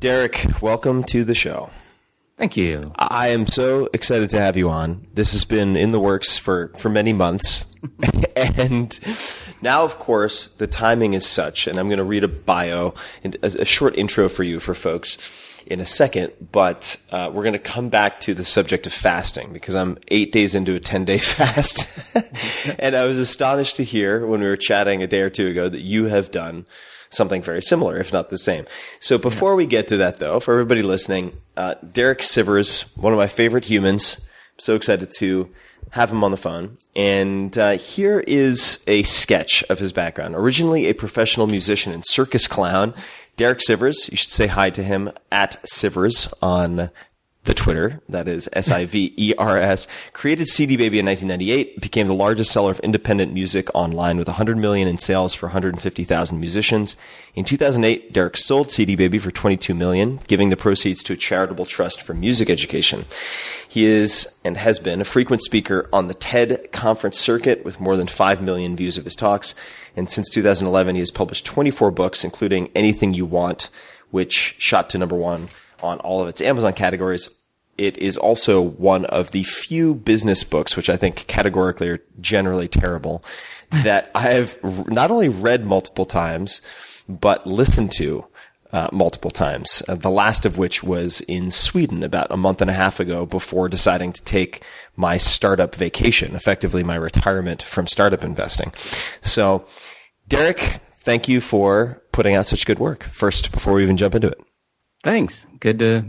Derek, 0.00 0.62
welcome 0.62 1.04
to 1.04 1.24
the 1.24 1.34
show. 1.34 1.68
Thank 2.38 2.56
you. 2.56 2.90
I 2.96 3.28
am 3.28 3.46
so 3.46 3.90
excited 3.92 4.30
to 4.30 4.40
have 4.40 4.56
you 4.56 4.70
on. 4.70 5.06
This 5.12 5.32
has 5.32 5.44
been 5.44 5.76
in 5.76 5.92
the 5.92 6.00
works 6.00 6.38
for, 6.38 6.72
for 6.78 6.88
many 6.88 7.12
months. 7.12 7.66
and 8.34 8.98
now, 9.60 9.84
of 9.84 9.98
course, 9.98 10.46
the 10.54 10.66
timing 10.66 11.12
is 11.12 11.26
such, 11.26 11.66
and 11.66 11.78
I'm 11.78 11.88
going 11.88 11.98
to 11.98 12.04
read 12.04 12.24
a 12.24 12.28
bio, 12.28 12.94
and 13.22 13.36
a, 13.42 13.66
short 13.66 13.94
intro 13.94 14.30
for 14.30 14.42
you 14.42 14.58
for 14.58 14.74
folks 14.74 15.18
in 15.66 15.80
a 15.80 15.86
second, 15.86 16.32
but 16.50 16.96
uh, 17.10 17.30
we're 17.30 17.42
going 17.42 17.52
to 17.52 17.58
come 17.58 17.90
back 17.90 18.20
to 18.20 18.32
the 18.32 18.46
subject 18.46 18.86
of 18.86 18.94
fasting 18.94 19.52
because 19.52 19.74
I'm 19.74 19.98
eight 20.08 20.32
days 20.32 20.54
into 20.54 20.74
a 20.74 20.80
10 20.80 21.04
day 21.04 21.18
fast. 21.18 22.16
and 22.78 22.96
I 22.96 23.04
was 23.04 23.18
astonished 23.18 23.76
to 23.76 23.84
hear 23.84 24.26
when 24.26 24.40
we 24.40 24.46
were 24.46 24.56
chatting 24.56 25.02
a 25.02 25.06
day 25.06 25.20
or 25.20 25.28
two 25.28 25.48
ago 25.48 25.68
that 25.68 25.82
you 25.82 26.06
have 26.06 26.30
done 26.30 26.64
something 27.10 27.42
very 27.42 27.62
similar, 27.62 27.98
if 27.98 28.12
not 28.12 28.30
the 28.30 28.38
same. 28.38 28.66
So 29.00 29.18
before 29.18 29.54
we 29.54 29.66
get 29.66 29.88
to 29.88 29.96
that, 29.98 30.18
though, 30.18 30.40
for 30.40 30.54
everybody 30.54 30.82
listening, 30.82 31.32
uh, 31.56 31.74
Derek 31.92 32.20
Sivers, 32.20 32.96
one 32.96 33.12
of 33.12 33.18
my 33.18 33.26
favorite 33.26 33.64
humans, 33.66 34.16
I'm 34.18 34.60
so 34.60 34.74
excited 34.74 35.10
to 35.18 35.50
have 35.90 36.10
him 36.10 36.22
on 36.22 36.30
the 36.30 36.36
phone. 36.36 36.78
And 36.94 37.56
uh, 37.58 37.72
here 37.72 38.20
is 38.26 38.82
a 38.86 39.02
sketch 39.02 39.64
of 39.68 39.78
his 39.78 39.92
background. 39.92 40.34
Originally 40.36 40.86
a 40.86 40.94
professional 40.94 41.46
musician 41.46 41.92
and 41.92 42.04
circus 42.06 42.46
clown, 42.46 42.94
Derek 43.36 43.60
Sivers, 43.66 44.10
you 44.10 44.16
should 44.16 44.30
say 44.30 44.46
hi 44.46 44.70
to 44.70 44.82
him 44.82 45.10
at 45.32 45.56
Sivers 45.64 46.32
on 46.42 46.90
the 47.44 47.54
Twitter, 47.54 48.02
that 48.06 48.28
is 48.28 48.50
S-I-V-E-R-S, 48.52 49.88
created 50.12 50.46
CD 50.46 50.76
Baby 50.76 50.98
in 50.98 51.06
1998, 51.06 51.80
became 51.80 52.06
the 52.06 52.12
largest 52.12 52.52
seller 52.52 52.70
of 52.70 52.80
independent 52.80 53.32
music 53.32 53.74
online 53.74 54.18
with 54.18 54.26
100 54.26 54.58
million 54.58 54.86
in 54.86 54.98
sales 54.98 55.32
for 55.32 55.46
150,000 55.46 56.38
musicians. 56.38 56.96
In 57.34 57.44
2008, 57.46 58.12
Derek 58.12 58.36
sold 58.36 58.70
CD 58.70 58.94
Baby 58.94 59.18
for 59.18 59.30
22 59.30 59.72
million, 59.72 60.20
giving 60.26 60.50
the 60.50 60.56
proceeds 60.56 61.02
to 61.04 61.14
a 61.14 61.16
charitable 61.16 61.64
trust 61.64 62.02
for 62.02 62.12
music 62.12 62.50
education. 62.50 63.06
He 63.66 63.86
is 63.86 64.38
and 64.44 64.58
has 64.58 64.78
been 64.78 65.00
a 65.00 65.04
frequent 65.04 65.42
speaker 65.42 65.88
on 65.94 66.08
the 66.08 66.14
TED 66.14 66.70
conference 66.72 67.18
circuit 67.18 67.64
with 67.64 67.80
more 67.80 67.96
than 67.96 68.06
5 68.06 68.42
million 68.42 68.76
views 68.76 68.98
of 68.98 69.04
his 69.04 69.16
talks. 69.16 69.54
And 69.96 70.10
since 70.10 70.28
2011, 70.28 70.94
he 70.94 71.00
has 71.00 71.10
published 71.10 71.46
24 71.46 71.90
books, 71.90 72.22
including 72.22 72.68
Anything 72.74 73.14
You 73.14 73.24
Want, 73.24 73.70
which 74.10 74.56
shot 74.58 74.90
to 74.90 74.98
number 74.98 75.16
one 75.16 75.48
on 75.82 75.98
all 76.00 76.22
of 76.22 76.28
its 76.28 76.40
Amazon 76.40 76.72
categories. 76.72 77.28
It 77.78 77.96
is 77.98 78.16
also 78.16 78.60
one 78.60 79.06
of 79.06 79.30
the 79.30 79.42
few 79.42 79.94
business 79.94 80.44
books, 80.44 80.76
which 80.76 80.90
I 80.90 80.96
think 80.96 81.26
categorically 81.26 81.88
are 81.88 82.02
generally 82.20 82.68
terrible, 82.68 83.24
that 83.70 84.10
I 84.14 84.22
have 84.22 84.88
not 84.88 85.10
only 85.10 85.28
read 85.28 85.64
multiple 85.64 86.04
times, 86.04 86.60
but 87.08 87.46
listened 87.46 87.92
to 87.92 88.26
uh, 88.72 88.88
multiple 88.92 89.30
times. 89.30 89.82
Uh, 89.88 89.94
the 89.94 90.10
last 90.10 90.46
of 90.46 90.58
which 90.58 90.82
was 90.82 91.20
in 91.22 91.50
Sweden 91.50 92.02
about 92.02 92.30
a 92.30 92.36
month 92.36 92.60
and 92.60 92.70
a 92.70 92.74
half 92.74 93.00
ago 93.00 93.26
before 93.26 93.68
deciding 93.68 94.12
to 94.12 94.22
take 94.22 94.62
my 94.96 95.16
startup 95.16 95.74
vacation, 95.74 96.34
effectively 96.34 96.82
my 96.82 96.94
retirement 96.94 97.62
from 97.62 97.86
startup 97.86 98.22
investing. 98.22 98.72
So, 99.20 99.66
Derek, 100.28 100.80
thank 100.98 101.28
you 101.28 101.40
for 101.40 102.02
putting 102.12 102.34
out 102.34 102.46
such 102.46 102.66
good 102.66 102.78
work 102.78 103.04
first 103.04 103.50
before 103.50 103.74
we 103.74 103.82
even 103.82 103.96
jump 103.96 104.14
into 104.14 104.28
it. 104.28 104.40
Thanks. 105.02 105.46
Good 105.60 105.78
to 105.78 106.04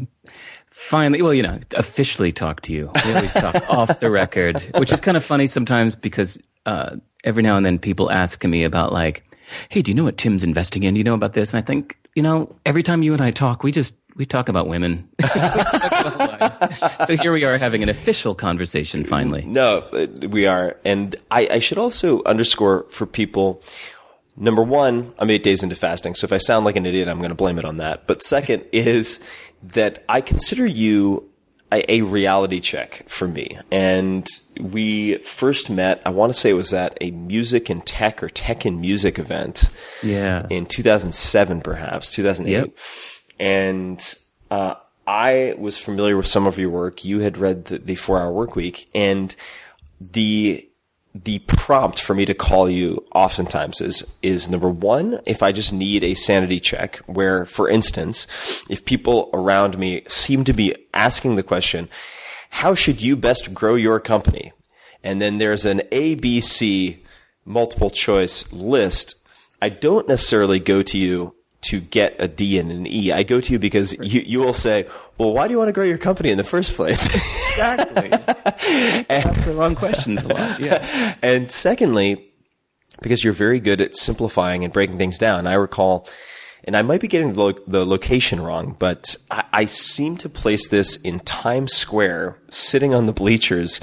finally, 0.69 1.21
well, 1.21 1.33
you 1.33 1.43
know, 1.43 1.59
officially 1.75 2.31
talk 2.31 2.61
to 2.61 2.73
you. 2.73 2.91
We 3.05 3.13
always 3.13 3.33
talk 3.33 3.55
off 3.69 3.99
the 3.99 4.09
record, 4.09 4.61
which 4.77 4.91
is 4.91 4.99
kind 4.99 5.15
of 5.15 5.23
funny 5.23 5.47
sometimes 5.47 5.95
because 5.95 6.41
uh, 6.65 6.97
every 7.23 7.43
now 7.43 7.55
and 7.55 7.65
then 7.65 7.79
people 7.79 8.11
ask 8.11 8.43
me 8.43 8.63
about 8.63 8.91
like, 8.91 9.23
hey, 9.69 9.81
do 9.81 9.91
you 9.91 9.95
know 9.95 10.03
what 10.03 10.17
Tim's 10.17 10.43
investing 10.43 10.83
in? 10.83 10.93
Do 10.93 10.97
you 10.97 11.03
know 11.03 11.13
about 11.13 11.33
this? 11.33 11.53
And 11.53 11.61
I 11.61 11.65
think, 11.65 11.97
you 12.15 12.23
know, 12.23 12.55
every 12.65 12.83
time 12.83 13.03
you 13.03 13.13
and 13.13 13.21
I 13.21 13.31
talk, 13.31 13.63
we 13.63 13.71
just 13.71 13.95
we 14.15 14.25
talk 14.25 14.49
about 14.49 14.67
women. 14.67 15.07
so 17.05 17.15
here 17.15 17.31
we 17.31 17.45
are 17.45 17.57
having 17.57 17.81
an 17.81 17.89
official 17.89 18.35
conversation 18.35 19.05
finally. 19.05 19.43
No, 19.45 19.87
we 20.27 20.47
are. 20.47 20.77
And 20.83 21.15
I, 21.31 21.47
I 21.51 21.59
should 21.59 21.77
also 21.77 22.21
underscore 22.23 22.85
for 22.89 23.05
people 23.05 23.63
number 24.41 24.63
one, 24.63 25.13
I'm 25.19 25.29
eight 25.29 25.43
days 25.43 25.63
into 25.63 25.75
fasting. 25.75 26.15
So 26.15 26.25
if 26.25 26.33
I 26.33 26.39
sound 26.39 26.65
like 26.65 26.75
an 26.75 26.85
idiot, 26.85 27.07
I'm 27.07 27.19
going 27.19 27.29
to 27.29 27.35
blame 27.35 27.59
it 27.59 27.65
on 27.65 27.77
that. 27.77 28.07
But 28.07 28.23
second 28.23 28.65
is 28.73 29.21
that 29.63 30.03
I 30.09 30.19
consider 30.19 30.65
you 30.65 31.29
a, 31.71 31.89
a 31.89 32.01
reality 32.01 32.59
check 32.59 33.07
for 33.07 33.27
me. 33.27 33.57
And 33.71 34.27
we 34.59 35.17
first 35.19 35.69
met, 35.69 36.01
I 36.05 36.09
want 36.09 36.33
to 36.33 36.39
say 36.39 36.49
it 36.49 36.53
was 36.53 36.73
at 36.73 36.97
a 36.99 37.11
music 37.11 37.69
and 37.69 37.85
tech 37.85 38.21
or 38.21 38.29
tech 38.29 38.65
and 38.65 38.81
music 38.81 39.19
event. 39.19 39.69
Yeah. 40.03 40.47
In 40.49 40.65
2007, 40.65 41.61
perhaps, 41.61 42.11
2008. 42.11 42.51
Yep. 42.51 42.77
And, 43.39 44.13
uh, 44.49 44.75
I 45.07 45.55
was 45.57 45.77
familiar 45.77 46.15
with 46.15 46.27
some 46.27 46.45
of 46.45 46.57
your 46.59 46.69
work. 46.69 47.03
You 47.03 47.19
had 47.19 47.37
read 47.37 47.65
the, 47.65 47.79
the 47.79 47.95
four 47.95 48.19
hour 48.19 48.31
work 48.31 48.55
week 48.55 48.89
and 48.93 49.35
the 49.99 50.69
the 51.13 51.39
prompt 51.39 51.99
for 51.99 52.13
me 52.13 52.25
to 52.25 52.33
call 52.33 52.69
you 52.69 53.05
oftentimes 53.13 53.81
is 53.81 54.09
is 54.21 54.49
number 54.49 54.69
one 54.69 55.19
if 55.25 55.43
i 55.43 55.51
just 55.51 55.73
need 55.73 56.05
a 56.05 56.13
sanity 56.13 56.57
check 56.57 56.97
where 56.99 57.45
for 57.45 57.67
instance 57.67 58.25
if 58.69 58.85
people 58.85 59.29
around 59.33 59.77
me 59.77 60.03
seem 60.07 60.45
to 60.45 60.53
be 60.53 60.73
asking 60.93 61.35
the 61.35 61.43
question 61.43 61.89
how 62.51 62.75
should 62.75 63.01
you 63.01 63.15
best 63.15 63.53
grow 63.53 63.75
your 63.75 63.99
company? 63.99 64.51
And 65.03 65.19
then 65.19 65.39
there's 65.39 65.65
an 65.65 65.81
abc 65.91 66.99
multiple 67.43 67.89
choice 67.89 68.51
list. 68.53 69.15
I 69.61 69.69
don't 69.69 70.07
necessarily 70.07 70.59
go 70.59 70.83
to 70.83 70.97
you 70.97 71.33
to 71.61 71.79
get 71.79 72.15
a 72.19 72.27
D 72.27 72.57
and 72.57 72.71
an 72.71 72.87
E. 72.87 73.11
I 73.11 73.23
go 73.23 73.39
to 73.39 73.53
you 73.53 73.59
because 73.59 73.93
you, 73.99 74.21
you 74.21 74.39
will 74.39 74.53
say, 74.53 74.87
well, 75.17 75.33
why 75.33 75.47
do 75.47 75.53
you 75.53 75.57
want 75.57 75.69
to 75.69 75.73
grow 75.73 75.85
your 75.85 75.97
company 75.97 76.29
in 76.29 76.37
the 76.37 76.43
first 76.43 76.73
place? 76.73 77.05
Exactly. 77.05 78.11
and, 79.09 79.25
Ask 79.25 79.43
the 79.43 79.53
wrong 79.53 79.75
questions 79.75 80.23
a 80.23 80.27
lot. 80.27 80.59
Yeah. 80.59 81.15
and 81.21 81.51
secondly, 81.51 82.31
because 83.01 83.23
you're 83.23 83.33
very 83.33 83.59
good 83.59 83.81
at 83.81 83.95
simplifying 83.95 84.63
and 84.63 84.73
breaking 84.73 84.97
things 84.97 85.17
down. 85.17 85.45
I 85.45 85.53
recall, 85.53 86.07
and 86.63 86.75
I 86.75 86.81
might 86.81 87.01
be 87.01 87.07
getting 87.07 87.33
the, 87.33 87.39
lo- 87.39 87.59
the 87.67 87.85
location 87.85 88.41
wrong, 88.41 88.75
but 88.79 89.15
I, 89.29 89.43
I 89.53 89.65
seem 89.65 90.17
to 90.17 90.29
place 90.29 90.67
this 90.67 90.99
in 91.01 91.19
Times 91.19 91.73
Square, 91.73 92.37
sitting 92.49 92.93
on 92.93 93.05
the 93.05 93.13
bleachers, 93.13 93.79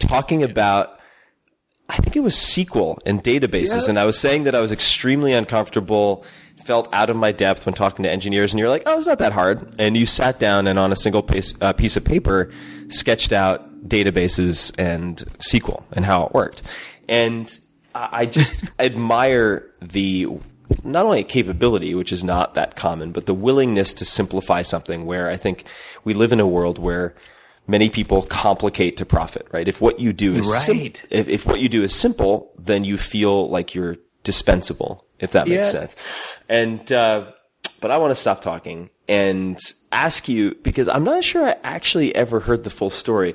talking 0.00 0.42
about 0.42 0.98
I 1.88 1.96
think 1.96 2.16
it 2.16 2.20
was 2.20 2.34
SQL 2.34 2.98
and 3.06 3.24
databases. 3.24 3.88
And 3.88 3.98
I 3.98 4.04
was 4.04 4.18
saying 4.18 4.44
that 4.44 4.54
I 4.54 4.60
was 4.60 4.72
extremely 4.72 5.32
uncomfortable, 5.32 6.24
felt 6.68 6.86
out 6.92 7.08
of 7.08 7.16
my 7.16 7.32
depth 7.32 7.64
when 7.64 7.74
talking 7.74 8.02
to 8.02 8.10
engineers. 8.10 8.52
And 8.52 8.60
you're 8.60 8.68
like, 8.68 8.82
oh, 8.84 8.98
it's 8.98 9.06
not 9.06 9.20
that 9.20 9.32
hard. 9.32 9.74
And 9.78 9.96
you 9.96 10.04
sat 10.04 10.38
down 10.38 10.66
and 10.66 10.78
on 10.78 10.92
a 10.92 10.96
single 10.96 11.22
piece, 11.22 11.54
uh, 11.62 11.72
piece 11.72 11.96
of 11.96 12.04
paper 12.04 12.52
sketched 12.90 13.32
out 13.32 13.88
databases 13.88 14.70
and 14.78 15.16
SQL 15.38 15.84
and 15.92 16.04
how 16.04 16.26
it 16.26 16.34
worked. 16.34 16.60
And 17.08 17.58
I 17.94 18.08
I 18.12 18.26
just 18.26 18.66
admire 18.78 19.64
the 19.80 20.28
not 20.84 21.06
only 21.06 21.24
capability, 21.24 21.94
which 21.94 22.12
is 22.12 22.22
not 22.22 22.52
that 22.52 22.76
common, 22.76 23.12
but 23.12 23.24
the 23.24 23.32
willingness 23.32 23.94
to 23.94 24.04
simplify 24.04 24.60
something 24.60 25.06
where 25.06 25.30
I 25.30 25.38
think 25.38 25.64
we 26.04 26.12
live 26.12 26.32
in 26.32 26.40
a 26.40 26.46
world 26.46 26.78
where 26.78 27.14
many 27.66 27.88
people 27.88 28.20
complicate 28.22 28.98
to 28.98 29.06
profit, 29.06 29.46
right? 29.52 29.66
If 29.66 29.80
what 29.80 30.00
you 30.00 30.12
do 30.12 30.34
is 30.34 30.64
sim- 30.64 30.92
if, 31.08 31.28
if 31.28 31.46
what 31.46 31.60
you 31.60 31.70
do 31.70 31.82
is 31.82 31.94
simple, 31.94 32.52
then 32.58 32.84
you 32.84 32.98
feel 32.98 33.48
like 33.48 33.74
you're 33.74 33.96
dispensable, 34.22 35.07
if 35.20 35.32
that 35.32 35.48
makes 35.48 35.72
Yes. 35.72 35.94
sense. 35.96 36.36
And, 36.48 36.92
uh, 36.92 37.32
but 37.80 37.90
I 37.90 37.96
want 37.98 38.10
to 38.10 38.14
stop 38.16 38.40
talking 38.42 38.90
and 39.08 39.58
ask 39.92 40.28
you 40.28 40.56
because 40.62 40.88
I'm 40.88 41.04
not 41.04 41.24
sure 41.24 41.48
I 41.48 41.56
actually 41.62 42.14
ever 42.14 42.40
heard 42.40 42.64
the 42.64 42.70
full 42.70 42.90
story. 42.90 43.34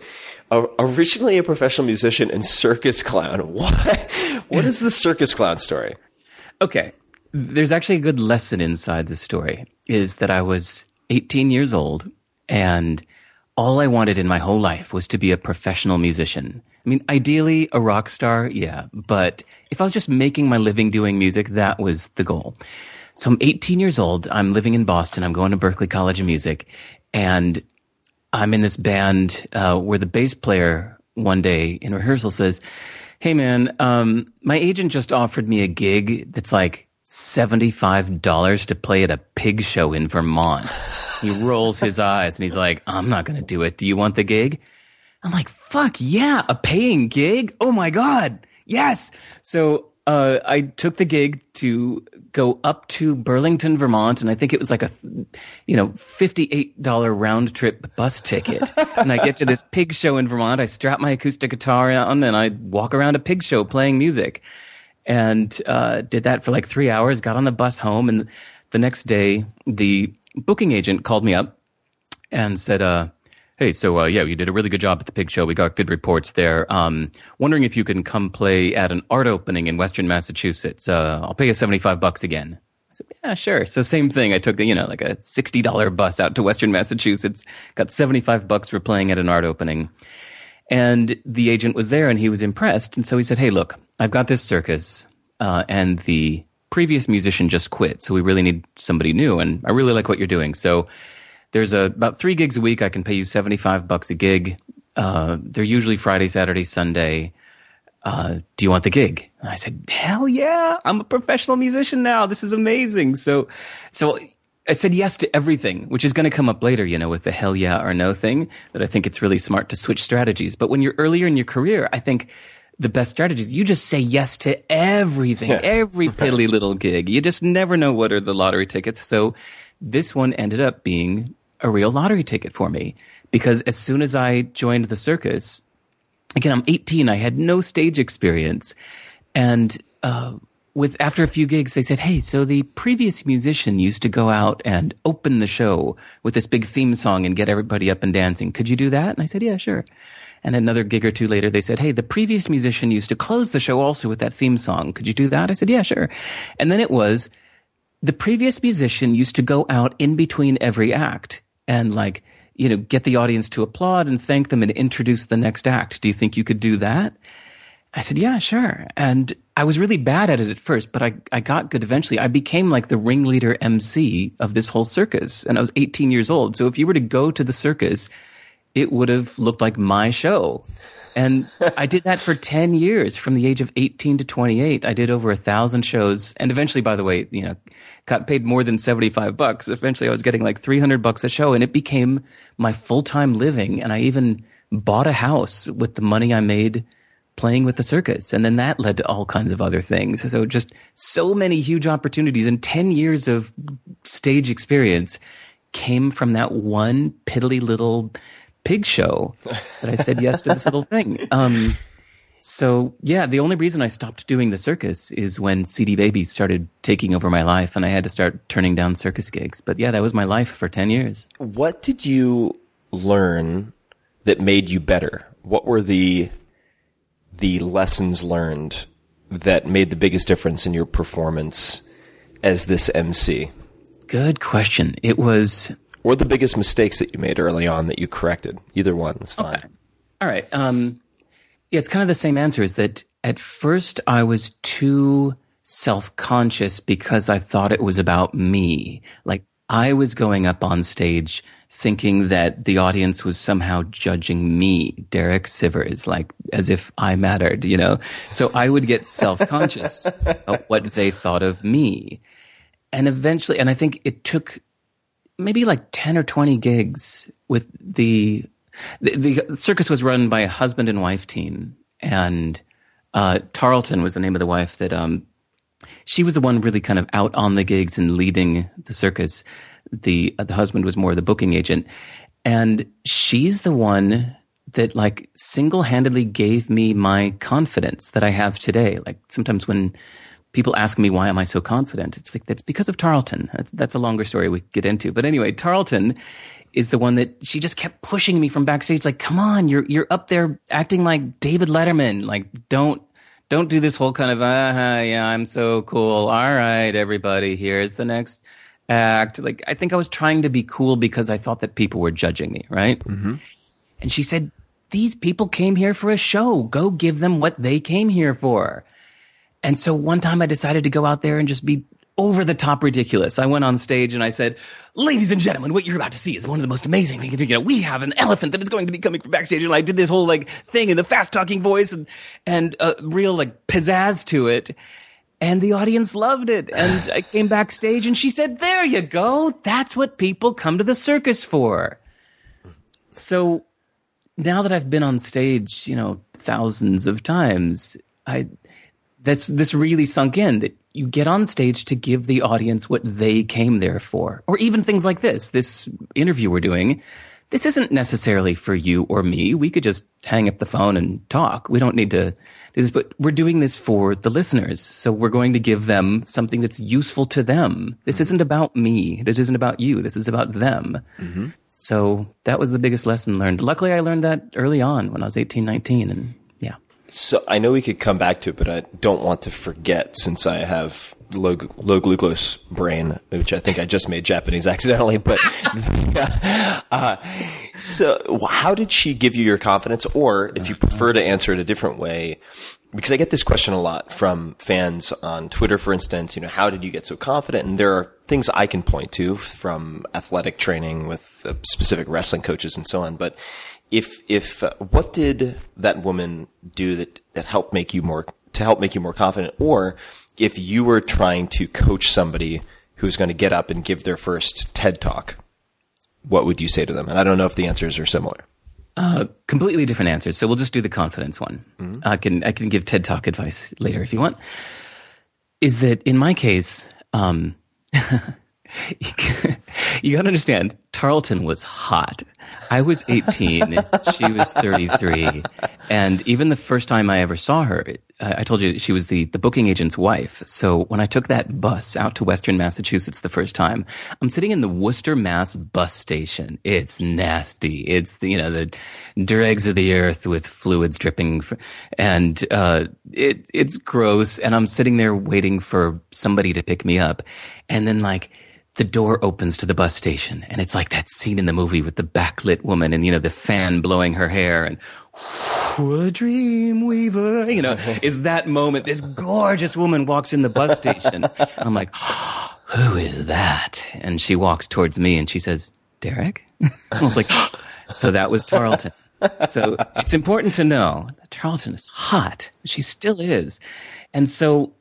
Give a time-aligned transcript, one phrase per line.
[0.51, 3.39] O- originally a professional musician and circus clown.
[3.53, 4.11] What?
[4.49, 5.95] What is the circus clown story?
[6.61, 6.91] Okay.
[7.31, 12.11] There's actually a good lesson inside the story is that I was 18 years old
[12.47, 13.01] and
[13.57, 16.61] all I wanted in my whole life was to be a professional musician.
[16.85, 19.41] I mean, ideally a rock star, yeah, but
[19.73, 22.55] if I was just making my living doing music, that was the goal.
[23.15, 24.27] So I'm 18 years old.
[24.29, 25.23] I'm living in Boston.
[25.23, 26.67] I'm going to Berklee College of Music
[27.13, 27.61] and
[28.31, 32.61] I'm in this band uh, where the bass player one day in rehearsal says,
[33.19, 38.75] "Hey man, um, my agent just offered me a gig that's like seventy-five dollars to
[38.75, 40.67] play at a pig show in Vermont."
[41.21, 43.77] he rolls his eyes and he's like, "I'm not going to do it.
[43.77, 44.59] Do you want the gig?"
[45.23, 47.55] I'm like, "Fuck yeah, a paying gig!
[47.61, 49.11] Oh my god, yes!"
[49.41, 54.51] So uh, I took the gig to go up to Burlington, Vermont, and I think
[54.51, 54.91] it was like a,
[55.65, 58.63] you know, fifty-eight dollar round trip bus ticket.
[58.97, 60.59] and I get to this pig show in Vermont.
[60.59, 64.41] I strap my acoustic guitar on, and I walk around a pig show playing music,
[65.05, 67.21] and uh, did that for like three hours.
[67.21, 68.27] Got on the bus home, and
[68.71, 71.59] the next day, the booking agent called me up
[72.31, 73.07] and said, uh,
[73.63, 75.45] "Hey, so uh, yeah, you did a really good job at the pig show.
[75.45, 76.71] We got good reports there.
[76.71, 80.89] Um, wondering if you can come play at an art opening in Western Massachusetts.
[80.89, 84.33] Uh, I'll pay you seventy five bucks again." I said, "Yeah, sure." So same thing.
[84.33, 87.45] I took the you know like a sixty dollar bus out to Western Massachusetts.
[87.75, 89.89] Got seventy five bucks for playing at an art opening.
[90.69, 92.97] And the agent was there and he was impressed.
[92.97, 95.05] And so he said, Hey, look, I've got this circus,
[95.39, 98.01] uh, and the previous musician just quit.
[98.01, 99.39] So we really need somebody new.
[99.39, 100.55] And I really like what you're doing.
[100.55, 100.87] So
[101.53, 102.81] there's a, about three gigs a week.
[102.81, 104.59] I can pay you 75 bucks a gig.
[104.95, 107.33] Uh, they're usually Friday, Saturday, Sunday.
[108.03, 109.29] Uh, do you want the gig?
[109.39, 110.77] And I said, hell yeah.
[110.83, 112.25] I'm a professional musician now.
[112.25, 113.15] This is amazing.
[113.15, 113.47] So,
[113.91, 114.19] so
[114.67, 117.23] I said yes to everything, which is going to come up later, you know, with
[117.23, 120.55] the hell yeah or no thing that I think it's really smart to switch strategies.
[120.55, 122.29] But when you're earlier in your career, I think
[122.79, 127.09] the best strategies, you just say yes to everything, every piddly little gig.
[127.09, 129.05] You just never know what are the lottery tickets.
[129.05, 129.35] So
[129.79, 132.95] this one ended up being a real lottery ticket for me
[133.31, 135.61] because as soon as I joined the circus,
[136.35, 137.09] again, I'm 18.
[137.09, 138.75] I had no stage experience.
[139.33, 140.33] And, uh,
[140.75, 144.29] with after a few gigs, they said, "Hey, so the previous musician used to go
[144.29, 148.11] out and open the show with this big theme song and get everybody up and
[148.11, 148.51] dancing.
[148.51, 149.85] Could you do that?" And I said, "Yeah, sure."
[150.43, 153.51] And another gig or two later, they said, "Hey, the previous musician used to close
[153.51, 154.93] the show also with that theme song.
[154.93, 156.09] Could you do that?" I said, "Yeah, sure."
[156.59, 157.29] And then it was
[158.01, 162.23] the previous musician used to go out in between every act and like
[162.55, 166.01] you know get the audience to applaud and thank them and introduce the next act.
[166.01, 167.15] Do you think you could do that?
[167.95, 168.87] I said, yeah, sure.
[168.97, 172.19] And I was really bad at it at first, but I, I got good eventually.
[172.19, 176.29] I became like the ringleader MC of this whole circus and I was 18 years
[176.29, 176.55] old.
[176.57, 178.09] So if you were to go to the circus,
[178.73, 180.65] it would have looked like my show.
[181.15, 184.85] And I did that for 10 years from the age of 18 to 28.
[184.85, 186.33] I did over a thousand shows.
[186.37, 187.55] And eventually, by the way, you know,
[188.05, 189.67] got paid more than 75 bucks.
[189.67, 192.23] Eventually, I was getting like 300 bucks a show and it became
[192.57, 193.81] my full time living.
[193.81, 196.85] And I even bought a house with the money I made
[197.35, 198.33] playing with the circus.
[198.33, 200.29] And then that led to all kinds of other things.
[200.31, 203.51] So just so many huge opportunities and 10 years of
[204.03, 205.19] stage experience
[205.71, 208.13] came from that one piddly little
[208.63, 211.27] pig show that I said yes to this little thing.
[211.31, 211.77] Um,
[212.37, 216.67] so yeah, the only reason I stopped doing the circus is when CD Baby started
[216.81, 219.61] taking over my life and I had to start turning down circus gigs.
[219.61, 221.27] But yeah, that was my life for 10 years.
[221.37, 222.59] What did you
[222.91, 223.71] learn
[224.25, 225.25] that made you better?
[225.43, 226.29] What were the
[227.37, 228.85] the lessons learned
[229.29, 231.81] that made the biggest difference in your performance
[232.43, 233.51] as this MC?
[234.07, 234.95] Good question.
[235.01, 235.71] It was
[236.03, 238.59] or the biggest mistakes that you made early on that you corrected.
[238.75, 239.55] Either one is fine.
[239.55, 239.67] Okay.
[240.21, 240.47] All right.
[240.53, 241.01] Um,
[241.71, 242.63] yeah, it's kind of the same answer.
[242.63, 248.33] Is that at first I was too self conscious because I thought it was about
[248.33, 249.01] me.
[249.25, 254.91] Like I was going up on stage thinking that the audience was somehow judging me,
[255.09, 257.99] Derek Sivers, like as if I mattered, you know?
[258.29, 260.05] So I would get self conscious
[260.47, 262.21] of what they thought of me.
[262.91, 264.59] And eventually, and I think it took
[265.37, 268.45] maybe like 10 or 20 gigs with the,
[269.01, 271.75] the, the circus was run by a husband and wife team.
[271.99, 272.61] And,
[273.13, 275.25] uh, Tarleton was the name of the wife that, um,
[276.05, 279.43] she was the one really kind of out on the gigs and leading the circus.
[279.91, 281.87] The, uh, the husband was more the booking agent.
[282.45, 284.35] And she's the one
[284.73, 288.99] that like single handedly gave me my confidence that I have today.
[289.05, 289.95] Like sometimes when
[290.53, 292.15] people ask me why am I so confident?
[292.15, 293.49] It's like that's because of Tarleton.
[293.53, 295.11] That's that's a longer story we get into.
[295.11, 296.15] But anyway, Tarleton
[296.71, 299.03] is the one that she just kept pushing me from backstage.
[299.03, 302.25] Like, come on, you're you're up there acting like David Letterman.
[302.25, 303.01] Like, don't
[303.49, 306.29] don't do this whole kind of uh yeah, I'm so cool.
[306.29, 308.43] All right, everybody, here's the next
[308.89, 309.39] act.
[309.39, 312.11] Like, I think I was trying to be cool because I thought that people were
[312.11, 312.99] judging me, right?
[312.99, 313.35] Mm-hmm.
[314.01, 314.51] And she said,
[314.91, 316.63] "These people came here for a show.
[316.63, 318.83] Go give them what they came here for."
[319.63, 321.85] And so one time I decided to go out there and just be
[322.17, 323.39] over the top ridiculous.
[323.39, 324.57] I went on stage and I said,
[324.93, 327.41] ladies and gentlemen, what you're about to see is one of the most amazing things.
[327.41, 329.63] You know, we have an elephant that is going to be coming from backstage.
[329.63, 332.05] And I did this whole like thing in the fast talking voice and,
[332.45, 334.75] and a real like pizzazz to it.
[335.41, 336.69] And the audience loved it.
[336.71, 339.51] And I came backstage and she said, there you go.
[339.63, 341.99] That's what people come to the circus for.
[343.09, 343.65] So
[344.37, 348.47] now that I've been on stage, you know, thousands of times, I,
[349.23, 353.01] that's this really sunk in that you get on stage to give the audience what
[353.03, 354.43] they came there for.
[354.47, 357.01] Or even things like this, this interview we're doing.
[357.49, 359.53] This isn't necessarily for you or me.
[359.53, 361.69] We could just hang up the phone and talk.
[361.69, 362.37] We don't need to do
[362.81, 364.81] this, but we're doing this for the listeners.
[364.81, 367.95] So we're going to give them something that's useful to them.
[368.05, 369.21] This isn't about me.
[369.25, 370.01] It isn't about you.
[370.01, 370.99] This is about them.
[371.19, 371.49] Mm-hmm.
[371.67, 373.61] So that was the biggest lesson learned.
[373.61, 376.33] Luckily, I learned that early on when I was 18, 19 and
[377.13, 380.17] so I know we could come back to it, but I don't want to forget
[380.17, 385.17] since I have low, low glucose brain, which I think I just made Japanese accidentally.
[385.17, 385.39] But
[386.91, 387.17] uh,
[387.77, 391.59] so, how did she give you your confidence, or if you prefer to answer it
[391.59, 392.39] a different way?
[392.95, 396.35] Because I get this question a lot from fans on Twitter, for instance.
[396.35, 397.67] You know, how did you get so confident?
[397.67, 402.41] And there are things I can point to from athletic training with uh, specific wrestling
[402.41, 403.35] coaches and so on, but
[403.93, 408.63] if if uh, what did that woman do that that helped make you more to
[408.63, 409.95] help make you more confident, or
[410.37, 412.61] if you were trying to coach somebody
[412.95, 415.37] who's going to get up and give their first TED talk,
[416.27, 417.07] what would you say to them?
[417.07, 418.45] And I don't know if the answers are similar.
[418.97, 420.37] Uh, completely different answers.
[420.37, 421.63] So we'll just do the confidence one.
[421.79, 422.01] Mm-hmm.
[422.03, 424.37] I can I can give TED talk advice later if you want.
[425.61, 426.89] Is that in my case?
[427.13, 427.55] Um,
[430.01, 432.23] you got to understand, Tarleton was hot.
[432.71, 433.79] I was 18,
[434.13, 435.43] she was 33.
[435.89, 437.85] And even the first time I ever saw her,
[438.19, 440.43] I told you she was the, the booking agent's wife.
[440.45, 443.85] So when I took that bus out to Western Massachusetts the first time,
[444.21, 446.59] I'm sitting in the Worcester, Mass bus station.
[446.63, 447.81] It's nasty.
[447.81, 448.73] It's the, you know, the
[449.25, 451.43] dregs of the earth with fluids dripping
[451.97, 454.39] and, uh, it, it's gross.
[454.39, 457.23] And I'm sitting there waiting for somebody to pick me up.
[457.67, 458.29] And then like,
[458.75, 461.81] the door opens to the bus station and it's like that scene in the movie
[461.81, 464.77] with the backlit woman and, you know, the fan blowing her hair and
[465.77, 468.85] a dream weaver, you know, is that moment.
[468.85, 471.25] This gorgeous woman walks in the bus station.
[471.57, 473.87] I'm like, oh, who is that?
[473.95, 476.43] And she walks towards me and she says, Derek?
[476.91, 477.49] I was like, oh.
[477.89, 478.91] so that was Tarleton.
[479.47, 482.49] so it's important to know that Tarleton is hot.
[482.65, 483.59] She still is.
[484.13, 484.73] And so,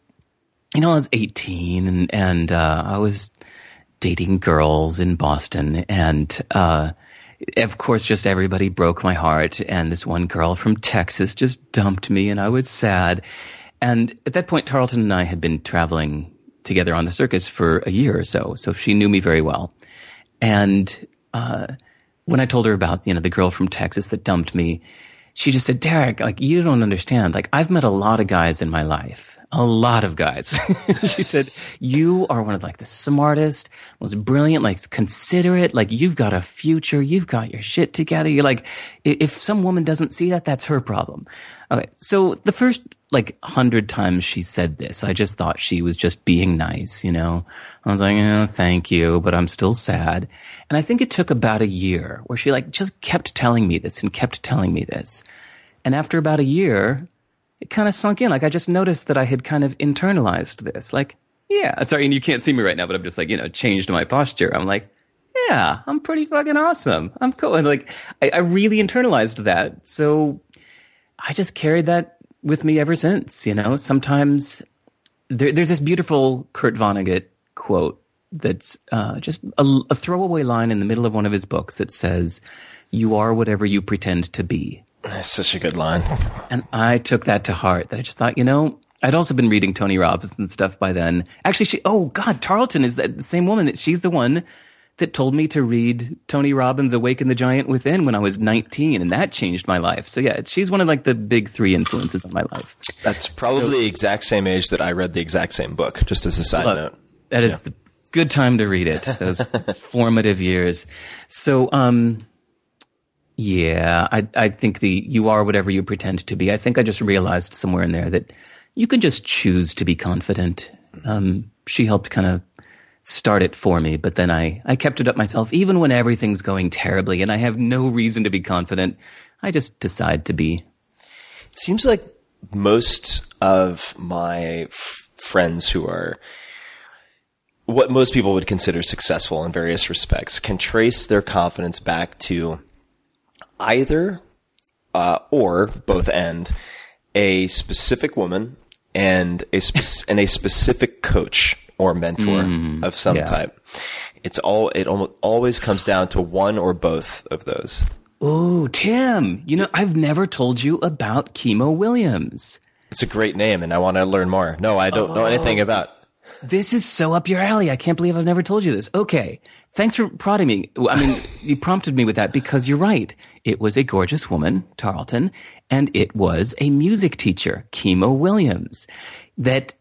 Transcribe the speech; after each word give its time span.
you 0.74 0.80
know, 0.80 0.92
I 0.92 0.94
was 0.94 1.10
18 1.12 1.86
and, 1.86 2.14
and 2.14 2.50
uh, 2.50 2.82
I 2.86 2.96
was 2.96 3.30
dating 4.02 4.40
girls 4.40 4.98
in 4.98 5.14
Boston. 5.14 5.84
And 5.88 6.38
uh, 6.50 6.90
of 7.56 7.78
course, 7.78 8.04
just 8.04 8.26
everybody 8.26 8.68
broke 8.68 9.04
my 9.04 9.14
heart. 9.14 9.60
And 9.68 9.92
this 9.92 10.04
one 10.04 10.26
girl 10.26 10.56
from 10.56 10.76
Texas 10.76 11.34
just 11.34 11.70
dumped 11.70 12.10
me, 12.10 12.28
and 12.28 12.40
I 12.40 12.48
was 12.48 12.68
sad. 12.68 13.22
And 13.80 14.10
at 14.26 14.32
that 14.32 14.48
point, 14.48 14.66
Tarleton 14.66 15.00
and 15.00 15.14
I 15.14 15.22
had 15.22 15.40
been 15.40 15.62
traveling 15.62 16.34
together 16.64 16.94
on 16.94 17.04
the 17.04 17.12
circus 17.12 17.46
for 17.46 17.78
a 17.86 17.90
year 17.90 18.18
or 18.18 18.24
so. 18.24 18.54
So 18.56 18.72
she 18.72 18.92
knew 18.92 19.08
me 19.08 19.20
very 19.20 19.40
well. 19.40 19.72
And 20.40 21.06
uh, 21.32 21.68
when 22.24 22.40
I 22.40 22.46
told 22.46 22.66
her 22.66 22.72
about, 22.72 23.06
you 23.06 23.14
know, 23.14 23.20
the 23.20 23.30
girl 23.30 23.50
from 23.52 23.68
Texas 23.68 24.08
that 24.08 24.24
dumped 24.24 24.54
me, 24.54 24.80
she 25.34 25.52
just 25.52 25.66
said, 25.66 25.80
Derek, 25.80 26.18
like, 26.20 26.40
you 26.40 26.62
don't 26.62 26.82
understand. 26.82 27.34
Like, 27.34 27.48
I've 27.52 27.70
met 27.70 27.84
a 27.84 27.88
lot 27.88 28.20
of 28.20 28.26
guys 28.26 28.62
in 28.62 28.68
my 28.68 28.82
life, 28.82 29.38
a 29.52 29.64
lot 29.64 30.02
of 30.02 30.16
guys. 30.16 30.58
she 31.02 31.22
said, 31.22 31.50
you 31.78 32.26
are 32.30 32.42
one 32.42 32.54
of 32.54 32.62
like 32.62 32.78
the 32.78 32.86
smartest, 32.86 33.68
most 34.00 34.14
brilliant, 34.24 34.64
like 34.64 34.88
considerate, 34.90 35.74
like 35.74 35.92
you've 35.92 36.16
got 36.16 36.32
a 36.32 36.40
future. 36.40 37.02
You've 37.02 37.26
got 37.26 37.52
your 37.52 37.62
shit 37.62 37.92
together. 37.92 38.30
You're 38.30 38.44
like, 38.44 38.66
if 39.04 39.32
some 39.32 39.62
woman 39.62 39.84
doesn't 39.84 40.12
see 40.12 40.30
that, 40.30 40.46
that's 40.46 40.64
her 40.64 40.80
problem. 40.80 41.26
Okay. 41.70 41.88
So 41.94 42.36
the 42.44 42.52
first 42.52 42.82
like 43.12 43.36
hundred 43.42 43.90
times 43.90 44.24
she 44.24 44.42
said 44.42 44.78
this, 44.78 45.04
I 45.04 45.12
just 45.12 45.36
thought 45.36 45.60
she 45.60 45.82
was 45.82 45.96
just 45.98 46.24
being 46.24 46.56
nice, 46.56 47.04
you 47.04 47.12
know? 47.12 47.44
I 47.84 47.90
was 47.90 48.00
like, 48.00 48.16
oh, 48.16 48.46
thank 48.46 48.90
you, 48.90 49.20
but 49.20 49.34
I'm 49.34 49.48
still 49.48 49.74
sad. 49.74 50.28
And 50.70 50.76
I 50.78 50.82
think 50.82 51.00
it 51.00 51.10
took 51.10 51.30
about 51.30 51.60
a 51.60 51.66
year 51.66 52.22
where 52.24 52.36
she 52.36 52.52
like 52.52 52.70
just 52.70 52.98
kept 53.02 53.34
telling 53.34 53.68
me 53.68 53.78
this 53.78 54.02
and 54.02 54.12
kept 54.12 54.42
telling 54.42 54.72
me 54.72 54.84
this. 54.84 55.22
And 55.84 55.94
after 55.94 56.16
about 56.16 56.40
a 56.40 56.44
year, 56.44 57.06
it 57.62 57.70
kind 57.70 57.88
of 57.88 57.94
sunk 57.94 58.20
in. 58.20 58.28
Like 58.28 58.42
I 58.42 58.48
just 58.48 58.68
noticed 58.68 59.06
that 59.06 59.16
I 59.16 59.22
had 59.22 59.44
kind 59.44 59.62
of 59.62 59.78
internalized 59.78 60.72
this. 60.72 60.92
Like, 60.92 61.14
yeah, 61.48 61.84
sorry, 61.84 62.04
and 62.04 62.12
you 62.12 62.20
can't 62.20 62.42
see 62.42 62.52
me 62.52 62.60
right 62.64 62.76
now, 62.76 62.86
but 62.86 62.96
I'm 62.96 63.04
just 63.04 63.16
like, 63.16 63.28
you 63.28 63.36
know, 63.36 63.46
changed 63.46 63.88
my 63.88 64.04
posture. 64.04 64.52
I'm 64.52 64.66
like, 64.66 64.92
yeah, 65.48 65.78
I'm 65.86 66.00
pretty 66.00 66.26
fucking 66.26 66.56
awesome. 66.56 67.12
I'm 67.20 67.32
cool. 67.32 67.54
And 67.54 67.64
like, 67.64 67.88
I, 68.20 68.30
I 68.34 68.38
really 68.38 68.78
internalized 68.78 69.44
that. 69.44 69.86
So 69.86 70.40
I 71.20 71.32
just 71.34 71.54
carried 71.54 71.86
that 71.86 72.16
with 72.42 72.64
me 72.64 72.80
ever 72.80 72.96
since. 72.96 73.46
You 73.46 73.54
know, 73.54 73.76
sometimes 73.76 74.60
there, 75.28 75.52
there's 75.52 75.68
this 75.68 75.80
beautiful 75.80 76.48
Kurt 76.54 76.74
Vonnegut 76.74 77.26
quote 77.54 78.02
that's 78.32 78.76
uh, 78.90 79.20
just 79.20 79.44
a, 79.56 79.80
a 79.88 79.94
throwaway 79.94 80.42
line 80.42 80.72
in 80.72 80.80
the 80.80 80.84
middle 80.84 81.06
of 81.06 81.14
one 81.14 81.26
of 81.26 81.32
his 81.32 81.44
books 81.44 81.76
that 81.76 81.92
says, 81.92 82.40
"You 82.90 83.14
are 83.14 83.32
whatever 83.32 83.64
you 83.64 83.80
pretend 83.80 84.32
to 84.32 84.42
be." 84.42 84.82
That's 85.02 85.30
such 85.30 85.54
a 85.54 85.58
good 85.58 85.76
line. 85.76 86.02
And 86.50 86.64
I 86.72 86.98
took 86.98 87.24
that 87.24 87.44
to 87.44 87.52
heart. 87.52 87.88
That 87.90 87.98
I 87.98 88.02
just 88.02 88.18
thought, 88.18 88.38
you 88.38 88.44
know, 88.44 88.78
I'd 89.02 89.14
also 89.14 89.34
been 89.34 89.48
reading 89.48 89.74
Tony 89.74 89.98
Robbins 89.98 90.32
and 90.38 90.50
stuff 90.50 90.78
by 90.78 90.92
then. 90.92 91.24
Actually, 91.44 91.66
she, 91.66 91.80
oh 91.84 92.06
God, 92.06 92.40
Tarleton 92.40 92.84
is 92.84 92.96
that 92.96 93.16
the 93.16 93.22
same 93.22 93.46
woman 93.46 93.66
that 93.66 93.78
she's 93.78 94.02
the 94.02 94.10
one 94.10 94.44
that 94.98 95.14
told 95.14 95.34
me 95.34 95.48
to 95.48 95.62
read 95.62 96.16
Tony 96.28 96.52
Robbins' 96.52 96.92
Awaken 96.92 97.26
the 97.26 97.34
Giant 97.34 97.66
Within 97.66 98.04
when 98.04 98.14
I 98.14 98.18
was 98.18 98.38
19, 98.38 99.00
and 99.00 99.10
that 99.10 99.32
changed 99.32 99.66
my 99.66 99.78
life. 99.78 100.06
So 100.06 100.20
yeah, 100.20 100.42
she's 100.46 100.70
one 100.70 100.80
of 100.80 100.86
like 100.86 101.04
the 101.04 101.14
big 101.14 101.48
three 101.48 101.74
influences 101.74 102.24
on 102.24 102.32
my 102.32 102.42
life. 102.52 102.76
That's 103.02 103.26
probably 103.26 103.80
the 103.80 103.86
exact 103.86 104.24
same 104.24 104.46
age 104.46 104.68
that 104.68 104.80
I 104.80 104.92
read 104.92 105.14
the 105.14 105.20
exact 105.20 105.54
same 105.54 105.74
book, 105.74 106.04
just 106.06 106.26
as 106.26 106.38
a 106.38 106.44
side 106.44 106.66
Love- 106.66 106.76
note. 106.76 106.98
That 107.30 107.42
is 107.42 107.60
the 107.60 107.72
good 108.10 108.30
time 108.30 108.58
to 108.58 108.66
read 108.66 108.86
it. 108.86 109.02
Those 109.18 109.40
formative 109.74 110.40
years. 110.40 110.86
So, 111.28 111.70
um, 111.72 112.26
yeah, 113.36 114.08
I, 114.12 114.26
I 114.34 114.48
think 114.48 114.80
the 114.80 115.04
you 115.06 115.28
are 115.28 115.44
whatever 115.44 115.70
you 115.70 115.82
pretend 115.82 116.26
to 116.26 116.36
be. 116.36 116.52
I 116.52 116.56
think 116.56 116.78
I 116.78 116.82
just 116.82 117.00
realized 117.00 117.54
somewhere 117.54 117.82
in 117.82 117.92
there 117.92 118.10
that 118.10 118.32
you 118.74 118.86
can 118.86 119.00
just 119.00 119.24
choose 119.24 119.74
to 119.74 119.84
be 119.84 119.94
confident. 119.94 120.70
Um, 121.04 121.50
she 121.66 121.86
helped 121.86 122.10
kind 122.10 122.26
of 122.26 122.42
start 123.02 123.42
it 123.42 123.56
for 123.56 123.80
me, 123.80 123.96
but 123.96 124.14
then 124.14 124.30
I, 124.30 124.62
I 124.64 124.76
kept 124.76 125.00
it 125.00 125.08
up 125.08 125.16
myself, 125.16 125.52
even 125.52 125.80
when 125.80 125.92
everything's 125.92 126.42
going 126.42 126.70
terribly 126.70 127.22
and 127.22 127.32
I 127.32 127.36
have 127.36 127.58
no 127.58 127.88
reason 127.88 128.24
to 128.24 128.30
be 128.30 128.40
confident. 128.40 128.96
I 129.42 129.50
just 129.50 129.80
decide 129.80 130.24
to 130.26 130.32
be. 130.32 130.62
It 131.46 131.58
seems 131.58 131.84
like 131.84 132.04
most 132.54 133.26
of 133.40 133.94
my 133.98 134.68
f- 134.70 135.10
friends 135.16 135.70
who 135.70 135.86
are 135.86 136.18
what 137.64 137.90
most 137.90 138.12
people 138.12 138.34
would 138.34 138.46
consider 138.46 138.82
successful 138.82 139.44
in 139.44 139.52
various 139.52 139.88
respects 139.88 140.38
can 140.38 140.58
trace 140.58 141.06
their 141.06 141.22
confidence 141.22 141.78
back 141.80 142.18
to 142.18 142.60
either 143.62 144.20
uh, 144.94 145.18
or 145.30 145.66
both 145.66 146.08
end 146.08 146.52
a 147.14 147.46
specific 147.48 148.16
woman 148.16 148.56
and 148.94 149.44
a 149.52 149.60
spec- 149.60 150.08
and 150.08 150.20
a 150.20 150.26
specific 150.26 151.02
coach 151.02 151.56
or 151.78 151.94
mentor 151.94 152.86
of 152.86 152.94
some 152.94 153.16
yeah. 153.16 153.24
type. 153.24 153.60
It's 154.22 154.38
all 154.38 154.68
it 154.70 154.86
almost 154.86 155.12
always 155.20 155.58
comes 155.58 155.84
down 155.84 156.08
to 156.08 156.20
one 156.20 156.58
or 156.58 156.74
both 156.74 157.26
of 157.30 157.44
those. 157.44 157.84
Ooh, 158.22 158.68
Tim, 158.68 159.42
you 159.46 159.56
know, 159.56 159.66
I've 159.74 159.96
never 159.96 160.26
told 160.28 160.62
you 160.62 160.76
about 160.78 161.34
Kimo 161.34 161.72
Williams. 161.72 162.60
It's 162.92 163.02
a 163.02 163.06
great 163.06 163.34
name, 163.34 163.64
and 163.64 163.74
I 163.74 163.78
want 163.78 163.96
to 163.96 164.04
learn 164.04 164.28
more. 164.28 164.56
No, 164.60 164.78
I 164.78 164.90
don't 164.90 165.14
know 165.14 165.24
anything 165.24 165.58
about. 165.58 165.88
This 166.42 166.72
is 166.72 166.84
so 166.84 167.14
up 167.14 167.28
your 167.28 167.40
alley. 167.40 167.70
I 167.70 167.76
can't 167.76 167.96
believe 167.96 168.16
I've 168.16 168.24
never 168.24 168.42
told 168.42 168.64
you 168.64 168.72
this. 168.72 168.90
Okay. 168.94 169.40
Thanks 169.74 169.96
for 169.96 170.08
prodding 170.08 170.48
me. 170.48 170.70
I 170.88 171.00
mean, 171.00 171.20
you 171.42 171.56
prompted 171.56 171.96
me 171.96 172.04
with 172.04 172.16
that 172.16 172.32
because 172.32 172.68
you're 172.68 172.78
right. 172.78 173.14
It 173.44 173.60
was 173.60 173.76
a 173.76 173.82
gorgeous 173.82 174.30
woman, 174.30 174.64
Tarleton, 174.76 175.32
and 175.70 175.90
it 175.94 176.14
was 176.14 176.54
a 176.58 176.70
music 176.70 177.16
teacher, 177.16 177.66
Kimo 177.70 178.12
Williams, 178.12 178.86
that 179.38 179.74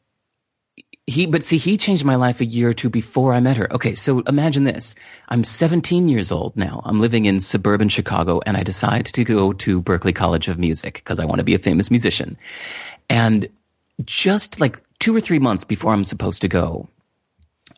he, 1.08 1.26
but 1.26 1.44
see, 1.44 1.58
he 1.58 1.78
changed 1.78 2.06
my 2.06 2.16
life 2.16 2.40
a 2.40 2.46
year 2.46 2.70
or 2.70 2.74
two 2.74 2.90
before 2.90 3.34
I 3.34 3.42
met 3.42 3.58
her. 3.58 3.72
Okay. 3.74 3.94
So 3.94 4.20
imagine 4.22 4.64
this. 4.64 4.96
I'm 5.30 5.44
17 5.44 6.08
years 6.08 6.32
old 6.32 6.56
now. 6.56 6.82
I'm 6.86 7.02
living 7.02 7.26
in 7.26 7.42
suburban 7.42 7.90
Chicago 7.90 8.40
and 8.46 8.56
I 8.56 8.64
decide 8.64 9.08
to 9.08 9.24
go 9.26 9.52
to 9.52 9.82
Berklee 9.82 10.16
College 10.16 10.48
of 10.48 10.58
Music 10.58 10.96
because 10.96 11.20
I 11.20 11.26
want 11.26 11.40
to 11.40 11.44
be 11.44 11.56
a 11.56 11.60
famous 11.60 11.92
musician. 11.92 12.38
And 13.10 13.50
just 14.06 14.62
like 14.62 14.80
two 15.00 15.14
or 15.14 15.20
three 15.20 15.40
months 15.40 15.66
before 15.66 15.92
I'm 15.92 16.06
supposed 16.06 16.42
to 16.44 16.48
go, 16.48 16.88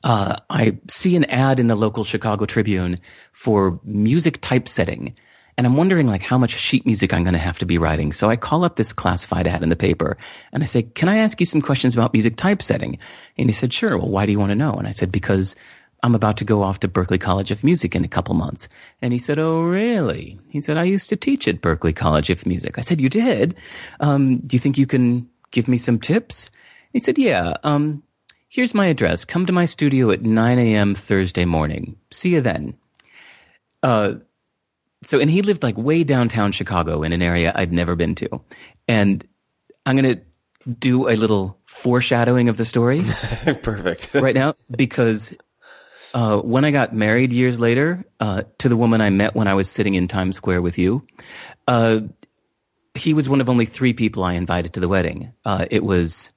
uh, 0.04 0.36
I 0.50 0.78
see 0.90 1.16
an 1.16 1.26
ad 1.26 1.60
in 1.60 1.68
the 1.68 1.76
local 1.76 2.04
Chicago 2.04 2.46
Tribune 2.46 3.00
for 3.32 3.80
music 3.84 4.40
typesetting. 4.42 5.16
And 5.58 5.68
I'm 5.68 5.78
wondering 5.78 6.08
like 6.08 6.24
how 6.24 6.38
much 6.38 6.52
sheet 6.52 6.86
music 6.86 7.14
I'm 7.14 7.24
going 7.24 7.34
to 7.34 7.40
have 7.40 7.60
to 7.60 7.66
be 7.66 7.78
writing. 7.78 8.12
So 8.12 8.30
I 8.30 8.36
call 8.36 8.64
up 8.64 8.76
this 8.76 8.92
classified 8.92 9.48
ad 9.48 9.62
in 9.62 9.70
the 9.70 9.76
paper 9.76 10.18
and 10.52 10.64
I 10.64 10.66
say, 10.66 10.82
can 10.82 11.10
I 11.10 11.18
ask 11.18 11.40
you 11.40 11.46
some 11.46 11.62
questions 11.62 11.94
about 11.94 12.12
music 12.12 12.38
typesetting? 12.38 12.98
And 13.38 13.50
he 13.50 13.54
said, 13.54 13.72
sure. 13.72 13.98
Well, 13.98 14.10
why 14.10 14.26
do 14.26 14.32
you 14.32 14.40
want 14.40 14.50
to 14.50 14.56
know? 14.56 14.74
And 14.74 14.88
I 14.88 14.92
said, 14.92 15.12
because 15.12 15.56
I'm 16.04 16.16
about 16.16 16.36
to 16.38 16.46
go 16.46 16.62
off 16.62 16.82
to 16.82 16.90
Berklee 16.90 17.22
College 17.22 17.50
of 17.50 17.64
Music 17.64 17.96
in 17.96 18.04
a 18.04 18.10
couple 18.10 18.36
months. 18.36 18.68
And 19.02 19.14
he 19.14 19.20
said, 19.20 19.40
Oh, 19.40 19.62
really? 19.62 20.38
He 20.50 20.60
said, 20.60 20.76
I 20.76 20.84
used 20.84 21.08
to 21.10 21.16
teach 21.16 21.48
at 21.48 21.62
Berklee 21.62 21.96
College 21.96 22.30
of 22.30 22.46
Music. 22.46 22.78
I 22.78 22.82
said, 22.82 23.00
You 23.00 23.08
did? 23.08 23.56
Um, 24.02 24.40
do 24.40 24.56
you 24.56 24.60
think 24.60 24.78
you 24.78 24.86
can 24.86 25.30
give 25.52 25.70
me 25.70 25.78
some 25.78 25.98
tips? 25.98 26.52
He 26.92 27.00
said, 27.00 27.18
Yeah. 27.18 27.54
Um, 27.64 28.03
here's 28.54 28.76
my 28.76 28.86
address. 28.86 29.26
Come 29.26 29.48
to 29.48 29.54
my 29.54 29.66
studio 29.66 30.12
at 30.12 30.22
9 30.22 30.60
a.m. 30.60 30.94
Thursday 30.94 31.44
morning. 31.44 31.98
See 32.12 32.36
you 32.36 32.42
then. 32.42 32.78
Uh, 33.82 34.16
so, 35.04 35.20
and 35.20 35.30
he 35.30 35.42
lived 35.42 35.64
like 35.64 35.76
way 35.76 36.04
downtown 36.04 36.52
Chicago 36.52 37.02
in 37.02 37.14
an 37.14 37.24
area 37.24 37.52
I'd 37.56 37.74
never 37.74 37.96
been 37.96 38.14
to. 38.16 38.42
And 38.88 39.28
I'm 39.88 39.98
going 39.98 40.18
to 40.18 40.22
do 40.72 41.10
a 41.10 41.16
little 41.16 41.60
foreshadowing 41.66 42.48
of 42.48 42.58
the 42.58 42.66
story 42.66 43.02
Perfect. 43.64 44.14
right 44.14 44.36
now 44.36 44.54
because 44.70 45.34
uh, 46.14 46.38
when 46.38 46.64
I 46.64 46.70
got 46.70 46.94
married 46.94 47.34
years 47.34 47.60
later 47.60 48.06
uh, 48.20 48.44
to 48.60 48.70
the 48.70 48.78
woman 48.78 49.02
I 49.02 49.10
met 49.10 49.34
when 49.34 49.48
I 49.48 49.56
was 49.56 49.68
sitting 49.68 49.96
in 49.96 50.08
Times 50.08 50.36
Square 50.36 50.62
with 50.62 50.78
you, 50.78 51.02
uh, 51.68 52.02
he 52.94 53.16
was 53.16 53.28
one 53.28 53.42
of 53.42 53.50
only 53.50 53.66
three 53.66 53.94
people 53.94 54.24
I 54.24 54.34
invited 54.34 54.74
to 54.74 54.80
the 54.80 54.88
wedding. 54.88 55.34
Uh, 55.44 55.66
it 55.72 55.84
was 55.84 56.33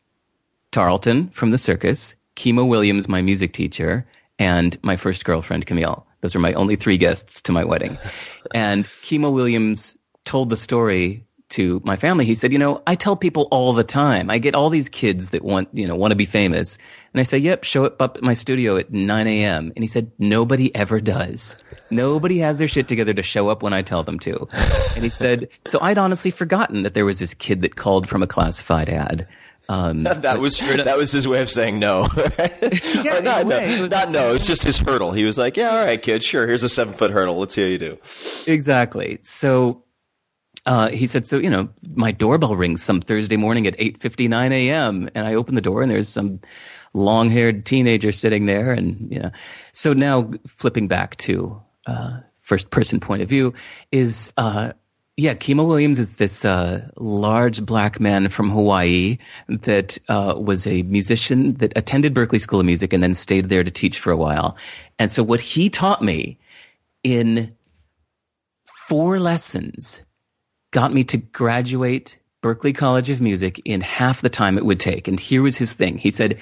Tarleton 0.77 1.31
from 1.31 1.53
the 1.53 1.57
circus, 1.57 2.17
Kimo 2.35 2.67
Williams, 2.67 3.09
my 3.09 3.23
music 3.23 3.55
teacher, 3.55 4.05
and 4.39 4.79
my 4.83 4.95
first 4.95 5.25
girlfriend, 5.25 5.65
Camille. 5.65 6.07
Those 6.21 6.37
are 6.37 6.39
my 6.39 6.53
only 6.53 6.77
three 6.77 6.99
guests 6.99 7.41
to 7.41 7.53
my 7.53 7.65
wedding. 7.65 7.97
and 8.55 8.87
Kimo 9.01 9.31
Williams 9.31 9.97
told 10.27 10.51
the 10.51 10.57
story 10.59 11.25
to 11.49 11.81
my 11.83 11.97
family. 11.97 12.27
He 12.27 12.35
said, 12.35 12.53
you 12.53 12.59
know, 12.59 12.83
I 12.87 12.95
tell 12.95 13.17
people 13.17 13.49
all 13.51 13.73
the 13.73 13.85
time, 13.85 14.29
I 14.29 14.37
get 14.37 14.55
all 14.55 14.69
these 14.69 14.91
kids 14.91 15.31
that 15.31 15.43
want, 15.43 15.71
you 15.73 15.87
know, 15.87 15.97
want 15.97 16.11
to 16.11 16.15
be 16.15 16.27
famous. 16.27 16.77
And 17.15 17.21
I 17.21 17.23
say, 17.23 17.39
yep, 17.39 17.65
show 17.65 17.87
up 17.87 18.03
up 18.03 18.19
at 18.19 18.23
my 18.23 18.35
studio 18.35 18.77
at 18.77 18.93
9 18.93 19.27
a.m. 19.27 19.73
And 19.75 19.83
he 19.83 19.89
said, 19.89 20.13
nobody 20.19 20.75
ever 20.75 21.01
does. 21.01 21.57
Nobody 21.89 22.41
has 22.41 22.59
their 22.59 22.69
shit 22.69 22.87
together 22.87 23.15
to 23.15 23.23
show 23.23 23.49
up 23.49 23.63
when 23.63 23.73
I 23.73 23.81
tell 23.81 24.03
them 24.03 24.19
to. 24.19 24.47
And 24.95 25.05
he 25.05 25.11
said, 25.11 25.49
so 25.67 25.79
I'd 25.81 25.97
honestly 25.97 26.31
forgotten 26.31 26.83
that 26.83 26.93
there 26.93 27.07
was 27.07 27.19
this 27.19 27.33
kid 27.33 27.63
that 27.63 27.77
called 27.77 28.11
from 28.11 28.23
a 28.23 28.27
classified 28.27 28.91
ad. 28.91 29.27
Um, 29.69 30.03
That 30.05 30.39
was 30.41 30.59
that 30.59 30.97
was 30.97 31.13
his 31.13 31.27
way 31.27 31.41
of 31.43 31.51
saying 31.51 31.79
no. 31.79 32.09
Yeah, 33.03 33.21
not, 33.21 33.47
way, 33.47 33.67
no, 33.67 33.73
it 33.77 33.81
was 33.81 33.91
not 33.91 34.05
like- 34.07 34.11
no. 34.11 34.35
It's 34.35 34.47
just 34.47 34.63
his 34.63 34.79
hurdle. 34.79 35.13
He 35.13 35.25
was 35.25 35.37
like, 35.39 35.57
"Yeah, 35.57 35.71
all 35.71 35.85
right, 35.85 36.01
kid, 36.01 36.23
sure. 36.25 36.47
Here's 36.47 36.63
a 36.63 36.69
seven 36.69 36.95
foot 36.95 37.11
hurdle. 37.11 37.39
Let's 37.39 37.55
see 37.55 37.63
how 37.63 37.69
you 37.69 37.79
do." 37.79 37.99
Exactly. 38.47 39.19
So 39.23 39.83
uh, 40.67 40.89
he 40.89 41.07
said, 41.07 41.27
so, 41.29 41.39
you 41.39 41.49
know, 41.51 41.69
my 41.95 42.11
doorbell 42.11 42.57
rings 42.57 42.83
some 42.83 43.01
Thursday 43.01 43.37
morning 43.37 43.69
at 43.69 43.77
8.59 43.79 44.51
a.m. 44.53 45.09
And 45.15 45.25
I 45.25 45.35
open 45.35 45.55
the 45.55 45.61
door 45.61 45.81
and 45.81 45.89
there's 45.91 46.09
some 46.09 46.41
long 46.93 47.31
haired 47.31 47.65
teenager 47.65 48.11
sitting 48.11 48.47
there. 48.47 48.73
And, 48.73 49.09
you 49.13 49.21
know, 49.21 49.31
so 49.73 49.93
now 49.93 50.29
flipping 50.49 50.89
back 50.89 51.17
to, 51.19 51.63
uh, 51.87 52.19
first 52.41 52.71
person 52.71 52.99
point 52.99 53.23
of 53.23 53.29
view 53.29 53.55
is, 53.93 54.33
uh, 54.39 54.73
yeah, 55.17 55.33
Kimo 55.33 55.65
Williams 55.65 55.99
is 55.99 56.17
this 56.17 56.45
uh, 56.45 56.91
large 56.97 57.65
black 57.65 57.99
man 57.99 58.29
from 58.29 58.51
Hawaii 58.51 59.17
that 59.49 59.97
uh, 60.09 60.35
was 60.37 60.67
a 60.67 60.83
musician 60.83 61.55
that 61.55 61.73
attended 61.77 62.13
Berklee 62.13 62.41
School 62.41 62.61
of 62.61 62.67
Music 62.67 62.93
and 62.93 63.03
then 63.03 63.15
stayed 63.15 63.49
there 63.49 63.65
to 63.65 63.71
teach 63.71 63.99
for 63.99 64.11
a 64.11 64.17
while. 64.17 64.57
And 64.99 65.11
so, 65.11 65.23
what 65.23 65.41
he 65.41 65.71
taught 65.71 66.03
me 66.03 66.39
in 67.03 67.57
four 68.89 69.19
lessons 69.19 70.03
got 70.71 70.93
me 70.93 71.03
to 71.05 71.17
graduate 71.17 72.19
Berklee 72.43 72.77
College 72.77 73.09
of 73.09 73.23
Music 73.23 73.59
in 73.65 73.81
half 73.81 74.21
the 74.21 74.29
time 74.29 74.59
it 74.59 74.67
would 74.67 74.81
take. 74.81 75.09
And 75.09 75.19
here 75.19 75.43
was 75.43 75.57
his 75.57 75.73
thing. 75.73 75.97
He 75.97 76.11
said, 76.11 76.39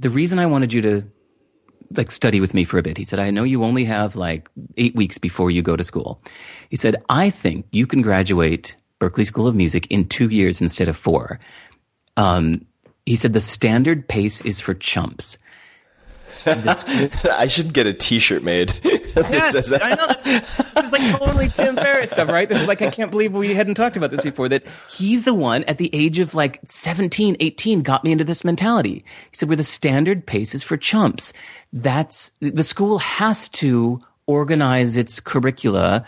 "The 0.00 0.10
reason 0.10 0.40
I 0.40 0.46
wanted 0.46 0.72
you 0.72 0.82
to 0.82 1.04
like 1.94 2.10
study 2.10 2.40
with 2.40 2.54
me 2.54 2.64
for 2.64 2.78
a 2.78 2.82
bit. 2.82 2.98
He 2.98 3.04
said, 3.04 3.18
I 3.18 3.30
know 3.30 3.44
you 3.44 3.64
only 3.64 3.84
have 3.84 4.16
like 4.16 4.48
eight 4.76 4.94
weeks 4.94 5.18
before 5.18 5.50
you 5.50 5.62
go 5.62 5.76
to 5.76 5.84
school. 5.84 6.20
He 6.70 6.76
said, 6.76 6.96
I 7.08 7.30
think 7.30 7.66
you 7.72 7.86
can 7.86 8.02
graduate 8.02 8.76
Berklee 9.00 9.26
School 9.26 9.46
of 9.46 9.54
Music 9.54 9.86
in 9.88 10.08
two 10.08 10.28
years 10.28 10.60
instead 10.60 10.88
of 10.88 10.96
four. 10.96 11.38
Um, 12.16 12.64
he 13.04 13.16
said, 13.16 13.32
the 13.32 13.40
standard 13.40 14.08
pace 14.08 14.40
is 14.42 14.60
for 14.60 14.74
chumps. 14.74 15.38
I 17.32 17.46
should 17.48 17.72
get 17.72 17.86
a 17.86 17.92
T-shirt 17.92 18.42
made. 18.42 18.72
Yes. 19.16 19.72
I 19.72 19.88
know. 19.88 20.06
That's, 20.08 20.24
this 20.24 20.84
is 20.84 20.92
like 20.92 21.18
totally 21.18 21.48
Tim 21.48 21.74
Ferriss 21.74 22.10
stuff, 22.10 22.28
right? 22.28 22.46
This 22.46 22.60
is 22.60 22.68
like, 22.68 22.82
I 22.82 22.90
can't 22.90 23.10
believe 23.10 23.32
we 23.32 23.54
hadn't 23.54 23.76
talked 23.76 23.96
about 23.96 24.10
this 24.10 24.20
before. 24.20 24.46
That 24.46 24.62
he's 24.90 25.24
the 25.24 25.32
one 25.32 25.64
at 25.64 25.78
the 25.78 25.88
age 25.94 26.18
of 26.18 26.34
like 26.34 26.60
17, 26.66 27.34
18 27.40 27.80
got 27.80 28.04
me 28.04 28.12
into 28.12 28.24
this 28.24 28.44
mentality. 28.44 29.06
He 29.30 29.32
said, 29.32 29.48
where 29.48 29.56
the 29.56 29.64
standard 29.64 30.26
pace 30.26 30.54
is 30.54 30.62
for 30.62 30.76
chumps. 30.76 31.32
That's, 31.72 32.30
the 32.40 32.62
school 32.62 32.98
has 32.98 33.48
to 33.50 34.02
organize 34.26 34.98
its 34.98 35.18
curricula 35.18 36.04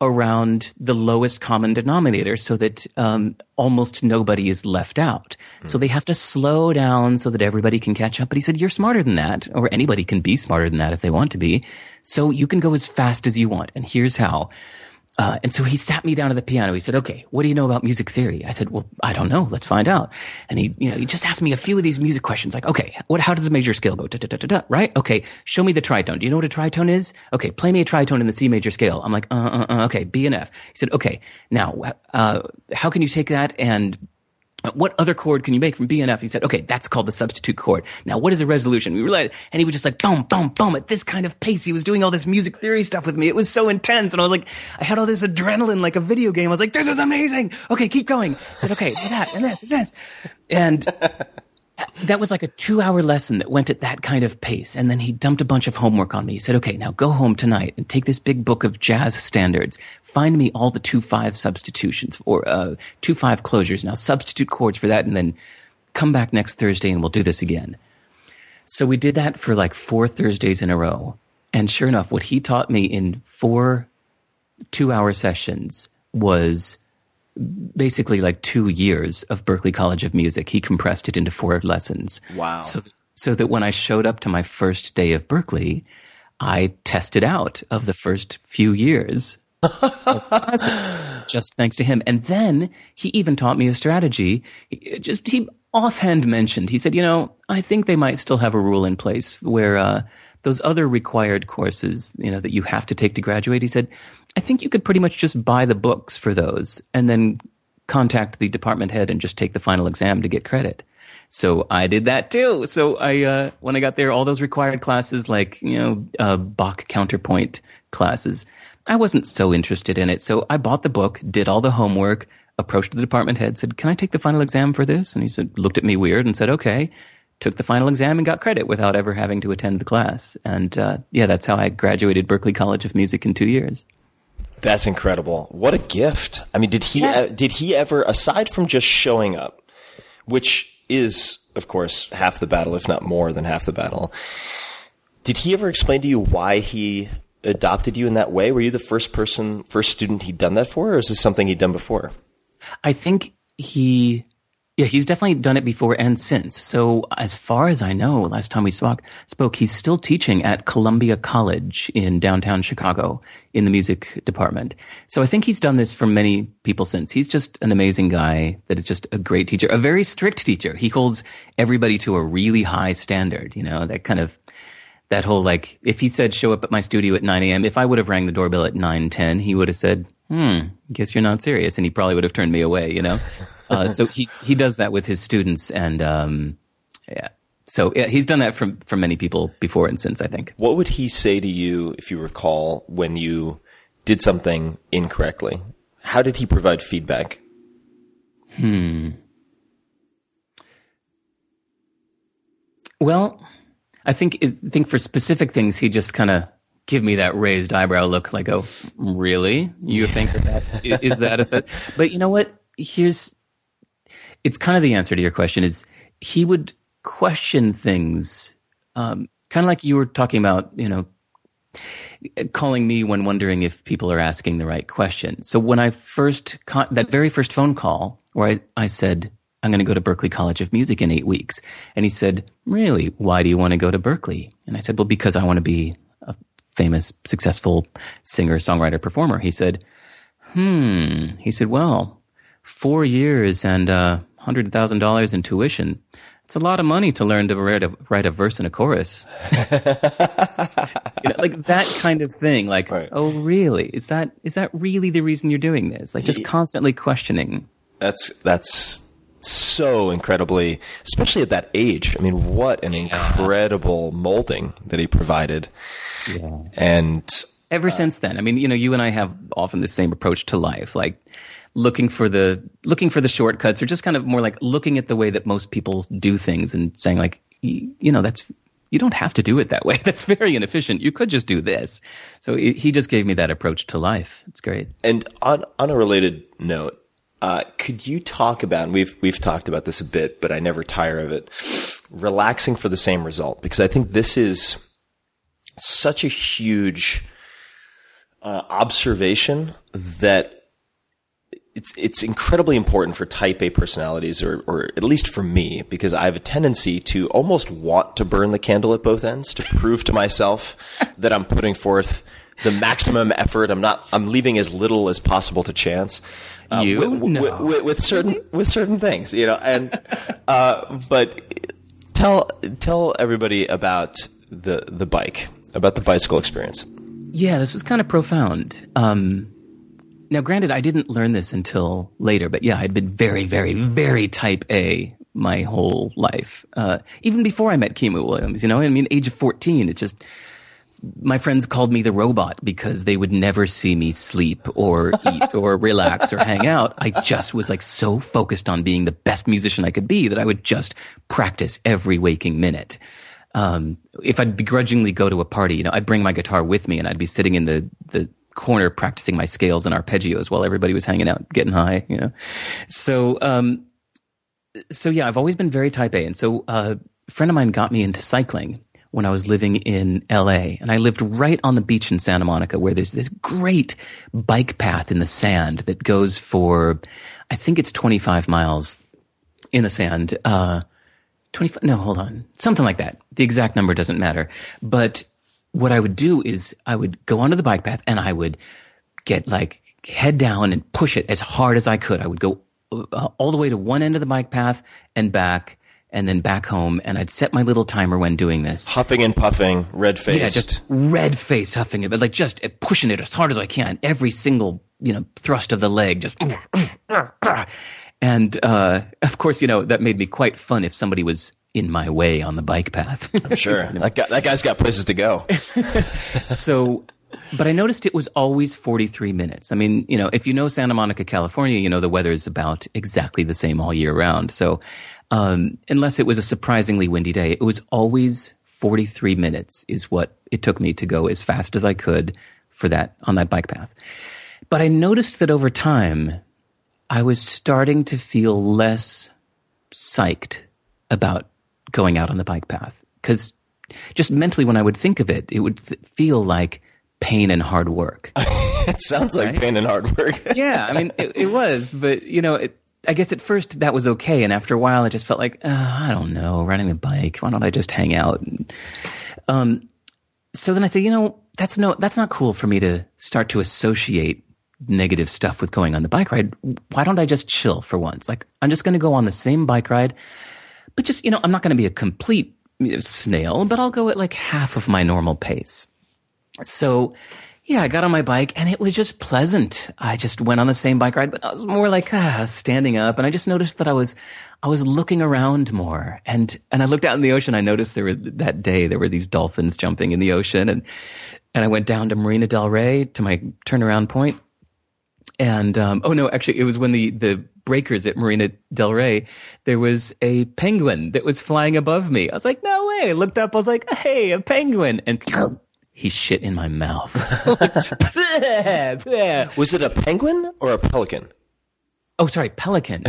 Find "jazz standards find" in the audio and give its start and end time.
58.78-60.38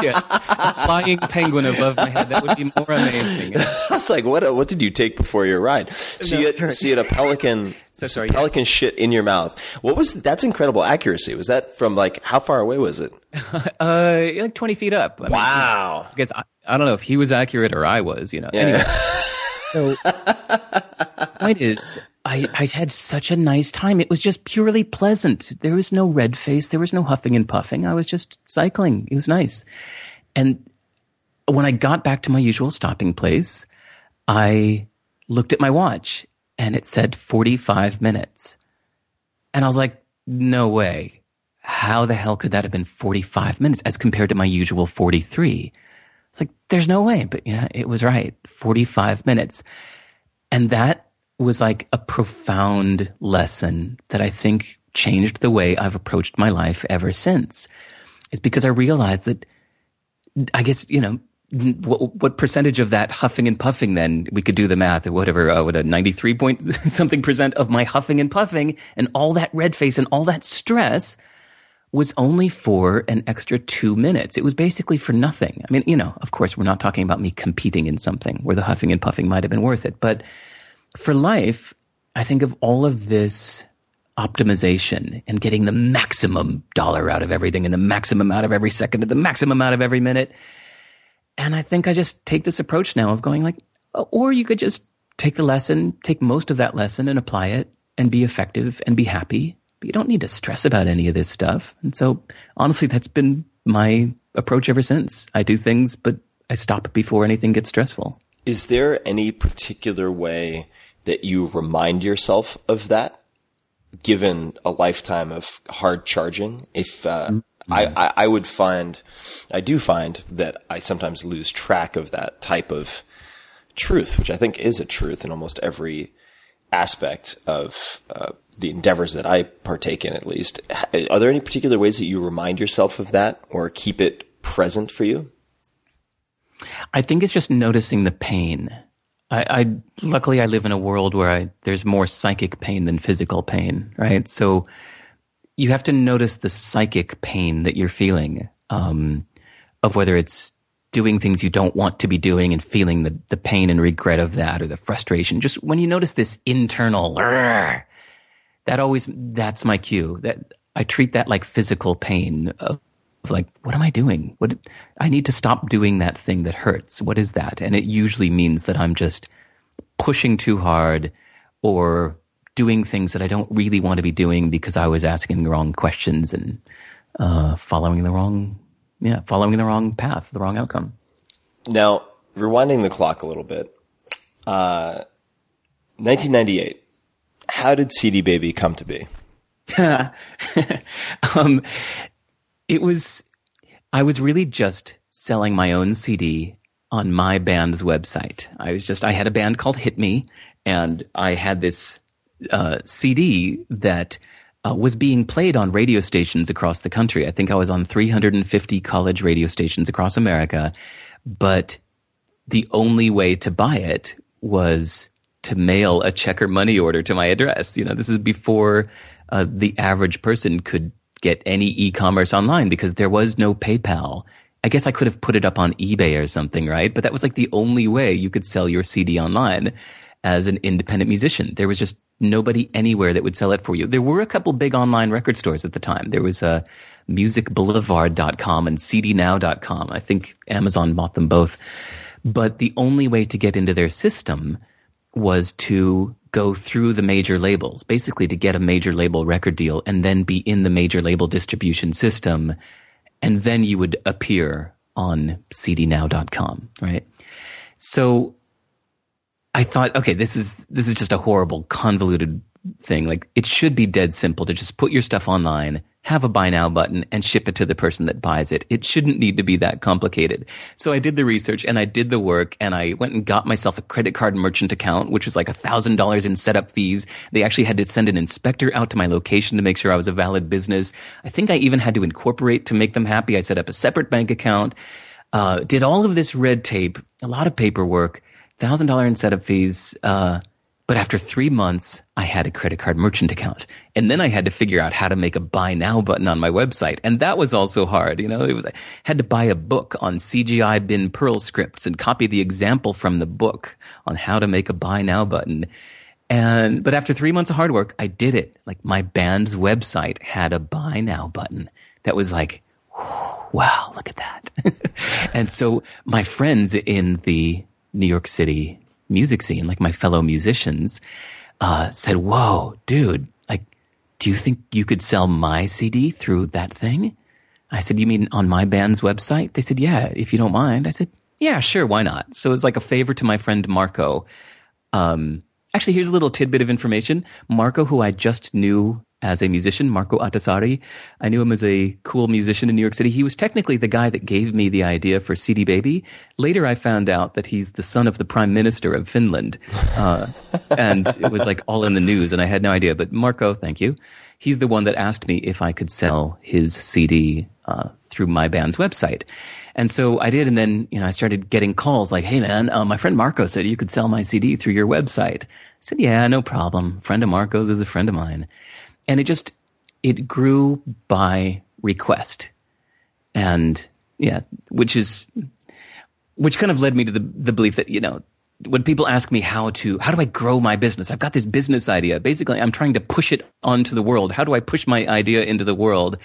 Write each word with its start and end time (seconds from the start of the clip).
yes, 0.00 0.30
a 0.30 0.72
flying 0.74 1.18
penguin 1.18 1.64
above 1.66 1.96
my 1.96 2.08
head. 2.08 2.28
That 2.28 2.42
would 2.44 2.56
be 2.56 2.64
more 2.64 2.86
amazing. 2.88 3.56
I 3.56 3.86
was 3.90 4.08
like, 4.08 4.24
what? 4.24 4.54
What 4.54 4.68
did 4.68 4.80
you 4.80 4.90
take 4.92 5.16
before 5.16 5.44
your 5.44 5.60
ride? 5.60 5.92
So 5.92 6.36
No, 6.36 6.40
you 6.40 6.46
had, 6.46 6.72
so 6.72 6.86
you 6.86 6.96
had 6.96 7.04
a 7.04 7.08
pelican, 7.08 7.74
So 7.92 8.06
sorry, 8.06 8.28
yeah. 8.28 8.34
pelican 8.34 8.62
shit 8.64 8.94
in 8.96 9.10
your 9.10 9.24
mouth. 9.24 9.58
What 9.82 9.96
was? 9.96 10.14
That's 10.14 10.44
incredible 10.44 10.84
accuracy. 10.84 11.34
Was 11.34 11.48
that 11.48 11.76
from 11.76 11.96
like 11.96 12.22
how 12.22 12.38
far 12.38 12.60
away 12.60 12.78
was 12.78 13.00
it? 13.00 13.12
Uh, 13.80 14.28
like 14.36 14.54
twenty 14.54 14.76
feet 14.76 14.92
up. 14.92 15.18
I 15.20 15.24
mean, 15.24 15.32
Wow. 15.32 16.06
because 16.10 16.30
I, 16.30 16.44
I 16.66 16.76
don't 16.78 16.86
know 16.86 16.94
if 16.94 17.02
he 17.02 17.16
was 17.16 17.32
accurate 17.32 17.74
or 17.74 17.84
I 17.84 18.02
was. 18.02 18.32
You 18.32 18.40
know. 18.42 18.50
Anyway, 18.52 18.84
so 19.50 19.94
point 21.38 21.60
is, 21.60 21.98
I 22.24 22.48
I 22.54 22.66
had 22.66 22.92
such 22.92 23.30
a 23.30 23.36
nice 23.36 23.70
time. 23.70 24.00
It 24.00 24.10
was 24.10 24.18
just 24.18 24.44
purely 24.44 24.84
pleasant. 24.84 25.52
There 25.60 25.74
was 25.74 25.92
no 25.92 26.08
red 26.08 26.36
face. 26.36 26.68
There 26.68 26.80
was 26.80 26.92
no 26.92 27.02
huffing 27.02 27.36
and 27.36 27.48
puffing. 27.48 27.86
I 27.86 27.94
was 27.94 28.06
just 28.06 28.38
cycling. 28.46 29.08
It 29.10 29.14
was 29.14 29.28
nice. 29.28 29.64
And 30.36 30.64
when 31.46 31.64
I 31.64 31.70
got 31.70 32.04
back 32.04 32.22
to 32.22 32.30
my 32.30 32.38
usual 32.38 32.70
stopping 32.70 33.14
place, 33.14 33.66
I 34.26 34.86
looked 35.28 35.52
at 35.52 35.60
my 35.60 35.70
watch 35.70 36.26
and 36.58 36.76
it 36.76 36.86
said 36.86 37.16
45 37.16 38.02
minutes. 38.02 38.56
And 39.54 39.64
I 39.64 39.68
was 39.68 39.76
like, 39.76 40.02
no 40.26 40.68
way. 40.68 41.22
How 41.60 42.06
the 42.06 42.14
hell 42.14 42.36
could 42.36 42.50
that 42.50 42.64
have 42.64 42.72
been 42.72 42.84
45 42.84 43.60
minutes 43.60 43.82
as 43.82 43.96
compared 43.96 44.28
to 44.28 44.34
my 44.34 44.44
usual 44.44 44.86
43? 44.86 45.72
It's 46.30 46.40
like, 46.40 46.50
there's 46.68 46.88
no 46.88 47.02
way. 47.02 47.24
But 47.24 47.46
yeah, 47.46 47.68
it 47.74 47.88
was 47.88 48.02
right. 48.02 48.34
45 48.46 49.26
minutes. 49.26 49.62
And 50.50 50.70
that 50.70 51.10
was 51.38 51.60
like 51.60 51.88
a 51.92 51.98
profound 51.98 53.12
lesson 53.20 53.98
that 54.08 54.20
I 54.20 54.30
think 54.30 54.78
changed 54.94 55.40
the 55.40 55.50
way 55.50 55.76
I've 55.76 55.94
approached 55.94 56.38
my 56.38 56.50
life 56.50 56.84
ever 56.90 57.12
since. 57.12 57.68
Is 58.32 58.40
because 58.40 58.64
I 58.64 58.68
realized 58.68 59.24
that 59.24 59.46
I 60.54 60.62
guess, 60.62 60.88
you 60.90 61.00
know, 61.00 61.18
what, 61.50 62.14
what 62.16 62.36
percentage 62.36 62.78
of 62.78 62.90
that 62.90 63.10
huffing 63.10 63.48
and 63.48 63.58
puffing 63.58 63.94
then 63.94 64.26
we 64.30 64.42
could 64.42 64.54
do 64.54 64.66
the 64.66 64.76
math 64.76 65.06
or 65.06 65.12
whatever, 65.12 65.50
uh, 65.50 65.64
what 65.64 65.76
a 65.76 65.82
93 65.82 66.34
point 66.34 66.62
something 66.92 67.22
percent 67.22 67.54
of 67.54 67.70
my 67.70 67.84
huffing 67.84 68.20
and 68.20 68.30
puffing 68.30 68.76
and 68.96 69.08
all 69.14 69.32
that 69.32 69.50
red 69.54 69.74
face 69.74 69.96
and 69.96 70.06
all 70.12 70.24
that 70.24 70.44
stress 70.44 71.16
was 71.92 72.12
only 72.16 72.48
for 72.48 73.04
an 73.08 73.24
extra 73.26 73.58
two 73.58 73.96
minutes. 73.96 74.36
It 74.36 74.44
was 74.44 74.54
basically 74.54 74.98
for 74.98 75.12
nothing. 75.12 75.64
I 75.68 75.72
mean, 75.72 75.84
you 75.86 75.96
know, 75.96 76.14
of 76.20 76.32
course, 76.32 76.56
we're 76.56 76.64
not 76.64 76.80
talking 76.80 77.02
about 77.02 77.20
me 77.20 77.30
competing 77.30 77.86
in 77.86 77.96
something 77.96 78.40
where 78.42 78.56
the 78.56 78.62
huffing 78.62 78.92
and 78.92 79.00
puffing 79.00 79.28
might 79.28 79.42
have 79.44 79.50
been 79.50 79.62
worth 79.62 79.86
it. 79.86 80.00
But 80.00 80.22
for 80.96 81.14
life, 81.14 81.72
I 82.14 82.24
think 82.24 82.42
of 82.42 82.54
all 82.60 82.84
of 82.84 83.08
this 83.08 83.64
optimization 84.18 85.22
and 85.26 85.40
getting 85.40 85.64
the 85.64 85.72
maximum 85.72 86.64
dollar 86.74 87.08
out 87.08 87.22
of 87.22 87.30
everything 87.30 87.64
and 87.64 87.72
the 87.72 87.78
maximum 87.78 88.32
out 88.32 88.44
of 88.44 88.52
every 88.52 88.70
second 88.70 89.02
and 89.02 89.10
the 89.10 89.14
maximum 89.14 89.62
out 89.62 89.72
of 89.72 89.80
every 89.80 90.00
minute. 90.00 90.32
And 91.38 91.54
I 91.54 91.62
think 91.62 91.86
I 91.86 91.94
just 91.94 92.26
take 92.26 92.44
this 92.44 92.58
approach 92.58 92.96
now 92.96 93.10
of 93.12 93.22
going 93.22 93.44
like, 93.44 93.56
or 93.94 94.32
you 94.32 94.44
could 94.44 94.58
just 94.58 94.84
take 95.16 95.36
the 95.36 95.42
lesson, 95.44 95.96
take 96.02 96.20
most 96.20 96.50
of 96.50 96.56
that 96.56 96.74
lesson 96.74 97.08
and 97.08 97.18
apply 97.18 97.48
it 97.48 97.72
and 97.96 98.10
be 98.10 98.24
effective 98.24 98.80
and 98.86 98.96
be 98.96 99.04
happy. 99.04 99.57
But 99.80 99.86
you 99.86 99.92
don't 99.92 100.08
need 100.08 100.22
to 100.22 100.28
stress 100.28 100.64
about 100.64 100.86
any 100.86 101.08
of 101.08 101.14
this 101.14 101.28
stuff. 101.28 101.74
And 101.82 101.94
so 101.94 102.22
honestly, 102.56 102.88
that's 102.88 103.08
been 103.08 103.44
my 103.64 104.12
approach 104.34 104.68
ever 104.68 104.82
since. 104.82 105.26
I 105.34 105.42
do 105.42 105.56
things, 105.56 105.94
but 105.94 106.16
I 106.50 106.54
stop 106.54 106.92
before 106.92 107.24
anything 107.24 107.52
gets 107.52 107.68
stressful. 107.68 108.20
Is 108.46 108.66
there 108.66 109.06
any 109.06 109.30
particular 109.30 110.10
way 110.10 110.68
that 111.04 111.24
you 111.24 111.46
remind 111.48 112.02
yourself 112.02 112.56
of 112.66 112.88
that, 112.88 113.20
given 114.02 114.54
a 114.64 114.70
lifetime 114.70 115.30
of 115.30 115.60
hard 115.68 116.06
charging? 116.06 116.66
If 116.72 117.04
uh, 117.04 117.40
I, 117.70 117.86
I, 117.86 118.12
I 118.16 118.26
would 118.26 118.46
find, 118.46 119.02
I 119.50 119.60
do 119.60 119.78
find 119.78 120.22
that 120.30 120.64
I 120.70 120.78
sometimes 120.78 121.24
lose 121.24 121.52
track 121.52 121.96
of 121.96 122.10
that 122.12 122.40
type 122.40 122.72
of 122.72 123.02
truth, 123.74 124.18
which 124.18 124.30
I 124.30 124.36
think 124.36 124.58
is 124.58 124.80
a 124.80 124.84
truth 124.84 125.24
in 125.24 125.30
almost 125.30 125.58
every 125.62 126.12
aspect 126.72 127.36
of 127.46 128.00
uh, 128.10 128.32
the 128.58 128.70
endeavors 128.70 129.14
that 129.14 129.24
I 129.24 129.44
partake 129.44 130.04
in, 130.04 130.12
at 130.12 130.26
least. 130.26 130.60
Are 131.10 131.18
there 131.18 131.30
any 131.30 131.40
particular 131.40 131.78
ways 131.78 131.98
that 131.98 132.06
you 132.06 132.22
remind 132.22 132.58
yourself 132.58 132.98
of 132.98 133.12
that 133.12 133.40
or 133.50 133.70
keep 133.70 134.00
it 134.00 134.42
present 134.42 134.90
for 134.90 135.04
you? 135.04 135.30
I 136.92 137.02
think 137.02 137.22
it's 137.22 137.32
just 137.32 137.50
noticing 137.50 138.04
the 138.04 138.10
pain. 138.10 138.76
I, 139.30 139.44
I 139.48 139.76
luckily 140.02 140.40
I 140.40 140.46
live 140.46 140.64
in 140.64 140.72
a 140.72 140.78
world 140.78 141.14
where 141.14 141.30
I, 141.30 141.50
there's 141.62 141.84
more 141.84 142.06
psychic 142.06 142.60
pain 142.60 142.84
than 142.84 142.98
physical 142.98 143.42
pain, 143.42 143.94
right? 143.96 144.26
So 144.26 144.66
you 145.56 145.70
have 145.70 145.84
to 145.84 145.92
notice 145.92 146.36
the 146.36 146.48
psychic 146.48 147.20
pain 147.20 147.62
that 147.64 147.76
you're 147.76 147.88
feeling, 147.88 148.48
um, 148.70 149.26
of 149.82 149.94
whether 149.94 150.16
it's 150.16 150.52
doing 150.90 151.20
things 151.20 151.44
you 151.44 151.50
don't 151.50 151.76
want 151.76 151.98
to 152.00 152.08
be 152.08 152.18
doing 152.18 152.52
and 152.52 152.62
feeling 152.62 153.02
the, 153.02 153.16
the 153.28 153.36
pain 153.36 153.68
and 153.70 153.80
regret 153.80 154.18
of 154.18 154.34
that 154.36 154.62
or 154.62 154.66
the 154.66 154.76
frustration. 154.76 155.40
Just 155.40 155.62
when 155.62 155.78
you 155.78 155.86
notice 155.86 156.12
this 156.12 156.38
internal, 156.46 157.14
that 158.68 158.80
always, 158.80 159.08
that's 159.08 159.64
my 159.64 159.78
cue. 159.78 160.18
That 160.20 160.52
I 160.76 160.84
treat 160.84 161.14
that 161.14 161.26
like 161.26 161.42
physical 161.42 161.94
pain 161.94 162.52
of, 162.58 162.78
of 163.24 163.30
like, 163.30 163.46
what 163.62 163.74
am 163.74 163.80
I 163.80 163.88
doing? 163.88 164.36
What 164.38 164.58
I 165.00 165.08
need 165.08 165.24
to 165.24 165.32
stop 165.32 165.70
doing 165.70 166.00
that 166.00 166.18
thing 166.18 166.42
that 166.42 166.54
hurts. 166.54 167.00
What 167.00 167.16
is 167.16 167.32
that? 167.32 167.62
And 167.62 167.74
it 167.74 167.84
usually 167.84 168.28
means 168.28 168.64
that 168.64 168.78
I'm 168.78 168.94
just 168.94 169.30
pushing 169.98 170.36
too 170.36 170.58
hard 170.58 171.10
or 171.62 172.18
doing 172.56 172.84
things 172.84 173.14
that 173.14 173.22
I 173.22 173.26
don't 173.26 173.48
really 173.50 173.80
want 173.80 173.96
to 173.96 174.02
be 174.02 174.10
doing 174.10 174.50
because 174.50 174.76
I 174.76 174.86
was 174.86 175.02
asking 175.02 175.44
the 175.44 175.50
wrong 175.50 175.72
questions 175.72 176.34
and 176.34 176.60
uh, 177.18 177.56
following 177.56 178.02
the 178.02 178.10
wrong, 178.10 178.58
yeah, 179.00 179.20
following 179.20 179.56
the 179.56 179.64
wrong 179.64 179.94
path, 179.94 180.30
the 180.30 180.40
wrong 180.40 180.58
outcome. 180.58 180.92
Now, 181.66 182.04
rewinding 182.36 182.82
the 182.82 182.90
clock 182.90 183.22
a 183.22 183.26
little 183.26 183.44
bit, 183.44 183.74
uh, 184.46 185.04
1998. 185.96 186.84
How 187.50 187.74
did 187.74 187.92
CD 187.92 188.20
Baby 188.20 188.52
come 188.52 188.74
to 188.76 188.84
be? 188.84 189.06
um, 191.36 191.62
it 192.68 192.82
was, 192.82 193.22
I 193.92 194.02
was 194.02 194.20
really 194.20 194.46
just 194.46 194.96
selling 195.10 195.54
my 195.54 195.72
own 195.72 195.94
CD 195.94 196.56
on 196.90 197.12
my 197.12 197.38
band's 197.38 197.82
website. 197.82 198.48
I 198.58 198.72
was 198.72 198.84
just, 198.84 199.04
I 199.04 199.12
had 199.12 199.26
a 199.26 199.30
band 199.30 199.58
called 199.58 199.76
Hit 199.76 199.98
Me, 199.98 200.26
and 200.64 201.02
I 201.14 201.34
had 201.34 201.60
this 201.60 202.00
uh, 202.50 202.78
CD 202.84 203.58
that 203.70 204.18
uh, 204.66 204.74
was 204.74 204.96
being 204.96 205.24
played 205.24 205.56
on 205.56 205.72
radio 205.72 206.00
stations 206.00 206.50
across 206.50 206.80
the 206.80 206.90
country. 206.90 207.26
I 207.26 207.30
think 207.30 207.50
I 207.50 207.54
was 207.54 207.70
on 207.70 207.84
350 207.84 208.80
college 208.80 209.22
radio 209.22 209.46
stations 209.46 209.88
across 209.88 210.16
America, 210.16 210.72
but 211.24 211.78
the 212.46 212.66
only 212.70 213.10
way 213.10 213.34
to 213.36 213.50
buy 213.50 213.76
it 213.76 214.16
was 214.40 215.08
to 215.48 215.56
mail 215.56 216.02
a 216.02 216.12
check 216.12 216.42
or 216.42 216.48
money 216.48 216.78
order 216.78 217.02
to 217.02 217.14
my 217.14 217.26
address. 217.26 217.76
You 217.76 217.84
know, 217.84 217.94
this 217.94 218.08
is 218.08 218.18
before 218.18 218.90
uh, 219.30 219.46
the 219.48 219.76
average 219.78 220.20
person 220.20 220.60
could 220.60 220.92
get 221.22 221.42
any 221.46 221.66
e-commerce 221.66 222.34
online 222.34 222.68
because 222.68 222.94
there 222.94 223.08
was 223.08 223.38
no 223.38 223.54
PayPal. 223.54 224.24
I 224.62 224.68
guess 224.68 224.86
I 224.86 224.92
could 224.92 225.06
have 225.06 225.20
put 225.20 225.36
it 225.36 225.46
up 225.46 225.58
on 225.58 225.72
eBay 225.74 226.20
or 226.22 226.26
something, 226.26 226.66
right? 226.66 226.92
But 226.92 227.02
that 227.02 227.12
was 227.12 227.22
like 227.22 227.34
the 227.34 227.48
only 227.52 227.88
way 227.88 228.12
you 228.12 228.28
could 228.28 228.44
sell 228.44 228.68
your 228.68 228.84
CD 228.84 229.18
online 229.18 229.72
as 230.22 230.46
an 230.46 230.58
independent 230.62 231.08
musician. 231.08 231.54
There 231.54 231.68
was 231.68 231.78
just 231.78 231.96
nobody 232.20 232.68
anywhere 232.74 233.14
that 233.14 233.22
would 233.22 233.36
sell 233.36 233.52
it 233.52 233.62
for 233.64 233.74
you. 233.74 233.86
There 233.86 234.02
were 234.02 234.20
a 234.20 234.26
couple 234.26 234.52
big 234.52 234.74
online 234.74 235.10
record 235.10 235.36
stores 235.36 235.64
at 235.64 235.72
the 235.72 235.80
time. 235.80 236.08
There 236.08 236.22
was 236.22 236.42
uh, 236.42 236.62
musicboulevard.com 237.08 238.66
and 238.66 238.78
cdnow.com. 238.78 239.88
I 239.90 240.00
think 240.00 240.36
Amazon 240.48 240.94
bought 240.94 241.14
them 241.14 241.28
both. 241.28 241.56
But 242.24 242.58
the 242.58 242.72
only 242.76 243.08
way 243.08 243.24
to 243.24 243.38
get 243.38 243.56
into 243.56 243.72
their 243.72 243.88
system 243.88 244.58
was 245.20 245.52
to 245.52 246.14
go 246.30 246.54
through 246.54 246.92
the 246.92 247.02
major 247.02 247.38
labels, 247.38 247.82
basically 247.82 248.28
to 248.28 248.36
get 248.36 248.54
a 248.54 248.60
major 248.60 248.92
label 248.92 249.24
record 249.24 249.56
deal 249.56 249.82
and 249.86 250.04
then 250.04 250.22
be 250.22 250.38
in 250.38 250.62
the 250.62 250.70
major 250.70 251.00
label 251.00 251.26
distribution 251.26 251.92
system. 251.92 252.54
And 253.22 253.42
then 253.42 253.64
you 253.64 253.78
would 253.78 253.96
appear 254.04 254.74
on 254.96 255.42
cdnow.com, 255.50 256.68
right? 256.80 257.06
So 257.76 258.34
I 259.54 259.64
thought, 259.64 259.94
okay, 259.96 260.14
this 260.14 260.36
is, 260.36 260.66
this 260.68 260.88
is 260.88 260.94
just 260.94 261.12
a 261.12 261.18
horrible, 261.18 261.62
convoluted 261.64 262.40
thing. 262.82 263.06
Like 263.06 263.28
it 263.34 263.46
should 263.46 263.74
be 263.74 263.86
dead 263.86 264.12
simple 264.12 264.44
to 264.46 264.52
just 264.52 264.76
put 264.76 264.92
your 264.92 265.02
stuff 265.02 265.28
online, 265.28 265.82
have 266.08 266.24
a 266.24 266.28
buy 266.28 266.48
now 266.48 266.70
button 266.70 267.04
and 267.12 267.22
ship 267.22 267.48
it 267.48 267.54
to 267.56 267.66
the 267.66 267.74
person 267.74 268.06
that 268.06 268.22
buys 268.22 268.50
it. 268.50 268.64
It 268.70 268.82
shouldn't 268.82 269.18
need 269.18 269.36
to 269.36 269.42
be 269.42 269.56
that 269.58 269.82
complicated. 269.82 270.46
So 270.76 270.90
I 270.90 270.98
did 270.98 271.16
the 271.16 271.24
research 271.26 271.66
and 271.66 271.78
I 271.78 271.84
did 271.84 272.08
the 272.08 272.18
work 272.18 272.56
and 272.60 272.74
I 272.74 272.94
went 272.94 273.12
and 273.12 273.26
got 273.26 273.44
myself 273.44 273.76
a 273.76 273.82
credit 273.82 274.14
card 274.14 274.34
merchant 274.34 274.72
account, 274.72 275.10
which 275.10 275.26
was 275.26 275.36
like 275.36 275.50
a 275.50 275.52
thousand 275.52 275.96
dollars 275.96 276.24
in 276.24 276.34
setup 276.34 276.70
fees. 276.70 277.06
They 277.32 277.42
actually 277.42 277.64
had 277.64 277.76
to 277.76 277.84
send 277.84 278.08
an 278.08 278.16
inspector 278.16 278.70
out 278.74 278.88
to 278.88 278.96
my 278.96 279.04
location 279.04 279.58
to 279.58 279.62
make 279.62 279.76
sure 279.76 279.92
I 279.92 279.96
was 279.96 280.08
a 280.08 280.12
valid 280.12 280.48
business. 280.48 280.94
I 281.24 281.28
think 281.28 281.50
I 281.50 281.56
even 281.56 281.78
had 281.78 281.94
to 281.94 282.02
incorporate 282.02 282.64
to 282.66 282.74
make 282.74 282.94
them 282.94 283.04
happy. 283.04 283.36
I 283.36 283.42
set 283.42 283.58
up 283.58 283.68
a 283.68 283.74
separate 283.74 284.08
bank 284.08 284.30
account, 284.30 284.74
uh, 285.34 285.60
did 285.60 285.82
all 285.82 286.06
of 286.06 286.14
this 286.14 286.34
red 286.34 286.64
tape, 286.64 286.98
a 287.22 287.28
lot 287.28 287.46
of 287.46 287.54
paperwork, 287.54 288.22
thousand 288.58 288.86
dollar 288.86 289.04
in 289.04 289.14
setup 289.14 289.44
fees, 289.44 289.94
uh, 290.02 290.40
But 290.88 290.96
after 290.96 291.18
three 291.18 291.50
months, 291.50 292.00
I 292.16 292.22
had 292.22 292.46
a 292.46 292.50
credit 292.50 292.78
card 292.78 292.96
merchant 292.96 293.30
account. 293.30 293.66
And 293.94 294.10
then 294.10 294.22
I 294.22 294.28
had 294.28 294.46
to 294.46 294.50
figure 294.50 294.80
out 294.80 294.94
how 294.94 295.06
to 295.08 295.16
make 295.16 295.36
a 295.36 295.40
buy 295.40 295.74
now 295.74 296.00
button 296.00 296.26
on 296.26 296.40
my 296.40 296.48
website. 296.48 296.98
And 297.04 297.20
that 297.20 297.36
was 297.36 297.52
also 297.52 297.84
hard. 297.84 298.20
You 298.20 298.26
know, 298.26 298.42
it 298.42 298.54
was, 298.54 298.64
I 298.64 298.72
had 299.04 299.18
to 299.18 299.24
buy 299.24 299.44
a 299.44 299.54
book 299.54 299.96
on 300.00 300.16
CGI 300.16 300.84
bin 300.84 301.10
Perl 301.10 301.40
scripts 301.40 301.86
and 301.86 301.98
copy 301.98 302.26
the 302.26 302.40
example 302.40 302.94
from 302.94 303.18
the 303.18 303.26
book 303.26 303.76
on 304.06 304.16
how 304.16 304.38
to 304.38 304.46
make 304.46 304.70
a 304.70 304.72
buy 304.72 305.02
now 305.02 305.26
button. 305.26 305.66
And, 306.30 306.82
but 306.82 306.94
after 306.94 307.12
three 307.12 307.32
months 307.32 307.50
of 307.50 307.56
hard 307.56 307.72
work, 307.72 307.94
I 307.98 308.06
did 308.06 308.34
it. 308.34 308.56
Like 308.64 308.82
my 308.82 309.02
band's 309.02 309.54
website 309.54 310.22
had 310.22 310.54
a 310.54 310.58
buy 310.58 311.00
now 311.00 311.28
button 311.28 311.68
that 312.04 312.16
was 312.16 312.32
like, 312.32 312.62
wow, 313.52 313.92
look 313.94 314.08
at 314.08 314.16
that. 314.16 314.50
and 315.34 315.52
so 315.52 315.82
my 316.06 316.24
friends 316.24 316.74
in 316.74 317.16
the 317.24 317.62
New 317.92 318.06
York 318.06 318.26
City 318.26 318.80
music 319.08 319.42
scene, 319.42 319.66
like 319.66 319.80
my 319.80 319.92
fellow 319.92 320.22
musicians, 320.22 321.00
uh, 321.60 321.90
said, 321.90 322.16
whoa, 322.16 322.74
dude, 322.86 323.28
like, 323.48 323.62
do 324.18 324.30
you 324.30 324.36
think 324.36 324.60
you 324.72 324.84
could 324.84 325.02
sell 325.02 325.26
my 325.26 325.66
CD 325.66 326.10
through 326.10 326.46
that 326.46 326.72
thing? 326.72 327.16
I 327.70 327.80
said, 327.80 328.00
you 328.00 328.06
mean 328.06 328.28
on 328.32 328.48
my 328.48 328.64
band's 328.64 329.00
website? 329.00 329.52
They 329.52 329.62
said, 329.62 329.78
yeah, 329.78 330.12
if 330.16 330.32
you 330.32 330.38
don't 330.38 330.52
mind. 330.52 330.86
I 330.86 330.90
said, 330.90 331.08
yeah, 331.38 331.60
sure, 331.60 331.86
why 331.86 332.02
not? 332.02 332.34
So 332.34 332.50
it 332.50 332.52
was 332.52 332.64
like 332.64 332.76
a 332.76 332.80
favor 332.80 333.14
to 333.14 333.24
my 333.24 333.38
friend 333.38 333.68
Marco. 333.68 334.26
Um, 334.92 335.42
actually, 335.74 335.92
here's 335.92 336.08
a 336.08 336.12
little 336.12 336.30
tidbit 336.30 336.62
of 336.62 336.70
information. 336.70 337.24
Marco, 337.48 337.84
who 337.84 338.00
I 338.00 338.10
just 338.10 338.54
knew 338.54 339.02
as 339.22 339.42
a 339.42 339.48
musician, 339.48 339.90
Marco 339.90 340.18
Ahtisaari. 340.18 340.80
I 341.20 341.28
knew 341.28 341.42
him 341.42 341.50
as 341.50 341.64
a 341.64 341.96
cool 342.04 342.28
musician 342.28 342.68
in 342.68 342.76
New 342.76 342.82
York 342.82 342.94
City. 342.94 343.10
He 343.10 343.24
was 343.24 343.34
technically 343.34 343.76
the 343.76 343.88
guy 343.88 344.10
that 344.10 344.24
gave 344.24 344.54
me 344.54 344.68
the 344.68 344.84
idea 344.84 345.18
for 345.18 345.34
CD 345.34 345.64
Baby. 345.64 346.04
Later, 346.36 346.66
I 346.66 346.74
found 346.74 347.08
out 347.08 347.34
that 347.34 347.46
he's 347.46 347.72
the 347.72 347.82
son 347.82 348.06
of 348.06 348.18
the 348.18 348.24
prime 348.24 348.54
minister 348.54 348.94
of 348.94 349.08
Finland. 349.08 349.58
Uh, 349.96 350.28
and 350.78 351.08
it 351.08 351.32
was 351.32 351.46
like 351.46 351.60
all 351.66 351.84
in 351.84 351.94
the 351.94 352.00
news, 352.00 352.32
and 352.32 352.40
I 352.40 352.44
had 352.46 352.62
no 352.62 352.70
idea. 352.70 352.94
But 352.94 353.12
Marco, 353.12 353.54
thank 353.54 353.80
you. 353.80 353.96
He's 354.38 354.60
the 354.60 354.68
one 354.68 354.84
that 354.84 354.94
asked 354.94 355.26
me 355.26 355.38
if 355.38 355.62
I 355.62 355.72
could 355.72 355.90
sell 355.90 356.38
his 356.40 356.74
CD 356.74 357.48
uh, 357.64 357.88
through 358.04 358.28
my 358.28 358.46
band's 358.46 358.76
website. 358.76 359.24
And 359.74 359.90
so 359.90 360.20
I 360.20 360.30
did. 360.30 360.46
And 360.46 360.56
then, 360.56 360.86
you 360.92 361.00
know, 361.00 361.06
I 361.06 361.10
started 361.10 361.50
getting 361.50 361.74
calls 361.74 362.12
like, 362.12 362.24
Hey 362.24 362.38
man, 362.38 362.70
uh, 362.70 362.84
my 362.84 362.96
friend 362.96 363.16
Marco 363.16 363.46
said 363.46 363.66
you 363.66 363.76
could 363.76 363.90
sell 363.90 364.06
my 364.06 364.22
CD 364.22 364.54
through 364.54 364.74
your 364.74 364.86
website. 364.86 365.42
I 365.44 365.80
said, 365.80 366.00
yeah, 366.00 366.26
no 366.26 366.42
problem. 366.42 367.00
Friend 367.00 367.22
of 367.22 367.28
Marco's 367.28 367.68
is 367.68 367.80
a 367.80 367.86
friend 367.86 368.08
of 368.08 368.14
mine 368.14 368.48
and 369.08 369.18
it 369.18 369.24
just 369.24 369.52
it 370.02 370.28
grew 370.28 370.82
by 371.08 371.62
request. 371.82 372.50
And 373.34 373.86
yeah 374.18 374.40
which 374.68 374.96
is 374.96 375.26
which 376.34 376.58
kind 376.58 376.70
of 376.70 376.80
led 376.80 376.94
me 376.94 377.04
to 377.04 377.12
the, 377.12 377.20
the 377.20 377.52
belief 377.52 377.76
that 377.76 377.88
you 377.88 378.00
know 378.00 378.22
when 378.66 378.82
people 378.82 379.06
ask 379.06 379.30
me 379.30 379.40
how 379.40 379.70
to 379.70 379.98
how 380.00 380.12
do 380.12 380.20
i 380.20 380.24
grow 380.24 380.60
my 380.60 380.76
business? 380.76 381.10
I've 381.10 381.18
got 381.18 381.32
this 381.32 381.46
business 381.46 381.88
idea. 381.88 382.20
Basically 382.20 382.60
i'm 382.60 382.72
trying 382.72 382.94
to 382.94 383.00
push 383.00 383.32
it 383.32 383.46
onto 383.62 383.94
the 383.94 384.02
world. 384.02 384.32
How 384.32 384.44
do 384.44 384.54
i 384.54 384.60
push 384.60 384.86
my 384.86 385.06
idea 385.06 385.42
into 385.42 385.64
the 385.64 385.74
world? 385.74 386.18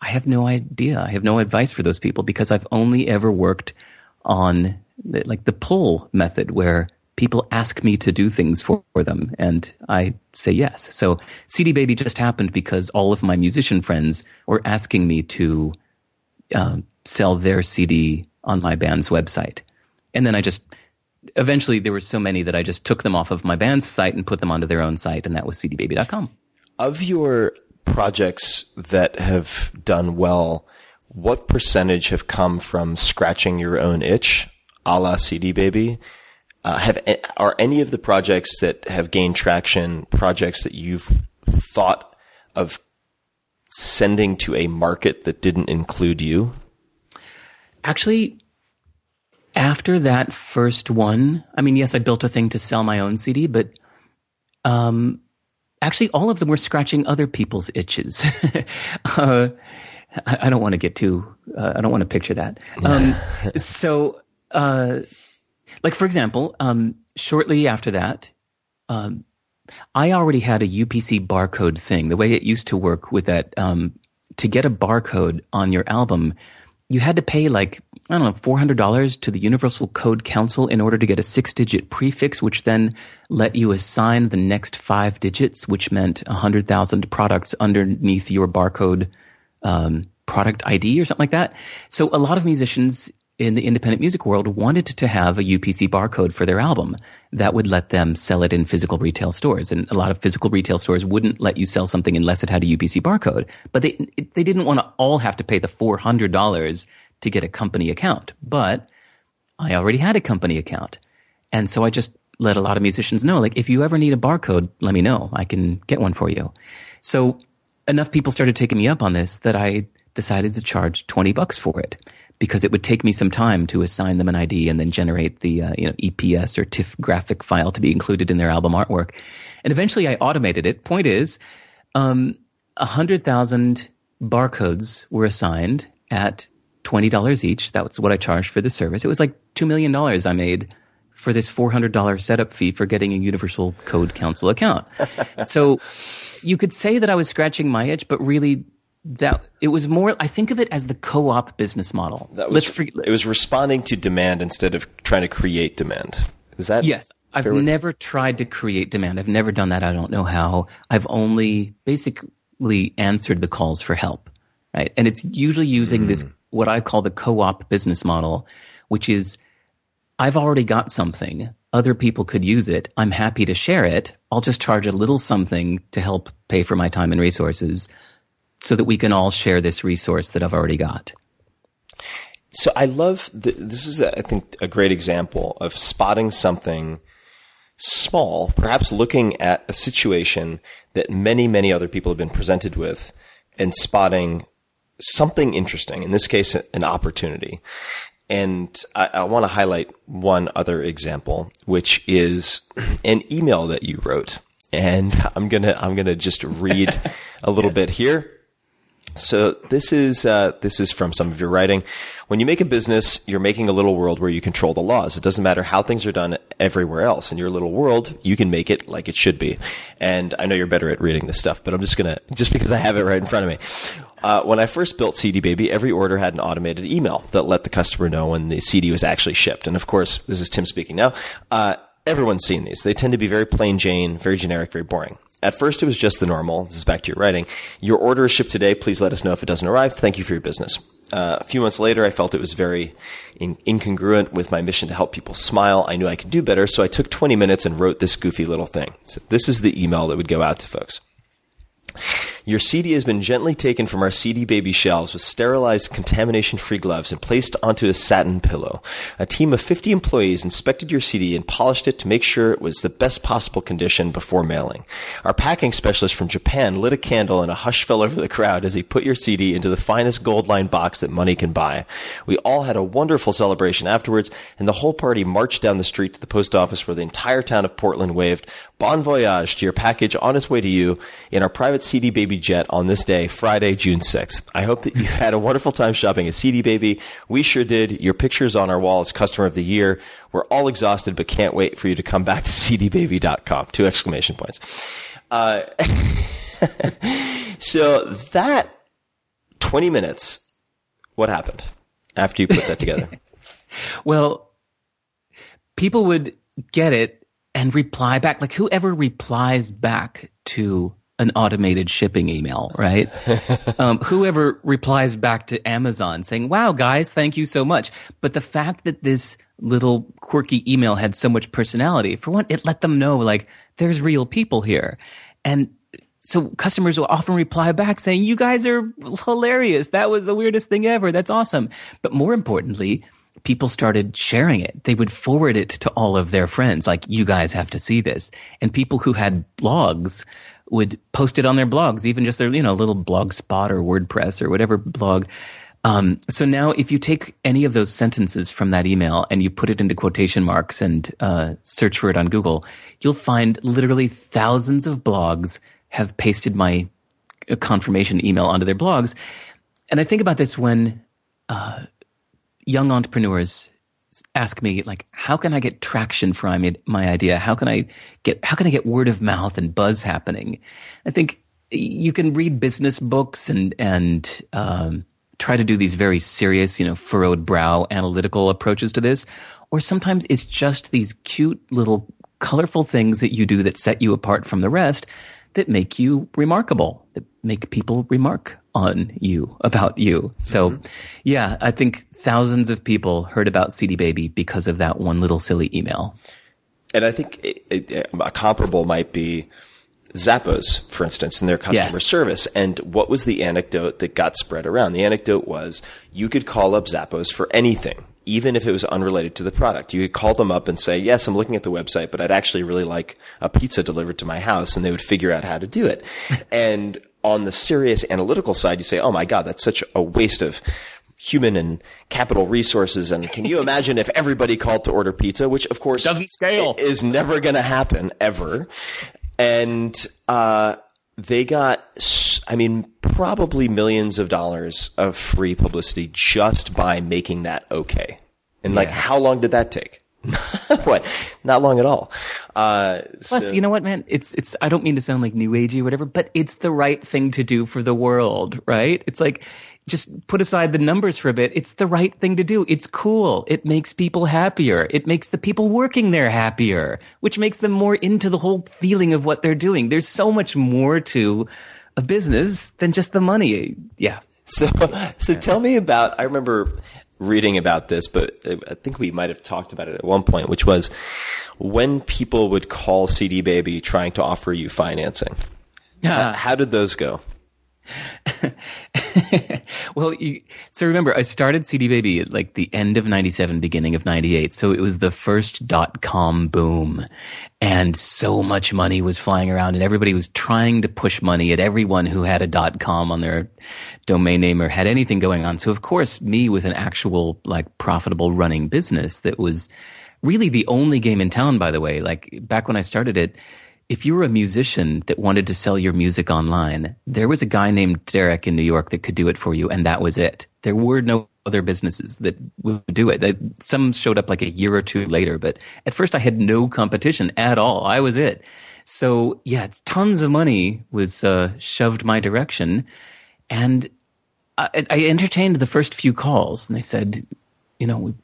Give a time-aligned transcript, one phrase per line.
[0.00, 0.98] I have no idea.
[1.00, 3.72] I have no advice for those people because i've only ever worked
[4.24, 6.88] on the, like the pull method where
[7.20, 10.94] people ask me to do things for, them and I say yes.
[10.94, 15.72] So CD Baby just happened because all of my musician friends were asking me to
[16.54, 19.60] um, sell their CD on my band's website.
[20.12, 20.62] And then I just,
[21.36, 24.14] eventually there were so many that I just took them off of my band's site
[24.14, 26.30] and put them onto their own site and that was cdbaby.com.
[26.78, 27.52] Of your
[27.84, 30.66] projects that have done well,
[31.08, 34.48] what percentage have come from scratching your own itch,
[34.84, 35.98] a la CD Baby,
[36.64, 36.98] uh, have
[37.36, 41.08] are any of the projects that have gained traction projects that you've
[41.46, 42.14] thought
[42.54, 42.80] of
[43.70, 46.52] sending to a market that didn't include you?
[47.82, 48.38] Actually,
[49.56, 53.16] after that first one, I mean, yes, I built a thing to sell my own
[53.16, 53.70] CD, but
[54.64, 55.20] um,
[55.80, 58.22] actually, all of them were scratching other people's itches.
[59.16, 59.48] uh,
[60.26, 61.34] I, I, don't want to get too.
[61.56, 62.60] Uh, I don't want to picture that.
[62.84, 63.14] Um,
[63.56, 64.20] so.
[65.82, 68.30] Like for example, um, shortly after that,
[68.88, 69.24] um,
[69.94, 72.08] I already had a UPC barcode thing.
[72.08, 73.92] The way it used to work with that, um,
[74.36, 76.34] to get a barcode on your album,
[76.88, 80.24] you had to pay like I don't know four hundred dollars to the Universal Code
[80.24, 82.92] Council in order to get a six-digit prefix, which then
[83.28, 89.08] let you assign the next five digits, which meant hundred thousand products underneath your barcode
[89.62, 91.54] um, product ID or something like that.
[91.88, 93.10] So a lot of musicians
[93.40, 96.94] in the independent music world wanted to have a UPC barcode for their album
[97.32, 99.72] that would let them sell it in physical retail stores.
[99.72, 102.62] And a lot of physical retail stores wouldn't let you sell something unless it had
[102.62, 103.48] a UPC barcode.
[103.72, 103.96] But they,
[104.34, 106.86] they didn't want to all have to pay the $400
[107.22, 108.34] to get a company account.
[108.42, 108.90] But
[109.58, 110.98] I already had a company account.
[111.50, 114.12] And so I just let a lot of musicians know, like, if you ever need
[114.12, 115.30] a barcode, let me know.
[115.32, 116.52] I can get one for you.
[117.00, 117.38] So
[117.88, 121.56] enough people started taking me up on this that I decided to charge 20 bucks
[121.56, 121.96] for it
[122.40, 125.40] because it would take me some time to assign them an ID and then generate
[125.40, 128.72] the uh, you know EPS or TIFF graphic file to be included in their album
[128.72, 129.14] artwork.
[129.62, 130.82] And eventually, I automated it.
[130.82, 131.38] Point is,
[131.94, 132.36] um,
[132.76, 133.88] a hundred thousand
[134.20, 136.48] barcodes were assigned at
[136.82, 137.70] twenty dollars each.
[137.72, 139.04] That was what I charged for the service.
[139.04, 140.74] It was like two million dollars I made
[141.14, 144.86] for this four hundred dollar setup fee for getting a Universal Code Council account.
[145.44, 145.78] so
[146.42, 148.64] you could say that I was scratching my itch, but really
[149.04, 152.28] that it was more i think of it as the co-op business model.
[152.34, 156.18] That was for, it was responding to demand instead of trying to create demand.
[156.58, 157.08] Is that yes.
[157.32, 159.20] I've never tried to create demand.
[159.20, 159.84] I've never done that.
[159.84, 160.66] I don't know how.
[160.90, 164.28] I've only basically answered the calls for help
[164.74, 164.92] right?
[164.96, 166.08] And it's usually using mm.
[166.08, 168.46] this what i call the co-op business model
[168.88, 169.38] which is
[170.18, 171.50] i've already got something.
[171.72, 172.92] Other people could use it.
[172.96, 174.10] I'm happy to share it.
[174.32, 177.88] I'll just charge a little something to help pay for my time and resources
[178.60, 181.12] so that we can all share this resource that I've already got.
[182.52, 187.00] So I love the, this is I think a great example of spotting something
[187.76, 190.60] small, perhaps looking at a situation
[190.94, 193.12] that many many other people have been presented with
[193.56, 194.46] and spotting
[195.00, 197.60] something interesting, in this case an opportunity.
[198.28, 202.60] and I, I want to highlight one other example, which is
[203.04, 204.38] an email that you wrote.
[204.72, 206.98] And I'm gonna I'm gonna just read
[207.42, 208.39] a little bit here.
[209.16, 211.82] So this is uh, this is from some of your writing.
[212.28, 215.16] When you make a business, you're making a little world where you control the laws.
[215.16, 217.32] It doesn't matter how things are done everywhere else.
[217.32, 219.58] In your little world, you can make it like it should be.
[219.98, 222.72] And I know you're better at reading this stuff, but I'm just gonna just because
[222.72, 223.58] I have it right in front of me.
[224.22, 227.64] Uh, when I first built CD Baby, every order had an automated email that let
[227.64, 229.66] the customer know when the CD was actually shipped.
[229.66, 231.14] And of course, this is Tim speaking now.
[231.50, 232.82] Uh, everyone's seen these.
[232.82, 235.18] They tend to be very plain Jane, very generic, very boring.
[235.42, 236.64] At first, it was just the normal.
[236.64, 237.46] This is back to your writing.
[237.80, 238.74] Your order is shipped today.
[238.74, 239.94] Please let us know if it doesn't arrive.
[239.94, 240.78] Thank you for your business.
[241.12, 242.94] Uh, a few months later, I felt it was very
[243.36, 245.84] in- incongruent with my mission to help people smile.
[245.88, 248.44] I knew I could do better, so I took 20 minutes and wrote this goofy
[248.44, 248.94] little thing.
[249.06, 251.00] So this is the email that would go out to folks.
[252.46, 256.78] Your CD has been gently taken from our CD baby shelves with sterilized, contamination free
[256.78, 258.82] gloves and placed onto a satin pillow.
[259.18, 262.62] A team of 50 employees inspected your CD and polished it to make sure it
[262.62, 264.84] was the best possible condition before mailing.
[265.22, 268.64] Our packing specialist from Japan lit a candle and a hush fell over the crowd
[268.64, 271.84] as he put your CD into the finest gold lined box that money can buy.
[272.24, 276.14] We all had a wonderful celebration afterwards, and the whole party marched down the street
[276.14, 278.46] to the post office where the entire town of Portland waved
[278.80, 280.96] Bon voyage to your package on its way to you
[281.30, 284.48] in our private CD Baby jet on this day, Friday, June 6th.
[284.54, 287.00] I hope that you had a wonderful time shopping at CD Baby.
[287.28, 288.00] We sure did.
[288.00, 290.00] Your picture's on our wall as customer of the year.
[290.32, 293.66] We're all exhausted, but can't wait for you to come back to cdbaby.com.
[293.72, 294.60] Two exclamation points.
[295.30, 295.62] Uh,
[297.58, 298.68] so that
[299.60, 300.40] 20 minutes,
[301.14, 301.62] what happened
[302.16, 303.08] after you put that together?
[304.04, 304.50] Well,
[305.76, 306.36] people would
[306.72, 308.40] get it and reply back.
[308.40, 313.10] Like whoever replies back to an automated shipping email, right?
[313.78, 317.90] um, whoever replies back to Amazon saying, wow, guys, thank you so much.
[318.22, 322.64] But the fact that this little quirky email had so much personality, for one, it
[322.64, 323.46] let them know like
[323.76, 324.96] there's real people here.
[325.44, 325.74] And
[326.20, 328.90] so customers will often reply back saying, you guys are
[329.24, 329.88] hilarious.
[329.88, 331.12] That was the weirdest thing ever.
[331.12, 331.68] That's awesome.
[332.00, 333.04] But more importantly,
[333.44, 334.84] people started sharing it.
[334.84, 338.00] They would forward it to all of their friends, like, you guys have to see
[338.00, 338.30] this.
[338.60, 340.24] And people who had blogs
[340.70, 343.80] would post it on their blogs, even just their, you know, little blog spot or
[343.80, 345.26] WordPress or whatever blog.
[345.82, 349.48] Um, so now if you take any of those sentences from that email and you
[349.48, 352.64] put it into quotation marks and uh, search for it on Google,
[353.00, 355.58] you'll find literally thousands of blogs
[355.88, 356.88] have pasted my
[357.50, 359.14] uh, confirmation email onto their blogs.
[359.90, 361.02] And I think about this when
[361.48, 361.86] uh,
[362.70, 363.70] young entrepreneurs
[364.34, 366.46] ask me like how can i get traction for
[366.86, 367.38] my, idea?
[367.38, 367.86] How can i
[368.22, 370.60] get how can i get word of mouth and buzz happening?
[371.04, 375.04] I think you can read business books and and um,
[375.38, 379.26] try to do these very serious you know furrowed brow analytical approaches to this.
[379.72, 384.12] Or sometimes it's just these cute little colorful things that you do that set you
[384.12, 385.06] apart from the rest
[385.54, 390.86] that make you remarkable that make people remark on you about you so mm-hmm.
[391.24, 395.40] yeah i think thousands of people heard about CD Baby because of that one little
[395.40, 396.14] silly email.
[396.92, 399.48] And I think it, it, a comparable might be
[400.14, 402.04] Zappos, for instance, in their customer Yes.
[402.04, 402.46] service.
[402.46, 404.92] And what was the anecdote that got spread around?
[404.92, 409.34] The anecdote was you could call up Zappos for anything, even if it was unrelated
[409.34, 409.92] to the product.
[409.92, 412.30] You could call them up and say, yes, I'm looking at the website, but I'd
[412.30, 414.76] actually really like a pizza delivered to my house.
[414.76, 416.04] And they would figure out how to do it.
[416.52, 420.42] and on the serious analytical side, you say, oh my God, that's such a waste
[420.42, 420.62] of
[421.16, 423.10] human and capital resources.
[423.10, 426.76] And can you imagine if everybody called to order pizza, which of course Doesn't scale.
[426.78, 428.68] is never going to happen ever.
[429.38, 429.94] And,
[430.28, 430.76] uh,
[431.18, 431.84] they got,
[432.48, 438.18] I mean, probably millions of dollars of free publicity just by making that okay.
[438.62, 440.02] And like, how long did that take?
[440.84, 441.02] what?
[441.44, 442.12] Not long at all.
[442.54, 444.04] Uh, Plus, so- you know what, man?
[444.06, 444.54] It's it's.
[444.60, 447.30] I don't mean to sound like new agey or whatever, but it's the right thing
[447.32, 449.02] to do for the world, right?
[449.06, 449.46] It's like
[449.86, 451.52] just put aside the numbers for a bit.
[451.54, 452.66] It's the right thing to do.
[452.68, 453.44] It's cool.
[453.48, 454.86] It makes people happier.
[454.90, 459.14] It makes the people working there happier, which makes them more into the whole feeling
[459.14, 459.88] of what they're doing.
[459.88, 461.48] There's so much more to
[461.96, 463.76] a business than just the money.
[463.96, 464.20] Yeah.
[464.46, 464.68] So,
[465.18, 466.18] so tell me about.
[466.18, 466.72] I remember
[467.18, 470.48] reading about this, but I think we might have talked about it at one point,
[470.48, 470.88] which was
[471.58, 475.36] when people would call CD Baby trying to offer you financing.
[476.02, 477.20] How, how did those go?
[479.94, 483.94] well, you, so remember, I started CD Baby at like the end of 97, beginning
[483.94, 484.52] of 98.
[484.52, 487.04] So it was the first dot com boom
[487.60, 491.60] and so much money was flying around and everybody was trying to push money at
[491.60, 493.50] everyone who had a dot com on their
[494.06, 495.58] domain name or had anything going on.
[495.58, 499.68] So of course, me with an actual like profitable running business that was
[500.22, 503.36] really the only game in town, by the way, like back when I started it,
[503.90, 507.46] if you were a musician that wanted to sell your music online, there was a
[507.46, 510.16] guy named Derek in New York that could do it for you, and that was
[510.16, 510.46] it.
[510.62, 513.36] There were no other businesses that would do it.
[513.60, 516.68] Some showed up like a year or two later, but at first I had no
[516.68, 517.84] competition at all.
[517.84, 518.44] I was it.
[518.84, 522.86] So yeah, tons of money was uh, shoved my direction,
[523.50, 523.90] and
[524.56, 527.26] I, I entertained the first few calls, and they said,
[527.80, 528.14] you know, we,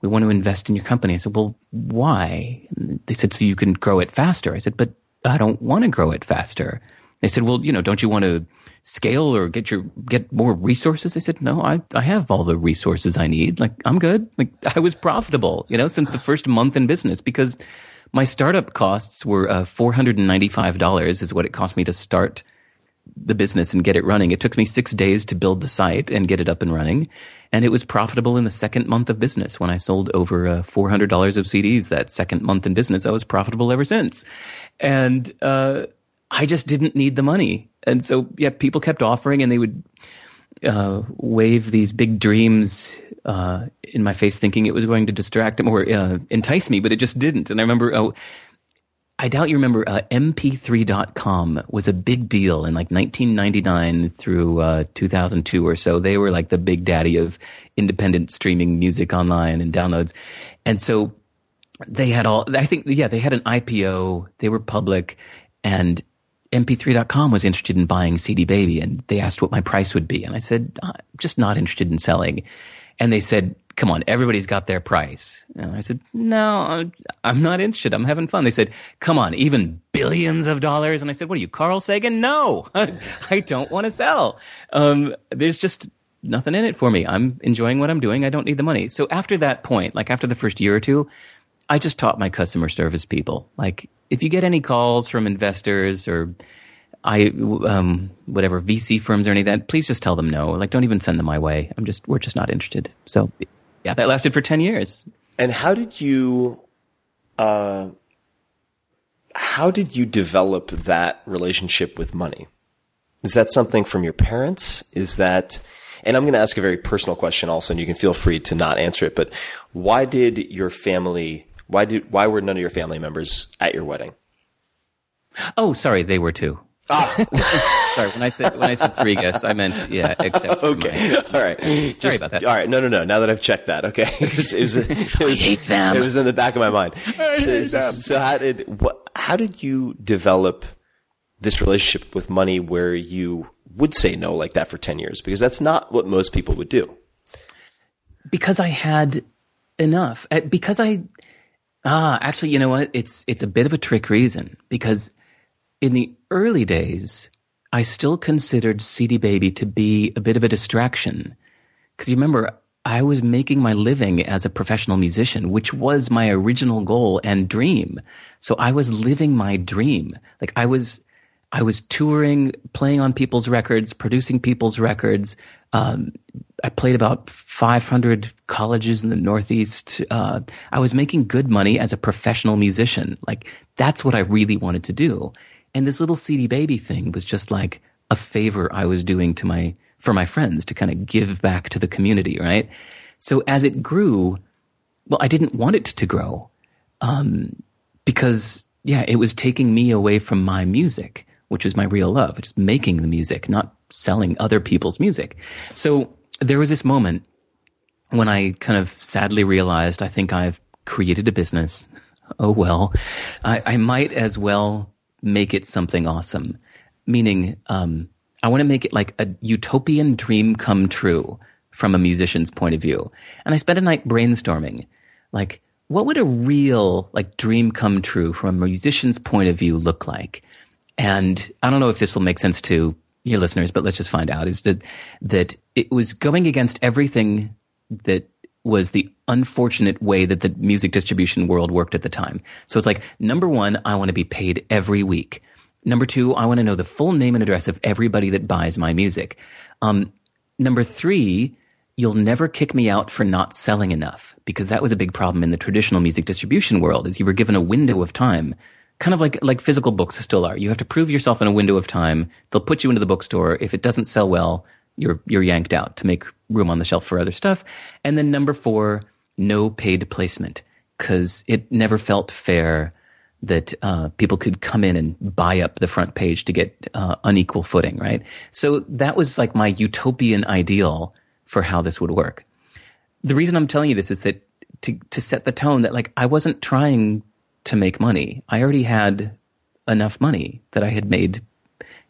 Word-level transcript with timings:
we 0.00 0.08
want 0.08 0.24
to 0.24 0.30
invest 0.30 0.68
in 0.68 0.74
your 0.74 0.84
company. 0.84 1.14
I 1.14 1.18
said, 1.18 1.36
well, 1.36 1.54
why? 1.70 2.66
They 3.06 3.14
said, 3.14 3.32
so 3.32 3.44
you 3.44 3.54
can 3.54 3.74
grow 3.74 4.00
it 4.00 4.10
faster. 4.10 4.52
I 4.54 4.58
said, 4.58 4.76
but 4.76 4.90
I 5.24 5.38
don't 5.38 5.60
want 5.62 5.84
to 5.84 5.90
grow 5.90 6.10
it 6.10 6.24
faster. 6.24 6.80
They 7.20 7.28
said, 7.28 7.44
well, 7.44 7.64
you 7.64 7.72
know, 7.72 7.82
don't 7.82 8.02
you 8.02 8.08
want 8.08 8.24
to 8.24 8.44
scale 8.82 9.34
or 9.34 9.48
get 9.48 9.70
your, 9.70 9.82
get 10.06 10.32
more 10.32 10.54
resources? 10.54 11.16
I 11.16 11.20
said, 11.20 11.40
no, 11.40 11.62
I, 11.62 11.80
I 11.94 12.00
have 12.00 12.30
all 12.30 12.42
the 12.44 12.58
resources 12.58 13.16
I 13.16 13.28
need. 13.28 13.60
Like, 13.60 13.74
I'm 13.84 13.98
good. 13.98 14.28
Like, 14.38 14.52
I 14.76 14.80
was 14.80 14.94
profitable, 14.94 15.66
you 15.68 15.78
know, 15.78 15.88
since 15.88 16.10
the 16.10 16.18
first 16.18 16.48
month 16.48 16.76
in 16.76 16.86
business 16.86 17.20
because 17.20 17.58
my 18.12 18.24
startup 18.24 18.74
costs 18.74 19.24
were 19.24 19.48
uh, 19.48 19.62
$495 19.62 21.22
is 21.22 21.32
what 21.32 21.46
it 21.46 21.52
cost 21.52 21.76
me 21.76 21.84
to 21.84 21.92
start 21.92 22.42
the 23.16 23.34
business 23.34 23.74
and 23.74 23.84
get 23.84 23.96
it 23.96 24.04
running. 24.04 24.30
It 24.30 24.40
took 24.40 24.56
me 24.56 24.64
six 24.64 24.92
days 24.92 25.24
to 25.26 25.34
build 25.34 25.60
the 25.60 25.68
site 25.68 26.10
and 26.10 26.28
get 26.28 26.40
it 26.40 26.48
up 26.48 26.62
and 26.62 26.72
running. 26.72 27.08
And 27.52 27.64
it 27.64 27.68
was 27.68 27.84
profitable 27.84 28.36
in 28.36 28.44
the 28.44 28.50
second 28.50 28.86
month 28.86 29.10
of 29.10 29.18
business. 29.18 29.60
When 29.60 29.70
I 29.70 29.76
sold 29.76 30.10
over 30.14 30.48
uh, 30.48 30.62
$400 30.62 31.36
of 31.36 31.46
CDs 31.46 31.88
that 31.88 32.10
second 32.10 32.42
month 32.42 32.64
in 32.66 32.74
business, 32.74 33.04
I 33.04 33.10
was 33.10 33.24
profitable 33.24 33.72
ever 33.72 33.84
since. 33.84 34.24
And, 34.80 35.32
uh, 35.42 35.86
I 36.30 36.46
just 36.46 36.66
didn't 36.66 36.96
need 36.96 37.16
the 37.16 37.22
money. 37.22 37.70
And 37.84 38.04
so, 38.04 38.26
yeah, 38.36 38.50
people 38.50 38.80
kept 38.80 39.02
offering 39.02 39.42
and 39.42 39.52
they 39.52 39.58
would, 39.58 39.82
uh, 40.64 41.02
wave 41.16 41.70
these 41.70 41.92
big 41.92 42.18
dreams, 42.18 42.96
uh, 43.24 43.66
in 43.82 44.02
my 44.02 44.14
face 44.14 44.38
thinking 44.38 44.66
it 44.66 44.74
was 44.74 44.86
going 44.86 45.06
to 45.06 45.12
distract 45.12 45.56
them 45.58 45.68
or, 45.68 45.88
uh, 45.88 46.18
entice 46.30 46.70
me, 46.70 46.80
but 46.80 46.92
it 46.92 46.96
just 46.96 47.18
didn't. 47.18 47.50
And 47.50 47.60
I 47.60 47.62
remember, 47.62 47.94
oh, 47.94 48.14
I 49.22 49.28
doubt 49.28 49.50
you 49.50 49.56
remember, 49.56 49.88
uh, 49.88 50.00
MP3.com 50.10 51.62
was 51.68 51.86
a 51.86 51.92
big 51.92 52.28
deal 52.28 52.64
in 52.64 52.74
like 52.74 52.90
1999 52.90 54.10
through 54.10 54.60
uh, 54.60 54.84
2002 54.94 55.64
or 55.64 55.76
so. 55.76 56.00
They 56.00 56.18
were 56.18 56.32
like 56.32 56.48
the 56.48 56.58
big 56.58 56.84
daddy 56.84 57.16
of 57.18 57.38
independent 57.76 58.32
streaming 58.32 58.80
music 58.80 59.12
online 59.12 59.60
and 59.60 59.72
downloads. 59.72 60.12
And 60.66 60.82
so 60.82 61.12
they 61.88 62.10
had 62.10 62.26
all, 62.26 62.44
I 62.56 62.66
think, 62.66 62.84
yeah, 62.86 63.08
they 63.08 63.18
had 63.18 63.32
an 63.32 63.40
IPO, 63.40 64.28
they 64.38 64.48
were 64.48 64.60
public, 64.60 65.16
and 65.64 66.02
MP3.com 66.52 67.30
was 67.30 67.44
interested 67.44 67.76
in 67.76 67.86
buying 67.86 68.18
CD 68.18 68.44
Baby, 68.44 68.80
and 68.80 69.02
they 69.08 69.20
asked 69.20 69.40
what 69.40 69.50
my 69.50 69.60
price 69.60 69.94
would 69.94 70.06
be. 70.06 70.22
And 70.24 70.36
I 70.36 70.38
said, 70.38 70.78
I'm 70.82 70.94
just 71.18 71.38
not 71.38 71.56
interested 71.56 71.90
in 71.90 71.98
selling. 71.98 72.42
And 72.98 73.12
they 73.12 73.20
said, 73.20 73.56
come 73.76 73.90
on, 73.90 74.04
everybody's 74.06 74.46
got 74.46 74.66
their 74.66 74.80
price. 74.80 75.44
And 75.56 75.74
I 75.74 75.80
said, 75.80 76.00
no, 76.12 76.90
I'm 77.24 77.42
not 77.42 77.60
interested. 77.60 77.94
I'm 77.94 78.04
having 78.04 78.28
fun. 78.28 78.44
They 78.44 78.50
said, 78.50 78.70
come 79.00 79.18
on, 79.18 79.34
even 79.34 79.80
billions 79.92 80.46
of 80.46 80.60
dollars. 80.60 81.00
And 81.00 81.10
I 81.10 81.14
said, 81.14 81.28
what 81.28 81.36
are 81.36 81.40
you, 81.40 81.48
Carl 81.48 81.80
Sagan? 81.80 82.20
No, 82.20 82.68
I 82.74 83.40
don't 83.40 83.70
want 83.70 83.86
to 83.86 83.90
sell. 83.90 84.38
Um, 84.72 85.14
there's 85.30 85.58
just 85.58 85.88
nothing 86.22 86.54
in 86.54 86.64
it 86.64 86.76
for 86.76 86.90
me. 86.90 87.06
I'm 87.06 87.40
enjoying 87.42 87.78
what 87.78 87.90
I'm 87.90 88.00
doing. 88.00 88.24
I 88.24 88.30
don't 88.30 88.44
need 88.44 88.58
the 88.58 88.62
money. 88.62 88.88
So 88.88 89.08
after 89.10 89.36
that 89.38 89.62
point, 89.62 89.94
like 89.94 90.10
after 90.10 90.26
the 90.26 90.34
first 90.34 90.60
year 90.60 90.76
or 90.76 90.80
two, 90.80 91.08
I 91.68 91.78
just 91.78 91.98
taught 91.98 92.18
my 92.18 92.28
customer 92.28 92.68
service 92.68 93.04
people, 93.04 93.48
like, 93.56 93.88
if 94.10 94.22
you 94.22 94.28
get 94.28 94.44
any 94.44 94.60
calls 94.60 95.08
from 95.08 95.26
investors 95.26 96.06
or 96.06 96.34
I 97.04 97.32
um, 97.66 98.10
whatever 98.26 98.60
VC 98.60 99.00
firms 99.00 99.26
or 99.26 99.30
any 99.32 99.40
of 99.40 99.46
that, 99.46 99.68
please 99.68 99.86
just 99.86 100.02
tell 100.02 100.16
them 100.16 100.30
no. 100.30 100.50
Like, 100.50 100.70
don't 100.70 100.84
even 100.84 101.00
send 101.00 101.18
them 101.18 101.26
my 101.26 101.38
way. 101.38 101.72
I'm 101.76 101.84
just 101.84 102.06
we're 102.06 102.18
just 102.18 102.36
not 102.36 102.50
interested. 102.50 102.90
So, 103.06 103.30
yeah, 103.84 103.94
that 103.94 104.08
lasted 104.08 104.32
for 104.34 104.40
ten 104.40 104.60
years. 104.60 105.04
And 105.38 105.50
how 105.50 105.74
did 105.74 106.00
you, 106.00 106.60
uh, 107.38 107.88
how 109.34 109.70
did 109.70 109.96
you 109.96 110.04
develop 110.04 110.70
that 110.70 111.22
relationship 111.26 111.98
with 111.98 112.14
money? 112.14 112.48
Is 113.24 113.32
that 113.32 113.50
something 113.50 113.84
from 113.84 114.04
your 114.04 114.12
parents? 114.12 114.84
Is 114.92 115.16
that, 115.16 115.58
and 116.04 116.16
I'm 116.16 116.24
going 116.24 116.34
to 116.34 116.38
ask 116.38 116.56
a 116.56 116.60
very 116.60 116.76
personal 116.76 117.16
question 117.16 117.48
also, 117.48 117.72
and 117.72 117.80
you 117.80 117.86
can 117.86 117.94
feel 117.94 118.14
free 118.14 118.40
to 118.40 118.54
not 118.54 118.78
answer 118.78 119.06
it. 119.06 119.16
But 119.16 119.32
why 119.72 120.04
did 120.04 120.38
your 120.38 120.70
family? 120.70 121.46
Why 121.72 121.84
did 121.84 122.10
why 122.12 122.26
were 122.26 122.40
none 122.40 122.56
of 122.56 122.60
your 122.60 122.70
family 122.70 122.98
members 122.98 123.48
at 123.60 123.74
your 123.74 123.84
wedding? 123.84 124.14
Oh, 125.56 125.72
sorry, 125.72 126.02
they 126.02 126.18
were 126.18 126.32
too. 126.32 126.60
Ah. 126.90 127.14
Sorry, 127.94 128.10
when 128.10 128.22
I 128.22 128.28
said 128.28 128.58
when 128.58 128.70
I 128.70 128.74
said 128.74 128.96
three 128.96 129.14
guests, 129.14 129.44
I 129.44 129.52
meant 129.52 129.88
yeah. 129.88 130.14
Except 130.18 130.62
okay, 130.62 131.16
all 131.32 131.40
right. 131.40 131.58
Sorry 131.60 131.92
Just, 131.94 132.16
about 132.18 132.30
that. 132.32 132.44
All 132.44 132.54
right, 132.54 132.68
no, 132.68 132.80
no, 132.80 132.88
no. 132.88 133.04
Now 133.04 133.20
that 133.20 133.30
I've 133.30 133.40
checked 133.40 133.66
that, 133.66 133.84
okay. 133.86 134.02
It 134.20 134.36
was, 134.36 134.52
it 134.52 134.60
was, 134.60 134.76
it 134.76 135.18
was, 135.18 135.40
I 135.40 135.44
hate 135.44 135.62
them. 135.62 135.96
It 135.96 136.00
was 136.00 136.16
in 136.16 136.26
the 136.26 136.32
back 136.32 136.56
of 136.56 136.60
my 136.60 136.70
mind. 136.70 136.94
So, 137.38 137.62
so, 137.62 138.18
how 138.18 138.38
did 138.38 138.80
what? 138.80 139.10
How 139.14 139.36
did 139.36 139.62
you 139.62 139.94
develop 140.02 140.64
this 141.40 141.60
relationship 141.60 142.14
with 142.14 142.28
money 142.28 142.58
where 142.58 142.94
you 142.94 143.48
would 143.74 143.94
say 143.94 144.16
no 144.16 144.34
like 144.34 144.54
that 144.54 144.68
for 144.68 144.78
ten 144.78 144.98
years? 144.98 145.20
Because 145.20 145.38
that's 145.38 145.60
not 145.60 145.92
what 145.92 146.06
most 146.06 146.32
people 146.32 146.54
would 146.56 146.68
do. 146.68 146.96
Because 148.30 148.58
I 148.58 148.68
had 148.68 149.24
enough. 149.78 150.26
Uh, 150.30 150.40
because 150.40 150.80
I 150.80 151.04
ah, 151.84 152.18
actually, 152.20 152.50
you 152.50 152.58
know 152.58 152.68
what? 152.68 152.90
It's 152.92 153.24
it's 153.26 153.42
a 153.42 153.46
bit 153.46 153.66
of 153.66 153.72
a 153.72 153.78
trick 153.78 154.10
reason 154.10 154.56
because 154.68 155.12
in 155.80 155.92
the 155.92 156.14
early 156.30 156.64
days, 156.64 157.28
I 157.72 157.82
still 157.82 158.16
considered 158.16 158.82
CD 158.82 159.16
Baby 159.16 159.50
to 159.52 159.66
be 159.66 160.12
a 160.16 160.20
bit 160.20 160.36
of 160.36 160.44
a 160.44 160.48
distraction. 160.48 161.36
Because 161.96 162.08
you 162.08 162.16
remember, 162.16 162.58
I 162.84 163.02
was 163.02 163.22
making 163.22 163.60
my 163.60 163.72
living 163.72 164.22
as 164.22 164.44
a 164.44 164.50
professional 164.50 164.96
musician, 164.96 165.50
which 165.50 165.72
was 165.72 166.10
my 166.10 166.30
original 166.30 166.82
goal 166.82 167.20
and 167.22 167.48
dream. 167.48 168.00
So 168.40 168.56
I 168.58 168.72
was 168.72 169.04
living 169.04 169.36
my 169.36 169.56
dream. 169.56 170.18
Like 170.40 170.52
I 170.56 170.66
was, 170.66 171.02
I 171.52 171.62
was 171.62 171.82
touring, 171.82 172.52
playing 172.72 173.00
on 173.00 173.12
people's 173.12 173.48
records, 173.48 173.92
producing 173.92 174.40
people's 174.40 174.78
records. 174.78 175.36
Um, 175.74 176.12
I 176.64 176.70
played 176.70 176.94
about 176.94 177.28
500 177.28 178.32
colleges 178.46 179.04
in 179.04 179.10
the 179.10 179.16
Northeast. 179.16 180.00
Uh, 180.10 180.40
I 180.72 180.80
was 180.80 180.94
making 180.94 181.28
good 181.28 181.50
money 181.50 181.78
as 181.78 181.92
a 181.92 181.98
professional 181.98 182.56
musician. 182.56 183.18
Like 183.26 183.46
that's 183.76 184.04
what 184.04 184.14
I 184.14 184.20
really 184.20 184.56
wanted 184.56 184.84
to 184.84 184.92
do. 184.92 185.32
And 185.74 185.86
this 185.86 186.00
little 186.00 186.16
CD 186.16 186.46
baby 186.46 186.78
thing 186.78 187.12
was 187.12 187.24
just 187.24 187.50
like 187.50 187.82
a 188.10 188.16
favor 188.16 188.72
I 188.72 188.86
was 188.86 189.04
doing 189.04 189.34
to 189.36 189.46
my, 189.46 189.74
for 189.98 190.14
my 190.14 190.24
friends 190.24 190.64
to 190.66 190.74
kind 190.74 190.90
of 190.90 191.04
give 191.04 191.42
back 191.42 191.68
to 191.70 191.78
the 191.78 191.88
community, 191.88 192.38
right? 192.40 192.68
So 193.18 193.42
as 193.46 193.62
it 193.62 193.82
grew, 193.82 194.38
well, 195.06 195.18
I 195.20 195.28
didn't 195.28 195.54
want 195.54 195.76
it 195.76 195.84
to 195.84 196.06
grow. 196.06 196.50
Um, 197.00 197.62
because 198.04 198.64
yeah, 198.84 199.04
it 199.06 199.16
was 199.16 199.34
taking 199.34 199.74
me 199.74 199.90
away 199.90 200.18
from 200.18 200.42
my 200.42 200.64
music, 200.64 201.26
which 201.52 201.66
is 201.66 201.76
my 201.76 201.84
real 201.84 202.10
love, 202.10 202.40
just 202.40 202.56
making 202.56 203.02
the 203.02 203.06
music, 203.06 203.46
not 203.46 203.76
selling 203.90 204.34
other 204.40 204.58
people's 204.58 204.98
music. 204.98 205.36
So 205.74 206.10
there 206.40 206.58
was 206.58 206.70
this 206.70 206.82
moment 206.82 207.24
when 208.08 208.26
I 208.26 208.52
kind 208.52 208.78
of 208.78 208.88
sadly 208.92 209.44
realized 209.44 210.00
I 210.00 210.08
think 210.08 210.32
I've 210.32 210.62
created 210.86 211.28
a 211.28 211.32
business. 211.32 211.86
Oh 212.38 212.50
well, 212.50 212.94
I, 213.44 213.62
I 213.66 213.76
might 213.76 214.10
as 214.10 214.38
well 214.38 214.90
make 215.22 215.52
it 215.52 215.66
something 215.66 216.06
awesome. 216.06 216.56
Meaning, 217.06 217.60
um, 217.66 218.08
I 218.42 218.48
want 218.48 218.62
to 218.62 218.66
make 218.66 218.86
it 218.86 218.92
like 218.94 219.12
a 219.18 219.28
utopian 219.42 220.14
dream 220.14 220.56
come 220.56 220.88
true 220.88 221.38
from 221.72 221.94
a 221.94 221.98
musician's 221.98 222.50
point 222.50 222.74
of 222.74 222.80
view. 222.80 223.12
And 223.44 223.54
I 223.54 223.58
spent 223.58 223.78
a 223.78 223.82
night 223.82 224.08
brainstorming, 224.08 224.86
like, 225.30 225.60
what 225.88 226.06
would 226.06 226.16
a 226.16 226.24
real 226.24 227.10
like 227.12 227.36
dream 227.36 227.70
come 227.70 228.00
true 228.00 228.32
from 228.32 228.48
a 228.62 228.66
musician's 228.66 229.18
point 229.18 229.50
of 229.50 229.58
view 229.58 229.76
look 229.76 230.06
like? 230.06 230.42
And 230.98 231.50
I 231.62 231.70
don't 231.70 231.80
know 231.80 231.88
if 231.88 231.98
this 231.98 232.14
will 232.14 232.22
make 232.22 232.38
sense 232.38 232.60
to 232.62 232.96
your 233.24 233.38
listeners, 233.38 233.70
but 233.70 233.84
let's 233.84 233.96
just 233.96 234.10
find 234.10 234.30
out. 234.30 234.48
Is 234.48 234.62
that 234.62 234.82
that 235.22 235.56
it 235.74 235.90
was 235.90 236.12
going 236.12 236.46
against 236.46 236.78
everything 236.82 237.54
that 238.04 238.28
was 238.64 238.90
the 238.90 239.10
unfortunate 239.26 240.00
way 240.02 240.24
that 240.24 240.40
the 240.40 240.54
music 240.58 240.92
distribution 240.92 241.48
world 241.48 241.70
worked 241.70 241.94
at 241.94 242.02
the 242.02 242.08
time. 242.08 242.40
So 242.66 242.78
it's 242.78 242.86
like, 242.86 243.02
number 243.18 243.48
one, 243.48 243.80
I 243.84 243.96
want 243.96 244.08
to 244.08 244.14
be 244.14 244.24
paid 244.24 244.64
every 244.70 245.02
week. 245.02 245.42
Number 245.84 246.06
two, 246.06 246.34
I 246.34 246.46
want 246.46 246.58
to 246.58 246.64
know 246.64 246.76
the 246.76 246.84
full 246.84 247.12
name 247.12 247.34
and 247.34 247.42
address 247.42 247.66
of 247.66 247.80
everybody 247.82 248.30
that 248.30 248.46
buys 248.46 248.78
my 248.78 248.92
music. 248.92 249.36
Um, 249.80 250.12
number 250.58 250.84
three, 250.84 251.56
you'll 251.96 252.14
never 252.14 252.46
kick 252.46 252.72
me 252.72 252.88
out 252.88 253.10
for 253.10 253.24
not 253.24 253.52
selling 253.52 253.90
enough 253.90 254.36
because 254.44 254.68
that 254.68 254.82
was 254.82 254.92
a 254.92 254.96
big 254.96 255.12
problem 255.12 255.42
in 255.42 255.50
the 255.50 255.56
traditional 255.56 256.00
music 256.00 256.24
distribution 256.24 256.80
world 256.80 257.06
is 257.06 257.18
you 257.18 257.26
were 257.26 257.32
given 257.32 257.56
a 257.56 257.60
window 257.60 258.00
of 258.00 258.12
time 258.12 258.54
kind 259.02 259.14
of 259.14 259.20
like 259.20 259.36
like 259.42 259.60
physical 259.60 259.90
books 259.90 260.16
still 260.16 260.46
are 260.46 260.56
you 260.56 260.68
have 260.68 260.78
to 260.78 260.84
prove 260.84 261.10
yourself 261.10 261.42
in 261.42 261.48
a 261.48 261.52
window 261.52 261.76
of 261.76 261.88
time 261.88 262.30
they'll 262.50 262.60
put 262.60 262.84
you 262.84 262.90
into 262.90 263.00
the 263.00 263.06
bookstore 263.06 263.58
if 263.60 263.74
it 263.74 263.82
doesn't 263.82 264.04
sell 264.04 264.28
well 264.28 264.64
you're 264.96 265.20
you're 265.26 265.42
yanked 265.42 265.72
out 265.72 265.96
to 265.96 266.06
make 266.06 266.24
room 266.48 266.70
on 266.70 266.78
the 266.78 266.84
shelf 266.84 267.04
for 267.04 267.18
other 267.18 267.32
stuff 267.32 267.64
and 268.04 268.16
then 268.16 268.30
number 268.30 268.54
4 268.54 269.02
no 269.36 269.70
paid 269.70 270.08
placement 270.08 270.62
cuz 270.98 271.42
it 271.48 271.70
never 271.72 271.98
felt 271.98 272.30
fair 272.30 272.94
that 273.42 273.74
uh, 273.82 274.08
people 274.18 274.38
could 274.38 274.60
come 274.60 274.84
in 274.84 274.94
and 274.94 275.16
buy 275.34 275.58
up 275.58 275.80
the 275.80 275.88
front 275.88 276.14
page 276.14 276.44
to 276.44 276.52
get 276.52 276.88
uh, 276.94 277.16
unequal 277.24 277.64
footing, 277.64 277.96
right? 277.96 278.22
So 278.52 278.80
that 278.88 279.16
was 279.16 279.36
like 279.36 279.56
my 279.56 279.66
utopian 279.66 280.44
ideal 280.44 281.12
for 281.44 281.62
how 281.62 281.82
this 281.82 282.00
would 282.00 282.12
work. 282.12 282.44
The 283.24 283.34
reason 283.34 283.56
I'm 283.56 283.66
telling 283.66 283.88
you 283.88 283.96
this 283.96 284.12
is 284.12 284.22
that 284.22 284.46
to, 284.82 284.96
to 285.10 285.20
set 285.20 285.44
the 285.44 285.50
tone 285.50 285.82
that 285.82 285.92
like 285.92 286.12
I 286.16 286.26
wasn't 286.26 286.62
trying 286.62 287.24
to 287.64 287.76
make 287.76 288.00
money. 288.00 288.42
I 288.48 288.62
already 288.62 288.82
had 288.82 289.36
enough 289.88 290.20
money 290.20 290.62
that 290.72 290.82
I 290.82 290.88
had 290.88 291.10
made, 291.10 291.40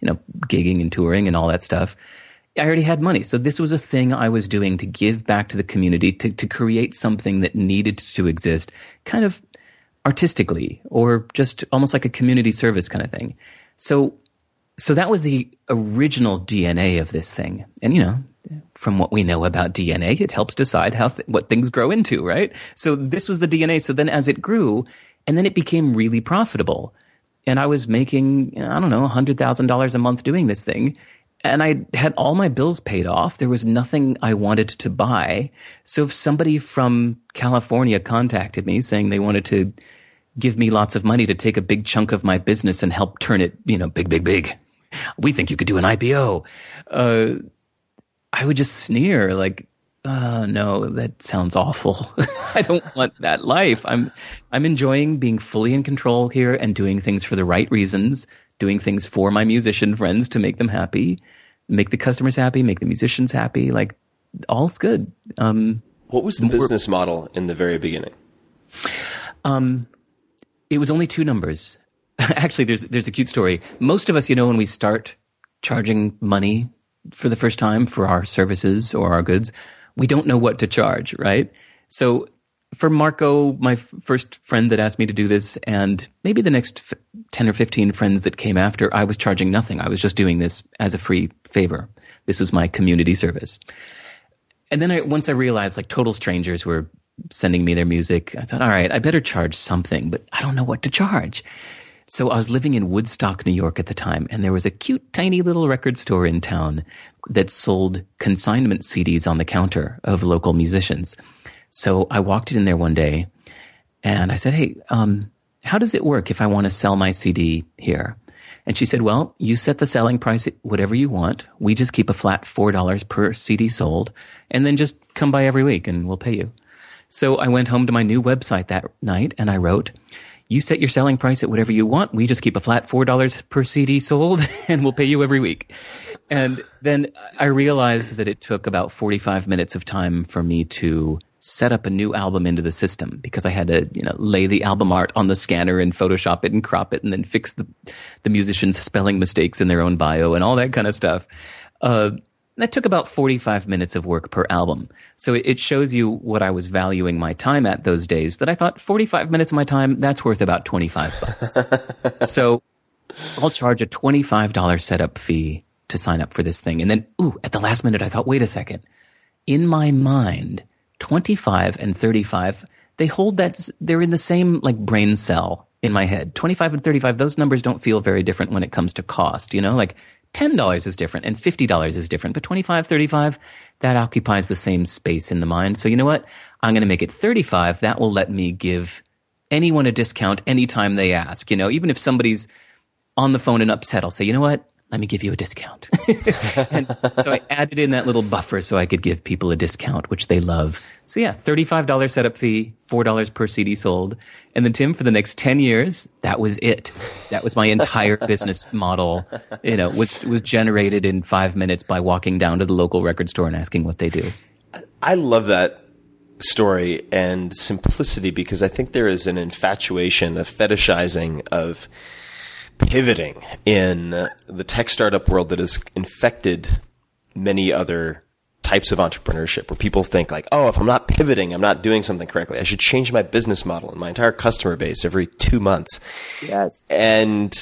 you 0.00 0.09
know, 0.09 0.18
gigging 0.46 0.80
and 0.80 0.90
touring 0.90 1.26
and 1.26 1.36
all 1.36 1.48
that 1.48 1.62
stuff. 1.62 1.96
I 2.59 2.66
already 2.66 2.82
had 2.82 3.00
money. 3.00 3.22
So 3.22 3.38
this 3.38 3.59
was 3.59 3.72
a 3.72 3.78
thing 3.78 4.12
I 4.12 4.28
was 4.28 4.46
doing 4.46 4.76
to 4.78 4.86
give 4.86 5.24
back 5.24 5.48
to 5.48 5.57
the 5.57 5.62
community, 5.62 6.12
to, 6.12 6.30
to 6.30 6.46
create 6.46 6.94
something 6.94 7.40
that 7.40 7.55
needed 7.55 7.98
to 7.98 8.26
exist 8.26 8.70
kind 9.05 9.24
of 9.24 9.40
artistically 10.05 10.82
or 10.86 11.26
just 11.32 11.64
almost 11.72 11.92
like 11.92 12.05
a 12.05 12.11
community 12.11 12.53
service 12.53 12.88
kind 12.88 13.05
of 13.05 13.11
thing. 13.11 13.34
So, 13.76 14.14
so 14.78 14.94
that 14.94 15.09
was 15.09 15.22
the 15.22 15.48
original 15.70 16.40
DNA 16.40 17.00
of 17.00 17.11
this 17.12 17.32
thing. 17.32 17.64
And, 17.80 17.94
you 17.94 18.03
know, 18.03 18.22
from 18.72 18.98
what 18.98 19.12
we 19.12 19.22
know 19.22 19.44
about 19.44 19.74
DNA, 19.74 20.20
it 20.20 20.32
helps 20.32 20.55
decide 20.55 20.94
how 20.94 21.09
th- 21.09 21.26
what 21.28 21.48
things 21.48 21.70
grow 21.70 21.90
into, 21.90 22.26
right? 22.26 22.53
So 22.74 22.96
this 22.96 23.28
was 23.28 23.38
the 23.38 23.48
DNA. 23.48 23.80
So 23.80 23.92
then 23.92 24.09
as 24.09 24.28
it 24.28 24.40
grew, 24.42 24.84
and 25.27 25.37
then 25.37 25.47
it 25.47 25.55
became 25.55 25.95
really 25.95 26.20
profitable. 26.20 26.95
And 27.47 27.59
I 27.59 27.66
was 27.66 27.89
making, 27.89 28.62
I 28.62 28.81
don't 28.81 28.91
know, 28.91 29.09
$100,000 29.09 29.95
a 29.95 29.99
month 29.99 30.23
doing 30.23 30.47
this 30.47 30.62
thing. 30.62 30.97
And 31.45 31.62
I 31.62 31.87
had 31.95 32.14
all 32.16 32.37
my 32.37 32.49
bills 32.49 32.79
paid 32.79 33.07
off. 33.07 33.39
There 33.39 33.49
was 33.49 33.64
nothing 33.64 34.16
I 34.23 34.35
wanted 34.35 34.68
to 34.68 34.91
buy. 34.91 35.51
So 35.83 36.05
if 36.05 36.12
somebody 36.12 36.59
from 36.59 37.20
California 37.35 37.99
contacted 37.99 38.64
me 38.64 38.81
saying 38.81 39.11
they 39.11 39.18
wanted 39.18 39.45
to 39.47 39.73
give 40.39 40.57
me 40.57 40.70
lots 40.70 40.95
of 40.95 41.05
money 41.05 41.27
to 41.27 41.35
take 41.35 41.57
a 41.57 41.62
big 41.62 41.85
chunk 41.85 42.12
of 42.12 42.23
my 42.23 42.39
business 42.39 42.83
and 42.83 42.93
help 42.93 43.18
turn 43.18 43.41
it, 43.41 43.59
you 43.64 43.77
know, 43.77 43.89
big, 43.89 44.09
big, 44.09 44.23
big. 44.23 44.57
We 45.18 45.33
think 45.33 45.51
you 45.51 45.57
could 45.57 45.66
do 45.66 45.79
an 45.79 45.85
IPO. 45.85 46.47
Uh, 46.89 47.35
I 48.33 48.45
would 48.45 48.57
just 48.57 48.77
sneer 48.77 49.35
like, 49.35 49.66
uh, 50.05 50.46
no, 50.46 50.86
that 50.86 51.22
sounds 51.22 51.55
awful. 51.55 52.12
I 52.55 52.62
don't 52.62 52.84
want 52.96 53.20
that 53.20 53.44
life. 53.44 53.84
I'm, 53.86 54.11
I'm 54.50 54.66
enjoying 54.66 55.18
being 55.18 55.38
fully 55.38 55.74
in 55.74 55.82
control 55.84 56.28
here 56.28 56.55
and 56.55 56.74
doing 56.74 57.00
things 57.00 57.24
for 57.24 57.36
the 57.36 57.44
right 57.44 57.70
reasons, 57.70 58.26
doing 58.59 58.80
things 58.80 59.07
for 59.07 59.30
my 59.30 59.44
musician 59.44 59.94
friends 59.94 60.28
to 60.30 60.40
make 60.40 60.57
them 60.57 60.68
happy, 60.68 61.20
make 61.68 61.90
the 61.90 61.96
customers 61.96 62.34
happy, 62.34 62.64
make 62.64 62.80
the 62.80 62.86
musicians 62.86 63.30
happy. 63.30 63.70
Like, 63.70 63.94
all's 64.48 64.76
good. 64.76 65.11
Um, 65.38 65.82
what 66.09 66.24
was 66.24 66.36
the 66.38 66.48
business 66.48 66.88
model 66.88 67.28
in 67.34 67.46
the 67.46 67.55
very 67.55 67.78
beginning? 67.78 68.12
Um, 69.44 69.86
it 70.68 70.78
was 70.78 70.90
only 70.90 71.07
two 71.07 71.22
numbers. 71.22 71.78
Actually, 72.18 72.64
there's, 72.64 72.82
there's 72.82 73.07
a 73.07 73.12
cute 73.12 73.28
story. 73.28 73.61
Most 73.78 74.11
of 74.11 74.16
us, 74.16 74.28
you 74.28 74.34
know, 74.34 74.48
when 74.48 74.57
we 74.57 74.66
start 74.66 75.14
charging 75.62 76.16
money 76.20 76.68
for 77.12 77.28
the 77.28 77.36
first 77.36 77.59
time 77.59 77.86
for 77.86 78.09
our 78.09 78.24
services 78.24 78.94
or 78.94 79.12
our 79.12 79.22
goods, 79.22 79.53
we 79.97 80.07
don't 80.07 80.26
know 80.26 80.38
what 80.38 80.59
to 80.61 80.66
charge, 80.66 81.14
right? 81.18 81.51
So 81.88 82.26
for 82.74 82.88
Marco, 82.88 83.53
my 83.55 83.72
f- 83.72 83.95
first 84.01 84.36
friend 84.36 84.70
that 84.70 84.80
asked 84.80 84.99
me 84.99 85.07
to 85.07 85.12
do 85.12 85.28
this, 85.28 85.57
and 85.64 86.09
maybe 86.24 86.40
the 86.40 86.51
next 86.51 86.78
f- 86.78 86.99
10 87.32 87.49
or 87.49 87.53
15 87.53 87.93
friends 87.93 88.22
that 88.22 88.36
came 88.38 88.57
after, 88.57 88.93
I 88.95 89.05
was 89.05 89.16
charging 89.16 89.51
nothing. 89.51 89.80
I 89.80 89.88
was 89.88 90.01
just 90.01 90.16
doing 90.16 90.38
this 90.38 90.62
as 90.80 90.95
a 90.95 90.99
free 90.99 91.30
favor. 91.45 91.88
This 92.26 92.40
was 92.40 92.53
my 92.53 92.68
community 92.68 93.14
service. 93.14 93.59
And 94.70 94.80
then 94.80 94.90
I, 94.90 95.03
once 95.03 95.28
I 95.28 95.32
realized 95.32 95.76
like 95.76 95.88
total 95.88 96.14
strangers 96.14 96.64
were 96.64 96.88
sending 97.30 97.64
me 97.64 97.74
their 97.74 97.84
music, 97.84 98.34
I 98.38 98.43
thought, 98.43 98.62
all 98.62 98.68
right, 98.68 98.90
I 98.90 98.99
better 98.99 99.20
charge 99.20 99.55
something, 99.55 100.09
but 100.09 100.24
I 100.32 100.40
don't 100.40 100.55
know 100.55 100.64
what 100.64 100.82
to 100.82 100.90
charge. 100.90 101.45
So 102.07 102.30
I 102.30 102.36
was 102.36 102.50
living 102.50 102.74
in 102.74 102.90
Woodstock, 102.90 103.46
New 103.46 103.53
York 103.53 103.78
at 103.78 103.86
the 103.86 103.94
time, 103.94 104.26
and 104.30 104.42
there 104.42 104.53
was 104.53 104.66
a 104.66 104.70
cute, 104.70 105.12
tiny 105.12 105.42
little 105.42 105.68
record 105.68 105.96
store 105.96 106.26
in 106.26 106.40
town 106.40 106.84
that 107.28 107.50
sold 107.50 108.03
consignment 108.18 108.82
CDs 108.82 109.26
on 109.26 109.38
the 109.38 109.44
counter 109.44 110.00
of 110.05 110.22
local 110.22 110.53
musicians. 110.53 111.16
So 111.70 112.07
I 112.11 112.20
walked 112.20 112.53
in 112.53 112.64
there 112.64 112.76
one 112.76 112.94
day 112.94 113.26
and 114.03 114.32
I 114.32 114.36
said, 114.36 114.55
Hey, 114.55 114.76
um, 114.90 115.30
how 115.64 115.78
does 115.78 115.94
it 115.94 116.05
work 116.05 116.30
if 116.30 116.40
I 116.40 116.46
want 116.46 116.64
to 116.64 116.70
sell 116.70 116.96
my 116.96 117.12
CD 117.12 117.64
here? 117.78 118.16
And 118.66 118.76
she 118.76 118.84
said, 118.84 119.03
Well, 119.03 119.34
you 119.38 119.57
set 119.57 119.78
the 119.78 119.86
selling 119.86 120.18
price 120.18 120.46
at 120.46 120.55
whatever 120.62 120.94
you 120.94 121.09
want. 121.09 121.46
We 121.59 121.74
just 121.74 121.92
keep 121.92 122.11
a 122.11 122.14
flat 122.14 122.42
$4 122.42 123.09
per 123.09 123.32
CD 123.32 123.68
sold, 123.68 124.12
and 124.50 124.66
then 124.66 124.76
just 124.76 124.96
come 125.14 125.30
by 125.30 125.44
every 125.44 125.64
week 125.64 125.86
and 125.86 126.07
we'll 126.07 126.16
pay 126.16 126.34
you. 126.34 126.53
So 127.09 127.36
I 127.36 127.48
went 127.48 127.68
home 127.68 127.86
to 127.86 127.92
my 127.92 128.03
new 128.03 128.22
website 128.22 128.68
that 128.68 128.86
night 129.03 129.34
and 129.36 129.50
I 129.50 129.59
wrote, 129.59 129.90
you 130.53 130.61
set 130.61 130.80
your 130.80 130.88
selling 130.88 131.16
price 131.16 131.42
at 131.42 131.48
whatever 131.48 131.72
you 131.72 131.86
want. 131.86 132.14
We 132.14 132.26
just 132.26 132.42
keep 132.42 132.57
a 132.57 132.61
flat 132.61 132.86
$4 132.86 133.48
per 133.48 133.64
CD 133.64 134.00
sold 134.00 134.46
and 134.68 134.82
we'll 134.82 134.92
pay 134.92 135.05
you 135.05 135.22
every 135.22 135.40
week. 135.40 135.72
And 136.30 136.62
then 136.82 137.09
I 137.38 137.46
realized 137.46 138.16
that 138.16 138.28
it 138.28 138.40
took 138.40 138.66
about 138.66 138.92
45 138.92 139.48
minutes 139.48 139.74
of 139.74 139.84
time 139.84 140.24
for 140.24 140.42
me 140.42 140.64
to 140.64 141.18
set 141.40 141.72
up 141.72 141.86
a 141.86 141.90
new 141.90 142.14
album 142.14 142.46
into 142.46 142.62
the 142.62 142.70
system 142.70 143.18
because 143.20 143.44
I 143.44 143.50
had 143.50 143.66
to, 143.66 143.90
you 143.94 144.03
know, 144.03 144.14
lay 144.16 144.46
the 144.46 144.62
album 144.62 144.92
art 144.92 145.12
on 145.16 145.26
the 145.26 145.34
scanner 145.34 145.80
and 145.80 145.92
Photoshop 145.92 146.44
it 146.44 146.53
and 146.53 146.62
crop 146.62 146.94
it 146.94 147.03
and 147.03 147.12
then 147.12 147.24
fix 147.24 147.55
the, 147.55 147.66
the 148.22 148.30
musicians' 148.30 148.78
spelling 148.78 149.18
mistakes 149.18 149.61
in 149.61 149.66
their 149.66 149.80
own 149.80 149.96
bio 149.96 150.34
and 150.34 150.44
all 150.44 150.55
that 150.57 150.72
kind 150.72 150.86
of 150.86 150.94
stuff. 150.94 151.26
Uh, 151.80 152.12
that 152.57 152.72
took 152.72 152.84
about 152.84 153.09
45 153.09 153.66
minutes 153.66 153.96
of 153.96 154.05
work 154.05 154.30
per 154.30 154.44
album. 154.50 154.90
So 155.16 155.34
it 155.34 155.59
shows 155.59 155.94
you 155.94 156.11
what 156.11 156.42
I 156.42 156.50
was 156.50 156.66
valuing 156.66 157.18
my 157.18 157.32
time 157.32 157.66
at 157.66 157.84
those 157.84 158.07
days 158.07 158.38
that 158.38 158.48
I 158.48 158.55
thought 158.55 158.80
45 158.80 159.30
minutes 159.30 159.50
of 159.50 159.57
my 159.57 159.64
time, 159.64 160.00
that's 160.00 160.24
worth 160.24 160.42
about 160.42 160.64
25 160.64 161.14
bucks. 161.20 161.57
so 162.32 162.62
I'll 163.40 163.50
charge 163.50 163.80
a 163.82 163.86
$25 163.86 164.80
setup 164.80 165.18
fee 165.18 165.64
to 165.88 165.98
sign 165.98 166.20
up 166.20 166.34
for 166.34 166.42
this 166.42 166.61
thing. 166.61 166.82
And 166.82 166.90
then, 166.90 167.07
ooh, 167.20 167.38
at 167.44 167.53
the 167.53 167.61
last 167.61 167.84
minute, 167.84 168.03
I 168.03 168.09
thought, 168.09 168.26
wait 168.26 168.42
a 168.42 168.46
second. 168.46 168.82
In 169.46 169.66
my 169.66 169.90
mind, 169.90 170.62
25 170.98 171.78
and 171.80 171.96
35, 171.96 172.64
they 172.98 173.07
hold 173.07 173.38
that, 173.38 173.68
they're 173.80 174.03
in 174.03 174.11
the 174.11 174.18
same 174.18 174.61
like 174.61 174.76
brain 174.76 175.16
cell 175.16 175.68
in 175.82 175.92
my 175.92 176.05
head. 176.05 176.34
25 176.34 176.74
and 176.74 176.84
35, 176.84 177.18
those 177.18 177.38
numbers 177.38 177.62
don't 177.62 177.82
feel 177.82 178.00
very 178.00 178.22
different 178.22 178.53
when 178.53 178.62
it 178.62 178.72
comes 178.72 178.92
to 178.94 179.03
cost, 179.03 179.53
you 179.53 179.61
know, 179.61 179.74
like 179.74 179.96
$10 180.35 180.87
is 180.87 180.97
different 180.97 181.26
and 181.26 181.37
$50 181.37 181.97
is 181.97 182.09
different, 182.09 182.35
but 182.35 182.43
25, 182.43 182.87
35, 182.87 183.39
that 183.80 183.97
occupies 183.97 184.49
the 184.49 184.57
same 184.57 184.87
space 184.87 185.30
in 185.30 185.41
the 185.41 185.47
mind. 185.47 185.78
So 185.78 185.89
you 185.89 185.97
know 185.97 186.05
what? 186.05 186.24
I'm 186.62 186.74
going 186.74 186.83
to 186.83 186.89
make 186.89 187.03
it 187.03 187.12
35. 187.12 187.80
That 187.80 188.01
will 188.01 188.12
let 188.12 188.30
me 188.30 188.53
give 188.53 189.03
anyone 189.51 189.87
a 189.87 189.93
discount 189.93 190.43
anytime 190.47 190.97
they 190.97 191.12
ask. 191.12 191.51
You 191.51 191.57
know, 191.57 191.70
even 191.70 191.91
if 191.91 191.99
somebody's 191.99 192.49
on 193.16 193.33
the 193.33 193.39
phone 193.39 193.61
and 193.61 193.70
upset, 193.70 194.05
I'll 194.05 194.11
say, 194.11 194.24
you 194.24 194.33
know 194.33 194.41
what? 194.41 194.72
Let 194.93 195.01
me 195.01 195.07
give 195.07 195.24
you 195.24 195.32
a 195.32 195.36
discount. 195.36 195.88
and 196.70 196.86
so 197.22 197.32
I 197.32 197.40
added 197.49 197.78
in 197.78 197.93
that 197.93 198.07
little 198.07 198.22
buffer 198.22 198.61
so 198.61 198.76
I 198.76 198.84
could 198.84 199.01
give 199.01 199.24
people 199.24 199.51
a 199.51 199.57
discount, 199.57 200.11
which 200.11 200.26
they 200.26 200.38
love. 200.38 200.84
So 201.07 201.18
yeah, 201.18 201.32
$35 201.32 202.11
setup 202.11 202.36
fee, 202.36 202.74
$4 202.88 203.32
per 203.32 203.49
CD 203.49 203.74
sold. 203.74 204.16
And 204.55 204.66
then 204.66 204.74
Tim, 204.74 204.93
for 204.93 205.03
the 205.03 205.11
next 205.11 205.38
10 205.38 205.61
years, 205.61 206.07
that 206.20 206.38
was 206.38 206.59
it. 206.59 206.93
That 207.30 207.43
was 207.43 207.57
my 207.57 207.66
entire 207.66 208.16
business 208.26 208.70
model, 208.70 209.26
you 209.62 209.78
know, 209.78 209.88
was, 209.88 210.22
was 210.24 210.43
generated 210.43 211.07
in 211.07 211.22
five 211.22 211.57
minutes 211.57 211.82
by 211.82 211.99
walking 211.99 212.36
down 212.36 212.59
to 212.59 212.66
the 212.66 212.74
local 212.74 213.03
record 213.03 213.30
store 213.30 213.47
and 213.47 213.57
asking 213.57 213.84
what 213.84 213.97
they 213.97 214.11
do. 214.11 214.30
I 215.03 215.14
love 215.14 215.47
that 215.47 215.82
story 216.40 217.07
and 217.11 217.57
simplicity 217.57 218.30
because 218.30 218.62
I 218.62 218.68
think 218.68 218.93
there 218.93 219.09
is 219.09 219.26
an 219.26 219.38
infatuation, 219.38 220.36
a 220.36 220.43
fetishizing 220.43 221.49
of, 221.51 221.88
pivoting 222.79 223.43
in 223.64 224.11
the 224.11 224.64
tech 224.64 224.91
startup 224.91 225.29
world 225.29 225.49
that 225.51 225.59
has 225.59 225.83
infected 225.95 226.81
many 227.35 227.73
other 227.73 228.25
types 228.62 228.93
of 228.93 228.99
entrepreneurship 228.99 229.70
where 229.70 229.77
people 229.77 230.05
think 230.05 230.31
like, 230.31 230.47
oh, 230.53 230.68
if 230.68 230.79
I'm 230.79 230.87
not 230.87 231.09
pivoting, 231.09 231.53
I'm 231.53 231.61
not 231.61 231.83
doing 231.83 232.03
something 232.03 232.29
correctly. 232.29 232.59
I 232.59 232.62
should 232.62 232.79
change 232.79 233.12
my 233.12 233.23
business 233.23 233.66
model 233.66 233.91
and 233.91 233.99
my 233.99 234.09
entire 234.09 234.33
customer 234.33 234.77
base 234.77 235.05
every 235.05 235.27
two 235.27 235.61
months. 235.61 236.01
Yes. 236.41 236.85
And 236.89 237.53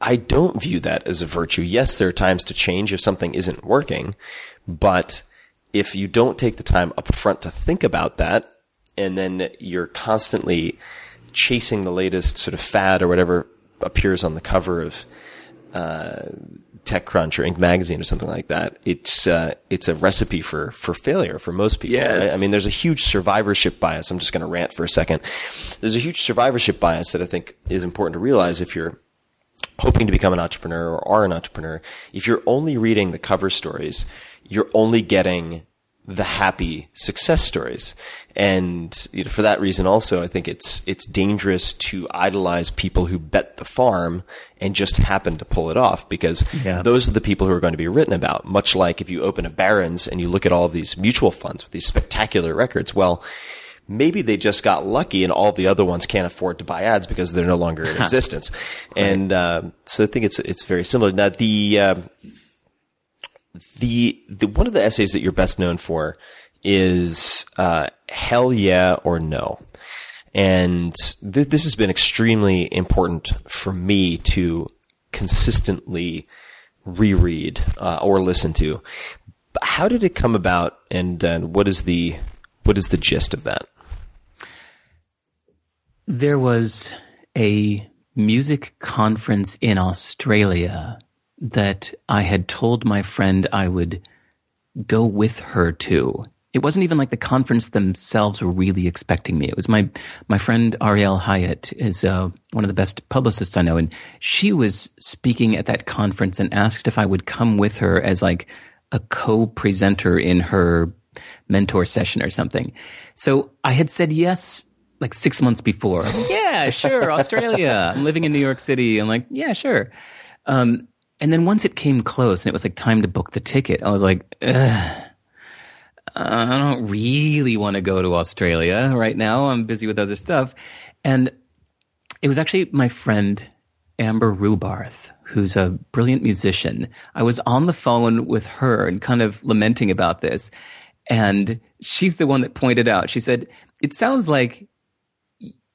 I 0.00 0.16
don't 0.16 0.60
view 0.60 0.80
that 0.80 1.06
as 1.06 1.22
a 1.22 1.26
virtue. 1.26 1.62
Yes, 1.62 1.96
there 1.96 2.08
are 2.08 2.12
times 2.12 2.44
to 2.44 2.54
change 2.54 2.92
if 2.92 3.00
something 3.00 3.34
isn't 3.34 3.64
working, 3.64 4.14
but 4.66 5.22
if 5.72 5.94
you 5.94 6.08
don't 6.08 6.38
take 6.38 6.56
the 6.56 6.62
time 6.62 6.92
up 6.98 7.14
front 7.14 7.40
to 7.42 7.50
think 7.50 7.84
about 7.84 8.16
that, 8.18 8.52
and 8.98 9.16
then 9.16 9.48
you're 9.58 9.86
constantly 9.86 10.78
chasing 11.32 11.84
the 11.84 11.92
latest 11.92 12.36
sort 12.36 12.52
of 12.52 12.60
fad 12.60 13.00
or 13.00 13.08
whatever 13.08 13.46
appears 13.82 14.24
on 14.24 14.34
the 14.34 14.40
cover 14.40 14.82
of 14.82 15.04
uh, 15.74 16.22
TechCrunch 16.84 17.38
or 17.38 17.44
Inc. 17.44 17.58
magazine 17.58 18.00
or 18.00 18.04
something 18.04 18.28
like 18.28 18.48
that. 18.48 18.76
It's 18.84 19.26
uh, 19.26 19.54
it's 19.70 19.88
a 19.88 19.94
recipe 19.94 20.42
for 20.42 20.70
for 20.72 20.94
failure 20.94 21.38
for 21.38 21.52
most 21.52 21.80
people. 21.80 21.96
Yes. 21.96 22.24
right? 22.24 22.34
I 22.34 22.36
mean, 22.36 22.50
there's 22.50 22.66
a 22.66 22.70
huge 22.70 23.04
survivorship 23.04 23.80
bias. 23.80 24.10
I'm 24.10 24.18
just 24.18 24.32
going 24.32 24.40
to 24.42 24.46
rant 24.46 24.74
for 24.74 24.84
a 24.84 24.88
second. 24.88 25.20
There's 25.80 25.96
a 25.96 26.00
huge 26.00 26.20
survivorship 26.20 26.80
bias 26.80 27.12
that 27.12 27.22
I 27.22 27.26
think 27.26 27.56
is 27.68 27.84
important 27.84 28.14
to 28.14 28.18
realize 28.18 28.60
if 28.60 28.74
you're 28.74 28.98
hoping 29.78 30.06
to 30.06 30.12
become 30.12 30.32
an 30.32 30.40
entrepreneur 30.40 30.90
or 30.96 31.08
are 31.08 31.24
an 31.24 31.32
entrepreneur. 31.32 31.80
If 32.12 32.26
you're 32.26 32.42
only 32.46 32.76
reading 32.76 33.10
the 33.10 33.18
cover 33.18 33.48
stories, 33.48 34.04
you're 34.42 34.68
only 34.74 35.02
getting 35.02 35.62
the 36.06 36.24
happy 36.24 36.88
success 36.94 37.44
stories. 37.44 37.94
And 38.34 38.96
you 39.12 39.22
know, 39.24 39.30
for 39.30 39.42
that 39.42 39.60
reason 39.60 39.86
also, 39.86 40.22
I 40.22 40.26
think 40.26 40.48
it's, 40.48 40.82
it's 40.88 41.06
dangerous 41.06 41.72
to 41.74 42.08
idolize 42.10 42.70
people 42.70 43.06
who 43.06 43.18
bet 43.18 43.56
the 43.58 43.64
farm 43.64 44.24
and 44.60 44.74
just 44.74 44.96
happen 44.96 45.36
to 45.36 45.44
pull 45.44 45.70
it 45.70 45.76
off 45.76 46.08
because 46.08 46.44
Yeah. 46.64 46.82
those 46.82 47.06
are 47.08 47.12
the 47.12 47.20
people 47.20 47.46
who 47.46 47.52
are 47.52 47.60
going 47.60 47.74
to 47.74 47.78
be 47.78 47.88
written 47.88 48.14
about. 48.14 48.44
Much 48.44 48.74
like 48.74 49.00
if 49.00 49.10
you 49.10 49.22
open 49.22 49.46
a 49.46 49.50
Barron's 49.50 50.08
and 50.08 50.20
you 50.20 50.28
look 50.28 50.44
at 50.44 50.50
all 50.52 50.64
of 50.64 50.72
these 50.72 50.96
mutual 50.96 51.30
funds 51.30 51.62
with 51.64 51.72
these 51.72 51.86
spectacular 51.86 52.52
records, 52.54 52.94
well, 52.94 53.22
maybe 53.86 54.22
they 54.22 54.36
just 54.36 54.62
got 54.62 54.86
lucky 54.86 55.22
and 55.22 55.32
all 55.32 55.52
the 55.52 55.66
other 55.68 55.84
ones 55.84 56.06
can't 56.06 56.26
afford 56.26 56.58
to 56.58 56.64
buy 56.64 56.82
ads 56.82 57.06
because 57.06 57.32
they're 57.32 57.46
no 57.46 57.56
longer 57.56 57.84
in 57.84 57.96
existence. 58.02 58.50
And, 58.96 59.32
uh, 59.32 59.62
so 59.84 60.02
I 60.04 60.06
think 60.08 60.24
it's, 60.24 60.38
it's 60.40 60.64
very 60.64 60.84
similar. 60.84 61.12
Now, 61.12 61.28
the, 61.28 61.78
uh, 61.80 61.94
the, 63.78 64.22
the 64.28 64.46
one 64.46 64.66
of 64.66 64.72
the 64.72 64.82
essays 64.82 65.10
that 65.12 65.20
you're 65.20 65.32
best 65.32 65.58
known 65.58 65.76
for 65.76 66.16
is 66.62 67.44
uh, 67.58 67.88
hell 68.08 68.52
yeah 68.52 68.94
or 69.04 69.18
no. 69.18 69.60
And 70.34 70.94
th- 71.20 71.48
this 71.48 71.64
has 71.64 71.74
been 71.74 71.90
extremely 71.90 72.72
important 72.72 73.32
for 73.50 73.72
me 73.72 74.16
to 74.18 74.68
consistently 75.12 76.26
reread 76.84 77.60
uh, 77.78 77.98
or 78.00 78.20
listen 78.20 78.52
to. 78.54 78.82
How 79.60 79.88
did 79.88 80.02
it 80.02 80.14
come 80.14 80.34
about 80.34 80.78
and 80.90 81.22
what 81.54 81.68
is 81.68 81.82
the 81.82 82.16
what 82.64 82.78
is 82.78 82.88
the 82.88 82.96
gist 82.96 83.34
of 83.34 83.44
that? 83.44 83.68
There 86.06 86.38
was 86.38 86.92
a 87.36 87.88
music 88.14 88.74
conference 88.78 89.58
in 89.60 89.78
Australia 89.78 90.98
that 91.42 91.92
I 92.08 92.22
had 92.22 92.46
told 92.46 92.84
my 92.84 93.02
friend 93.02 93.48
I 93.52 93.66
would 93.66 94.00
go 94.86 95.04
with 95.04 95.40
her 95.40 95.72
to. 95.72 96.24
It 96.52 96.62
wasn't 96.62 96.84
even 96.84 96.98
like 96.98 97.10
the 97.10 97.16
conference 97.16 97.70
themselves 97.70 98.40
were 98.40 98.50
really 98.50 98.86
expecting 98.86 99.38
me. 99.38 99.48
It 99.48 99.56
was 99.56 99.68
my 99.68 99.88
my 100.28 100.38
friend 100.38 100.76
Ariel 100.80 101.18
Hyatt 101.18 101.72
is 101.72 102.04
uh, 102.04 102.30
one 102.52 102.62
of 102.62 102.68
the 102.68 102.74
best 102.74 103.08
publicists 103.08 103.56
I 103.56 103.62
know, 103.62 103.76
and 103.76 103.92
she 104.20 104.52
was 104.52 104.90
speaking 105.00 105.56
at 105.56 105.66
that 105.66 105.86
conference 105.86 106.38
and 106.38 106.52
asked 106.54 106.86
if 106.86 106.98
I 106.98 107.06
would 107.06 107.26
come 107.26 107.56
with 107.56 107.78
her 107.78 108.00
as 108.00 108.22
like 108.22 108.46
a 108.92 109.00
co-presenter 109.00 110.18
in 110.18 110.40
her 110.40 110.92
mentor 111.48 111.86
session 111.86 112.22
or 112.22 112.30
something. 112.30 112.72
So 113.14 113.50
I 113.64 113.72
had 113.72 113.90
said 113.90 114.12
yes 114.12 114.64
like 115.00 115.14
six 115.14 115.42
months 115.42 115.60
before. 115.60 116.04
yeah, 116.28 116.70
sure, 116.70 117.10
Australia. 117.10 117.92
I'm 117.96 118.04
living 118.04 118.24
in 118.24 118.32
New 118.32 118.38
York 118.38 118.60
City. 118.60 118.98
I'm 118.98 119.08
like, 119.08 119.26
yeah, 119.30 119.54
sure. 119.54 119.90
Um, 120.46 120.86
and 121.22 121.32
then 121.32 121.44
once 121.44 121.64
it 121.64 121.76
came 121.76 122.00
close 122.00 122.42
and 122.42 122.50
it 122.50 122.52
was 122.52 122.64
like 122.64 122.74
time 122.74 123.00
to 123.02 123.08
book 123.08 123.30
the 123.30 123.38
ticket, 123.38 123.80
I 123.80 123.92
was 123.92 124.02
like, 124.02 124.36
Ugh, 124.42 125.04
I 126.16 126.58
don't 126.58 126.88
really 126.88 127.56
want 127.56 127.76
to 127.76 127.80
go 127.80 128.02
to 128.02 128.16
Australia 128.16 128.92
right 128.92 129.16
now. 129.16 129.46
I'm 129.46 129.62
busy 129.62 129.86
with 129.86 130.00
other 130.00 130.16
stuff. 130.16 130.52
And 131.04 131.30
it 132.22 132.26
was 132.26 132.40
actually 132.40 132.68
my 132.72 132.88
friend 132.88 133.46
Amber 134.00 134.34
Rubarth, 134.34 135.12
who's 135.22 135.54
a 135.54 135.78
brilliant 135.92 136.24
musician. 136.24 136.88
I 137.14 137.22
was 137.22 137.38
on 137.46 137.66
the 137.66 137.72
phone 137.72 138.26
with 138.26 138.46
her 138.46 138.88
and 138.88 139.00
kind 139.00 139.22
of 139.22 139.44
lamenting 139.44 139.92
about 139.92 140.22
this. 140.22 140.50
And 141.08 141.60
she's 141.80 142.16
the 142.16 142.26
one 142.26 142.40
that 142.40 142.54
pointed 142.54 142.88
out, 142.88 143.10
she 143.10 143.20
said, 143.20 143.46
it 143.80 143.94
sounds 143.94 144.28
like 144.28 144.66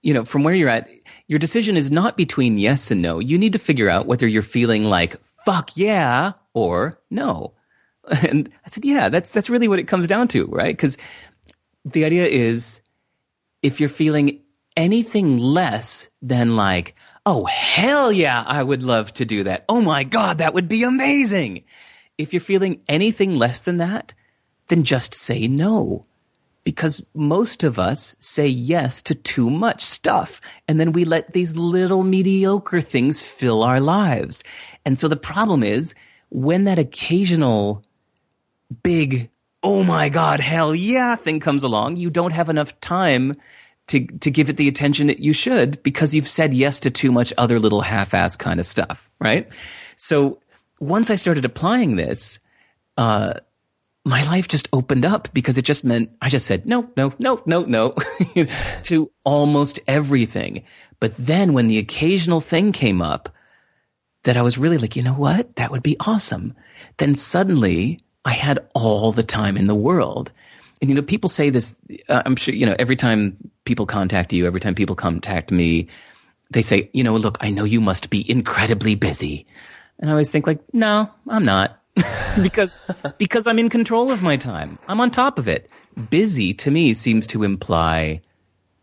you 0.03 0.13
know, 0.13 0.23
from 0.23 0.43
where 0.43 0.53
you're 0.53 0.69
at, 0.69 0.89
your 1.27 1.39
decision 1.39 1.75
is 1.75 1.91
not 1.91 2.15
between 2.15 2.57
yes 2.57 2.91
and 2.91 3.01
no. 3.01 3.19
You 3.19 3.37
need 3.37 3.51
to 3.53 3.59
figure 3.59 3.89
out 3.89 4.05
whether 4.05 4.25
you're 4.25 4.43
feeling 4.43 4.85
like 4.85 5.17
fuck 5.47 5.71
yeah 5.77 6.33
or 6.53 6.99
no. 7.09 7.53
And 8.29 8.49
I 8.65 8.69
said, 8.69 8.85
yeah, 8.85 9.09
that's 9.09 9.31
that's 9.31 9.49
really 9.49 9.67
what 9.67 9.79
it 9.79 9.87
comes 9.87 10.07
down 10.07 10.29
to, 10.29 10.45
right? 10.47 10.75
Because 10.75 10.97
the 11.83 12.05
idea 12.05 12.25
is 12.25 12.81
if 13.61 13.79
you're 13.79 13.89
feeling 13.89 14.43
anything 14.77 15.37
less 15.37 16.07
than 16.21 16.55
like, 16.55 16.95
oh 17.25 17.45
hell 17.45 18.09
yeah, 18.11 18.43
I 18.47 18.63
would 18.63 18.81
love 18.83 19.11
to 19.13 19.25
do 19.25 19.43
that. 19.43 19.65
Oh 19.67 19.81
my 19.81 20.05
god, 20.05 20.37
that 20.37 20.53
would 20.53 20.69
be 20.69 20.83
amazing. 20.83 21.65
If 22.17 22.33
you're 22.33 22.39
feeling 22.39 22.81
anything 22.87 23.35
less 23.35 23.61
than 23.61 23.77
that, 23.77 24.13
then 24.69 24.83
just 24.83 25.13
say 25.13 25.47
no 25.47 26.05
because 26.68 27.01
most 27.13 27.63
of 27.63 27.80
us 27.80 28.18
say 28.20 28.45
yes 28.45 29.01
to 29.01 29.15
too 29.15 29.49
much 29.49 29.82
stuff. 29.82 30.41
And 30.68 30.82
then 30.82 30.91
we 30.91 31.05
let 31.05 31.32
these 31.32 31.55
little 31.55 32.03
mediocre 32.03 32.82
things 32.82 33.24
fill 33.24 33.63
our 33.63 33.80
lives. 33.80 34.43
And 34.84 34.99
so 34.99 35.07
the 35.07 35.15
problem 35.15 35.63
is 35.63 35.95
when 36.28 36.65
that 36.65 36.78
occasional 36.78 37.84
big, 38.84 39.30
oh 39.63 39.82
my 39.82 40.09
God, 40.09 40.41
hell 40.41 40.76
yeah 40.76 41.15
thing 41.15 41.39
comes 41.39 41.63
along, 41.63 41.95
you 41.95 42.09
don't 42.09 42.34
have 42.34 42.49
enough 42.49 42.78
time 42.82 43.36
to, 43.88 44.05
to 44.05 44.30
give 44.30 44.49
it 44.49 44.57
the 44.57 44.68
attention 44.68 45.07
that 45.07 45.20
you 45.20 45.32
should 45.32 45.82
because 45.84 46.13
you've 46.13 46.28
said 46.28 46.53
yes 46.53 46.82
to 46.82 46.91
too 46.91 47.13
much 47.13 47.32
other 47.38 47.61
little 47.61 47.80
half-ass 47.80 48.36
kind 48.36 48.59
of 48.59 48.65
stuff, 48.65 49.09
right? 49.22 49.47
So 49.95 50.41
once 50.82 51.09
I 51.09 51.15
started 51.15 51.45
applying 51.45 51.95
this, 51.95 52.39
uh, 52.97 53.36
my 54.07 54.23
life 54.23 54.47
just 54.47 54.69
opened 54.71 55.05
up 55.05 55.27
because 55.33 55.57
it 55.57 55.65
just 55.65 55.83
meant 55.83 56.11
I 56.21 56.29
just 56.29 56.45
said 56.45 56.65
no, 56.65 56.89
no, 56.95 57.13
no, 57.19 57.41
no, 57.45 57.63
no 57.63 57.95
to 58.83 59.11
almost 59.25 59.79
everything. 59.85 60.63
But 60.99 61.15
then 61.17 61.53
when 61.53 61.67
the 61.67 61.77
occasional 61.77 62.39
thing 62.39 62.71
came 62.71 63.01
up 63.01 63.29
that 64.23 64.37
I 64.37 64.41
was 64.41 64.57
really 64.57 64.77
like, 64.77 64.95
you 64.95 65.03
know 65.03 65.13
what? 65.13 65.55
That 65.57 65.71
would 65.71 65.83
be 65.83 65.97
awesome. 65.99 66.55
Then 66.97 67.15
suddenly 67.15 67.99
I 68.23 68.31
had 68.31 68.59
all 68.73 69.11
the 69.11 69.23
time 69.23 69.57
in 69.57 69.67
the 69.67 69.75
world. 69.75 70.31
And 70.81 70.89
you 70.89 70.95
know, 70.95 71.01
people 71.01 71.29
say 71.29 71.49
this, 71.49 71.79
uh, 72.07 72.23
I'm 72.25 72.35
sure, 72.35 72.53
you 72.53 72.65
know, 72.65 72.75
every 72.79 72.95
time 72.95 73.37
people 73.65 73.85
contact 73.85 74.31
you, 74.31 74.47
every 74.47 74.59
time 74.59 74.75
people 74.75 74.95
contact 74.95 75.51
me, 75.51 75.87
they 76.49 76.61
say, 76.61 76.89
you 76.93 77.03
know, 77.03 77.15
look, 77.17 77.37
I 77.41 77.49
know 77.49 77.65
you 77.65 77.81
must 77.81 78.09
be 78.09 78.29
incredibly 78.29 78.95
busy. 78.95 79.45
And 79.99 80.09
I 80.09 80.13
always 80.13 80.29
think 80.29 80.47
like, 80.47 80.61
no, 80.73 81.09
I'm 81.27 81.43
not. 81.43 81.76
because 82.41 82.79
because 83.17 83.47
I'm 83.47 83.59
in 83.59 83.69
control 83.69 84.11
of 84.11 84.21
my 84.21 84.37
time. 84.37 84.79
I'm 84.87 84.99
on 85.01 85.11
top 85.11 85.39
of 85.39 85.47
it. 85.47 85.69
Busy 86.09 86.53
to 86.55 86.71
me 86.71 86.93
seems 86.93 87.27
to 87.27 87.43
imply 87.43 88.21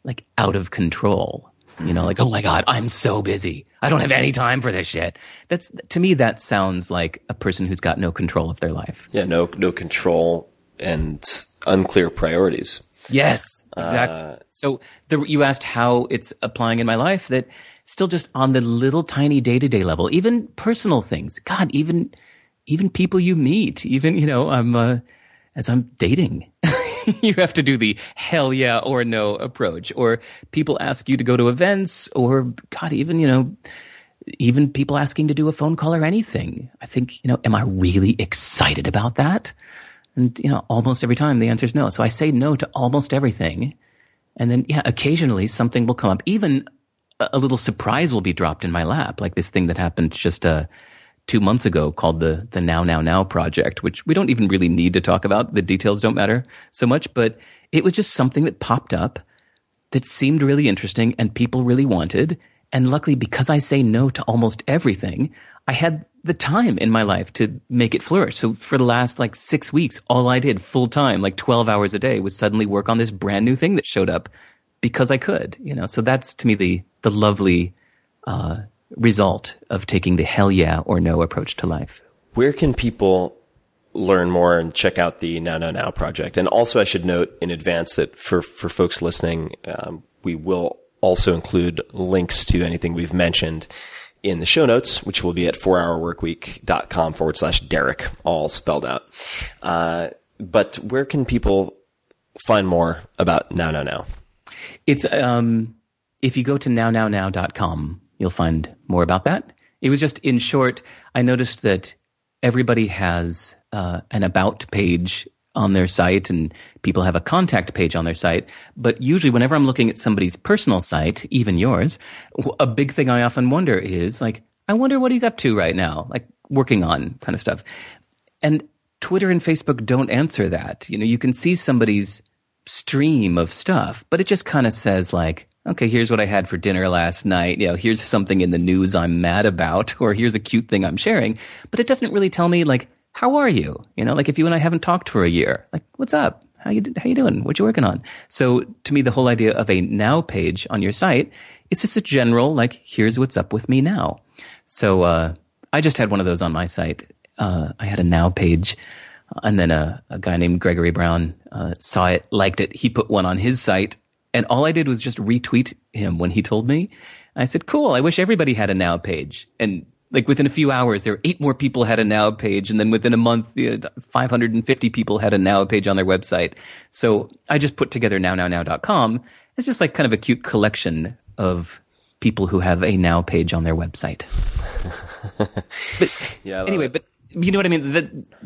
like 0.04 0.24
out 0.38 0.56
of 0.56 0.70
control. 0.70 1.50
You 1.82 1.92
know, 1.92 2.04
like 2.04 2.20
oh 2.20 2.30
my 2.30 2.42
god, 2.42 2.64
I'm 2.68 2.88
so 2.88 3.20
busy. 3.22 3.66
I 3.82 3.88
don't 3.90 4.00
have 4.00 4.12
any 4.12 4.32
time 4.32 4.60
for 4.60 4.70
this 4.70 4.86
shit. 4.86 5.18
That's 5.48 5.72
to 5.88 6.00
me 6.00 6.14
that 6.14 6.40
sounds 6.40 6.90
like 6.90 7.22
a 7.28 7.34
person 7.34 7.66
who's 7.66 7.80
got 7.80 7.98
no 7.98 8.12
control 8.12 8.50
of 8.50 8.60
their 8.60 8.70
life. 8.70 9.08
yeah 9.12 9.24
no 9.24 9.48
no 9.56 9.72
control 9.72 10.48
and 10.78 11.46
unclear 11.66 12.10
priorities 12.10 12.82
Yes, 13.10 13.66
uh, 13.76 13.82
exactly. 13.82 14.46
so 14.50 14.80
the, 15.08 15.20
you 15.28 15.42
asked 15.42 15.62
how 15.62 16.06
it's 16.10 16.32
applying 16.42 16.78
in 16.78 16.86
my 16.86 16.94
life. 16.94 17.28
That 17.28 17.46
still 17.84 18.06
just 18.08 18.28
on 18.34 18.52
the 18.54 18.60
little 18.62 19.02
tiny 19.02 19.40
day 19.42 19.58
to 19.58 19.68
day 19.68 19.84
level, 19.84 20.08
even 20.12 20.46
personal 20.56 21.02
things. 21.02 21.38
God, 21.38 21.70
even 21.72 22.14
even 22.66 22.90
people 22.90 23.20
you 23.20 23.36
meet, 23.36 23.84
even 23.84 24.16
you 24.16 24.26
know, 24.26 24.50
I'm 24.50 24.74
uh, 24.74 24.98
as 25.56 25.68
I'm 25.68 25.90
dating. 25.98 26.50
you 27.22 27.34
have 27.34 27.52
to 27.54 27.62
do 27.62 27.76
the 27.76 27.98
hell 28.14 28.52
yeah 28.52 28.78
or 28.78 29.04
no 29.04 29.36
approach, 29.36 29.92
or 29.96 30.20
people 30.50 30.78
ask 30.80 31.08
you 31.08 31.16
to 31.16 31.24
go 31.24 31.36
to 31.36 31.48
events, 31.48 32.08
or 32.14 32.54
God, 32.70 32.92
even 32.92 33.20
you 33.20 33.28
know, 33.28 33.56
even 34.38 34.72
people 34.72 34.96
asking 34.96 35.28
to 35.28 35.34
do 35.34 35.48
a 35.48 35.52
phone 35.52 35.76
call 35.76 35.94
or 35.94 36.04
anything. 36.04 36.70
I 36.80 36.86
think 36.86 37.22
you 37.24 37.28
know, 37.28 37.38
am 37.44 37.54
I 37.54 37.64
really 37.64 38.16
excited 38.18 38.86
about 38.88 39.16
that? 39.16 39.52
And 40.16 40.38
you 40.38 40.50
know, 40.50 40.64
almost 40.68 41.02
every 41.02 41.16
time 41.16 41.38
the 41.38 41.48
answer 41.48 41.66
is 41.66 41.74
no. 41.74 41.88
So 41.90 42.02
I 42.02 42.08
say 42.08 42.30
no 42.32 42.56
to 42.56 42.68
almost 42.74 43.12
everything. 43.12 43.74
And 44.36 44.50
then, 44.50 44.66
yeah, 44.68 44.82
occasionally 44.84 45.46
something 45.46 45.86
will 45.86 45.94
come 45.94 46.10
up. 46.10 46.22
Even 46.26 46.64
a, 47.20 47.30
a 47.34 47.38
little 47.38 47.58
surprise 47.58 48.12
will 48.12 48.20
be 48.20 48.32
dropped 48.32 48.64
in 48.64 48.72
my 48.72 48.84
lap, 48.84 49.20
like 49.20 49.34
this 49.34 49.50
thing 49.50 49.66
that 49.66 49.78
happened 49.78 50.12
just 50.12 50.44
uh, 50.44 50.66
two 51.26 51.40
months 51.40 51.64
ago 51.64 51.92
called 51.92 52.20
the 52.20 52.46
the 52.50 52.60
Now 52.60 52.84
Now 52.84 53.00
Now 53.00 53.24
project, 53.24 53.82
which 53.82 54.06
we 54.06 54.14
don't 54.14 54.30
even 54.30 54.48
really 54.48 54.68
need 54.68 54.92
to 54.94 55.00
talk 55.00 55.24
about. 55.24 55.54
The 55.54 55.62
details 55.62 56.00
don't 56.00 56.14
matter 56.14 56.44
so 56.70 56.86
much, 56.86 57.12
but 57.14 57.38
it 57.72 57.84
was 57.84 57.92
just 57.92 58.14
something 58.14 58.44
that 58.44 58.60
popped 58.60 58.92
up 58.92 59.18
that 59.90 60.04
seemed 60.04 60.42
really 60.42 60.68
interesting 60.68 61.14
and 61.18 61.34
people 61.34 61.62
really 61.62 61.86
wanted. 61.86 62.38
And 62.72 62.90
luckily, 62.90 63.14
because 63.14 63.48
I 63.48 63.58
say 63.58 63.82
no 63.82 64.10
to 64.10 64.22
almost 64.22 64.62
everything, 64.66 65.32
I 65.68 65.72
had 65.72 66.04
the 66.24 66.34
time 66.34 66.78
in 66.78 66.90
my 66.90 67.02
life 67.02 67.32
to 67.34 67.60
make 67.68 67.94
it 67.94 68.02
flourish. 68.02 68.36
So 68.36 68.54
for 68.54 68.78
the 68.78 68.84
last 68.84 69.18
like 69.18 69.36
six 69.36 69.72
weeks, 69.72 70.00
all 70.08 70.28
I 70.28 70.40
did 70.40 70.60
full 70.60 70.88
time, 70.88 71.22
like 71.22 71.36
12 71.36 71.68
hours 71.68 71.94
a 71.94 71.98
day 71.98 72.18
was 72.20 72.36
suddenly 72.36 72.66
work 72.66 72.88
on 72.88 72.98
this 72.98 73.10
brand 73.10 73.44
new 73.44 73.54
thing 73.54 73.76
that 73.76 73.86
showed 73.86 74.10
up 74.10 74.28
because 74.80 75.10
I 75.10 75.18
could, 75.18 75.56
you 75.60 75.74
know, 75.74 75.86
so 75.86 76.02
that's 76.02 76.34
to 76.34 76.46
me 76.46 76.54
the, 76.54 76.82
the 77.02 77.10
lovely, 77.10 77.74
uh, 78.26 78.62
result 78.96 79.56
of 79.70 79.86
taking 79.86 80.16
the 80.16 80.24
hell 80.24 80.50
yeah 80.50 80.80
or 80.80 81.00
no 81.00 81.22
approach 81.22 81.56
to 81.56 81.66
life. 81.66 82.02
Where 82.34 82.52
can 82.52 82.74
people 82.74 83.36
learn 83.92 84.30
more 84.30 84.58
and 84.58 84.74
check 84.74 84.98
out 84.98 85.20
the 85.20 85.40
Now 85.40 85.58
Now 85.58 85.70
Now 85.70 85.90
project? 85.90 86.36
And 86.36 86.48
also, 86.48 86.80
I 86.80 86.84
should 86.84 87.04
note 87.04 87.36
in 87.40 87.50
advance 87.50 87.96
that 87.96 88.16
for 88.16 88.42
for 88.42 88.68
folks 88.68 89.02
listening, 89.02 89.54
um, 89.64 90.02
we 90.22 90.34
will 90.34 90.78
also 91.00 91.34
include 91.34 91.82
links 91.92 92.44
to 92.46 92.62
anything 92.62 92.94
we've 92.94 93.12
mentioned 93.12 93.66
in 94.22 94.40
the 94.40 94.46
show 94.46 94.64
notes, 94.64 95.02
which 95.04 95.22
will 95.22 95.34
be 95.34 95.46
at 95.46 95.54
4hourworkweek.com 95.54 97.12
forward 97.12 97.36
slash 97.36 97.60
Derek, 97.60 98.08
all 98.24 98.48
spelled 98.48 98.86
out. 98.86 99.04
Uh, 99.62 100.08
but 100.40 100.76
where 100.76 101.04
can 101.04 101.26
people 101.26 101.76
find 102.46 102.66
more 102.66 103.02
about 103.18 103.52
Now 103.52 103.70
Now 103.70 103.82
Now? 103.82 104.06
It's, 104.86 105.04
um, 105.12 105.76
if 106.22 106.38
you 106.38 106.42
go 106.42 106.56
to 106.56 106.70
nownownow.com, 106.70 108.00
you'll 108.24 108.30
find 108.30 108.74
more 108.88 109.02
about 109.02 109.24
that. 109.26 109.52
It 109.82 109.90
was 109.90 110.00
just 110.00 110.18
in 110.20 110.38
short, 110.38 110.80
I 111.14 111.20
noticed 111.20 111.60
that 111.60 111.94
everybody 112.42 112.86
has 112.86 113.54
uh, 113.70 114.00
an 114.10 114.22
about 114.22 114.64
page 114.70 115.28
on 115.54 115.74
their 115.74 115.86
site 115.86 116.30
and 116.30 116.54
people 116.80 117.02
have 117.02 117.14
a 117.14 117.20
contact 117.20 117.74
page 117.74 117.94
on 117.94 118.06
their 118.06 118.14
site. 118.14 118.48
But 118.78 119.02
usually 119.02 119.30
whenever 119.30 119.54
I'm 119.54 119.66
looking 119.66 119.90
at 119.90 119.98
somebody's 119.98 120.36
personal 120.36 120.80
site, 120.80 121.26
even 121.26 121.58
yours, 121.58 121.98
a 122.58 122.66
big 122.66 122.92
thing 122.92 123.10
I 123.10 123.22
often 123.22 123.50
wonder 123.50 123.76
is 123.78 124.22
like, 124.22 124.42
I 124.68 124.72
wonder 124.72 124.98
what 124.98 125.12
he's 125.12 125.22
up 125.22 125.36
to 125.38 125.54
right 125.54 125.76
now, 125.76 126.06
like 126.08 126.26
working 126.48 126.82
on 126.82 127.18
kind 127.20 127.34
of 127.34 127.40
stuff. 127.42 127.62
And 128.40 128.66
Twitter 129.02 129.30
and 129.30 129.42
Facebook 129.42 129.84
don't 129.84 130.08
answer 130.08 130.48
that. 130.48 130.88
You 130.88 130.96
know, 130.96 131.04
you 131.04 131.18
can 131.18 131.34
see 131.34 131.54
somebody's 131.54 132.22
stream 132.64 133.36
of 133.36 133.52
stuff, 133.52 134.02
but 134.08 134.18
it 134.18 134.26
just 134.26 134.46
kind 134.46 134.66
of 134.66 134.72
says 134.72 135.12
like, 135.12 135.46
okay, 135.66 135.88
here's 135.88 136.10
what 136.10 136.20
I 136.20 136.26
had 136.26 136.48
for 136.48 136.56
dinner 136.56 136.88
last 136.88 137.24
night. 137.24 137.58
You 137.58 137.68
know, 137.68 137.74
here's 137.74 138.02
something 138.02 138.40
in 138.40 138.50
the 138.50 138.58
news 138.58 138.94
I'm 138.94 139.20
mad 139.20 139.46
about, 139.46 139.94
or 140.00 140.14
here's 140.14 140.34
a 140.34 140.40
cute 140.40 140.68
thing 140.68 140.84
I'm 140.84 140.96
sharing. 140.96 141.38
But 141.70 141.80
it 141.80 141.86
doesn't 141.86 142.12
really 142.12 142.30
tell 142.30 142.48
me 142.48 142.64
like, 142.64 142.88
how 143.12 143.36
are 143.36 143.48
you? 143.48 143.82
You 143.96 144.04
know, 144.04 144.14
like 144.14 144.28
if 144.28 144.38
you 144.38 144.46
and 144.46 144.54
I 144.54 144.58
haven't 144.58 144.82
talked 144.82 145.08
for 145.08 145.24
a 145.24 145.28
year, 145.28 145.66
like 145.72 145.84
what's 145.96 146.14
up? 146.14 146.44
How 146.58 146.70
you 146.70 146.82
how 146.96 147.08
you 147.08 147.14
doing? 147.14 147.44
What 147.44 147.58
you 147.58 147.64
working 147.64 147.84
on? 147.84 148.02
So 148.28 148.60
to 148.84 148.94
me, 148.94 149.02
the 149.02 149.10
whole 149.10 149.28
idea 149.28 149.52
of 149.52 149.68
a 149.68 149.82
now 149.82 150.22
page 150.22 150.66
on 150.70 150.82
your 150.82 150.92
site, 150.92 151.32
it's 151.70 151.82
just 151.82 151.96
a 151.96 152.00
general 152.00 152.54
like 152.54 152.80
here's 152.82 153.18
what's 153.18 153.36
up 153.36 153.52
with 153.52 153.68
me 153.68 153.80
now. 153.80 154.20
So 154.66 155.02
uh, 155.02 155.34
I 155.72 155.80
just 155.80 155.98
had 155.98 156.10
one 156.10 156.20
of 156.20 156.26
those 156.26 156.42
on 156.42 156.52
my 156.52 156.66
site. 156.66 157.04
Uh, 157.38 157.72
I 157.78 157.86
had 157.86 158.00
a 158.00 158.04
now 158.04 158.30
page, 158.30 158.76
and 159.42 159.58
then 159.58 159.70
a, 159.70 160.02
a 160.08 160.18
guy 160.18 160.36
named 160.36 160.60
Gregory 160.60 160.90
Brown 160.90 161.34
uh, 161.52 161.74
saw 161.78 162.06
it, 162.06 162.26
liked 162.30 162.60
it. 162.60 162.74
He 162.74 162.88
put 162.88 163.10
one 163.10 163.26
on 163.26 163.38
his 163.38 163.60
site, 163.60 163.96
and 164.34 164.44
all 164.46 164.66
I 164.66 164.72
did 164.72 164.86
was 164.88 165.00
just 165.00 165.16
retweet 165.18 165.72
him 165.94 166.18
when 166.18 166.30
he 166.30 166.42
told 166.42 166.68
me. 166.68 166.90
I 167.36 167.46
said, 167.46 167.64
"Cool. 167.66 167.92
I 167.92 168.00
wish 168.00 168.18
everybody 168.18 168.52
had 168.54 168.68
a 168.68 168.74
now 168.74 168.98
page." 168.98 169.48
And 169.58 169.86
like 170.10 170.28
within 170.28 170.46
a 170.46 170.50
few 170.50 170.70
hours, 170.70 171.02
there 171.02 171.14
were 171.14 171.20
eight 171.24 171.40
more 171.40 171.54
people 171.54 171.84
had 171.84 171.98
a 171.98 172.04
now 172.04 172.30
page. 172.30 172.70
And 172.70 172.78
then 172.78 172.90
within 172.90 173.12
a 173.12 173.16
month, 173.16 173.58
uh, 173.58 173.88
550 174.00 174.90
people 174.90 175.18
had 175.18 175.34
a 175.34 175.38
now 175.38 175.64
page 175.64 175.88
on 175.88 175.96
their 175.96 176.04
website. 176.04 176.52
So 176.90 177.30
I 177.48 177.58
just 177.58 177.74
put 177.76 177.90
together 177.90 178.20
nownownow.com. 178.20 179.22
It's 179.56 179.66
just 179.66 179.80
like 179.80 179.94
kind 179.94 180.06
of 180.06 180.12
a 180.12 180.16
cute 180.16 180.44
collection 180.44 181.18
of 181.36 181.80
people 182.20 182.46
who 182.46 182.60
have 182.60 182.84
a 182.84 182.96
now 182.96 183.22
page 183.22 183.52
on 183.52 183.64
their 183.64 183.74
website. 183.74 184.22
but 185.98 186.12
Yeah, 186.44 186.64
anyway, 186.64 186.86
it. 186.86 186.92
but 186.92 187.04
you 187.30 187.50
know 187.50 187.58
what 187.58 187.66
I 187.66 187.70
mean? 187.70 187.90
The, 187.92 188.02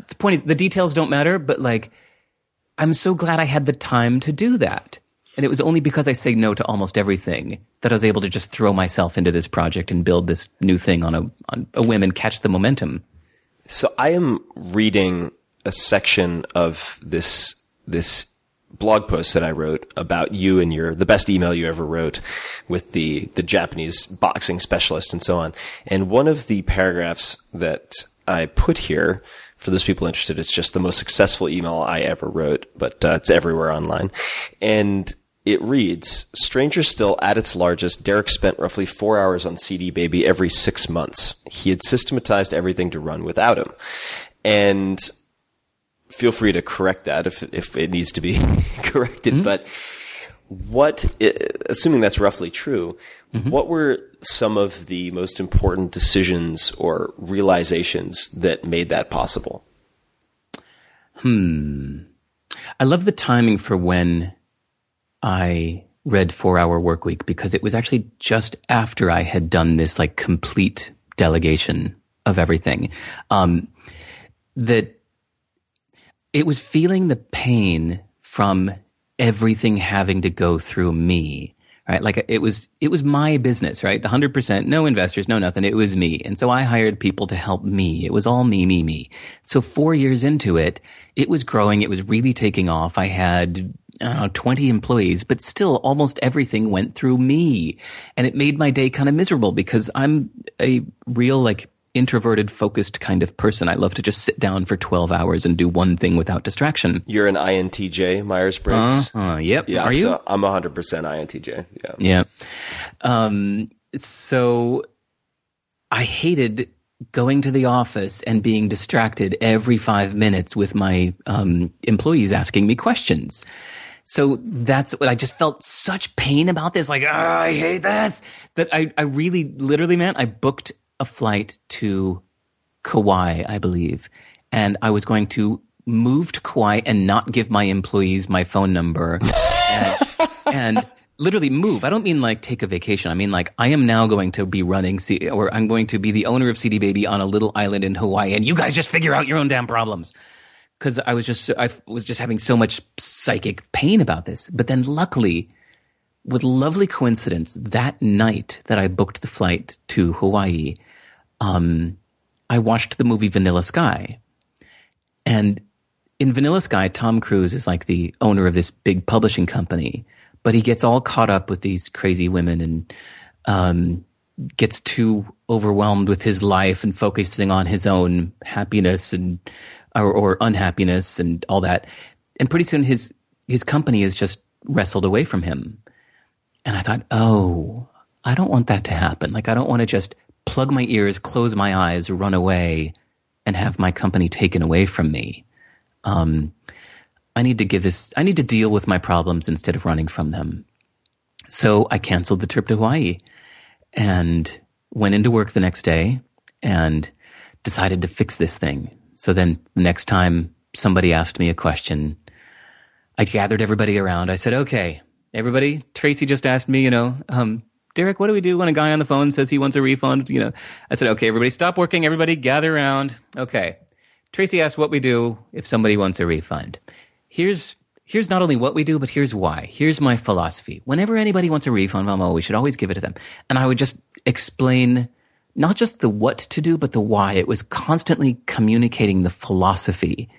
the 0.07 0.15
point 0.15 0.35
is 0.35 0.43
the 0.43 0.55
details 0.55 0.93
don't 0.95 1.09
matter, 1.09 1.37
but 1.37 1.59
like, 1.61 1.91
I'm 2.79 2.93
so 2.93 3.13
glad 3.13 3.39
I 3.39 3.43
had 3.43 3.65
the 3.67 3.73
time 3.73 4.19
to 4.21 4.31
do 4.31 4.57
that. 4.57 4.97
And 5.39 5.45
it 5.45 5.47
was 5.49 5.61
only 5.61 5.79
because 5.79 6.09
I 6.09 6.11
say 6.11 6.35
no 6.35 6.53
to 6.53 6.65
almost 6.65 6.97
everything 6.97 7.63
that 7.79 7.93
I 7.93 7.95
was 7.95 8.03
able 8.03 8.19
to 8.19 8.27
just 8.27 8.51
throw 8.51 8.73
myself 8.73 9.17
into 9.17 9.31
this 9.31 9.47
project 9.47 9.89
and 9.89 10.03
build 10.03 10.27
this 10.27 10.49
new 10.59 10.77
thing 10.77 11.01
on 11.01 11.15
a, 11.15 11.31
on 11.47 11.65
a 11.75 11.81
whim 11.81 12.03
and 12.03 12.13
catch 12.13 12.41
the 12.41 12.49
momentum. 12.49 13.05
So 13.65 13.93
I 13.97 14.09
am 14.09 14.43
reading 14.57 15.31
a 15.63 15.71
section 15.71 16.43
of 16.55 16.99
this 17.01 17.55
this 17.87 18.29
blog 18.69 19.07
post 19.07 19.33
that 19.33 19.45
I 19.45 19.51
wrote 19.51 19.89
about 19.95 20.33
you 20.33 20.59
and 20.59 20.73
your 20.73 20.93
the 20.93 21.05
best 21.05 21.29
email 21.29 21.53
you 21.53 21.67
ever 21.67 21.85
wrote 21.85 22.19
with 22.67 22.91
the 22.91 23.29
the 23.35 23.41
Japanese 23.41 24.07
boxing 24.07 24.59
specialist 24.59 25.13
and 25.13 25.23
so 25.23 25.37
on. 25.37 25.53
And 25.87 26.09
one 26.09 26.27
of 26.27 26.47
the 26.47 26.63
paragraphs 26.63 27.37
that 27.53 27.93
I 28.27 28.47
put 28.47 28.77
here 28.77 29.23
for 29.55 29.71
those 29.71 29.85
people 29.85 30.05
interested, 30.05 30.37
it's 30.37 30.53
just 30.53 30.73
the 30.73 30.81
most 30.81 30.97
successful 30.97 31.47
email 31.47 31.75
I 31.75 31.99
ever 31.99 32.27
wrote, 32.27 32.65
but 32.77 33.03
uh, 33.05 33.19
it's 33.21 33.29
everywhere 33.29 33.71
online. 33.71 34.11
And 34.61 35.13
it 35.53 35.61
reads, 35.61 36.25
Stranger 36.33 36.83
still, 36.83 37.17
at 37.21 37.37
its 37.37 37.55
largest, 37.55 38.03
Derek 38.03 38.29
spent 38.29 38.59
roughly 38.59 38.85
four 38.85 39.19
hours 39.19 39.45
on 39.45 39.57
CD 39.57 39.89
Baby 39.89 40.25
every 40.25 40.49
six 40.49 40.89
months. 40.89 41.35
He 41.49 41.69
had 41.69 41.83
systematized 41.83 42.53
everything 42.53 42.89
to 42.91 42.99
run 42.99 43.23
without 43.23 43.57
him. 43.57 43.71
And 44.43 44.99
feel 46.09 46.31
free 46.31 46.51
to 46.51 46.61
correct 46.61 47.05
that 47.05 47.27
if, 47.27 47.43
if 47.53 47.77
it 47.77 47.91
needs 47.91 48.11
to 48.13 48.21
be 48.21 48.39
corrected. 48.83 49.43
But 49.43 49.65
what, 50.47 51.05
assuming 51.67 52.01
that's 52.01 52.19
roughly 52.19 52.49
true, 52.49 52.97
what 53.31 53.67
were 53.67 53.99
some 54.21 54.57
of 54.57 54.87
the 54.87 55.11
most 55.11 55.39
important 55.39 55.91
decisions 55.91 56.71
or 56.71 57.13
realizations 57.17 58.29
that 58.29 58.65
made 58.65 58.89
that 58.89 59.11
possible? 59.11 59.63
Hmm. 61.17 61.99
I 62.79 62.85
love 62.85 63.05
the 63.05 63.11
timing 63.11 63.57
for 63.57 63.77
when 63.77 64.33
I 65.21 65.85
read 66.05 66.31
Four 66.33 66.57
Hour 66.57 66.79
Work 66.79 67.05
Week 67.05 67.25
because 67.25 67.53
it 67.53 67.63
was 67.63 67.75
actually 67.75 68.09
just 68.19 68.55
after 68.67 69.11
I 69.11 69.23
had 69.23 69.49
done 69.49 69.77
this 69.77 69.99
like 69.99 70.15
complete 70.15 70.91
delegation 71.17 71.95
of 72.25 72.39
everything. 72.39 72.89
Um, 73.29 73.67
that 74.55 74.99
it 76.33 76.45
was 76.45 76.59
feeling 76.59 77.07
the 77.07 77.15
pain 77.15 78.01
from 78.19 78.71
everything 79.17 79.77
having 79.77 80.21
to 80.21 80.29
go 80.29 80.59
through 80.59 80.93
me. 80.93 81.55
Right. 81.87 82.03
Like 82.03 82.23
it 82.27 82.37
was, 82.37 82.67
it 82.79 82.91
was 82.91 83.03
my 83.03 83.37
business, 83.37 83.83
right? 83.83 83.99
100%, 83.99 84.65
no 84.67 84.85
investors, 84.85 85.27
no 85.27 85.39
nothing. 85.39 85.63
It 85.63 85.75
was 85.75 85.95
me. 85.95 86.21
And 86.23 86.37
so 86.37 86.51
I 86.51 86.61
hired 86.61 86.99
people 86.99 87.25
to 87.25 87.35
help 87.35 87.63
me. 87.63 88.05
It 88.05 88.13
was 88.13 88.27
all 88.27 88.43
me, 88.43 88.67
me, 88.67 88.83
me. 88.83 89.09
So 89.43 89.59
four 89.59 89.95
years 89.95 90.23
into 90.23 90.55
it, 90.55 90.79
it 91.15 91.29
was 91.29 91.43
growing. 91.43 91.81
It 91.81 91.89
was 91.89 92.03
really 92.03 92.31
taking 92.31 92.69
off. 92.69 92.99
I 92.99 93.05
had, 93.05 93.73
I 94.01 94.19
know, 94.21 94.29
20 94.33 94.69
employees, 94.69 95.23
but 95.23 95.41
still 95.41 95.77
almost 95.77 96.19
everything 96.21 96.71
went 96.71 96.95
through 96.95 97.17
me. 97.17 97.77
And 98.17 98.25
it 98.25 98.35
made 98.35 98.57
my 98.57 98.71
day 98.71 98.89
kind 98.89 99.09
of 99.09 99.15
miserable 99.15 99.51
because 99.51 99.89
I'm 99.95 100.29
a 100.61 100.81
real 101.07 101.41
like 101.41 101.69
introverted, 101.93 102.51
focused 102.51 102.99
kind 102.99 103.23
of 103.23 103.35
person. 103.35 103.67
I 103.67 103.73
love 103.73 103.93
to 103.95 104.01
just 104.01 104.21
sit 104.23 104.39
down 104.39 104.65
for 104.65 104.77
12 104.77 105.11
hours 105.11 105.45
and 105.45 105.57
do 105.57 105.67
one 105.67 105.97
thing 105.97 106.15
without 106.15 106.43
distraction. 106.43 107.03
You're 107.07 107.27
an 107.27 107.35
INTJ, 107.35 108.23
Myers 108.25 108.59
Briggs. 108.59 109.13
Uh, 109.13 109.39
yep. 109.41 109.65
yeah, 109.67 109.83
Are 109.83 109.93
you? 109.93 110.01
so 110.03 110.21
I'm 110.27 110.41
100% 110.41 110.71
INTJ. 110.73 111.65
Yeah. 111.83 111.95
Yeah. 111.97 112.23
Um, 113.01 113.69
so 113.95 114.83
I 115.91 116.03
hated 116.03 116.69
going 117.11 117.41
to 117.41 117.51
the 117.51 117.65
office 117.65 118.21
and 118.23 118.43
being 118.43 118.67
distracted 118.67 119.37
every 119.41 119.77
five 119.77 120.13
minutes 120.13 120.55
with 120.55 120.75
my 120.75 121.13
um, 121.25 121.73
employees 121.83 122.31
asking 122.31 122.67
me 122.67 122.75
questions. 122.75 123.45
So 124.09 124.39
that's 124.41 124.93
what 124.93 125.07
I 125.07 125.13
just 125.13 125.37
felt 125.37 125.61
such 125.61 126.15
pain 126.15 126.49
about 126.49 126.73
this. 126.73 126.89
Like, 126.89 127.03
"Ah, 127.07 127.41
I 127.41 127.53
hate 127.53 127.83
this. 127.83 128.23
That 128.55 128.67
I, 128.73 128.91
I 128.97 129.03
really, 129.03 129.43
literally, 129.43 129.97
man, 129.97 130.15
I 130.17 130.25
booked 130.25 130.71
a 130.99 131.05
flight 131.05 131.59
to 131.77 132.23
Kauai, 132.81 133.43
I 133.47 133.59
believe, 133.59 134.09
and 134.51 134.77
I 134.81 134.89
was 134.89 135.05
going 135.05 135.27
to 135.37 135.61
move 135.85 136.31
to 136.31 136.41
Kauai 136.41 136.81
and 136.87 137.05
not 137.05 137.31
give 137.31 137.51
my 137.51 137.65
employees 137.65 138.27
my 138.27 138.43
phone 138.45 138.73
number 138.73 139.19
and, 139.69 139.97
and 140.47 140.85
literally 141.19 141.51
move. 141.51 141.83
I 141.83 141.91
don't 141.91 142.03
mean 142.03 142.19
like 142.19 142.41
take 142.41 142.63
a 142.63 142.67
vacation. 142.67 143.11
I 143.11 143.13
mean 143.13 143.29
like 143.29 143.53
I 143.59 143.67
am 143.67 143.85
now 143.85 144.07
going 144.07 144.31
to 144.33 144.45
be 144.47 144.63
running 144.63 144.97
C- 144.97 145.29
or 145.29 145.53
I'm 145.53 145.67
going 145.67 145.85
to 145.85 145.99
be 145.99 146.09
the 146.09 146.25
owner 146.25 146.49
of 146.49 146.57
CD 146.57 146.79
Baby 146.79 147.05
on 147.05 147.21
a 147.21 147.27
little 147.27 147.51
island 147.53 147.83
in 147.83 147.93
Hawaii 147.93 148.33
and 148.33 148.43
you 148.43 148.55
guys 148.55 148.73
just 148.73 148.89
figure 148.89 149.13
out 149.13 149.27
your 149.27 149.37
own 149.37 149.49
damn 149.49 149.67
problems. 149.67 150.13
Cause 150.79 150.99
I 151.05 151.13
was 151.13 151.25
just, 151.25 151.49
I 151.57 151.69
was 151.87 152.05
just 152.05 152.21
having 152.21 152.39
so 152.39 152.55
much 152.55 152.81
psychic 152.97 153.69
pain 153.73 153.99
about 153.99 154.25
this. 154.25 154.49
But 154.49 154.67
then 154.67 154.83
luckily, 154.83 155.49
with 156.25 156.43
lovely 156.43 156.87
coincidence, 156.87 157.57
that 157.59 158.01
night 158.01 158.61
that 158.65 158.79
I 158.79 158.87
booked 158.87 159.21
the 159.21 159.27
flight 159.27 159.77
to 159.89 160.13
Hawaii, 160.13 160.75
um, 161.41 161.97
I 162.49 162.59
watched 162.59 162.97
the 162.97 163.03
movie 163.03 163.27
Vanilla 163.27 163.63
Sky. 163.63 164.19
And 165.25 165.61
in 166.19 166.33
Vanilla 166.33 166.61
Sky, 166.61 166.87
Tom 166.87 167.19
Cruise 167.19 167.53
is 167.53 167.67
like 167.67 167.85
the 167.85 168.13
owner 168.21 168.47
of 168.47 168.53
this 168.53 168.71
big 168.71 169.05
publishing 169.05 169.45
company, 169.45 170.05
but 170.43 170.53
he 170.53 170.61
gets 170.61 170.83
all 170.83 171.01
caught 171.01 171.29
up 171.29 171.49
with 171.49 171.61
these 171.61 171.89
crazy 171.89 172.27
women 172.27 172.61
and 172.61 172.93
um, 173.45 174.05
gets 174.57 174.81
too 174.81 175.25
overwhelmed 175.49 176.09
with 176.09 176.21
his 176.21 176.43
life 176.43 176.83
and 176.83 176.97
focusing 176.97 177.51
on 177.51 177.65
his 177.65 177.85
own 177.85 178.33
happiness 178.43 179.13
and 179.13 179.39
or, 179.95 180.11
or 180.11 180.37
unhappiness 180.41 181.19
and 181.19 181.45
all 181.49 181.61
that. 181.61 181.87
And 182.39 182.49
pretty 182.49 182.65
soon, 182.65 182.83
his 182.83 183.13
his 183.47 183.63
company 183.63 184.03
is 184.03 184.13
just 184.13 184.43
wrestled 184.65 185.05
away 185.05 185.23
from 185.23 185.41
him. 185.41 185.81
And 186.65 186.77
I 186.77 186.81
thought, 186.81 187.05
oh, 187.09 187.87
I 188.23 188.35
don't 188.35 188.51
want 188.51 188.67
that 188.67 188.83
to 188.85 188.93
happen. 188.93 189.31
Like, 189.31 189.47
I 189.47 189.53
don't 189.53 189.69
want 189.69 189.79
to 189.79 189.85
just 189.85 190.15
plug 190.45 190.71
my 190.71 190.85
ears, 190.89 191.17
close 191.17 191.55
my 191.55 191.75
eyes, 191.75 192.09
run 192.09 192.33
away, 192.33 192.93
and 193.45 193.55
have 193.55 193.79
my 193.79 193.91
company 193.91 194.29
taken 194.29 194.61
away 194.61 194.85
from 194.85 195.11
me. 195.11 195.45
Um, 196.03 196.53
I 197.35 197.41
need 197.41 197.57
to 197.59 197.65
give 197.65 197.83
this, 197.83 198.13
I 198.17 198.23
need 198.23 198.37
to 198.37 198.43
deal 198.43 198.69
with 198.69 198.87
my 198.87 198.97
problems 198.97 199.47
instead 199.47 199.75
of 199.75 199.85
running 199.85 200.07
from 200.07 200.29
them. 200.29 200.65
So 201.47 201.87
I 201.89 201.97
canceled 201.97 202.41
the 202.41 202.47
trip 202.47 202.67
to 202.67 202.75
Hawaii 202.75 203.17
and 203.93 204.59
went 204.93 205.15
into 205.15 205.31
work 205.31 205.51
the 205.51 205.59
next 205.59 205.83
day 205.83 206.19
and 206.61 207.09
decided 207.63 208.01
to 208.01 208.07
fix 208.07 208.35
this 208.35 208.57
thing. 208.57 208.98
So 209.19 209.33
then 209.33 209.59
the 209.75 209.83
next 209.83 210.05
time 210.05 210.55
somebody 210.73 211.11
asked 211.11 211.39
me 211.39 211.49
a 211.49 211.53
question, 211.53 212.15
I 213.17 213.25
gathered 213.25 213.61
everybody 213.61 213.99
around. 213.99 214.31
I 214.31 214.35
said, 214.35 214.53
okay, 214.53 215.01
everybody, 215.33 215.83
Tracy 215.93 216.25
just 216.25 216.45
asked 216.45 216.69
me, 216.69 216.79
you 216.85 216.89
know, 216.89 217.15
um, 217.27 217.63
Derek, 217.95 218.21
what 218.21 218.27
do 218.27 218.33
we 218.33 218.39
do 218.39 218.57
when 218.57 218.69
a 218.69 218.71
guy 218.71 218.93
on 218.93 218.99
the 218.99 219.03
phone 219.03 219.33
says 219.33 219.49
he 219.49 219.57
wants 219.57 219.75
a 219.75 219.81
refund? 219.81 220.29
You 220.29 220.39
know, 220.39 220.53
I 220.89 220.95
said, 220.95 221.09
okay, 221.09 221.27
everybody 221.27 221.49
stop 221.49 221.77
working. 221.77 222.05
Everybody 222.05 222.37
gather 222.37 222.73
around. 222.73 223.13
Okay. 223.35 223.79
Tracy 224.31 224.61
asked 224.61 224.77
what 224.77 224.89
we 224.89 225.01
do 225.01 225.37
if 225.51 225.67
somebody 225.67 225.97
wants 225.97 226.21
a 226.21 226.25
refund. 226.25 226.79
Here's, 227.27 227.75
here's 228.05 228.29
not 228.29 228.41
only 228.41 228.55
what 228.55 228.73
we 228.73 228.85
do, 228.85 228.99
but 228.99 229.09
here's 229.09 229.35
why. 229.35 229.67
Here's 229.69 229.99
my 229.99 230.15
philosophy. 230.15 230.81
Whenever 230.85 231.17
anybody 231.17 231.49
wants 231.49 231.67
a 231.67 231.71
refund, 231.71 232.07
well, 232.07 232.33
we 232.33 232.41
should 232.41 232.55
always 232.55 232.77
give 232.77 232.89
it 232.89 232.93
to 232.93 233.01
them. 233.01 233.15
And 233.49 233.59
I 233.59 233.67
would 233.67 233.77
just 233.77 233.99
explain 234.25 235.09
not 235.59 235.75
just 235.75 235.99
the 235.99 236.09
what 236.09 236.37
to 236.37 236.61
do, 236.61 236.77
but 236.77 236.93
the 236.93 237.01
why. 237.01 237.33
It 237.33 237.47
was 237.47 237.61
constantly 237.61 238.37
communicating 238.45 239.23
the 239.23 239.29
philosophy. 239.29 240.29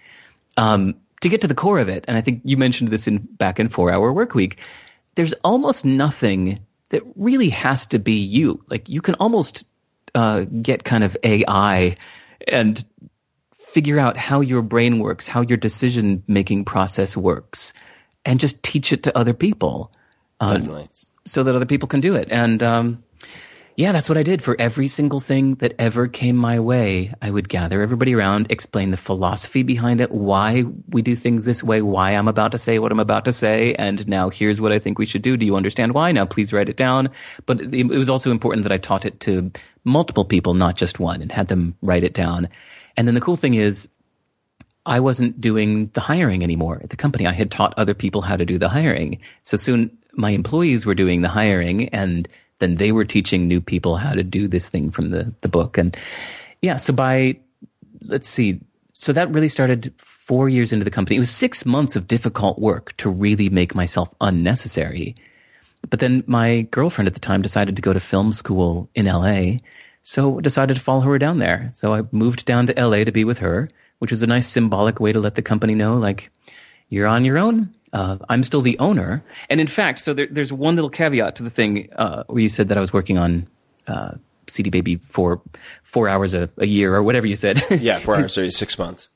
Um, 0.56 0.96
to 1.20 1.28
get 1.28 1.42
to 1.42 1.46
the 1.46 1.54
core 1.54 1.78
of 1.78 1.90
it, 1.90 2.06
and 2.08 2.16
I 2.16 2.22
think 2.22 2.40
you 2.42 2.56
mentioned 2.56 2.88
this 2.88 3.06
in 3.06 3.18
back 3.18 3.60
in 3.60 3.68
four 3.68 3.92
hour 3.92 4.14
work 4.14 4.34
week, 4.34 4.58
there's 5.16 5.34
almost 5.44 5.84
nothing 5.84 6.60
that 6.88 7.02
really 7.16 7.50
has 7.50 7.84
to 7.86 7.98
be 7.98 8.14
you. 8.14 8.64
Like 8.70 8.88
you 8.88 9.02
can 9.02 9.14
almost 9.16 9.64
uh, 10.14 10.46
get 10.62 10.84
kind 10.84 11.04
of 11.04 11.18
AI 11.22 11.96
and 12.48 12.82
figure 13.54 13.98
out 13.98 14.16
how 14.16 14.40
your 14.40 14.62
brain 14.62 15.00
works, 15.00 15.28
how 15.28 15.42
your 15.42 15.58
decision 15.58 16.24
making 16.28 16.64
process 16.64 17.14
works, 17.14 17.74
and 18.24 18.40
just 18.40 18.62
teach 18.62 18.90
it 18.90 19.02
to 19.02 19.16
other 19.16 19.34
people. 19.34 19.92
Definitely. 20.40 20.88
So 21.26 21.42
that 21.42 21.54
other 21.54 21.66
people 21.66 21.88
can 21.88 22.00
do 22.00 22.14
it. 22.14 22.28
And 22.30 22.62
um, 22.62 23.04
yeah, 23.80 23.92
that's 23.92 24.10
what 24.10 24.18
I 24.18 24.22
did 24.22 24.42
for 24.42 24.54
every 24.58 24.88
single 24.88 25.20
thing 25.20 25.54
that 25.54 25.72
ever 25.78 26.06
came 26.06 26.36
my 26.36 26.60
way. 26.60 27.14
I 27.22 27.30
would 27.30 27.48
gather 27.48 27.80
everybody 27.80 28.14
around, 28.14 28.48
explain 28.50 28.90
the 28.90 28.98
philosophy 28.98 29.62
behind 29.62 30.02
it, 30.02 30.10
why 30.10 30.64
we 30.90 31.00
do 31.00 31.16
things 31.16 31.46
this 31.46 31.64
way, 31.64 31.80
why 31.80 32.10
I'm 32.10 32.28
about 32.28 32.52
to 32.52 32.58
say 32.58 32.78
what 32.78 32.92
I'm 32.92 33.00
about 33.00 33.24
to 33.24 33.32
say, 33.32 33.72
and 33.76 34.06
now 34.06 34.28
here's 34.28 34.60
what 34.60 34.70
I 34.70 34.78
think 34.78 34.98
we 34.98 35.06
should 35.06 35.22
do. 35.22 35.38
Do 35.38 35.46
you 35.46 35.56
understand 35.56 35.94
why? 35.94 36.12
Now 36.12 36.26
please 36.26 36.52
write 36.52 36.68
it 36.68 36.76
down. 36.76 37.08
But 37.46 37.74
it 37.74 37.86
was 37.86 38.10
also 38.10 38.30
important 38.30 38.64
that 38.64 38.72
I 38.72 38.76
taught 38.76 39.06
it 39.06 39.18
to 39.20 39.50
multiple 39.82 40.26
people, 40.26 40.52
not 40.52 40.76
just 40.76 41.00
one, 41.00 41.22
and 41.22 41.32
had 41.32 41.48
them 41.48 41.74
write 41.80 42.02
it 42.02 42.12
down. 42.12 42.50
And 42.98 43.08
then 43.08 43.14
the 43.14 43.20
cool 43.22 43.36
thing 43.36 43.54
is, 43.54 43.88
I 44.84 45.00
wasn't 45.00 45.40
doing 45.40 45.86
the 45.94 46.00
hiring 46.02 46.42
anymore 46.42 46.82
at 46.84 46.90
the 46.90 46.96
company. 46.96 47.26
I 47.26 47.32
had 47.32 47.50
taught 47.50 47.72
other 47.78 47.94
people 47.94 48.20
how 48.20 48.36
to 48.36 48.44
do 48.44 48.58
the 48.58 48.68
hiring. 48.68 49.20
So 49.42 49.56
soon 49.56 49.96
my 50.12 50.32
employees 50.32 50.84
were 50.84 50.94
doing 50.94 51.22
the 51.22 51.28
hiring 51.28 51.88
and 51.88 52.28
then 52.60 52.76
they 52.76 52.92
were 52.92 53.04
teaching 53.04 53.48
new 53.48 53.60
people 53.60 53.96
how 53.96 54.14
to 54.14 54.22
do 54.22 54.46
this 54.46 54.68
thing 54.68 54.90
from 54.90 55.10
the, 55.10 55.34
the 55.40 55.48
book. 55.48 55.76
And 55.76 55.96
yeah, 56.62 56.76
so 56.76 56.92
by, 56.92 57.40
let's 58.02 58.28
see, 58.28 58.60
so 58.92 59.12
that 59.12 59.30
really 59.30 59.48
started 59.48 59.92
four 59.96 60.48
years 60.48 60.72
into 60.72 60.84
the 60.84 60.90
company. 60.90 61.16
It 61.16 61.20
was 61.20 61.30
six 61.30 61.66
months 61.66 61.96
of 61.96 62.06
difficult 62.06 62.58
work 62.58 62.96
to 62.98 63.10
really 63.10 63.48
make 63.48 63.74
myself 63.74 64.14
unnecessary. 64.20 65.14
But 65.88 66.00
then 66.00 66.22
my 66.26 66.68
girlfriend 66.70 67.08
at 67.08 67.14
the 67.14 67.20
time 67.20 67.42
decided 67.42 67.76
to 67.76 67.82
go 67.82 67.92
to 67.92 68.00
film 68.00 68.32
school 68.32 68.90
in 68.94 69.06
LA. 69.06 69.56
So 70.02 70.40
decided 70.40 70.76
to 70.76 70.82
follow 70.82 71.00
her 71.00 71.18
down 71.18 71.38
there. 71.38 71.70
So 71.72 71.94
I 71.94 72.02
moved 72.12 72.44
down 72.44 72.66
to 72.66 72.74
LA 72.80 73.04
to 73.04 73.12
be 73.12 73.24
with 73.24 73.38
her, 73.38 73.68
which 73.98 74.10
was 74.10 74.22
a 74.22 74.26
nice 74.26 74.46
symbolic 74.46 75.00
way 75.00 75.12
to 75.12 75.20
let 75.20 75.34
the 75.34 75.42
company 75.42 75.74
know, 75.74 75.96
like, 75.96 76.30
you're 76.90 77.06
on 77.06 77.24
your 77.24 77.38
own. 77.38 77.74
Uh, 77.92 78.18
I'm 78.28 78.44
still 78.44 78.60
the 78.60 78.78
owner. 78.78 79.22
And 79.48 79.60
in 79.60 79.66
fact, 79.66 79.98
so 79.98 80.14
there, 80.14 80.28
there's 80.30 80.52
one 80.52 80.74
little 80.76 80.90
caveat 80.90 81.36
to 81.36 81.42
the 81.42 81.50
thing 81.50 81.88
uh, 81.96 82.24
where 82.28 82.42
you 82.42 82.48
said 82.48 82.68
that 82.68 82.76
I 82.78 82.80
was 82.80 82.92
working 82.92 83.18
on 83.18 83.48
uh, 83.88 84.12
CD 84.46 84.70
Baby 84.70 84.96
for 84.96 85.42
four 85.82 86.08
hours 86.08 86.32
a, 86.34 86.48
a 86.58 86.66
year 86.66 86.94
or 86.94 87.02
whatever 87.02 87.26
you 87.26 87.36
said. 87.36 87.62
Yeah, 87.80 87.98
four 87.98 88.16
hours, 88.16 88.36
or 88.38 88.50
six 88.50 88.78
months. 88.78 89.08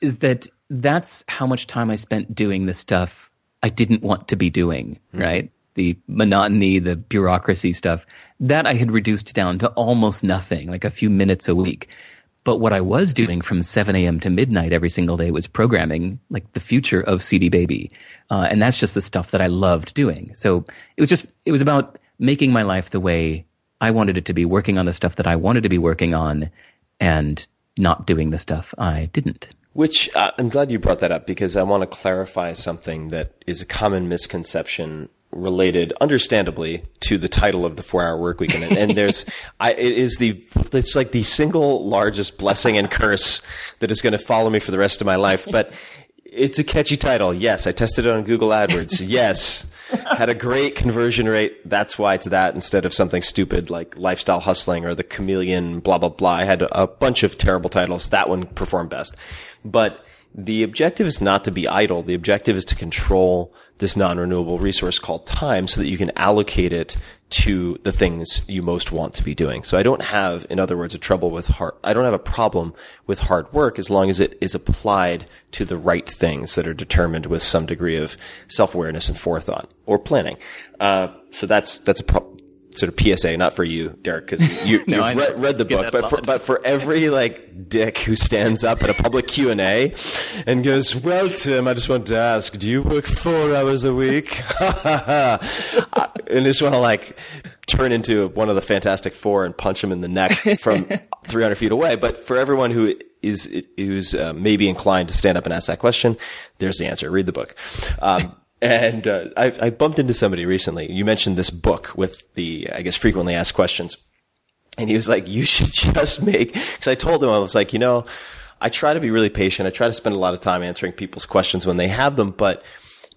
is 0.00 0.18
that 0.18 0.46
that's 0.68 1.24
how 1.28 1.46
much 1.46 1.66
time 1.66 1.90
I 1.90 1.96
spent 1.96 2.34
doing 2.34 2.66
the 2.66 2.74
stuff 2.74 3.30
I 3.62 3.68
didn't 3.68 4.02
want 4.02 4.28
to 4.28 4.36
be 4.36 4.50
doing, 4.50 4.98
right? 5.12 5.50
The 5.74 5.96
monotony, 6.08 6.78
the 6.78 6.96
bureaucracy 6.96 7.72
stuff, 7.72 8.06
that 8.40 8.66
I 8.66 8.74
had 8.74 8.90
reduced 8.90 9.34
down 9.34 9.58
to 9.60 9.68
almost 9.70 10.24
nothing, 10.24 10.68
like 10.68 10.84
a 10.84 10.90
few 10.90 11.10
minutes 11.10 11.46
a 11.48 11.54
week. 11.54 11.88
But 12.44 12.58
what 12.58 12.72
I 12.72 12.80
was 12.80 13.12
doing 13.12 13.42
from 13.42 13.62
7 13.62 13.94
a.m. 13.94 14.18
to 14.20 14.30
midnight 14.30 14.72
every 14.72 14.88
single 14.88 15.16
day 15.16 15.30
was 15.30 15.46
programming 15.46 16.20
like 16.30 16.50
the 16.52 16.60
future 16.60 17.02
of 17.02 17.22
CD 17.22 17.48
Baby. 17.48 17.90
Uh, 18.30 18.48
and 18.50 18.62
that's 18.62 18.78
just 18.78 18.94
the 18.94 19.02
stuff 19.02 19.30
that 19.32 19.42
I 19.42 19.46
loved 19.46 19.94
doing. 19.94 20.34
So 20.34 20.64
it 20.96 21.00
was 21.00 21.10
just, 21.10 21.26
it 21.44 21.52
was 21.52 21.60
about 21.60 21.98
making 22.18 22.52
my 22.52 22.62
life 22.62 22.90
the 22.90 23.00
way 23.00 23.44
I 23.80 23.90
wanted 23.90 24.16
it 24.16 24.24
to 24.26 24.32
be, 24.32 24.44
working 24.44 24.78
on 24.78 24.86
the 24.86 24.92
stuff 24.92 25.16
that 25.16 25.26
I 25.26 25.36
wanted 25.36 25.62
to 25.64 25.68
be 25.68 25.78
working 25.78 26.14
on 26.14 26.50
and 26.98 27.46
not 27.76 28.06
doing 28.06 28.30
the 28.30 28.38
stuff 28.38 28.74
I 28.78 29.10
didn't. 29.12 29.48
Which 29.72 30.14
uh, 30.14 30.32
I'm 30.36 30.48
glad 30.48 30.70
you 30.70 30.78
brought 30.78 31.00
that 31.00 31.12
up 31.12 31.26
because 31.26 31.56
I 31.56 31.62
want 31.62 31.82
to 31.82 31.86
clarify 31.86 32.52
something 32.54 33.08
that 33.08 33.32
is 33.46 33.62
a 33.62 33.66
common 33.66 34.08
misconception 34.08 35.08
related, 35.32 35.92
understandably, 36.00 36.84
to 37.00 37.16
the 37.16 37.28
title 37.28 37.64
of 37.64 37.76
the 37.76 37.82
Four 37.82 38.02
Hour 38.02 38.16
Work 38.16 38.40
Week. 38.40 38.54
And, 38.54 38.76
and 38.76 38.90
there's, 38.96 39.24
I, 39.60 39.72
it 39.72 39.96
is 39.96 40.16
the, 40.16 40.42
it's 40.72 40.96
like 40.96 41.12
the 41.12 41.22
single 41.22 41.86
largest 41.86 42.38
blessing 42.38 42.76
and 42.76 42.90
curse 42.90 43.40
that 43.78 43.90
is 43.90 44.02
going 44.02 44.12
to 44.12 44.18
follow 44.18 44.50
me 44.50 44.58
for 44.58 44.70
the 44.70 44.78
rest 44.78 45.00
of 45.00 45.06
my 45.06 45.16
life. 45.16 45.46
But 45.50 45.72
it's 46.24 46.58
a 46.58 46.64
catchy 46.64 46.96
title. 46.96 47.34
Yes, 47.34 47.66
I 47.66 47.72
tested 47.72 48.06
it 48.06 48.12
on 48.12 48.24
Google 48.24 48.50
AdWords. 48.50 49.06
Yes. 49.10 49.66
Had 50.16 50.28
a 50.28 50.34
great 50.34 50.76
conversion 50.76 51.28
rate. 51.28 51.68
That's 51.68 51.98
why 51.98 52.14
it's 52.14 52.26
that 52.26 52.54
instead 52.54 52.84
of 52.84 52.94
something 52.94 53.22
stupid 53.22 53.70
like 53.70 53.96
lifestyle 53.96 54.38
hustling 54.38 54.84
or 54.84 54.94
the 54.94 55.02
chameleon, 55.02 55.80
blah, 55.80 55.98
blah, 55.98 56.10
blah. 56.10 56.30
I 56.30 56.44
had 56.44 56.64
a 56.70 56.86
bunch 56.86 57.24
of 57.24 57.36
terrible 57.36 57.68
titles. 57.68 58.08
That 58.10 58.28
one 58.28 58.46
performed 58.46 58.90
best. 58.90 59.16
But 59.64 60.04
the 60.32 60.62
objective 60.62 61.08
is 61.08 61.20
not 61.20 61.44
to 61.44 61.50
be 61.50 61.66
idle. 61.66 62.04
The 62.04 62.14
objective 62.14 62.56
is 62.56 62.64
to 62.66 62.76
control 62.76 63.52
this 63.80 63.96
non-renewable 63.96 64.58
resource 64.58 64.98
called 64.98 65.26
time 65.26 65.66
so 65.66 65.80
that 65.80 65.88
you 65.88 65.98
can 65.98 66.12
allocate 66.16 66.72
it 66.72 66.96
to 67.30 67.78
the 67.82 67.92
things 67.92 68.42
you 68.48 68.62
most 68.62 68.92
want 68.92 69.14
to 69.14 69.22
be 69.22 69.34
doing. 69.34 69.62
So 69.62 69.78
I 69.78 69.82
don't 69.82 70.02
have, 70.02 70.46
in 70.50 70.58
other 70.58 70.76
words, 70.76 70.94
a 70.94 70.98
trouble 70.98 71.30
with 71.30 71.46
hard, 71.46 71.74
I 71.82 71.92
don't 71.92 72.04
have 72.04 72.12
a 72.14 72.18
problem 72.18 72.74
with 73.06 73.20
hard 73.20 73.52
work 73.52 73.78
as 73.78 73.88
long 73.88 74.10
as 74.10 74.20
it 74.20 74.36
is 74.40 74.54
applied 74.54 75.26
to 75.52 75.64
the 75.64 75.76
right 75.76 76.08
things 76.08 76.54
that 76.56 76.66
are 76.66 76.74
determined 76.74 77.26
with 77.26 77.42
some 77.42 77.66
degree 77.66 77.96
of 77.96 78.16
self-awareness 78.48 79.08
and 79.08 79.18
forethought 79.18 79.70
or 79.86 79.98
planning. 79.98 80.36
Uh, 80.78 81.08
so 81.30 81.46
that's, 81.46 81.78
that's 81.78 82.00
a 82.00 82.04
pro- 82.04 82.29
sort 82.76 82.92
of 82.92 82.98
PSA, 83.18 83.36
not 83.36 83.54
for 83.54 83.64
you, 83.64 83.90
Derek, 84.02 84.26
because 84.26 84.64
you, 84.66 84.84
no, 84.86 85.06
you've 85.08 85.16
know. 85.16 85.34
read, 85.36 85.58
the 85.58 85.64
book, 85.64 85.90
but 85.92 86.08
for, 86.10 86.20
but 86.22 86.42
for 86.42 86.64
every 86.64 87.08
like 87.10 87.68
dick 87.68 87.98
who 87.98 88.16
stands 88.16 88.64
up 88.64 88.82
at 88.82 88.90
a 88.90 88.94
public 88.94 89.26
Q 89.28 89.50
and 89.50 89.60
A 89.60 89.94
and 90.46 90.62
goes, 90.64 90.94
"Well, 90.96 91.28
Tim, 91.30 91.66
I 91.68 91.74
just 91.74 91.88
want 91.88 92.06
to 92.08 92.16
ask, 92.16 92.58
do 92.58 92.68
you 92.68 92.82
work 92.82 93.06
four 93.06 93.54
hours 93.54 93.84
a 93.84 93.94
week?" 93.94 94.40
I- 94.60 96.10
and 96.28 96.44
just 96.46 96.62
want 96.62 96.74
to 96.74 96.80
like 96.80 97.18
turn 97.66 97.92
into 97.92 98.28
one 98.28 98.48
of 98.48 98.54
the 98.54 98.60
Fantastic 98.62 99.12
Four 99.12 99.44
and 99.44 99.56
punch 99.56 99.82
him 99.82 99.92
in 99.92 100.00
the 100.00 100.08
neck 100.08 100.32
from 100.60 100.84
300 101.26 101.54
feet 101.56 101.72
away. 101.72 101.96
But 101.96 102.24
for 102.24 102.36
everyone 102.36 102.70
who 102.70 102.94
is 103.22 103.64
who's 103.76 104.14
uh, 104.14 104.32
maybe 104.32 104.68
inclined 104.68 105.08
to 105.08 105.14
stand 105.14 105.36
up 105.36 105.44
and 105.44 105.52
ask 105.52 105.66
that 105.66 105.78
question, 105.78 106.16
there's 106.58 106.78
the 106.78 106.86
answer. 106.86 107.10
Read 107.10 107.26
the 107.26 107.32
book. 107.32 107.54
Um, 108.00 108.34
and 108.62 109.06
uh, 109.06 109.26
I, 109.36 109.52
I 109.60 109.70
bumped 109.70 109.98
into 109.98 110.14
somebody 110.14 110.44
recently. 110.46 110.90
You 110.90 111.04
mentioned 111.04 111.36
this 111.36 111.50
book 111.50 111.92
with 111.96 112.32
the, 112.34 112.68
I 112.72 112.82
guess, 112.82 112.96
frequently 112.96 113.34
asked 113.34 113.54
questions. 113.54 113.96
And 114.76 114.88
he 114.88 114.96
was 114.96 115.08
like, 115.08 115.28
you 115.28 115.42
should 115.42 115.72
just 115.94 116.22
make, 116.22 116.54
cause 116.54 116.88
I 116.88 116.94
told 116.94 117.22
him, 117.22 117.30
I 117.30 117.38
was 117.38 117.54
like, 117.54 117.72
you 117.72 117.78
know, 117.78 118.04
I 118.60 118.68
try 118.68 118.92
to 118.92 119.00
be 119.00 119.10
really 119.10 119.30
patient. 119.30 119.66
I 119.66 119.70
try 119.70 119.88
to 119.88 119.94
spend 119.94 120.14
a 120.14 120.18
lot 120.18 120.34
of 120.34 120.40
time 120.40 120.62
answering 120.62 120.92
people's 120.92 121.26
questions 121.26 121.66
when 121.66 121.76
they 121.76 121.88
have 121.88 122.16
them, 122.16 122.30
but 122.30 122.62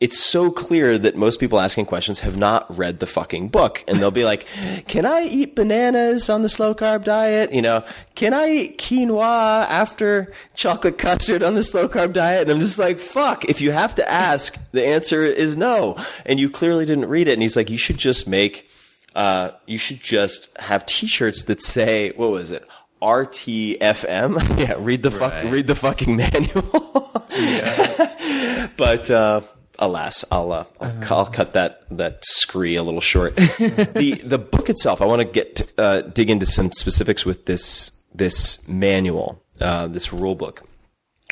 it's 0.04 0.20
so 0.20 0.52
clear 0.52 0.98
that 0.98 1.16
most 1.16 1.40
people 1.40 1.58
asking 1.62 1.86
questions 1.86 2.20
have 2.20 2.36
not 2.36 2.66
read 2.78 3.00
the 3.00 3.06
fucking 3.06 3.48
book. 3.48 3.86
And 3.88 4.00
they'll 4.00 4.12
be 4.12 4.26
like, 4.26 4.46
can 4.90 5.06
I 5.06 5.22
eat 5.24 5.56
bananas 5.56 6.30
on 6.30 6.42
the 6.42 6.50
slow 6.50 6.76
carb 6.76 7.06
diet? 7.06 7.54
You 7.54 7.62
know, 7.62 7.86
can 8.14 8.34
I 8.34 8.50
eat 8.50 8.78
quinoa 8.80 9.66
after 9.70 10.34
chocolate 10.56 10.98
custard 10.98 11.42
on 11.42 11.56
the 11.56 11.64
slow 11.64 11.88
carb 11.88 12.12
diet? 12.12 12.42
And 12.42 12.52
I'm 12.52 12.60
just 12.60 12.78
like, 12.78 13.00
fuck, 13.00 13.46
if 13.46 13.62
you 13.62 13.72
have 13.72 13.96
to 13.96 14.12
ask, 14.12 14.58
the 14.72 14.86
answer 14.86 15.24
is 15.24 15.56
no. 15.56 15.96
And 16.26 16.38
you 16.38 16.50
clearly 16.50 16.86
didn't 16.86 17.08
read 17.08 17.30
it. 17.30 17.34
And 17.34 17.42
he's 17.42 17.56
like, 17.56 17.70
you 17.70 17.78
should 17.78 17.98
just 17.98 18.28
make, 18.28 18.68
uh, 19.16 19.52
you 19.68 19.78
should 19.78 20.02
just 20.02 20.50
have 20.58 20.86
T-shirts 20.86 21.46
that 21.46 21.62
say, 21.62 22.12
what 22.18 22.30
was 22.30 22.52
it? 22.52 22.68
RTFM. 23.02 24.60
yeah, 24.60 24.76
read 24.80 25.02
the 25.02 25.12
fuck, 25.12 25.32
Right. 25.32 25.50
read 25.50 25.68
the 25.68 25.76
fucking 25.76 26.16
manual. 26.24 27.10
but 28.78 29.10
uh, 29.10 29.42
alas, 29.80 30.24
I'll, 30.32 30.52
uh, 30.52 30.66
I'll, 30.80 31.02
cu- 31.02 31.16
I'll 31.16 31.26
cut 31.26 31.54
that 31.54 31.84
that 31.92 32.24
scree 32.26 32.76
a 32.76 32.84
little 32.84 33.02
short. 33.02 33.36
the 33.36 34.22
the 34.24 34.38
book 34.38 34.70
itself, 34.70 35.02
I 35.02 35.06
want 35.06 35.22
to 35.22 35.26
get 35.26 35.72
uh, 35.78 36.02
dig 36.02 36.30
into 36.30 36.46
some 36.46 36.72
specifics 36.72 37.26
with 37.26 37.46
this 37.46 37.92
this 38.14 38.68
manual, 38.68 39.44
uh, 39.60 39.88
this 39.88 40.14
rule 40.14 40.36
book. 40.36 40.64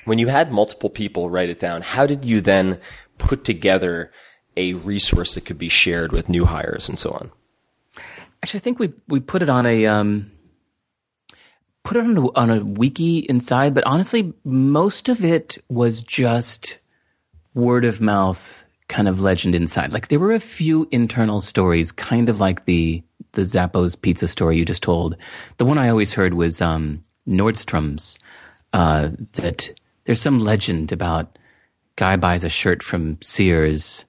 When 0.05 0.17
you 0.17 0.27
had 0.27 0.51
multiple 0.51 0.89
people 0.89 1.29
write 1.29 1.49
it 1.49 1.59
down, 1.59 1.83
how 1.83 2.05
did 2.07 2.25
you 2.25 2.41
then 2.41 2.79
put 3.17 3.43
together 3.45 4.11
a 4.57 4.73
resource 4.73 5.35
that 5.35 5.45
could 5.45 5.59
be 5.59 5.69
shared 5.69 6.11
with 6.11 6.27
new 6.27 6.45
hires 6.45 6.89
and 6.89 6.97
so 6.97 7.11
on? 7.11 7.31
Actually, 8.43 8.59
I 8.59 8.63
think 8.63 8.79
we 8.79 8.93
we 9.07 9.19
put 9.19 9.41
it 9.41 9.49
on 9.49 9.65
a 9.65 9.85
um, 9.85 10.31
put 11.83 11.97
it 11.97 12.03
on 12.03 12.17
a, 12.17 12.33
on 12.33 12.49
a 12.49 12.63
wiki 12.63 13.19
inside, 13.19 13.73
but 13.73 13.85
honestly, 13.85 14.33
most 14.43 15.09
of 15.09 15.23
it 15.23 15.63
was 15.69 16.01
just 16.01 16.79
word 17.53 17.85
of 17.85 18.01
mouth 18.01 18.65
kind 18.87 19.07
of 19.07 19.21
legend 19.21 19.55
inside. 19.55 19.93
Like 19.93 20.09
there 20.09 20.19
were 20.19 20.33
a 20.33 20.39
few 20.39 20.87
internal 20.91 21.41
stories, 21.41 21.91
kind 21.91 22.29
of 22.29 22.39
like 22.39 22.65
the 22.65 23.03
the 23.33 23.43
Zappos 23.43 23.99
pizza 23.99 24.27
story 24.27 24.57
you 24.57 24.65
just 24.65 24.83
told. 24.83 25.15
The 25.57 25.65
one 25.65 25.77
I 25.77 25.89
always 25.89 26.13
heard 26.13 26.33
was 26.33 26.61
um, 26.61 27.03
Nordstrom's. 27.27 28.19
Uh, 28.73 29.11
that 29.33 29.69
there's 30.05 30.21
some 30.21 30.39
legend 30.39 30.91
about 30.91 31.37
guy 31.95 32.15
buys 32.15 32.43
a 32.43 32.49
shirt 32.49 32.83
from 32.83 33.21
Sears. 33.21 34.05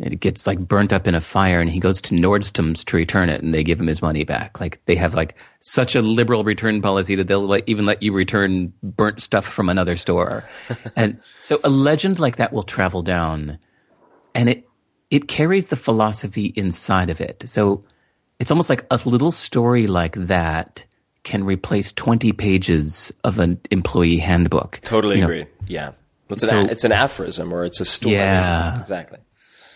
And 0.00 0.12
It 0.12 0.20
gets 0.20 0.46
like 0.46 0.58
burnt 0.60 0.92
up 0.92 1.06
in 1.06 1.14
a 1.14 1.20
fire, 1.20 1.58
and 1.60 1.68
he 1.68 1.80
goes 1.80 2.00
to 2.02 2.14
Nordstrom's 2.14 2.84
to 2.84 2.96
return 2.96 3.28
it, 3.28 3.42
and 3.42 3.52
they 3.52 3.64
give 3.64 3.80
him 3.80 3.86
his 3.88 4.00
money 4.00 4.24
back. 4.24 4.60
Like 4.60 4.80
they 4.86 4.94
have 4.94 5.14
like 5.14 5.40
such 5.60 5.94
a 5.96 6.02
liberal 6.02 6.44
return 6.44 6.80
policy 6.80 7.14
that 7.16 7.26
they'll 7.26 7.40
like, 7.46 7.64
even 7.66 7.84
let 7.84 8.02
you 8.02 8.12
return 8.12 8.72
burnt 8.82 9.20
stuff 9.20 9.44
from 9.44 9.68
another 9.68 9.96
store. 9.96 10.48
and 10.96 11.20
so 11.40 11.58
a 11.64 11.68
legend 11.68 12.18
like 12.20 12.36
that 12.36 12.52
will 12.52 12.62
travel 12.62 13.02
down, 13.02 13.58
and 14.34 14.48
it 14.48 14.68
it 15.10 15.26
carries 15.26 15.68
the 15.68 15.76
philosophy 15.76 16.52
inside 16.54 17.10
of 17.10 17.20
it. 17.20 17.42
So 17.46 17.84
it's 18.38 18.50
almost 18.50 18.70
like 18.70 18.86
a 18.90 19.00
little 19.04 19.30
story 19.32 19.86
like 19.88 20.14
that 20.14 20.84
can 21.24 21.42
replace 21.44 21.90
20 21.92 22.32
pages 22.32 23.10
of 23.24 23.38
an 23.38 23.60
employee 23.70 24.18
handbook. 24.18 24.78
Totally 24.82 25.16
You 25.16 25.20
know, 25.22 25.26
agree. 25.26 25.46
Yeah. 25.66 25.92
It's 26.30 26.46
So- 26.46 26.60
a, 26.60 26.64
it's 26.66 26.84
an 26.84 26.92
aphorism 26.92 27.52
or 27.52 27.64
it's 27.64 27.80
a 27.80 27.84
story. 27.84 28.14
Yeah. 28.14 28.80
Exactly. 28.80 29.18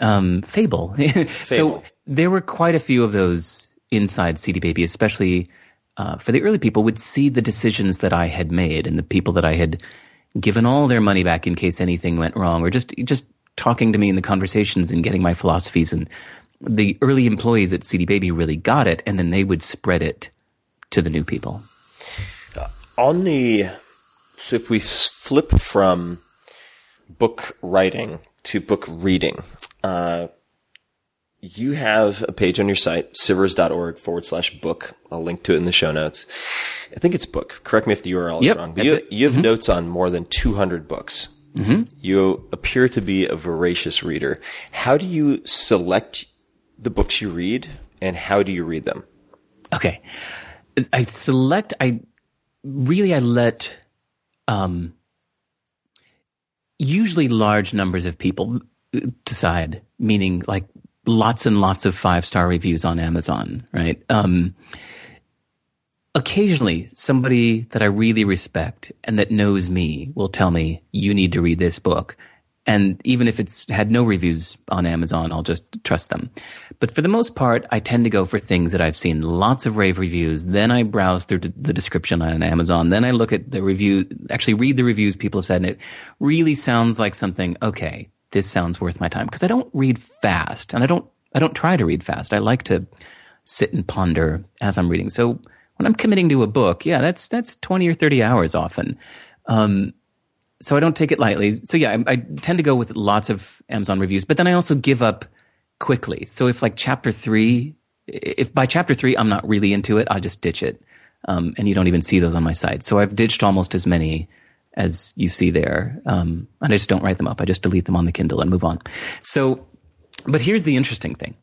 Um, 0.01 0.43
fable. 0.43 0.97
so 1.47 1.83
there 2.07 2.31
were 2.31 2.41
quite 2.41 2.75
a 2.75 2.81
few 2.81 3.05
of 3.05 3.13
those 3.13 3.69
inside 3.91 4.39
CD 4.39 4.61
Baby, 4.61 4.83
especially 4.83 5.49
uh, 5.97 6.17
for 6.17 6.33
the 6.33 6.43
early 6.43 6.59
people, 6.59 6.83
would 6.83 6.99
see 6.99 7.29
the 7.29 7.43
decisions 7.43 7.99
that 7.99 8.13
I 8.13 8.27
had 8.27 8.51
made 8.51 8.87
and 8.87 8.99
the 8.99 9.03
people 9.03 9.33
that 9.35 9.45
I 9.45 9.55
had 9.55 9.83
given 10.41 10.65
all 10.65 10.89
their 10.89 11.01
money 11.01 11.23
back 11.23 11.47
in 11.47 11.55
case 11.55 11.81
anything 11.81 12.19
went 12.19 12.37
wrong, 12.37 12.63
or 12.63 12.71
just 12.71 12.95
just 13.05 13.27
talking 13.57 13.93
to 13.93 13.99
me 13.99 14.09
in 14.09 14.17
the 14.17 14.23
conversations 14.23 14.91
and 14.91 15.05
getting 15.05 15.23
my 15.23 15.35
philosophies. 15.35 15.93
And 15.93 16.09
the 16.61 16.97
early 17.03 17.27
employees 17.27 17.73
at 17.73 17.85
CD 17.85 18.05
Baby 18.05 18.31
really 18.31 18.57
got 18.57 18.87
it, 18.87 19.03
and 19.07 19.19
then 19.19 19.31
they 19.31 19.45
would 19.45 19.63
spread 19.63 20.03
it 20.03 20.31
to 20.91 21.03
the 21.03 21.11
new 21.11 21.25
people. 21.25 21.63
On 22.99 23.25
the, 23.25 23.71
so 24.37 24.57
if 24.57 24.69
we 24.69 24.79
flip 24.79 25.51
from 25.59 26.21
book 27.09 27.57
writing 27.63 28.21
to 28.45 28.61
book 28.61 28.85
reading, 28.89 29.43
uh, 29.83 30.29
you 31.41 31.73
have 31.73 32.25
a 32.29 32.33
page 32.33 32.61
on 32.61 32.69
your 32.69 32.77
site, 32.77 33.15
sivers.org 33.15 33.99
forward 33.99 34.25
slash 34.25 34.61
book. 34.61 34.95
I'll 35.11 35.23
link 35.25 35.43
to 35.45 35.55
it 35.55 35.57
in 35.57 35.65
the 35.65 35.73
show 35.73 35.91
notes. 35.91 36.25
I 36.95 37.01
think 37.01 37.15
it's 37.17 37.27
book. 37.27 37.61
Correct 37.65 37.87
me 37.87 37.93
if 37.93 38.03
the 38.05 38.13
URL 38.13 38.43
Yep, 38.43 38.57
is 38.57 38.59
wrong. 38.59 38.75
But 38.75 38.85
you, 38.85 39.01
you 39.11 39.29
have 39.29 39.37
notes 39.43 39.69
on 39.69 39.89
more 39.89 40.09
than 40.09 40.25
200 40.27 40.87
books. 40.87 41.29
You 42.01 42.49
appear 42.51 42.89
to 42.89 43.01
be 43.03 43.27
a 43.27 43.35
voracious 43.37 44.03
reader. 44.03 44.41
How 44.71 44.97
do 44.97 45.05
you 45.05 45.43
select 45.45 46.27
the 46.79 46.89
books 46.89 47.21
you 47.21 47.29
read 47.29 47.69
and 48.01 48.17
how 48.17 48.43
do 48.43 48.51
you 48.53 48.65
read 48.65 48.87
them? 48.87 49.05
Okay. 49.75 50.01
I 50.93 51.03
select, 51.03 51.75
I 51.79 52.01
really, 52.65 53.15
I 53.15 53.19
let, 53.19 53.79
um, 54.49 54.95
usually 56.79 57.29
large 57.29 57.75
numbers 57.75 58.07
of 58.07 58.19
people 58.19 58.61
decide, 59.25 59.83
meaning 59.99 60.43
like 60.47 60.65
lots 61.07 61.47
and 61.47 61.61
lots 61.61 61.85
of 61.85 61.95
five 61.95 62.25
star 62.25 62.47
reviews 62.47 62.85
on 62.85 62.99
Amazon, 62.99 63.67
right? 63.73 64.03
Um, 64.09 64.55
occasionally 66.15 66.87
somebody 66.87 67.63
that 67.71 67.83
I 67.83 67.87
really 67.87 68.25
respect 68.25 68.93
and 69.05 69.19
that 69.19 69.31
knows 69.31 69.71
me 69.71 70.13
will 70.15 70.29
tell 70.29 70.51
me, 70.51 70.83
you 70.93 71.15
need 71.15 71.33
to 71.33 71.41
read 71.41 71.59
this 71.59 71.79
book. 71.79 72.17
And 72.65 73.01
even 73.05 73.27
if 73.27 73.41
it's 73.41 73.69
had 73.69 73.91
no 73.91 74.05
reviews 74.05 74.57
on 74.69 74.87
Amazon, 74.87 75.33
I'll 75.33 75.43
just 75.43 75.65
trust 75.83 76.11
them. 76.11 76.31
But 76.79 76.93
for 76.93 77.03
the 77.03 77.09
most 77.09 77.35
part, 77.35 77.67
I 77.73 77.81
tend 77.81 78.05
to 78.05 78.11
go 78.11 78.25
for 78.25 78.39
things 78.39 78.71
that 78.71 78.81
I've 78.81 78.97
seen 78.97 79.23
lots 79.23 79.67
of 79.67 79.77
rave 79.77 79.99
reviews. 79.99 80.47
Then 80.47 80.71
I 80.71 80.85
browse 80.85 81.25
through 81.25 81.41
the 81.41 81.73
description 81.73 82.23
on 82.23 82.43
Amazon. 82.43 82.91
Then 82.91 83.05
I 83.05 83.11
look 83.11 83.33
at 83.33 83.51
the 83.51 83.63
review, 83.63 84.07
actually 84.31 84.55
read 84.55 84.77
the 84.77 84.85
reviews 84.85 85.17
people 85.17 85.41
have 85.41 85.47
said, 85.47 85.63
and 85.63 85.71
it 85.71 85.79
really 86.21 86.55
sounds 86.55 87.01
like 87.01 87.17
something, 87.17 87.57
okay, 87.63 88.09
this 88.31 88.49
sounds 88.49 88.81
worth 88.81 89.01
my 89.01 89.09
time. 89.09 89.29
Cause 89.29 89.43
I 89.43 89.49
don't 89.49 89.69
read 89.73 89.99
fast 89.99 90.73
and 90.73 90.85
I 90.85 90.87
don't, 90.87 91.07
I 91.35 91.41
don't 91.41 91.57
try 91.57 91.77
to 91.77 91.85
read 91.85 92.05
fast. 92.05 92.33
I 92.33 92.39
like 92.39 92.63
to 92.65 92.87
sit 93.43 93.73
and 93.73 93.87
ponder 93.87 94.45
as 94.61 94.79
I'm 94.79 94.89
reading. 94.89 95.11
So 95.11 95.33
when 95.77 95.87
I'm 95.87 95.95
committing 95.95 96.29
to 96.29 96.45
a 96.45 96.47
book, 96.47 96.87
yeah, 96.87 97.01
that's, 97.01 97.27
that's 97.27 97.57
20 97.57 97.89
or 97.89 97.95
30 97.95 98.23
hours 98.23 98.55
often. 98.55 98.97
Um, 99.47 99.95
so 100.63 100.77
I 100.77 100.81
don't 100.81 100.97
take 100.97 101.11
it 101.11 101.19
lightly. 101.19 101.53
So 101.65 101.77
yeah, 101.77 101.97
I, 102.07 102.13
I 102.13 102.17
tend 102.17 102.59
to 102.59 102.63
go 102.63 102.75
with 102.75 102.95
lots 102.95 103.31
of 103.31 103.61
Amazon 103.69 103.99
reviews, 103.99 104.25
but 104.25 104.37
then 104.37 104.47
I 104.47 104.53
also 104.53 104.75
give 104.75 105.03
up 105.03 105.25
quickly. 105.81 106.25
So 106.27 106.47
if 106.47 106.63
like 106.63 106.75
chapter 106.77 107.11
three, 107.11 107.75
if 108.07 108.55
by 108.55 108.67
chapter 108.67 108.95
three 108.95 109.17
I'm 109.17 109.29
not 109.29 109.47
really 109.47 109.73
into 109.73 109.99
it, 109.99 110.07
I'll 110.11 110.21
just 110.21 110.41
ditch 110.41 110.63
it. 110.63 110.81
Um, 111.27 111.55
and 111.59 111.69
you 111.69 111.75
don't 111.75 111.89
even 111.89 112.03
see 112.03 112.21
those 112.21 112.35
on 112.35 112.43
my 112.43 112.53
site. 112.53 112.83
So 112.83 112.99
I've 112.99 113.15
ditched 113.15 113.43
almost 113.43 113.75
as 113.75 113.87
many 113.87 114.29
as 114.75 115.13
you 115.17 115.29
see 115.29 115.51
there. 115.51 116.01
Um, 116.07 116.49
and 116.61 116.73
I 116.73 116.77
just 116.77 116.89
don't 116.89 117.03
write 117.03 117.19
them 117.19 117.29
up. 117.29 117.41
I 117.41 117.45
just 117.45 117.63
delete 117.63 117.85
them 117.85 117.97
on 117.97 118.07
the 118.07 118.13
Kindle 118.13 118.41
and 118.41 118.51
move 118.51 118.65
on. 118.65 118.81
So, 119.21 119.67
but 120.27 120.41
here's 120.41 120.63
the 120.63 120.77
interesting 120.77 121.15
thing 121.15 121.35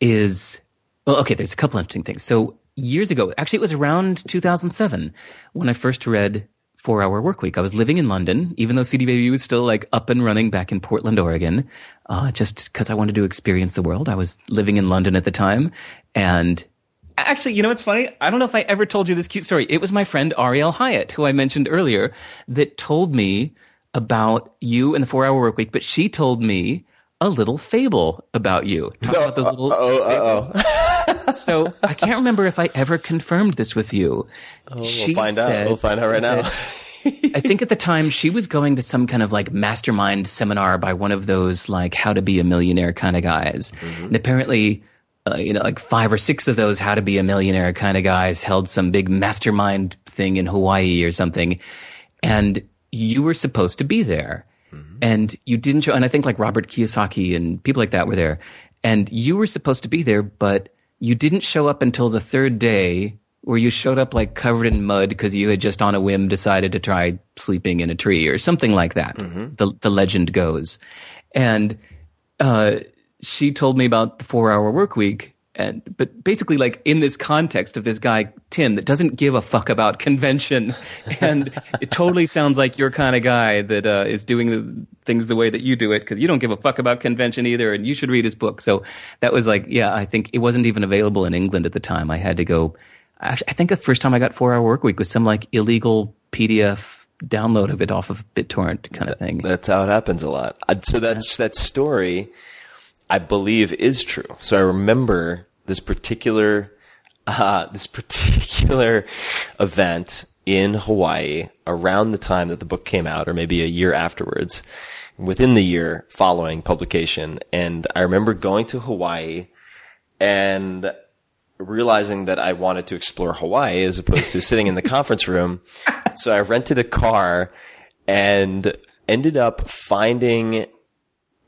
is, 0.00 0.60
well, 1.06 1.16
okay, 1.18 1.34
there's 1.34 1.52
a 1.52 1.56
couple 1.56 1.78
interesting 1.78 2.02
things. 2.02 2.22
So 2.22 2.58
years 2.76 3.10
ago, 3.10 3.32
actually 3.36 3.58
it 3.58 3.62
was 3.62 3.72
around 3.72 4.26
2007 4.28 5.12
when 5.52 5.68
I 5.68 5.72
first 5.72 6.06
read 6.06 6.48
Four 6.78 7.02
Hour 7.02 7.20
Work 7.20 7.42
Week. 7.42 7.58
I 7.58 7.60
was 7.60 7.74
living 7.74 7.98
in 7.98 8.08
London, 8.08 8.54
even 8.56 8.76
though 8.76 8.84
CD 8.84 9.04
Baby 9.04 9.28
was 9.30 9.42
still 9.42 9.64
like 9.64 9.86
up 9.92 10.10
and 10.10 10.24
running 10.24 10.48
back 10.48 10.70
in 10.70 10.80
Portland, 10.80 11.18
Oregon, 11.18 11.68
uh, 12.06 12.30
just 12.30 12.72
because 12.72 12.88
I 12.88 12.94
wanted 12.94 13.16
to 13.16 13.24
experience 13.24 13.74
the 13.74 13.82
world. 13.82 14.08
I 14.08 14.14
was 14.14 14.38
living 14.48 14.76
in 14.76 14.88
London 14.88 15.16
at 15.16 15.24
the 15.24 15.32
time. 15.32 15.72
And 16.14 16.64
actually, 17.16 17.54
you 17.54 17.64
know 17.64 17.68
what's 17.68 17.82
funny? 17.82 18.10
I 18.20 18.30
don't 18.30 18.38
know 18.38 18.44
if 18.44 18.54
I 18.54 18.60
ever 18.60 18.86
told 18.86 19.08
you 19.08 19.16
this 19.16 19.26
cute 19.26 19.44
story. 19.44 19.66
It 19.68 19.80
was 19.80 19.90
my 19.90 20.04
friend 20.04 20.32
Ariel 20.38 20.70
Hyatt, 20.70 21.12
who 21.12 21.26
I 21.26 21.32
mentioned 21.32 21.66
earlier, 21.68 22.14
that 22.46 22.78
told 22.78 23.12
me 23.12 23.54
about 23.92 24.54
you 24.60 24.94
and 24.94 25.02
the 25.02 25.08
Four 25.08 25.26
Hour 25.26 25.40
Work 25.40 25.56
Week, 25.56 25.72
but 25.72 25.82
she 25.82 26.08
told 26.08 26.40
me 26.40 26.84
a 27.20 27.28
little 27.28 27.58
fable 27.58 28.24
about 28.32 28.66
you. 28.66 28.92
Talk 29.02 29.16
about 29.16 29.36
those 29.36 29.46
little 29.46 29.70
fables. 29.70 30.50
so 31.32 31.74
I 31.82 31.94
can't 31.94 32.16
remember 32.16 32.46
if 32.46 32.58
I 32.58 32.68
ever 32.74 32.98
confirmed 32.98 33.54
this 33.54 33.74
with 33.74 33.92
you. 33.92 34.26
We'll 34.72 34.84
find 35.14 35.38
out. 35.38 35.66
We'll 35.66 35.76
find 35.76 36.00
out 36.00 36.10
right 36.10 36.22
now. 36.22 36.50
I 37.04 37.40
think 37.40 37.62
at 37.62 37.68
the 37.68 37.76
time 37.76 38.10
she 38.10 38.28
was 38.28 38.46
going 38.46 38.76
to 38.76 38.82
some 38.82 39.06
kind 39.06 39.22
of 39.22 39.32
like 39.32 39.52
mastermind 39.52 40.28
seminar 40.28 40.78
by 40.78 40.92
one 40.92 41.12
of 41.12 41.26
those 41.26 41.68
like 41.68 41.94
how 41.94 42.12
to 42.12 42.20
be 42.22 42.40
a 42.40 42.44
millionaire 42.44 42.92
kind 42.92 43.16
of 43.16 43.22
guys. 43.22 43.72
And 44.00 44.16
apparently, 44.16 44.82
uh, 45.26 45.36
you 45.36 45.52
know, 45.52 45.60
like 45.60 45.78
five 45.78 46.12
or 46.12 46.18
six 46.18 46.48
of 46.48 46.56
those 46.56 46.78
how 46.78 46.94
to 46.94 47.02
be 47.02 47.18
a 47.18 47.22
millionaire 47.22 47.72
kind 47.72 47.96
of 47.96 48.02
guys 48.02 48.42
held 48.42 48.68
some 48.68 48.90
big 48.90 49.08
mastermind 49.08 49.96
thing 50.06 50.36
in 50.36 50.46
Hawaii 50.46 51.04
or 51.04 51.12
something. 51.12 51.60
And 52.22 52.66
you 52.90 53.22
were 53.22 53.34
supposed 53.34 53.78
to 53.78 53.84
be 53.84 54.02
there 54.02 54.44
and 55.02 55.36
you 55.46 55.56
didn't 55.56 55.82
show. 55.82 55.92
And 55.92 56.04
I 56.04 56.08
think 56.08 56.26
like 56.26 56.38
Robert 56.38 56.68
Kiyosaki 56.68 57.36
and 57.36 57.62
people 57.62 57.80
like 57.80 57.92
that 57.92 58.06
were 58.06 58.16
there. 58.16 58.40
And 58.82 59.10
you 59.10 59.36
were 59.36 59.46
supposed 59.46 59.82
to 59.84 59.88
be 59.88 60.02
there, 60.02 60.22
but 60.22 60.68
you 61.00 61.14
didn't 61.14 61.42
show 61.42 61.68
up 61.68 61.82
until 61.82 62.08
the 62.08 62.20
third 62.20 62.58
day 62.58 63.18
where 63.42 63.58
you 63.58 63.70
showed 63.70 63.98
up 63.98 64.14
like 64.14 64.34
covered 64.34 64.66
in 64.66 64.84
mud 64.84 65.08
because 65.08 65.34
you 65.34 65.48
had 65.48 65.60
just 65.60 65.80
on 65.80 65.94
a 65.94 66.00
whim 66.00 66.28
decided 66.28 66.72
to 66.72 66.78
try 66.78 67.18
sleeping 67.36 67.80
in 67.80 67.88
a 67.88 67.94
tree 67.94 68.26
or 68.28 68.36
something 68.36 68.72
like 68.72 68.94
that. 68.94 69.16
The, 69.56 69.72
the 69.80 69.90
legend 69.90 70.32
goes. 70.32 70.78
And, 71.34 71.78
uh, 72.40 72.78
she 73.20 73.50
told 73.52 73.76
me 73.76 73.84
about 73.84 74.18
the 74.18 74.24
four 74.24 74.52
hour 74.52 74.70
work 74.70 74.94
week. 74.96 75.34
And, 75.58 75.82
but 75.96 76.22
basically 76.22 76.56
like 76.56 76.80
in 76.84 77.00
this 77.00 77.16
context 77.16 77.76
of 77.76 77.82
this 77.82 77.98
guy, 77.98 78.32
Tim, 78.50 78.76
that 78.76 78.84
doesn't 78.84 79.16
give 79.16 79.34
a 79.34 79.42
fuck 79.42 79.68
about 79.68 79.98
convention. 79.98 80.74
And 81.20 81.52
it 81.80 81.90
totally 81.90 82.26
sounds 82.26 82.56
like 82.58 82.78
your 82.78 82.92
kind 82.92 83.16
of 83.16 83.22
guy 83.22 83.62
that, 83.62 83.84
uh, 83.86 84.04
is 84.06 84.24
doing 84.24 84.50
the 84.50 84.86
things 85.04 85.26
the 85.26 85.34
way 85.34 85.50
that 85.50 85.62
you 85.62 85.74
do 85.74 85.90
it 85.90 86.00
because 86.00 86.20
you 86.20 86.28
don't 86.28 86.38
give 86.38 86.52
a 86.52 86.56
fuck 86.56 86.78
about 86.78 87.00
convention 87.00 87.44
either. 87.44 87.74
And 87.74 87.84
you 87.84 87.92
should 87.92 88.08
read 88.08 88.24
his 88.24 88.36
book. 88.36 88.60
So 88.60 88.84
that 89.18 89.32
was 89.32 89.48
like, 89.48 89.64
yeah, 89.66 89.92
I 89.92 90.04
think 90.04 90.30
it 90.32 90.38
wasn't 90.38 90.64
even 90.66 90.84
available 90.84 91.24
in 91.24 91.34
England 91.34 91.66
at 91.66 91.72
the 91.72 91.80
time. 91.80 92.08
I 92.08 92.18
had 92.18 92.36
to 92.36 92.44
go, 92.44 92.76
actually, 93.20 93.48
I 93.48 93.52
think 93.54 93.70
the 93.70 93.76
first 93.76 94.00
time 94.00 94.14
I 94.14 94.20
got 94.20 94.32
four 94.32 94.54
hour 94.54 94.62
work 94.62 94.84
week 94.84 95.00
was 95.00 95.10
some 95.10 95.24
like 95.24 95.48
illegal 95.50 96.14
PDF 96.30 97.06
download 97.24 97.70
of 97.70 97.82
it 97.82 97.90
off 97.90 98.10
of 98.10 98.24
BitTorrent 98.34 98.92
kind 98.92 99.10
of 99.10 99.18
thing. 99.18 99.38
That's 99.38 99.66
how 99.66 99.82
it 99.82 99.88
happens 99.88 100.22
a 100.22 100.30
lot. 100.30 100.56
So 100.82 101.00
that's 101.00 101.36
that 101.38 101.56
story, 101.56 102.30
I 103.10 103.18
believe, 103.18 103.72
is 103.72 104.04
true. 104.04 104.36
So 104.40 104.56
I 104.56 104.60
remember 104.60 105.47
this 105.68 105.80
particular 105.80 106.72
uh, 107.28 107.66
this 107.66 107.86
particular 107.86 109.06
event 109.60 110.24
in 110.46 110.74
Hawaii 110.74 111.48
around 111.66 112.10
the 112.10 112.18
time 112.18 112.48
that 112.48 112.58
the 112.58 112.64
book 112.64 112.84
came 112.84 113.06
out, 113.06 113.28
or 113.28 113.34
maybe 113.34 113.62
a 113.62 113.66
year 113.66 113.92
afterwards, 113.92 114.62
within 115.18 115.54
the 115.54 115.64
year 115.64 116.06
following 116.08 116.62
publication. 116.62 117.38
And 117.52 117.86
I 117.94 118.00
remember 118.00 118.32
going 118.32 118.64
to 118.66 118.80
Hawaii 118.80 119.48
and 120.18 120.90
realizing 121.58 122.24
that 122.24 122.38
I 122.38 122.54
wanted 122.54 122.86
to 122.86 122.94
explore 122.94 123.34
Hawaii 123.34 123.84
as 123.84 123.98
opposed 123.98 124.32
to 124.32 124.40
sitting 124.40 124.66
in 124.66 124.74
the 124.74 124.82
conference 124.82 125.28
room. 125.28 125.60
So 126.14 126.34
I 126.34 126.40
rented 126.40 126.78
a 126.78 126.84
car 126.84 127.52
and 128.08 128.76
ended 129.06 129.36
up 129.36 129.68
finding 129.68 130.66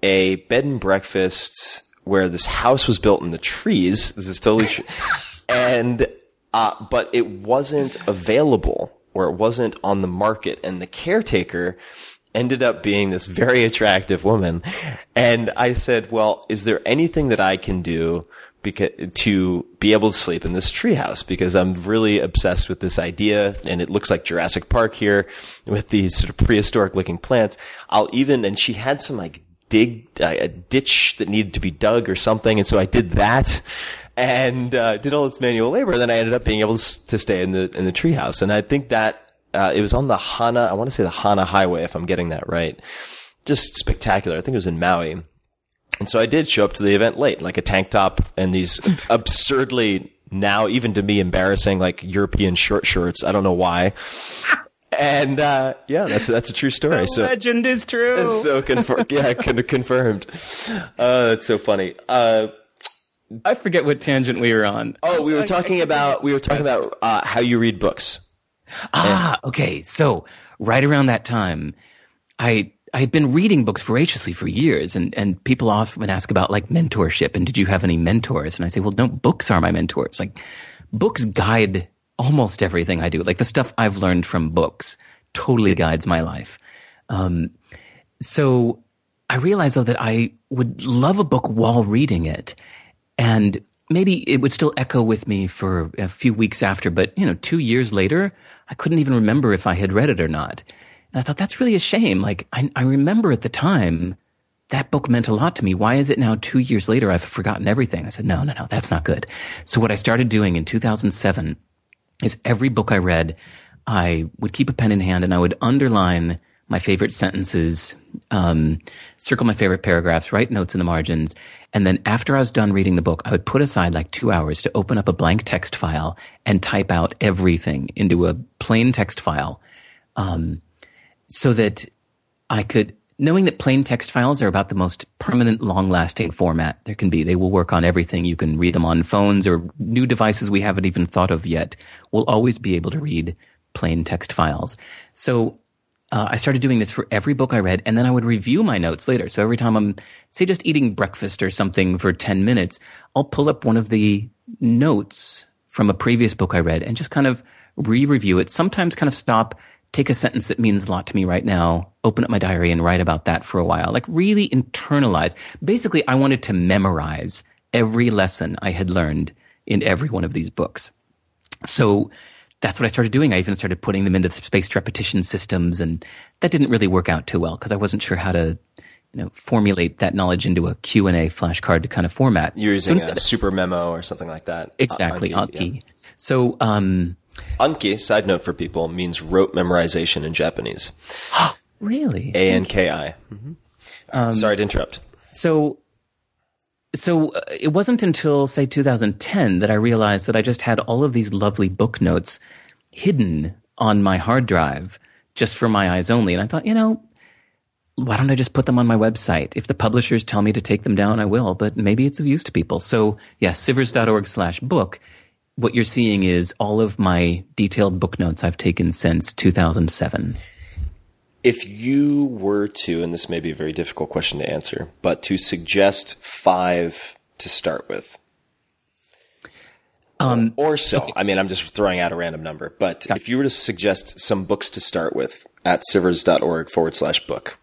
a 0.01 0.37
bed 0.37 0.65
and 0.65 0.79
breakfast 0.79 1.83
where 2.11 2.29
this 2.29 2.47
house 2.47 2.89
was 2.89 2.99
built 2.99 3.23
in 3.23 3.31
the 3.31 3.39
trees. 3.39 4.11
This 4.17 4.27
is 4.27 4.41
totally 4.41 4.67
true. 4.67 4.85
and, 5.49 6.09
uh, 6.53 6.75
but 6.91 7.09
it 7.13 7.25
wasn't 7.29 7.97
available 8.09 8.93
or 9.15 9.27
it 9.27 9.37
wasn't 9.37 9.77
on 9.85 10.03
the 10.03 10.09
market. 10.09 10.59
And 10.65 10.83
the 10.83 10.89
caretaker 10.89 11.79
ended 12.35 12.65
up 12.65 12.83
being 12.83 13.11
this 13.11 13.27
very 13.27 13.63
attractive 13.63 14.25
woman. 14.25 14.61
And 15.15 15.51
I 15.57 15.73
said, 15.73 16.11
well, 16.11 16.47
is 16.49 16.65
there 16.65 16.83
anything 16.85 17.29
that 17.29 17.39
I 17.39 17.57
can 17.57 17.81
do 17.81 18.27
because 18.63 18.91
to 19.15 19.65
be 19.79 19.93
able 19.93 20.11
to 20.11 20.19
sleep 20.19 20.45
in 20.45 20.53
this 20.53 20.73
treehouse 20.73 21.25
because 21.25 21.55
I'm 21.55 21.75
really 21.75 22.19
obsessed 22.19 22.69
with 22.69 22.81
this 22.81 22.99
idea 22.99 23.55
and 23.65 23.81
it 23.81 23.89
looks 23.89 24.11
like 24.11 24.25
Jurassic 24.25 24.69
Park 24.69 24.95
here 24.95 25.29
with 25.65 25.91
these 25.91 26.17
sort 26.17 26.31
of 26.31 26.37
prehistoric 26.37 26.97
looking 26.97 27.19
plants. 27.19 27.57
I'll 27.89 28.11
even, 28.13 28.45
and 28.45 28.59
she 28.59 28.73
had 28.73 29.01
some 29.01 29.17
like 29.17 29.43
dig, 29.71 30.07
a 30.21 30.49
ditch 30.49 31.17
that 31.17 31.29
needed 31.29 31.55
to 31.55 31.61
be 31.61 31.71
dug 31.71 32.11
or 32.11 32.17
something. 32.17 32.59
And 32.59 32.67
so 32.67 32.79
I 32.79 32.85
did 32.85 33.13
that 33.13 33.63
and, 34.17 34.75
uh, 34.75 34.99
did 34.99 35.15
all 35.15 35.25
this 35.25 35.41
manual 35.41 35.71
labor. 35.71 35.97
Then 35.97 36.11
I 36.11 36.19
ended 36.19 36.35
up 36.35 36.45
being 36.45 36.61
able 36.61 36.77
to, 36.77 37.07
to 37.07 37.19
stay 37.19 37.43
in 37.43 37.53
the, 37.53 37.71
in 37.75 37.87
the 37.87 37.93
treehouse. 37.93 38.43
And 38.43 38.53
I 38.53 38.61
think 38.61 38.89
that, 38.89 39.33
uh, 39.55 39.73
it 39.75 39.81
was 39.81 39.95
on 39.95 40.09
the 40.09 40.19
Hana, 40.19 40.67
I 40.67 40.75
want 40.75 40.91
to 40.91 40.95
say 40.95 41.03
the 41.03 41.11
Hana 41.11 41.47
Highway 41.47 41.83
if 41.85 41.95
I'm 41.95 42.05
getting 42.05 42.29
that 42.29 42.47
right. 42.47 42.79
Just 43.47 43.77
spectacular. 43.77 44.37
I 44.37 44.43
think 44.43 44.55
it 44.55 44.59
was 44.59 44.67
in 44.67 44.79
Maui. 44.79 45.23
And 45.99 46.09
so 46.09 46.21
I 46.21 46.27
did 46.27 46.49
show 46.49 46.65
up 46.65 46.75
to 46.75 46.83
the 46.83 46.95
event 46.95 47.19
late, 47.19 47.41
like 47.41 47.57
a 47.57 47.63
tank 47.63 47.91
top 47.91 48.21
and 48.37 48.53
these 48.53 48.81
absurdly 49.11 50.13
now, 50.31 50.69
even 50.69 50.95
to 50.95 51.03
me, 51.03 51.21
embarrassing, 51.21 51.79
like 51.79 52.03
European 52.03 52.55
short 52.55 52.87
shorts. 52.87 53.25
I 53.25 53.33
don't 53.33 53.43
know 53.43 53.53
why. 53.53 53.93
And, 54.99 55.39
uh, 55.39 55.75
yeah, 55.87 56.07
that's, 56.07 56.27
that's 56.27 56.51
a 56.51 56.53
true 56.53 56.71
story. 56.71 57.07
so 57.07 57.23
legend 57.23 57.65
is 57.67 57.85
true. 57.85 58.33
so 58.43 58.61
confirmed. 58.63 59.11
yeah, 59.13 59.35
kind 59.35 59.59
of 59.61 59.67
confirmed. 59.67 60.27
Uh, 60.99 61.29
that's 61.29 61.47
so 61.47 61.59
funny. 61.59 61.95
Uh, 62.09 62.49
I 63.45 63.55
forget 63.55 63.85
what 63.85 64.01
tangent 64.01 64.41
we 64.41 64.53
were 64.53 64.65
on. 64.65 64.97
oh, 65.03 65.25
we 65.25 65.33
were 65.33 65.47
talking 65.47 65.81
about, 65.81 66.25
we 66.25 66.33
were 66.33 66.41
talking 66.41 66.63
about, 66.63 66.99
uh, 67.03 67.25
how 67.25 67.41
you 67.41 67.59
read 67.59 67.79
books. 67.79 68.21
Ah, 68.93 69.39
okay. 69.45 69.83
So 69.83 70.25
right 70.59 70.85
around 70.85 71.07
that 71.07 71.25
time, 71.25 71.75
I 72.39 72.73
I 72.93 72.99
had 72.99 73.13
been 73.13 73.33
reading 73.33 73.65
books 73.65 73.83
voraciously 73.83 74.33
for 74.33 74.49
years, 74.49 74.97
and 74.97 75.17
and 75.17 75.43
people 75.45 75.71
often 75.71 76.09
ask 76.11 76.31
about 76.31 76.51
like 76.51 76.69
mentorship 76.69 77.37
and 77.37 77.47
did 77.47 77.59
you 77.59 77.67
have 77.67 77.85
any 77.85 77.97
mentors? 77.97 78.57
And 78.57 78.65
I 78.65 78.69
say, 78.69 78.81
well, 78.81 78.95
no, 78.97 79.09
books 79.09 79.51
are 79.51 79.61
my 79.61 79.71
mentors. 79.71 80.19
Like 80.19 80.39
books 80.93 81.25
guide 81.25 81.89
almost 82.21 82.63
everything 82.63 83.01
I 83.01 83.09
do. 83.09 83.23
Like 83.23 83.39
the 83.39 83.47
stuff 83.47 83.73
I've 83.79 83.97
learned 83.97 84.27
from 84.27 84.51
books 84.51 84.99
totally 85.33 85.75
guides 85.75 86.07
my 86.07 86.21
life. 86.21 86.59
Um, 87.09 87.51
so 88.21 88.85
I 89.31 89.39
realized 89.39 89.75
though 89.75 89.85
that 89.85 89.97
I 89.99 90.35
would 90.51 90.85
love 90.85 91.19
a 91.19 91.25
book 91.25 91.49
while 91.49 91.83
reading 91.83 92.27
it, 92.27 92.55
and 93.17 93.65
maybe 93.89 94.31
it 94.31 94.43
would 94.43 94.53
still 94.53 94.75
echo 94.77 95.03
with 95.03 95.27
me 95.27 95.47
for 95.47 95.91
a 95.97 96.09
few 96.09 96.35
weeks 96.35 96.63
after, 96.63 96.91
but 96.91 97.17
you 97.17 97.25
know, 97.25 97.35
two 97.35 97.59
years 97.59 97.91
later, 97.91 98.35
I 98.69 98.75
couldn't 98.75 98.99
even 98.99 99.15
remember 99.15 99.55
if 99.55 99.67
I 99.67 99.75
had 99.75 99.93
read 99.93 100.11
it 100.11 100.21
or 100.21 100.29
not. 100.29 100.63
And 101.13 101.21
I 101.21 101.23
thought 101.23 101.39
that's 101.39 101.59
really 101.59 101.75
a 101.75 101.81
shame. 101.81 102.21
Like 102.21 102.47
I, 102.53 102.71
I 102.77 102.83
remember 102.83 103.33
at 103.33 103.41
the 103.41 103.49
time 103.49 104.17
that 104.69 104.91
book 104.91 105.09
meant 105.09 105.27
a 105.27 105.35
lot 105.35 105.57
to 105.57 105.65
me. 105.65 105.75
Why 105.75 105.95
is 105.95 106.11
it 106.11 106.19
now 106.19 106.37
two 106.39 106.59
years 106.59 106.87
later 106.87 107.11
I've 107.11 107.25
forgotten 107.25 107.67
everything? 107.67 108.05
I 108.05 108.11
said, 108.11 108.27
no, 108.27 108.45
no, 108.45 108.53
no, 108.53 108.67
that's 108.69 108.91
not 108.91 109.05
good. 109.05 109.27
So 109.65 109.81
what 109.81 109.91
I 109.91 109.97
started 109.97 110.29
doing 110.29 110.57
in 110.57 110.67
2007 110.67 111.57
is 112.23 112.39
every 112.45 112.69
book 112.69 112.93
I 112.93 112.99
read, 112.99 113.37
I 113.87 114.27
would 114.39 114.53
keep 114.53 114.71
a 114.71 114.75
pen 114.75 114.93
in 114.93 115.01
hand 115.01 115.25
and 115.25 115.35
I 115.35 115.39
would 115.39 115.57
underline 115.61 116.39
my 116.69 116.79
favorite 116.79 117.13
sentences, 117.13 117.97
um, 118.31 118.79
circle 119.17 119.45
my 119.45 119.55
favorite 119.55 119.83
paragraphs, 119.83 120.33
write 120.33 120.51
notes 120.53 120.75
in 120.75 120.79
the 120.79 120.85
margins. 120.85 121.35
And 121.73 121.85
then 121.85 122.01
after 122.07 122.37
I 122.37 122.41
was 122.41 122.53
done 122.53 122.73
reading 122.73 122.97
the 122.97 123.03
book, 123.03 123.23
I 123.25 123.33
would 123.33 123.45
put 123.45 123.61
aside 123.61 123.93
like 123.93 124.11
two 124.13 124.31
hours 124.31 124.63
to 124.63 124.71
open 124.75 124.97
up 124.97 125.09
a 125.09 125.13
blank 125.13 125.43
text 125.45 125.75
file 125.75 126.17
and 126.47 126.63
type 126.63 126.93
out 126.93 127.15
everything 127.21 127.91
into 127.97 128.27
a 128.27 128.35
plain 128.61 128.93
text 128.93 129.21
file. 129.21 129.61
Um, 130.15 130.63
so 131.27 131.53
that 131.53 131.87
I 132.49 132.63
could, 132.63 132.97
knowing 133.21 133.45
that 133.45 133.59
plain 133.59 133.85
text 133.85 134.11
files 134.11 134.41
are 134.41 134.49
about 134.49 134.71
the 134.71 134.75
most 134.75 135.05
permanent, 135.19 135.61
long 135.61 135.91
lasting 135.91 136.31
format 136.31 136.81
there 136.85 136.95
can 136.95 137.11
be. 137.11 137.23
They 137.23 137.37
will 137.37 137.51
work 137.51 137.71
on 137.71 137.85
everything. 137.85 138.25
You 138.25 138.35
can 138.35 138.57
read 138.57 138.75
them 138.75 138.87
on 138.87 139.03
phones 139.03 139.47
or 139.47 139.63
new 139.79 140.07
devices 140.07 140.49
we 140.49 140.63
haven't 140.63 140.87
even 140.87 141.05
thought 141.05 141.31
of 141.31 141.47
yet. 141.47 141.77
We'll 142.13 142.25
always 142.25 142.59
be 142.59 142.77
able 142.77 142.91
to 142.93 142.99
read 142.99 143.37
plain 143.75 144.05
text 144.05 144.33
files. 144.33 144.79
So 145.13 145.59
uh, 146.13 146.29
I 146.31 146.37
started 146.37 146.63
doing 146.63 146.79
this 146.79 146.91
for 146.91 147.07
every 147.11 147.35
book 147.35 147.53
I 147.53 147.61
read, 147.61 147.83
and 147.85 147.97
then 147.97 148.07
I 148.07 148.11
would 148.11 148.25
review 148.25 148.63
my 148.63 148.79
notes 148.79 149.07
later. 149.07 149.29
So 149.29 149.43
every 149.43 149.59
time 149.59 149.77
I'm, 149.77 149.97
say, 150.31 150.47
just 150.47 150.65
eating 150.65 150.95
breakfast 150.95 151.43
or 151.43 151.51
something 151.51 151.99
for 151.99 152.15
10 152.15 152.47
minutes, 152.47 152.81
I'll 153.15 153.25
pull 153.25 153.51
up 153.51 153.67
one 153.67 153.77
of 153.77 153.91
the 153.91 154.31
notes 154.61 155.47
from 155.69 155.91
a 155.91 155.95
previous 155.95 156.33
book 156.33 156.55
I 156.55 156.61
read 156.61 156.83
and 156.83 156.97
just 156.97 157.11
kind 157.11 157.27
of 157.27 157.43
re 157.77 158.07
review 158.07 158.39
it. 158.39 158.49
Sometimes 158.49 158.95
kind 158.95 159.09
of 159.09 159.15
stop, 159.15 159.61
take 159.93 160.09
a 160.11 160.15
sentence 160.15 160.49
that 160.49 160.59
means 160.59 160.85
a 160.87 160.91
lot 160.91 161.07
to 161.09 161.17
me 161.17 161.25
right 161.25 161.45
now, 161.45 161.93
open 162.05 162.23
up 162.25 162.31
my 162.31 162.39
diary 162.39 162.71
and 162.71 162.85
write 162.85 163.01
about 163.01 163.25
that 163.25 163.45
for 163.45 163.59
a 163.59 163.65
while. 163.65 163.93
Like 163.93 164.05
really 164.09 164.49
internalize. 164.51 165.35
Basically, 165.65 166.07
I 166.07 166.15
wanted 166.15 166.43
to 166.45 166.53
memorize 166.53 167.43
every 167.75 168.11
lesson 168.11 168.57
I 168.63 168.71
had 168.71 168.89
learned 168.91 169.33
in 169.67 169.83
every 169.83 170.09
one 170.09 170.25
of 170.25 170.33
these 170.33 170.51
books. 170.51 170.91
So 171.65 172.11
that's 172.61 172.79
what 172.79 172.85
I 172.85 172.89
started 172.89 173.13
doing. 173.13 173.33
I 173.33 173.39
even 173.39 173.55
started 173.55 173.81
putting 173.83 174.05
them 174.05 174.15
into 174.15 174.29
the 174.29 174.35
spaced 174.35 174.75
repetition 174.75 175.23
systems, 175.23 175.81
and 175.81 176.05
that 176.41 176.51
didn't 176.51 176.71
really 176.71 176.87
work 176.89 177.09
out 177.09 177.27
too 177.27 177.41
well 177.41 177.57
because 177.57 177.73
I 177.73 177.77
wasn't 177.77 178.03
sure 178.03 178.17
how 178.17 178.33
to, 178.33 178.59
you 178.79 179.23
know, 179.23 179.31
formulate 179.33 179.99
that 179.99 180.15
knowledge 180.15 180.47
into 180.47 180.67
a 180.69 180.75
Q 180.77 181.07
and 181.07 181.17
A 181.17 181.29
flashcard 181.29 181.83
to 181.83 181.89
kind 181.89 182.05
of 182.07 182.13
format. 182.13 182.57
You're 182.57 182.75
So 182.81 182.93
using 182.93 182.95
instead- 182.97 183.17
a 183.17 183.21
super 183.21 183.51
memo 183.51 183.91
or 183.91 184.03
something 184.03 184.29
like 184.29 184.45
that. 184.47 184.73
exactly 184.79 185.33
Uh, 185.35 185.47
Anki, 185.47 185.53
Anki. 185.59 185.75
yeah. 185.75 185.81
So 186.17 186.57
um, 186.61 187.17
Anki, 187.59 187.99
side 187.99 188.27
note 188.27 188.43
for 188.43 188.53
people, 188.53 188.89
means 188.89 189.23
rote 189.23 189.55
memorization 189.55 190.25
in 190.25 190.35
Japanese. 190.35 190.93
really, 191.81 192.33
A 192.35 192.51
N 192.51 192.65
K 192.65 192.91
I. 192.91 193.15
Um, 194.13 194.33
Sorry 194.33 194.57
to 194.57 194.63
interrupt. 194.63 195.01
so 195.31 195.79
so 196.95 197.33
uh, 197.35 197.41
it 197.61 197.69
wasn't 197.69 198.03
until 198.03 198.47
say 198.47 198.67
2010 198.67 199.61
that 199.61 199.71
I 199.71 199.75
realized 199.75 200.27
that 200.27 200.37
I 200.37 200.43
just 200.43 200.63
had 200.63 200.81
all 200.81 201.05
of 201.05 201.13
these 201.13 201.33
lovely 201.33 201.69
book 201.69 202.01
notes 202.01 202.41
hidden 202.91 203.55
on 203.79 204.03
my 204.03 204.17
hard 204.17 204.47
drive 204.47 204.99
just 205.35 205.57
for 205.57 205.69
my 205.69 205.91
eyes 205.91 206.11
only, 206.11 206.35
and 206.35 206.43
I 206.43 206.47
thought, 206.47 206.67
you 206.67 206.75
know. 206.75 207.03
Why 207.97 208.17
don't 208.17 208.31
I 208.31 208.35
just 208.35 208.55
put 208.55 208.65
them 208.65 208.79
on 208.79 208.87
my 208.87 208.97
website? 208.97 209.53
If 209.57 209.67
the 209.67 209.75
publishers 209.75 210.25
tell 210.25 210.41
me 210.41 210.53
to 210.53 210.61
take 210.61 210.85
them 210.85 210.95
down, 210.95 211.21
I 211.21 211.27
will, 211.27 211.55
but 211.55 211.77
maybe 211.77 212.07
it's 212.07 212.19
of 212.19 212.27
use 212.27 212.43
to 212.45 212.53
people. 212.53 212.81
So, 212.81 213.19
yes, 213.41 213.61
sivers.org 213.63 214.27
slash 214.27 214.59
book. 214.61 214.99
What 215.61 215.75
you're 215.75 215.85
seeing 215.85 216.23
is 216.23 216.55
all 216.59 216.81
of 216.81 216.99
my 216.99 217.45
detailed 217.55 218.01
book 218.01 218.19
notes 218.19 218.43
I've 218.43 218.57
taken 218.57 218.93
since 218.93 219.31
2007. 219.31 220.39
If 221.45 221.69
you 221.69 222.25
were 222.25 222.67
to, 222.67 223.03
and 223.03 223.13
this 223.13 223.29
may 223.29 223.41
be 223.41 223.51
a 223.51 223.55
very 223.55 223.75
difficult 223.75 224.09
question 224.09 224.39
to 224.39 224.51
answer, 224.51 224.89
but 225.03 225.23
to 225.25 225.37
suggest 225.37 226.15
five 226.15 227.15
to 227.37 227.51
start 227.51 227.87
with, 227.91 228.17
Um, 230.19 230.55
or 230.57 230.79
so. 230.79 231.07
I 231.15 231.25
mean, 231.25 231.37
I'm 231.37 231.49
just 231.49 231.75
throwing 231.75 232.01
out 232.01 232.11
a 232.11 232.17
random 232.17 232.43
number, 232.43 232.75
but 232.79 233.07
if 233.11 233.29
you 233.29 233.37
were 233.37 233.43
to 233.43 233.51
suggest 233.51 234.19
some 234.19 234.45
books 234.45 234.71
to 234.71 234.81
start 234.81 235.15
with 235.15 235.47
at 235.63 235.83
sivers.org 235.93 236.71
forward 236.71 236.95
slash 236.95 237.27
book. 237.27 237.59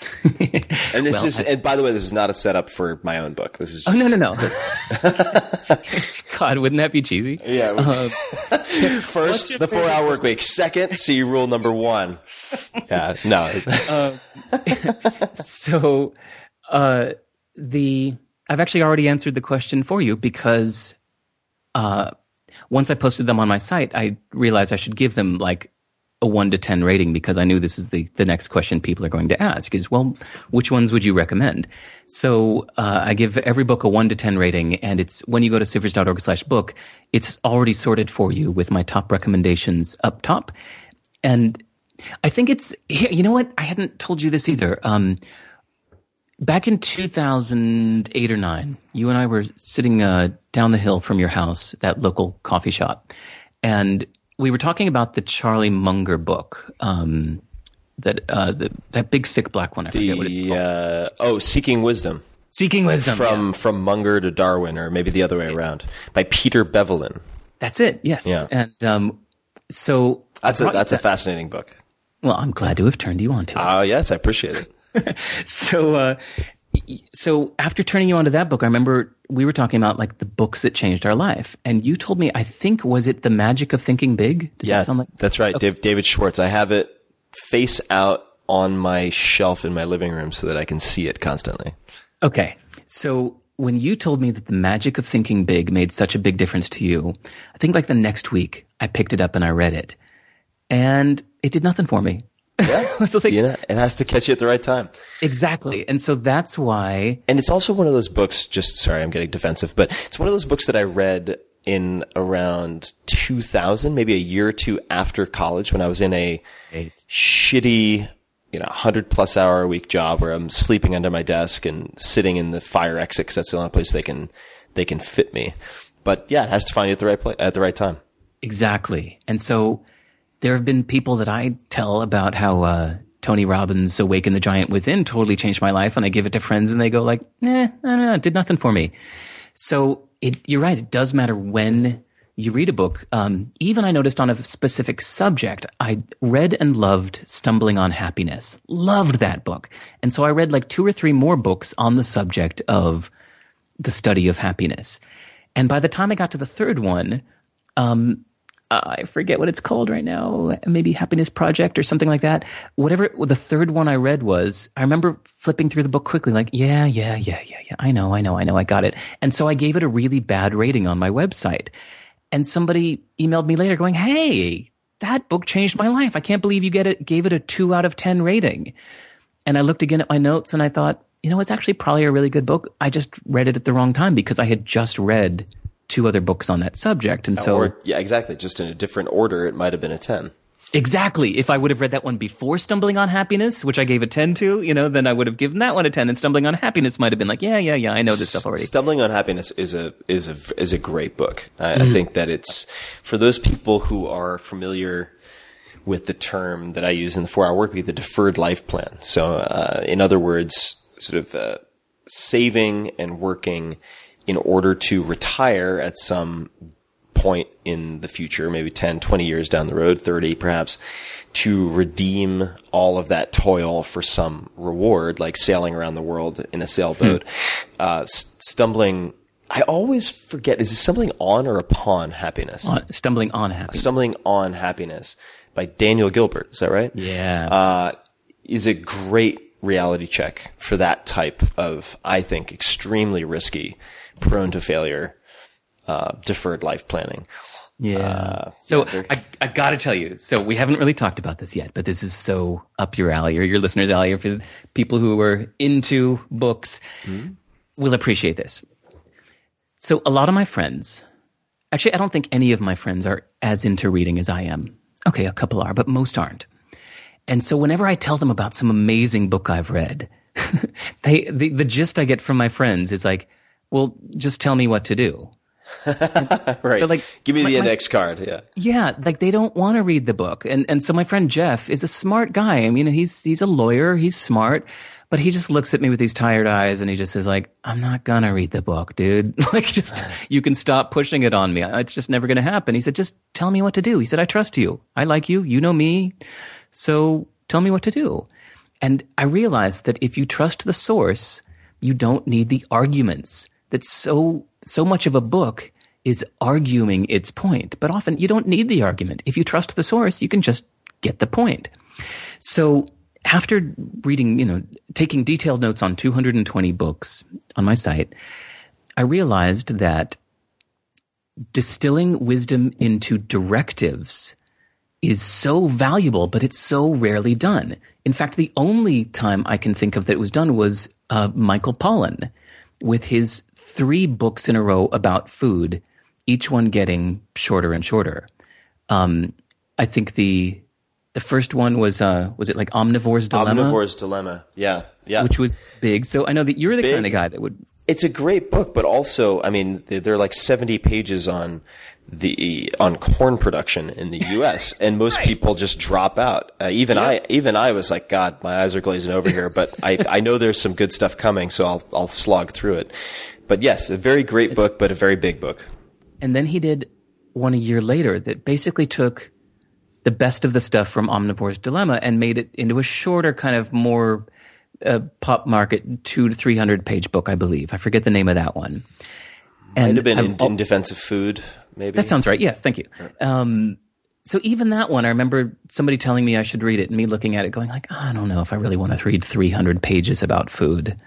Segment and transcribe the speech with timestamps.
[0.24, 2.98] and this Well, is, I- and by the way, this is not a setup for
[3.02, 3.58] my own book.
[3.58, 4.50] This is just, Oh no no no!
[6.38, 7.40] God, wouldn't that be cheesy?
[7.46, 7.72] Yeah.
[7.72, 8.08] Uh,
[9.00, 10.42] First, the four-hour work week.
[10.42, 12.18] Second, see rule number one.
[12.90, 13.50] Yeah, no.
[15.32, 16.12] so,
[16.70, 17.10] uh,
[17.56, 18.14] the
[18.48, 20.94] I've actually already answered the question for you because
[21.74, 22.10] uh,
[22.70, 25.70] once I posted them on my site, I realized I should give them like
[26.24, 29.04] a one to 10 rating because I knew this is the, the next question people
[29.04, 30.16] are going to ask is, well,
[30.50, 31.68] which ones would you recommend?
[32.06, 35.50] So, uh, I give every book a one to 10 rating and it's when you
[35.50, 36.74] go to sivers.org slash book,
[37.12, 40.50] it's already sorted for you with my top recommendations up top.
[41.22, 41.62] And
[42.24, 43.52] I think it's, you know what?
[43.56, 44.80] I hadn't told you this either.
[44.82, 45.18] Um,
[46.40, 51.20] back in 2008 or 9 you and i were sitting uh, down the hill from
[51.20, 53.12] your house that local coffee shop
[53.62, 54.04] and
[54.38, 57.40] we were talking about the charlie munger book um,
[57.98, 61.38] that uh, the, that big thick black one i forget what it's called uh, oh,
[61.38, 62.22] Seeking Wisdom.
[62.50, 63.52] seeking wisdom From yeah.
[63.52, 67.20] from Munger to Darwin, or maybe the other way around, by Peter Bevelin.
[67.58, 68.46] that's it yes Yeah.
[68.50, 69.20] and um,
[69.70, 71.76] so That's a that's a that- fascinating book.
[72.22, 74.56] well i'm glad to have turned you on to it Oh yes, I appreciate
[74.94, 75.18] it.
[75.46, 76.14] so uh
[77.14, 80.24] so after turning you onto that book i remember we were talking about like the
[80.26, 83.72] books that changed our life and you told me i think was it the magic
[83.72, 85.58] of thinking big Does yeah, that sound like that's right.
[85.58, 86.38] Dave, David Schwartz.
[86.38, 86.90] I have it
[87.32, 91.20] face out on my shelf in my living room so that I can see it
[91.20, 91.74] constantly.
[92.22, 92.56] okay
[92.86, 96.36] so when you told me that the magic of thinking big made such a big
[96.36, 97.14] difference to you
[97.54, 99.96] i think like the next week i picked it up and i read it
[100.70, 102.20] and it did nothing for me
[102.60, 104.88] Yeah, I was like, you know, it has to catch you at the right time.
[105.22, 109.10] exactly and so that's why And it's also one of those books, just sorry, I'm
[109.10, 114.14] getting defensive, but it's one of those books that I read in around 2000, maybe
[114.14, 116.42] a year or two after college when I was in a
[117.08, 118.08] shitty,
[118.52, 121.92] you know, 100 plus hour a week job where I'm sleeping under my desk and
[121.96, 124.30] sitting in the fire exit because that's the only place they can,
[124.74, 125.54] they can fit me.
[126.04, 127.96] But yeah, it has to find you at the right place, at the right time.
[128.42, 129.18] Exactly.
[129.26, 129.82] And so
[130.44, 134.68] there have been people that I tell about how uh, Tony Robbins' Awaken the Giant
[134.68, 135.96] Within totally changed my life.
[135.96, 138.34] And I give it to friends and they go like, nah, no, no, it did
[138.34, 138.92] nothing for me.
[139.54, 140.76] So it, you're right.
[140.76, 142.04] It does matter when
[142.36, 143.06] you read a book.
[143.10, 148.60] Um, even I noticed on a specific subject, I read and loved Stumbling on Happiness.
[148.68, 149.70] Loved that book.
[150.02, 153.10] And so I read like two or three more books on the subject of
[153.78, 155.00] the study of happiness.
[155.56, 157.22] And by the time I got to the third one,
[157.78, 158.26] um,
[158.70, 160.58] I forget what it's called right now.
[160.66, 162.44] Maybe Happiness Project or something like that.
[162.76, 166.48] Whatever the third one I read was, I remember flipping through the book quickly, like,
[166.52, 167.76] yeah, yeah, yeah, yeah, yeah.
[167.78, 168.94] I know, I know, I know, I got it.
[169.20, 171.68] And so I gave it a really bad rating on my website.
[172.32, 174.70] And somebody emailed me later going, hey,
[175.00, 176.16] that book changed my life.
[176.16, 178.72] I can't believe you get it, gave it a two out of 10 rating.
[179.46, 182.04] And I looked again at my notes and I thought, you know, it's actually probably
[182.04, 182.74] a really good book.
[182.80, 185.46] I just read it at the wrong time because I had just read
[185.88, 187.28] two other books on that subject.
[187.28, 188.36] And so, or, yeah, exactly.
[188.36, 190.30] Just in a different order, it might have been a 10.
[190.72, 194.02] exactly, if I would have read that one before Stumbling on Happiness, which I gave
[194.02, 196.18] a 10 to, you know, then I would have given that one a 10 and
[196.18, 198.64] Stumbling on Happiness might have been like, yeah, yeah, yeah, I know this stuff already.
[198.64, 201.48] Stumbling on Happiness is a is a is a great book.
[201.58, 201.82] I, Mm-hmm.
[201.82, 202.66] I think that it's
[203.02, 205.12] for those people who are familiar
[205.84, 208.66] with the term that I use in the Four Hour Work Week, the deferred life
[208.66, 208.96] plan.
[209.02, 211.58] So, uh, in other words, sort of uh,
[212.08, 213.76] saving and working
[214.26, 216.50] in order to retire at some
[217.14, 220.78] point in the future, maybe 10, 20 years down the road, 30 perhaps,
[221.32, 226.60] to redeem all of that toil for some reward, like sailing around the world in
[226.62, 227.24] a sailboat,
[227.80, 229.12] uh, s- stumbling.
[229.50, 232.66] I always forget, is it stumbling on or upon happiness?
[232.66, 233.80] On- Stumbling on Happiness.
[233.80, 235.16] Stumbling on happiness
[235.54, 236.48] by Daniel Gilbert.
[236.52, 236.90] Is that right?
[236.94, 237.48] yeah.
[237.50, 237.92] uh,
[238.44, 243.76] is a great reality check for that type of, I think, extremely risky,
[244.20, 245.16] prone to failure,
[245.86, 247.26] uh, deferred life planning.
[247.78, 248.50] Yeah.
[248.58, 251.72] so I, I got to tell you, so we haven't really talked about this yet,
[251.74, 254.38] but this is so up your alley or your listeners' alley or for
[254.74, 256.80] people who are into books
[257.76, 258.64] will appreciate this.
[259.76, 261.04] So a lot of my friends,
[261.72, 264.78] actually, I don't think any of my friends are as into reading as I am.
[265.06, 266.46] Okay, a couple are, but most aren't.
[267.26, 270.08] And so whenever I tell them about some amazing book I've read,
[271.02, 273.28] they, the, the gist I get from my friends is like,
[273.70, 275.30] well, just tell me what to do.
[275.86, 276.78] Right.
[276.78, 278.18] So, like, give me my- the my- index card.
[278.20, 278.40] Yeah.
[278.54, 280.44] Yeah, like they don't want to read the book.
[280.44, 282.64] And and so my friend Jeff is a smart guy.
[282.64, 284.68] I mean, he's he's a lawyer, he's smart,
[285.10, 287.50] but he just looks at me with these tired eyes and he just says like,
[287.64, 289.34] "I'm not going to read the book, dude.
[289.52, 291.62] like just you can stop pushing it on me.
[291.62, 294.06] It's just never going to happen." He said, "Just tell me what to do." He
[294.06, 294.80] said, "I trust you.
[294.96, 295.42] I like you.
[295.42, 296.12] You know me.
[296.70, 298.26] So tell me what to do."
[298.80, 301.42] And I realized that if you trust the source,
[301.80, 303.48] you don't need the arguments.
[303.74, 305.72] That so so much of a book
[306.04, 309.20] is arguing its point, but often you don't need the argument.
[309.26, 310.64] If you trust the source, you can just
[311.00, 311.68] get the point.
[312.38, 312.86] So
[313.24, 313.74] after
[314.04, 314.62] reading, you know,
[314.94, 317.24] taking detailed notes on 220 books
[317.56, 318.14] on my site,
[318.96, 320.16] I realized that
[321.52, 324.36] distilling wisdom into directives
[325.02, 327.74] is so valuable, but it's so rarely done.
[328.04, 331.32] In fact, the only time I can think of that it was done was uh,
[331.34, 332.30] Michael Pollan
[332.80, 335.82] with his three books in a row about food,
[336.26, 338.26] each one getting shorter and shorter.
[338.88, 339.32] Um,
[339.78, 340.60] I think the
[341.14, 344.44] the first one was uh, was it like Omnivore's Dilemma, Omnivore's Dilemma.
[344.54, 345.22] Yeah, yeah.
[345.22, 346.04] which was big.
[346.06, 346.94] So I know that you're the Big.
[346.94, 347.56] kind of guy that would.
[347.86, 351.60] It's a great book, but also, I mean, there are like 70 pages on
[352.08, 354.72] the on corn production in the U.S.
[354.80, 356.52] and most people just drop out.
[356.60, 359.50] Uh, even I, even I was like, God, my eyes are glazing over here.
[359.50, 362.92] But I, I know there's some good stuff coming, so I'll I'll slog through it.
[363.46, 365.66] But yes, a very great book, but a very big book.
[366.20, 366.88] And then he did
[367.32, 369.30] one a year later that basically took
[370.04, 373.56] the best of the stuff from Omnivore's Dilemma and made it into a shorter, kind
[373.56, 374.26] of more
[374.84, 377.72] uh, pop market, two to three hundred page book, I believe.
[377.74, 378.84] I forget the name of that one.
[379.76, 381.42] Might have been in, in defense of food,
[381.74, 381.96] maybe.
[381.96, 382.38] That sounds right.
[382.38, 382.84] Yes, thank you.
[383.20, 383.78] Um,
[384.24, 387.06] so even that one, I remember somebody telling me I should read it, and me
[387.06, 389.24] looking at it, going like, "Oh, I don't know if I really want to read
[389.24, 390.98] 300 pages about food.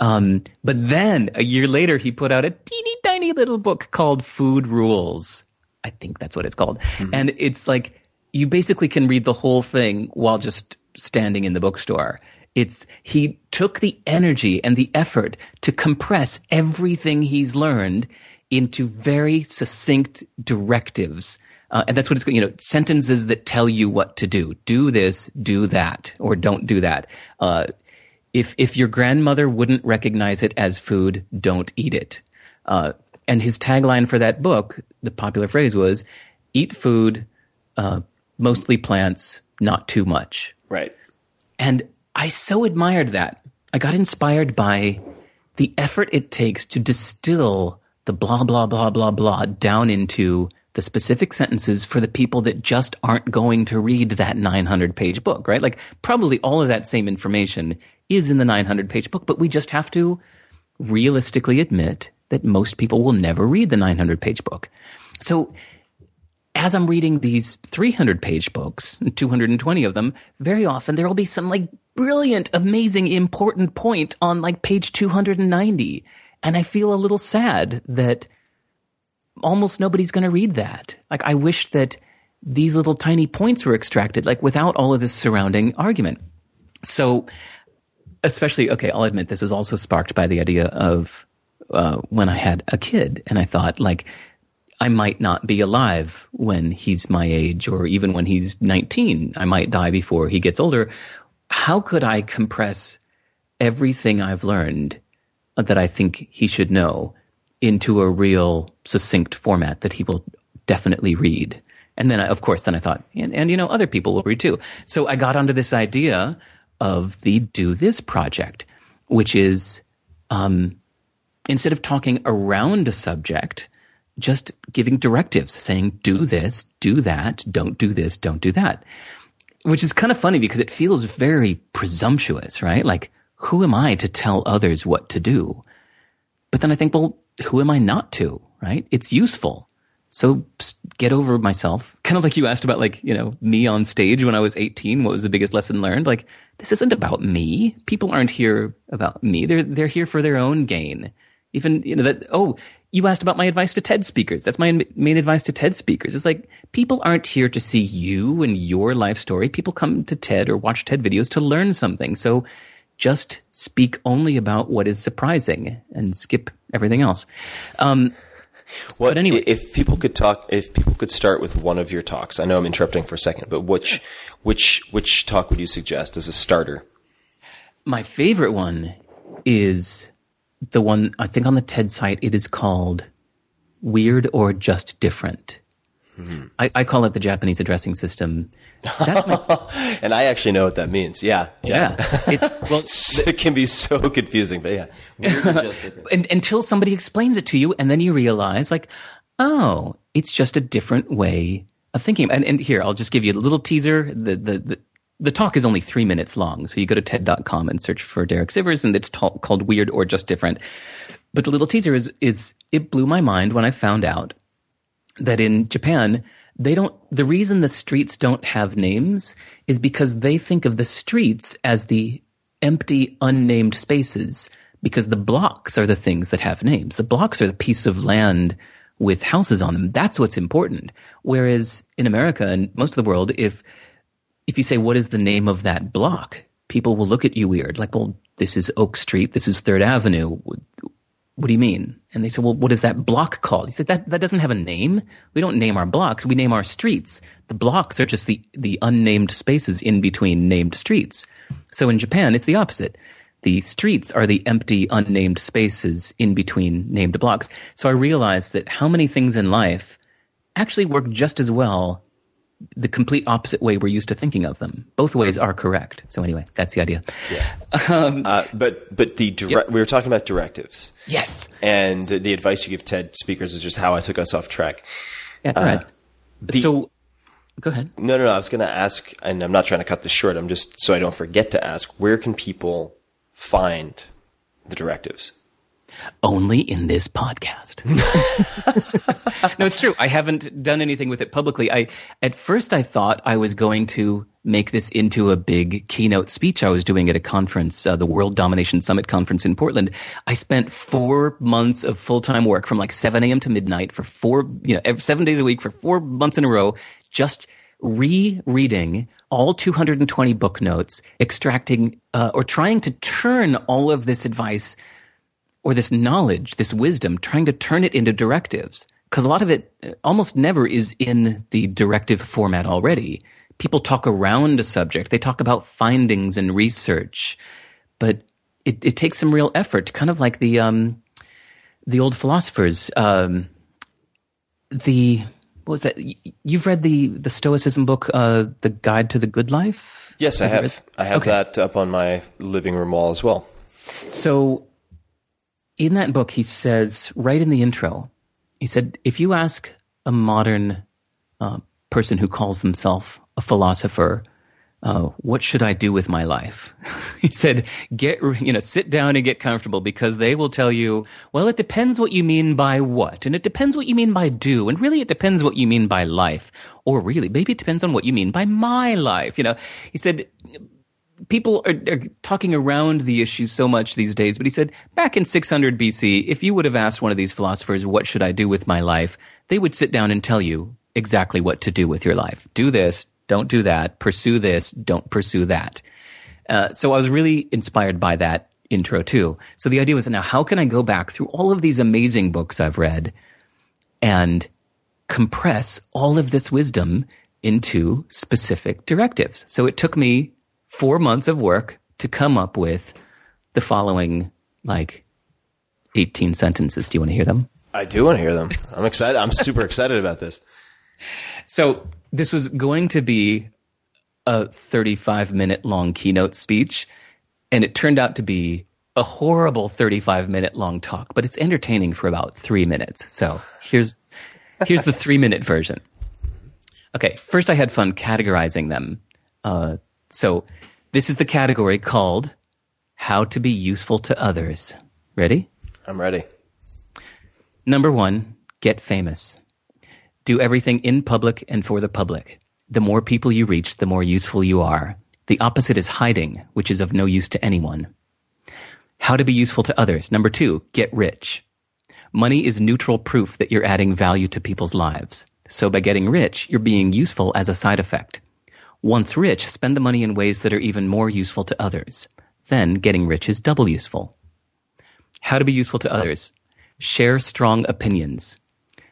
[0.00, 4.24] Um, but then a year later, he put out a teeny tiny little book called
[4.24, 5.44] Food Rules.
[5.84, 6.78] I think that's what it's called,
[7.12, 8.00] and it's like
[8.32, 12.20] you basically can read the whole thing while just standing in the bookstore.
[12.56, 18.08] It's he took the energy and the effort to compress everything he's learned
[18.50, 21.38] into very succinct directives.
[21.74, 24.54] Uh, and that's what it's, you know, sentences that tell you what to do.
[24.64, 27.08] Do this, do that, or don't do that.
[27.40, 27.66] Uh,
[28.32, 32.22] if, if your grandmother wouldn't recognize it as food, don't eat it.
[32.64, 32.92] Uh,
[33.26, 36.04] and his tagline for that book, the popular phrase was,
[36.52, 37.26] eat food,
[37.76, 38.00] uh,
[38.38, 40.54] mostly plants, not too much.
[40.68, 40.94] right.
[41.58, 41.82] And
[42.14, 43.44] I so admired that.
[43.72, 45.00] I got inspired by
[45.56, 50.82] the effort it takes to distill the blah, blah, blah, blah, blah down into the
[50.82, 55.48] specific sentences for the people that just aren't going to read that 900 page book,
[55.48, 55.62] right?
[55.62, 57.74] Like probably all of that same information
[58.08, 60.20] is in the 900 page book, but we just have to
[60.78, 64.68] realistically admit that most people will never read the 900 page book.
[65.20, 65.54] So
[66.54, 71.24] as I'm reading these 300 page books, 220 of them, very often there will be
[71.24, 76.04] some like brilliant, amazing, important point on like page 290.
[76.42, 78.26] And I feel a little sad that
[79.44, 80.96] almost nobody's going to read that.
[81.10, 81.96] Like, I wish that
[82.42, 86.18] these little tiny points were extracted, like without all of this surrounding argument.
[86.82, 87.26] So,
[88.22, 91.26] especially, okay, I'll admit this was also sparked by the idea of
[91.70, 94.04] uh, when I had a kid, and I thought, like,
[94.80, 99.34] I might not be alive when he's my age, or even when he's 19.
[99.36, 100.90] I might die before he gets older.
[101.48, 102.98] How could I compress
[103.60, 105.00] everything I've learned
[105.56, 107.14] that I think he should know
[107.66, 110.24] into a real succinct format that he will
[110.66, 111.60] definitely read?
[111.96, 114.22] And then, I, of course, then I thought, and, and you know, other people will
[114.22, 114.58] read too.
[114.84, 116.38] So I got onto this idea
[116.80, 118.66] of the Do This project,
[119.06, 119.82] which is
[120.30, 120.80] um,
[121.48, 123.68] instead of talking around a subject,
[124.18, 128.84] just giving directives, saying, do this, do that, don't do this, don't do that.
[129.64, 132.84] Which is kind of funny because it feels very presumptuous, right?
[132.84, 135.64] Like, who am I to tell others what to do?
[136.50, 138.86] But then I think, well, who am I not to, right?
[138.90, 139.68] It's useful.
[140.10, 140.46] So
[140.98, 141.96] get over myself.
[142.04, 144.56] Kind of like you asked about like, you know, me on stage when I was
[144.56, 146.06] 18, what was the biggest lesson learned?
[146.06, 146.26] Like,
[146.58, 147.76] this isn't about me.
[147.86, 149.44] People aren't here about me.
[149.46, 151.12] They're, they're here for their own gain.
[151.52, 152.56] Even, you know, that, oh,
[152.92, 154.44] you asked about my advice to TED speakers.
[154.44, 156.14] That's my main advice to TED speakers.
[156.14, 159.48] It's like, people aren't here to see you and your life story.
[159.48, 162.14] People come to TED or watch TED videos to learn something.
[162.14, 162.44] So
[162.98, 167.24] just speak only about what is surprising and skip everything else.
[167.78, 168.14] Um,
[168.96, 172.02] What, But anyway- if people could talk, if people could start with one of your
[172.02, 174.00] talks, I know I'm interrupting for a second, but which,
[174.42, 176.84] which, which talk would you suggest as a starter?
[177.84, 178.94] My favorite one
[179.44, 180.10] is
[180.70, 182.18] the one I think on the TED site.
[182.22, 183.04] It is called
[183.82, 185.60] "Weird or Just Different."
[186.18, 186.46] Mm-hmm.
[186.58, 188.50] I, I call it the Japanese addressing system.
[189.00, 191.22] That's my And I actually know what that means.
[191.22, 191.48] Yeah.
[191.62, 191.96] yeah.
[192.28, 192.82] It's well,
[193.26, 194.86] it can be so confusing, but yeah.
[195.18, 195.74] And
[196.12, 198.88] and, until somebody explains it to you, and then you realize, like,
[199.38, 202.30] oh, it's just a different way of thinking.
[202.30, 204.12] And, and here, I'll just give you a little teaser.
[204.14, 204.78] The, the, the,
[205.18, 206.68] the talk is only three minutes long.
[206.68, 210.04] So you go to TED.com and search for Derek Sivers, and it's called Weird or
[210.04, 210.58] Just Different.
[211.32, 214.34] But the little teaser is, is it blew my mind when I found out
[215.18, 216.24] that in Japan,
[216.58, 219.34] they don't, the reason the streets don't have names
[219.66, 222.22] is because they think of the streets as the
[222.62, 224.50] empty, unnamed spaces
[224.82, 226.96] because the blocks are the things that have names.
[226.96, 228.56] The blocks are the piece of land
[228.98, 229.90] with houses on them.
[229.92, 230.92] That's what's important.
[231.22, 233.62] Whereas in America and most of the world, if
[234.46, 237.48] if you say what is the name of that block, people will look at you
[237.48, 240.38] weird, like, well, this is Oak Street, this is Third Avenue.
[241.36, 242.00] What do you mean?
[242.12, 243.66] And they said, well, what is that block called?
[243.66, 245.02] He said, that, that doesn't have a name.
[245.34, 246.24] We don't name our blocks.
[246.24, 247.20] We name our streets.
[247.48, 251.26] The blocks are just the, the unnamed spaces in between named streets.
[251.72, 252.96] So in Japan, it's the opposite.
[253.42, 257.48] The streets are the empty, unnamed spaces in between named blocks.
[257.74, 259.98] So I realized that how many things in life
[260.54, 262.03] actually work just as well
[262.76, 264.84] the complete opposite way we're used to thinking of them.
[264.96, 266.04] Both ways are correct.
[266.08, 267.02] So anyway, that's the idea.
[267.88, 269.70] Um, uh, but but the dire- Yep.
[269.70, 271.48] we were talking about directives, Yes.
[271.60, 274.48] and the, the advice you give TED speakers is just how I took us off
[274.48, 274.84] track.
[275.44, 275.86] Yeah, that's right.
[276.40, 276.90] the- so
[277.60, 277.90] go ahead.
[277.98, 278.30] No, no, no.
[278.32, 280.36] I was going to ask, and I'm not trying to cut this short.
[280.36, 281.92] I'm just so I don't forget to ask.
[281.98, 282.94] Where can people
[283.32, 284.02] find
[284.66, 285.32] the directives?
[286.22, 287.84] Only in this podcast.
[289.58, 289.94] no, it's true.
[289.98, 291.70] I haven't done anything with it publicly.
[291.70, 291.88] I
[292.22, 296.62] at first I thought I was going to make this into a big keynote speech
[296.62, 299.90] I was doing at a conference, uh, the World Domination Summit conference in Portland.
[300.26, 303.40] I spent four months of full time work from like 7 a.m.
[303.40, 306.48] to midnight for four, you know, seven days a week for four months in a
[306.48, 306.74] row,
[307.10, 307.46] just
[307.80, 314.76] rereading all 220 book notes, extracting uh, or trying to turn all of this advice
[315.64, 318.86] or this knowledge, this wisdom, trying to turn it into directives.
[319.10, 323.20] Because a lot of it uh, almost never is in the directive format already.
[323.58, 327.38] People talk around a subject, they talk about findings and research,
[327.98, 328.22] but
[328.64, 331.00] it, it takes some real effort, kind of like the um,
[331.86, 332.90] the old philosophers.
[332.96, 333.48] Um,
[334.70, 335.22] the
[335.64, 335.96] what was that?
[336.44, 340.14] You've read the the Stoicism book, uh, The Guide to the Good Life.
[340.18, 340.82] Yes, I you read- have.
[340.98, 341.30] I have Okay.
[341.30, 343.46] that up on my living room wall as well.
[344.06, 344.66] So,
[345.78, 348.10] in that book, he says, right in the intro,
[348.60, 349.72] he said, if you ask
[350.06, 350.82] a modern
[351.40, 351.58] uh,
[351.90, 354.22] person who calls themselves a philosopher,
[354.84, 356.74] uh, what should I do with my life?
[357.20, 361.06] he said, get, you know, sit down and get comfortable because they will tell you,
[361.32, 363.26] well, it depends what you mean by what.
[363.26, 364.68] And it depends what you mean by do.
[364.68, 366.52] And really, it depends what you mean by life.
[366.84, 369.38] Or really, maybe it depends on what you mean by my life.
[369.38, 369.56] You know,
[369.90, 370.28] he said,
[371.28, 375.16] people are, are talking around the issue so much these days, but he said back
[375.16, 378.32] in 600 BC, if you would have asked one of these philosophers, what should I
[378.32, 379.16] do with my life?
[379.48, 382.48] They would sit down and tell you exactly what to do with your life.
[382.54, 385.82] Do this, don't do that, pursue this, don't pursue that.
[386.48, 389.38] Uh, so I was really inspired by that intro too.
[389.56, 392.32] So the idea was now how can I go back through all of these amazing
[392.32, 393.12] books I've read
[394.02, 394.46] and
[395.08, 397.06] compress all of this wisdom
[397.42, 399.44] into specific directives.
[399.48, 400.32] So it took me
[400.78, 402.92] four months of work to come up with
[403.52, 404.32] the following
[404.64, 405.04] like
[405.94, 406.88] 18 sentences.
[406.88, 407.48] Do you want to hear them?
[407.72, 408.50] I do want to hear them.
[408.76, 409.18] I'm excited.
[409.18, 410.40] I'm super excited about this.
[411.46, 413.48] So this was going to be
[414.26, 416.88] a 35 minute long keynote speech,
[417.52, 421.92] and it turned out to be a horrible 35 minute long talk, but it's entertaining
[421.92, 423.12] for about three minutes.
[423.12, 423.96] So here's,
[424.66, 425.78] here's the three minute version.
[426.96, 427.16] Okay.
[427.16, 429.00] First, I had fun categorizing them.
[429.42, 429.76] Uh,
[430.10, 430.44] so
[430.94, 432.32] this is the category called
[432.94, 434.76] how to be useful to others.
[435.16, 435.50] Ready?
[435.88, 436.22] I'm ready.
[437.66, 439.40] Number one, get famous.
[440.24, 442.38] Do everything in public and for the public.
[442.68, 444.96] The more people you reach, the more useful you are.
[445.26, 447.92] The opposite is hiding, which is of no use to anyone.
[449.00, 450.12] How to be useful to others.
[450.12, 451.44] Number two, get rich.
[452.12, 455.26] Money is neutral proof that you're adding value to people's lives.
[455.48, 458.20] So by getting rich, you're being useful as a side effect.
[458.84, 462.06] Once rich, spend the money in ways that are even more useful to others.
[462.48, 464.14] Then getting rich is double useful.
[465.22, 466.34] How to be useful to others.
[466.78, 468.36] Share strong opinions.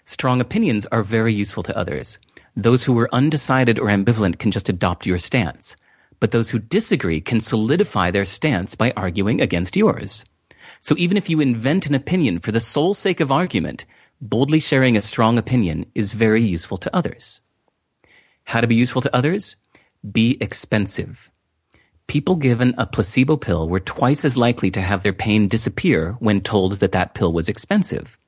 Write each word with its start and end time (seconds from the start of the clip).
Strong 0.06 0.40
opinions 0.40 0.86
are 0.86 1.02
very 1.02 1.34
useful 1.34 1.62
to 1.64 1.76
others. 1.76 2.18
Those 2.56 2.84
who 2.84 2.98
are 2.98 3.14
undecided 3.14 3.78
or 3.78 3.88
ambivalent 3.88 4.38
can 4.38 4.50
just 4.50 4.70
adopt 4.70 5.04
your 5.04 5.18
stance. 5.18 5.76
But 6.20 6.30
those 6.30 6.48
who 6.48 6.58
disagree 6.58 7.20
can 7.20 7.42
solidify 7.42 8.10
their 8.10 8.24
stance 8.24 8.74
by 8.74 8.94
arguing 8.96 9.42
against 9.42 9.76
yours. 9.76 10.24
So 10.80 10.94
even 10.96 11.18
if 11.18 11.28
you 11.28 11.38
invent 11.38 11.86
an 11.86 11.94
opinion 11.94 12.38
for 12.38 12.50
the 12.50 12.60
sole 12.60 12.94
sake 12.94 13.20
of 13.20 13.30
argument, 13.30 13.84
boldly 14.22 14.60
sharing 14.60 14.96
a 14.96 15.02
strong 15.02 15.36
opinion 15.36 15.84
is 15.94 16.14
very 16.14 16.42
useful 16.42 16.78
to 16.78 16.96
others. 16.96 17.42
How 18.44 18.62
to 18.62 18.66
be 18.66 18.74
useful 18.74 19.02
to 19.02 19.14
others? 19.14 19.56
Be 20.10 20.36
expensive. 20.40 21.30
People 22.08 22.34
given 22.34 22.74
a 22.76 22.86
placebo 22.86 23.36
pill 23.36 23.68
were 23.68 23.78
twice 23.78 24.24
as 24.24 24.36
likely 24.36 24.70
to 24.72 24.80
have 24.80 25.02
their 25.02 25.12
pain 25.12 25.46
disappear 25.46 26.16
when 26.18 26.40
told 26.40 26.72
that 26.80 26.92
that 26.92 27.14
pill 27.14 27.32
was 27.32 27.48
expensive. 27.48 28.18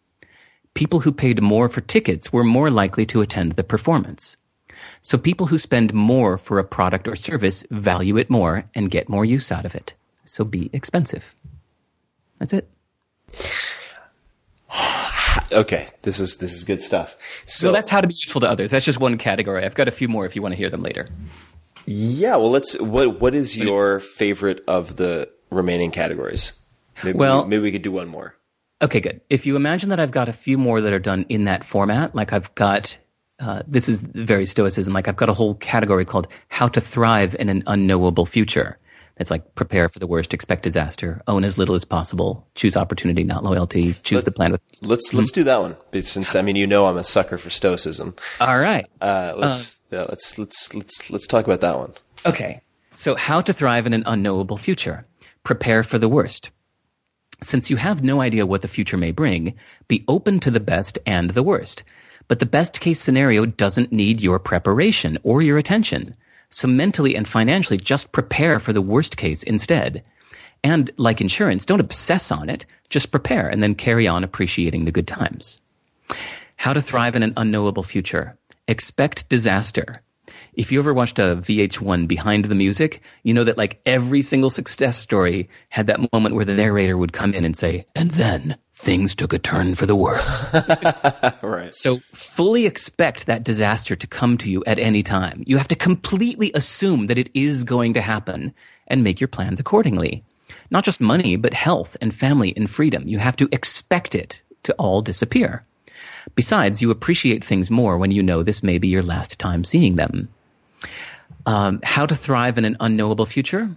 People 0.74 1.01
who 1.01 1.12
paid 1.12 1.42
more 1.42 1.68
for 1.68 1.80
tickets 1.80 2.32
were 2.32 2.44
more 2.44 2.70
likely 2.70 3.05
to 3.06 3.20
attend 3.20 3.52
the 3.52 3.64
performance. 3.64 4.36
So 5.02 5.18
people 5.18 5.48
who 5.48 5.59
spend 5.59 5.92
more 5.92 6.38
for 6.38 6.59
a 6.59 6.64
product 6.64 7.09
or 7.09 7.16
service 7.16 7.64
value 7.70 8.16
it 8.16 8.30
more 8.30 8.64
and 8.74 8.90
get 8.90 9.09
more 9.09 9.24
use 9.24 9.51
out 9.51 9.64
of 9.64 9.74
it. 9.74 9.94
So 10.24 10.44
be 10.44 10.70
expensive. 10.72 11.34
That's 12.38 12.52
it. 12.52 12.68
Okay, 15.52 15.86
this 16.02 16.18
is 16.18 16.38
this 16.38 16.56
is 16.56 16.64
good 16.64 16.82
stuff. 16.82 17.16
So 17.46 17.66
So 17.66 17.72
that's 17.72 17.90
how 17.90 18.01
to 18.01 18.09
be 18.09 18.14
useful 18.14 18.40
to 18.40 18.48
others. 18.48 18.70
That's 18.70 18.84
just 18.84 18.98
one 18.98 19.18
category. 19.18 19.64
I've 19.64 19.74
got 19.74 19.86
a 19.86 19.92
few 19.92 20.09
more 20.09 20.26
if 20.26 20.34
you 20.34 20.42
want 20.42 20.52
to 20.52 20.56
hear 20.56 20.70
them 20.70 20.80
later. 20.80 21.06
Yeah, 21.86 22.36
well, 22.36 22.51
let's. 22.51 22.78
What 22.81 23.20
what 23.20 23.35
is 23.35 23.56
your 23.56 24.01
favorite 24.01 24.62
of 24.66 24.97
the 24.97 25.28
remaining 25.51 25.90
categories? 25.90 26.52
Maybe 27.02 27.19
Well- 27.19 27.44
maybe 27.47 27.62
we 27.62 27.73
could 27.73 27.82
do 27.82 27.93
one 27.93 28.09
more. 28.09 28.35
Okay, 28.82 29.01
good. 29.01 29.20
If 29.31 29.47
you 29.47 29.56
imagine 29.56 29.89
that 29.90 30.01
I've 30.01 30.11
got 30.11 30.28
a 30.28 30.32
few 30.32 30.59
more 30.59 30.81
that 30.81 30.93
are 30.93 30.98
done 30.98 31.24
in 31.28 31.44
that 31.44 31.65
format, 31.65 32.15
like 32.15 32.32
I've 32.32 32.55
got, 32.55 32.98
uh, 33.40 33.62
this 33.66 33.89
is 33.89 34.01
very 34.01 34.44
stoicism, 34.47 34.93
like 34.93 35.09
I've 35.09 35.16
got 35.16 35.28
a 35.28 35.32
whole 35.32 35.55
category 35.55 36.05
called 36.05 36.28
how 36.48 36.69
to 36.69 36.81
thrive 36.81 37.35
in 37.39 37.48
an 37.48 37.62
unknowable 37.66 38.27
future. 38.27 38.77
It's 39.16 39.31
like 39.31 39.55
prepare 39.55 39.89
for 39.89 40.01
the 40.01 40.09
worst, 40.09 40.35
expect 40.35 40.65
disaster, 40.65 41.23
own 41.28 41.45
as 41.45 41.57
little 41.57 41.77
as 41.77 41.85
possible, 41.85 42.47
choose 42.57 42.77
opportunity, 42.77 43.23
not 43.23 43.45
loyalty, 43.45 43.95
choose 44.03 44.24
the 44.24 44.32
plan 44.32 44.51
with. 44.51 44.61
Let's 44.82 45.15
let's 45.15 45.31
do 45.31 45.45
that 45.45 45.61
one. 45.61 45.77
Since 46.03 46.35
I 46.35 46.43
mean, 46.43 46.57
you 46.57 46.66
know, 46.66 46.86
I'm 46.86 46.97
a 46.97 47.05
sucker 47.05 47.39
for 47.39 47.51
stoicism. 47.51 48.16
All 48.41 48.59
right. 48.59 48.86
Uh, 49.01 49.35
let's 49.36 49.81
yeah, 49.93 50.07
let's 50.09 50.36
let's 50.36 50.74
let's 50.74 51.11
let's 51.11 51.27
talk 51.28 51.45
about 51.45 51.61
that 51.61 51.78
one. 51.78 51.93
Okay. 52.27 52.61
So, 52.97 53.15
how 53.16 53.41
to 53.41 53.53
thrive 53.53 53.86
in 53.86 53.93
an 53.93 54.05
unknowable 54.07 54.57
future. 54.57 55.05
Prepare 55.43 55.82
for 55.82 55.99
the 55.99 56.09
worst. 56.09 56.51
Since 57.41 57.69
you 57.69 57.77
have 57.77 58.03
no 58.03 58.20
idea 58.20 58.47
what 58.47 58.62
the 58.62 58.69
future 58.69 58.97
may 58.97 59.11
bring, 59.11 59.55
be 59.89 60.05
open 60.09 60.41
to 60.41 60.51
the 60.51 60.61
best 60.61 60.99
and 61.05 61.31
the 61.31 61.43
worst. 61.43 61.82
But 62.27 62.39
the 62.39 62.47
best 62.47 62.81
case 62.81 63.01
scenario 63.01 63.45
doesn't 63.47 63.93
need 63.93 64.23
your 64.23 64.39
preparation 64.39 65.19
or 65.23 65.43
your 65.43 65.59
attention. 65.59 66.15
So 66.51 66.69
mentally 66.69 67.16
and 67.16 67.27
financially, 67.27 67.77
just 67.77 68.12
prepare 68.12 68.59
for 68.59 68.73
the 68.73 68.83
worst 68.83 69.16
case 69.16 69.43
instead. 69.43 70.05
And 70.62 70.91
like 70.97 71.21
insurance, 71.21 71.66
don't 71.66 71.81
obsess 71.81 72.31
on 72.31 72.49
it. 72.49 72.65
Just 72.89 73.11
prepare 73.11 73.49
and 73.49 73.62
then 73.62 73.75
carry 73.75 74.07
on 74.07 74.23
appreciating 74.23 74.85
the 74.85 74.93
good 74.93 75.09
times. 75.09 75.61
How 76.57 76.73
to 76.73 76.81
thrive 76.81 77.16
in 77.16 77.23
an 77.23 77.35
unknowable 77.37 77.83
future. 77.83 78.39
Expect 78.69 79.29
disaster. 79.29 80.03
If 80.56 80.70
you 80.70 80.78
ever 80.78 80.94
watched 80.94 81.18
uh, 81.18 81.22
a 81.22 81.36
VH1 81.36 82.06
Behind 82.06 82.44
the 82.44 82.55
Music, 82.55 83.02
you 83.24 83.35
know 83.35 83.43
that 83.43 83.59
like 83.59 83.81
every 83.85 84.22
single 84.22 84.51
success 84.51 84.97
story 84.97 85.48
had 85.70 85.89
that 85.89 86.12
moment 86.12 86.36
where 86.36 86.44
the 86.44 86.55
narrator 86.55 86.97
would 86.97 87.12
come 87.12 87.35
in 87.35 87.44
and 87.44 87.56
say, 87.56 87.86
and 87.97 88.12
then 88.12 88.56
things 88.72 89.16
took 89.16 89.32
a 89.32 89.39
turn 89.39 89.74
for 89.74 89.86
the 89.86 89.97
worse. 89.97 90.44
right. 91.43 91.74
So 91.74 91.98
fully 92.12 92.66
expect 92.66 93.26
that 93.26 93.43
disaster 93.43 93.97
to 93.97 94.06
come 94.06 94.39
to 94.39 94.51
you 94.51 94.62
at 94.64 94.78
any 94.78 95.02
time. 95.02 95.43
You 95.44 95.56
have 95.56 95.68
to 95.68 95.76
completely 95.76 96.52
assume 96.55 97.09
that 97.09 97.18
it 97.18 97.31
is 97.35 97.64
going 97.64 97.93
to 97.94 98.01
happen 98.01 98.55
and 98.86 99.02
make 99.02 99.20
your 99.20 99.28
plans 99.28 99.59
accordingly. 99.59 100.22
Not 100.70 100.85
just 100.85 101.01
money, 101.01 101.35
but 101.36 101.55
health 101.55 101.97
and 102.01 102.14
family 102.14 102.55
and 102.56 102.70
freedom. 102.70 103.09
You 103.09 103.18
have 103.18 103.36
to 103.36 103.48
expect 103.51 104.14
it 104.14 104.43
to 104.62 104.72
all 104.74 105.02
disappear. 105.02 105.64
Besides, 106.36 106.81
you 106.81 106.90
appreciate 106.90 107.44
things 107.44 107.70
more 107.70 107.98
when 107.98 108.12
you 108.12 108.22
know 108.22 108.43
this 108.43 108.62
may 108.62 108.78
be 108.78 108.89
your 108.89 109.02
last 109.02 109.39
time 109.39 109.64
seeing 109.64 109.97
them. 109.97 110.28
Um, 111.47 111.81
how 111.82 112.06
to 112.06 112.15
thrive 112.15 112.59
in 112.59 112.65
an 112.65 112.77
unknowable 112.81 113.27
future? 113.27 113.77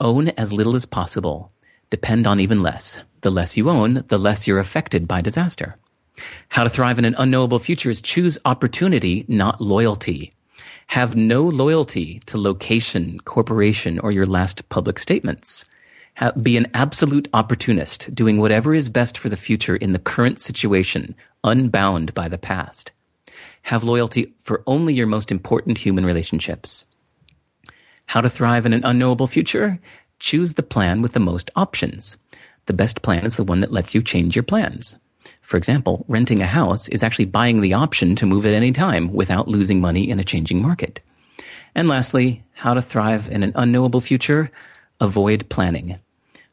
Own 0.00 0.28
as 0.28 0.52
little 0.52 0.76
as 0.76 0.86
possible. 0.86 1.52
Depend 1.90 2.26
on 2.26 2.40
even 2.40 2.62
less. 2.62 3.02
The 3.22 3.30
less 3.30 3.56
you 3.56 3.68
own, 3.68 4.04
the 4.08 4.18
less 4.18 4.46
you're 4.46 4.60
affected 4.60 5.08
by 5.08 5.20
disaster. 5.20 5.76
How 6.50 6.64
to 6.64 6.70
thrive 6.70 6.98
in 6.98 7.04
an 7.04 7.16
unknowable 7.18 7.58
future 7.58 7.90
is 7.90 8.00
choose 8.00 8.38
opportunity, 8.44 9.24
not 9.28 9.60
loyalty. 9.60 10.32
Have 10.88 11.16
no 11.16 11.42
loyalty 11.42 12.20
to 12.26 12.38
location, 12.38 13.20
corporation, 13.20 13.98
or 13.98 14.12
your 14.12 14.26
last 14.26 14.68
public 14.68 14.98
statements. 14.98 15.64
be 16.42 16.56
an 16.56 16.66
absolute 16.74 17.28
opportunist, 17.32 18.14
doing 18.14 18.38
whatever 18.38 18.74
is 18.74 18.88
best 18.88 19.16
for 19.16 19.28
the 19.28 19.36
future 19.36 19.76
in 19.76 19.92
the 19.92 19.98
current 19.98 20.38
situation, 20.40 21.14
unbound 21.44 22.12
by 22.12 22.28
the 22.28 22.38
past. 22.38 22.92
Have 23.62 23.84
loyalty 23.84 24.34
for 24.40 24.62
only 24.66 24.94
your 24.94 25.06
most 25.06 25.30
important 25.30 25.78
human 25.78 26.04
relationships. 26.06 26.86
How 28.06 28.20
to 28.20 28.28
thrive 28.28 28.66
in 28.66 28.72
an 28.72 28.84
unknowable 28.84 29.26
future? 29.26 29.78
Choose 30.18 30.54
the 30.54 30.62
plan 30.62 31.02
with 31.02 31.12
the 31.12 31.20
most 31.20 31.50
options. 31.54 32.18
The 32.66 32.72
best 32.72 33.02
plan 33.02 33.24
is 33.24 33.36
the 33.36 33.44
one 33.44 33.60
that 33.60 33.72
lets 33.72 33.94
you 33.94 34.02
change 34.02 34.34
your 34.34 34.42
plans. 34.42 34.96
For 35.42 35.56
example, 35.56 36.04
renting 36.08 36.40
a 36.40 36.46
house 36.46 36.88
is 36.88 37.02
actually 37.02 37.24
buying 37.26 37.60
the 37.60 37.74
option 37.74 38.16
to 38.16 38.26
move 38.26 38.46
at 38.46 38.54
any 38.54 38.72
time 38.72 39.12
without 39.12 39.48
losing 39.48 39.80
money 39.80 40.08
in 40.08 40.20
a 40.20 40.24
changing 40.24 40.62
market. 40.62 41.00
And 41.74 41.88
lastly, 41.88 42.42
how 42.52 42.74
to 42.74 42.82
thrive 42.82 43.30
in 43.30 43.42
an 43.42 43.52
unknowable 43.54 44.00
future? 44.00 44.50
Avoid 45.00 45.48
planning. 45.48 45.98